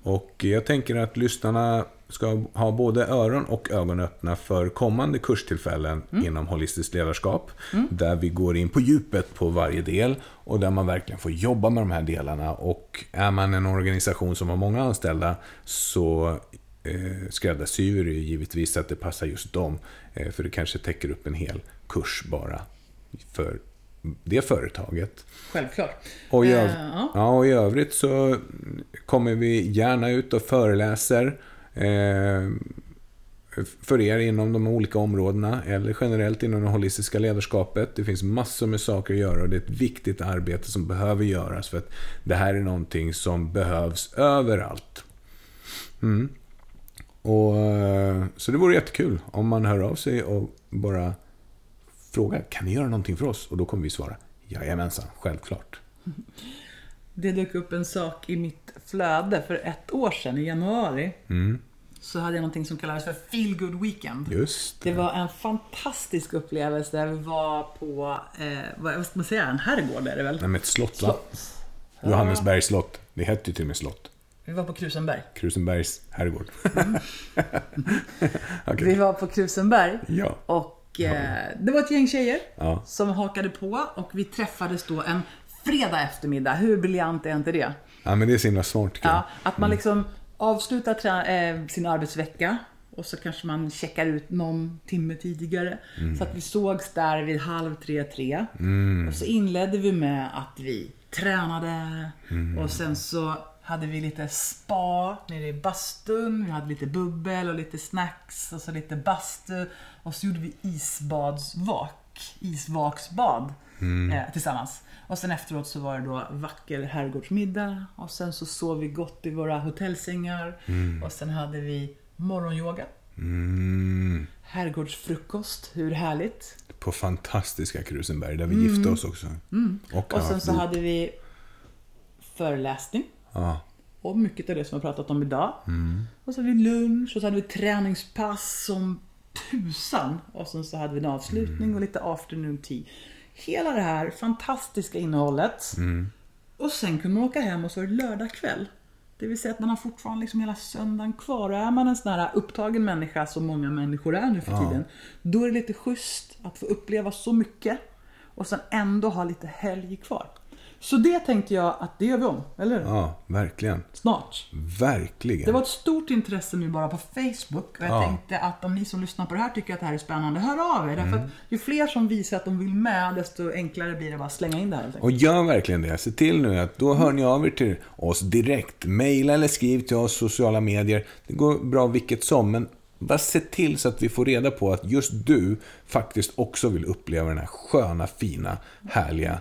Och 0.03 0.35
jag 0.37 0.65
tänker 0.65 0.95
att 0.95 1.17
lyssnarna 1.17 1.85
ska 2.09 2.43
ha 2.53 2.71
både 2.71 3.05
öron 3.07 3.45
och 3.45 3.71
ögon 3.71 3.99
öppna 3.99 4.35
för 4.35 4.69
kommande 4.69 5.19
kurstillfällen 5.19 6.01
inom 6.25 6.47
holistiskt 6.47 6.93
ledarskap. 6.93 7.51
Där 7.89 8.15
vi 8.15 8.29
går 8.29 8.57
in 8.57 8.69
på 8.69 8.79
djupet 8.79 9.33
på 9.33 9.49
varje 9.49 9.81
del 9.81 10.15
och 10.23 10.59
där 10.59 10.69
man 10.71 10.87
verkligen 10.87 11.19
får 11.19 11.31
jobba 11.31 11.69
med 11.69 11.81
de 11.81 11.91
här 11.91 12.01
delarna. 12.01 12.53
Och 12.53 13.05
är 13.11 13.31
man 13.31 13.53
en 13.53 13.65
organisation 13.65 14.35
som 14.35 14.49
har 14.49 14.55
många 14.55 14.83
anställda 14.83 15.35
så 15.65 16.39
eh, 16.83 17.29
skräddarsyr 17.29 18.07
är 18.07 18.11
givetvis 18.11 18.77
att 18.77 18.89
det 18.89 18.95
passar 18.95 19.27
just 19.27 19.53
dem. 19.53 19.79
Eh, 20.13 20.31
för 20.31 20.43
det 20.43 20.49
kanske 20.49 20.79
täcker 20.79 21.11
upp 21.11 21.27
en 21.27 21.33
hel 21.33 21.61
kurs 21.87 22.23
bara 22.25 22.61
för 23.33 23.59
det 24.23 24.41
företaget. 24.41 25.25
Självklart. 25.51 26.03
Och 26.29 26.45
i, 26.45 26.49
öv- 26.49 26.91
ja. 26.93 27.11
ja, 27.13 27.29
och 27.29 27.47
i 27.47 27.49
övrigt 27.49 27.93
så 27.93 28.35
kommer 29.05 29.35
vi 29.35 29.71
gärna 29.71 30.09
ut 30.09 30.33
och 30.33 30.41
föreläser 30.41 31.39
eh, 31.73 32.49
för 33.81 34.01
er 34.01 34.19
inom 34.19 34.53
de 34.53 34.67
olika 34.67 34.99
områdena 34.99 35.63
eller 35.63 35.97
generellt 36.01 36.43
inom 36.43 36.61
det 36.61 36.69
holistiska 36.69 37.19
ledarskapet. 37.19 37.95
Det 37.95 38.03
finns 38.03 38.23
massor 38.23 38.67
med 38.67 38.81
saker 38.81 39.13
att 39.13 39.19
göra 39.19 39.41
och 39.41 39.49
det 39.49 39.55
är 39.55 39.61
ett 39.61 39.69
viktigt 39.69 40.21
arbete 40.21 40.71
som 40.71 40.87
behöver 40.87 41.23
göras 41.23 41.69
för 41.69 41.77
att 41.77 41.89
det 42.23 42.35
här 42.35 42.53
är 42.53 42.59
någonting 42.59 43.13
som 43.13 43.53
behövs 43.53 44.13
överallt. 44.13 45.03
Mm. 46.01 46.29
Och, 47.21 47.57
eh, 47.57 48.25
så 48.37 48.51
det 48.51 48.57
vore 48.57 48.75
jättekul 48.75 49.19
om 49.31 49.47
man 49.47 49.65
hör 49.65 49.79
av 49.79 49.95
sig 49.95 50.23
och 50.23 50.49
bara 50.69 51.13
frågar 52.11 52.45
kan 52.49 52.65
ni 52.65 52.73
göra 52.73 52.85
någonting 52.85 53.17
för 53.17 53.25
oss? 53.25 53.47
Och 53.47 53.57
då 53.57 53.65
kommer 53.65 53.83
vi 53.83 53.89
svara 53.89 54.15
jajamensan, 54.47 55.05
självklart. 55.19 55.79
Det 57.13 57.31
dök 57.31 57.55
upp 57.55 57.73
en 57.73 57.85
sak 57.85 58.29
i 58.29 58.35
mitt 58.37 58.73
flöde 58.85 59.43
för 59.47 59.55
ett 59.63 59.91
år 59.93 60.11
sedan 60.11 60.37
i 60.37 60.41
januari. 60.41 61.13
Mm. 61.29 61.61
Så 62.01 62.19
hade 62.19 62.35
jag 62.35 62.41
någonting 62.41 62.65
som 62.65 62.77
kallades 62.77 63.05
för 63.05 63.13
Feel 63.13 63.57
Good 63.57 63.81
Weekend. 63.81 64.31
Just 64.31 64.81
Det 64.81 64.93
var 64.93 65.13
en 65.13 65.29
fantastisk 65.29 66.33
upplevelse 66.33 66.97
där 66.97 67.07
vi 67.07 67.17
var 67.23 67.63
på, 67.79 68.19
eh, 68.39 68.59
vad 68.77 69.05
ska 69.05 69.19
man 69.19 69.25
säga, 69.25 69.47
en 69.47 69.59
herrgård 69.59 70.07
är 70.07 70.15
det 70.15 70.23
väl? 70.23 70.35
Nej, 70.39 70.47
men 70.49 70.61
ett 70.61 70.65
slott, 70.67 71.01
va? 71.01 71.07
Slott. 71.31 71.55
Johannesbergs 72.03 72.65
slott. 72.65 72.99
Det 73.13 73.23
hette 73.23 73.49
ju 73.49 73.53
till 73.53 73.63
och 73.63 73.67
med 73.67 73.77
slott. 73.77 74.11
Vi 74.45 74.53
var 74.53 74.63
på 74.63 74.73
Krusenberg. 74.73 75.21
Krusenbergs 75.35 76.01
herrgård. 76.09 76.45
Okej. 78.65 78.87
Vi 78.87 78.95
var 78.95 79.13
på 79.13 79.27
Krusenberg 79.27 79.99
Ja. 80.07 80.35
och 80.45 80.78
eh, 81.05 81.57
det 81.59 81.71
var 81.71 81.79
ett 81.79 81.91
gäng 81.91 82.07
tjejer 82.07 82.39
Ja. 82.55 82.83
som 82.85 83.09
hakade 83.09 83.49
på 83.49 83.87
och 83.95 84.09
vi 84.13 84.23
träffades 84.23 84.83
då 84.83 85.01
en 85.03 85.21
fredag 85.65 86.01
eftermiddag. 86.01 86.53
Hur 86.53 86.77
briljant 86.77 87.25
är 87.25 87.35
inte 87.35 87.51
det? 87.51 87.73
ja, 88.03 88.15
men 88.15 88.27
det 88.27 88.33
är 88.33 88.37
så 88.37 88.47
himla 88.47 88.63
smart. 88.63 88.93
tycker 88.93 89.07
jag. 89.07 89.15
Ja, 89.17 89.25
att 89.43 89.57
man 89.57 89.69
liksom 89.69 90.03
avslutar 90.37 90.95
eh, 91.29 91.67
sin 91.67 91.85
arbetsvecka 91.85 92.57
och 92.95 93.05
så 93.05 93.17
kanske 93.17 93.47
man 93.47 93.71
checkar 93.71 94.05
ut 94.05 94.29
någon 94.29 94.79
timme 94.85 95.15
tidigare. 95.15 95.77
Så 96.17 96.23
att 96.23 96.35
vi 96.35 96.41
sågs 96.41 96.93
där 96.93 97.23
vid 97.23 97.39
halv 97.39 97.75
tre, 97.75 98.03
tre. 98.03 98.45
Och 99.07 99.13
så 99.13 99.25
inledde 99.25 99.77
vi 99.77 99.91
med 99.91 100.29
att 100.33 100.59
vi 100.59 100.91
tränade 101.11 102.11
och 102.63 102.69
sen 102.71 102.95
så 102.95 103.33
hade 103.61 103.87
vi 103.87 104.01
lite 104.01 104.27
spa 104.27 105.17
nere 105.29 105.47
i 105.47 105.53
bastun. 105.53 106.45
Vi 106.45 106.51
hade 106.51 106.67
lite 106.67 106.85
bubbel 106.85 107.49
och 107.49 107.55
lite 107.55 107.77
snacks 107.77 108.53
och 108.53 108.61
så 108.61 108.71
lite 108.71 108.95
bastu. 108.95 109.65
Och 110.09 110.15
så 110.15 110.27
gjorde 110.27 110.39
vi 110.39 110.53
isbadsvak, 110.61 112.35
isvaksbad 112.39 113.53
eh, 114.13 114.31
tillsammans. 114.33 114.81
Och 115.07 115.17
sen 115.17 115.31
efteråt 115.31 115.67
så 115.67 115.79
var 115.79 115.99
det 115.99 116.05
då 116.05 116.27
vacker 116.31 116.83
herrgårdsmiddag 116.83 117.85
och 117.95 118.11
sen 118.11 118.33
så 118.33 118.45
sov 118.45 118.79
vi 118.79 118.87
gott 118.87 119.25
i 119.25 119.29
våra 119.29 119.59
hotellsängar. 119.59 120.57
Och 121.03 121.11
sen 121.11 121.29
hade 121.29 121.61
vi 121.61 121.97
morgonyoga, 122.15 122.85
Mm. 123.17 124.27
herrgårdsfrukost, 124.41 125.71
hur 125.73 125.91
härligt? 125.91 126.63
på 126.79 126.91
fantastiska 126.91 127.83
Krusenberg 127.83 128.37
där 128.37 128.45
vi 128.47 128.55
gifte 128.63 128.89
oss 128.89 129.03
också. 129.03 129.27
Och, 129.27 129.53
Mm. 129.53 129.79
Och 129.93 130.13
har 130.13 130.21
sen 130.21 130.41
så 130.41 130.51
hade 130.51 130.79
vi 130.79 131.11
föreläsning. 132.35 133.03
Ja, 133.31 133.59
Och 134.01 134.17
mycket 134.17 134.49
av 134.49 134.55
det 134.55 134.65
som 134.65 134.79
vi 134.79 134.85
har 134.87 134.93
pratat 134.93 135.11
om 135.11 135.21
idag. 135.21 135.53
Mm. 135.67 136.03
Och 136.25 136.33
så 136.33 136.41
hade 136.41 136.53
vi 136.53 136.63
lunch 136.63 137.11
och 137.15 137.21
så 137.21 137.27
hade 137.27 137.35
vi 137.35 137.41
träningspass 137.41 138.65
som 138.65 138.99
tusan. 139.51 140.21
Och 140.33 140.47
sen 140.47 140.63
så 140.63 140.77
hade 140.77 140.93
vi 140.93 140.99
en 140.99 141.05
avslutning 141.05 141.75
och 141.75 141.81
lite 141.81 141.99
afternoon 142.03 142.57
tea. 142.57 142.83
Hela 143.33 143.71
det 143.71 143.81
här 143.81 144.09
fantastiska 144.09 144.99
innehållet. 144.99 145.77
Mm. 145.77 146.11
Och 146.57 146.71
sen 146.71 146.99
kunde 146.99 147.19
man 147.19 147.29
åka 147.29 147.41
hem 147.41 147.65
och 147.65 147.71
så 147.71 147.79
var 147.79 147.87
det 147.87 147.93
lördag 147.93 148.31
kväll. 148.31 148.67
Det 149.17 149.27
vill 149.27 149.39
säga 149.39 149.53
att 149.53 149.59
man 149.59 149.69
har 149.69 149.75
fortfarande 149.75 150.21
liksom 150.21 150.39
hela 150.39 150.55
söndagen 150.55 151.13
kvar. 151.13 151.49
Och 151.49 151.57
är 151.57 151.71
man 151.71 151.87
en 151.87 151.95
sån 151.95 152.11
här 152.11 152.29
upptagen 152.33 152.85
människa 152.85 153.25
som 153.25 153.45
många 153.45 153.69
människor 153.69 154.15
är 154.15 154.31
nu 154.31 154.41
för 154.41 154.51
tiden. 154.57 154.85
Då 155.21 155.43
är 155.43 155.47
det 155.47 155.53
lite 155.53 155.73
schysst 155.73 156.37
att 156.43 156.57
få 156.57 156.65
uppleva 156.65 157.11
så 157.11 157.33
mycket. 157.33 157.79
Och 158.35 158.47
sen 158.47 158.59
ändå 158.71 159.09
ha 159.09 159.23
lite 159.23 159.47
helg 159.47 159.95
kvar. 159.95 160.27
Så 160.81 160.97
det 160.97 161.19
tänkte 161.19 161.53
jag 161.53 161.75
att 161.79 161.99
det 161.99 162.05
gör 162.05 162.17
vi 162.17 162.25
om, 162.25 162.41
eller 162.57 162.81
ja, 162.81 163.15
verkligen. 163.27 163.83
Snart. 163.93 164.47
Verkligen. 164.79 165.45
Det 165.45 165.51
var 165.51 165.61
ett 165.61 165.67
stort 165.67 166.09
intresse 166.09 166.57
nu 166.57 166.69
bara 166.69 166.87
på 166.87 166.97
Facebook 166.97 167.77
och 167.79 167.85
jag 167.85 167.89
Ja. 167.89 168.03
tänkte 168.07 168.39
att 168.39 168.65
om 168.65 168.75
ni 168.75 168.85
som 168.85 169.01
lyssnar 169.01 169.25
på 169.25 169.33
det 169.33 169.39
här 169.39 169.49
tycker 169.49 169.73
att 169.73 169.79
det 169.79 169.85
här 169.85 169.93
är 169.93 169.97
spännande, 169.97 170.39
hör 170.39 170.79
av 170.79 170.89
er. 170.91 170.95
Därför 170.95 171.17
att 171.17 171.29
ju 171.49 171.57
fler 171.57 171.87
som 171.87 172.07
visar 172.07 172.37
att 172.37 172.45
de 172.45 172.59
vill 172.59 172.73
med, 172.73 173.15
desto 173.15 173.51
enklare 173.51 173.93
blir 173.95 174.11
det 174.11 174.17
bara 174.17 174.25
att 174.25 174.33
slänga 174.33 174.59
in 174.59 174.69
det 174.69 174.75
här. 174.75 174.93
Och 175.01 175.11
gör 175.11 175.43
verkligen 175.43 175.81
det. 175.81 175.97
Se 175.97 176.11
till 176.11 176.41
nu 176.41 176.59
att 176.59 176.77
då 176.77 176.93
hör 176.93 177.11
ni 177.11 177.23
av 177.23 177.45
er 177.45 177.49
till 177.49 177.75
oss 177.95 178.19
direkt. 178.19 178.85
Maila 178.85 179.33
eller 179.33 179.47
skriv 179.47 179.79
till 179.79 179.97
oss 179.97 180.17
sociala 180.17 180.61
medier. 180.61 181.05
Det 181.27 181.33
går 181.33 181.59
bra 181.63 181.87
vilket 181.87 182.23
som, 182.23 182.51
men 182.51 182.67
bara 182.99 183.17
se 183.17 183.39
till 183.39 183.77
så 183.77 183.89
att 183.89 184.01
vi 184.03 184.09
får 184.09 184.25
reda 184.25 184.51
på 184.51 184.73
att 184.73 184.85
just 184.85 185.11
du 185.25 185.57
faktiskt 185.87 186.31
också 186.35 186.69
vill 186.69 186.85
uppleva 186.85 187.29
den 187.29 187.37
här 187.37 187.45
sköna, 187.45 188.07
fina, 188.07 188.57
härliga 188.89 189.39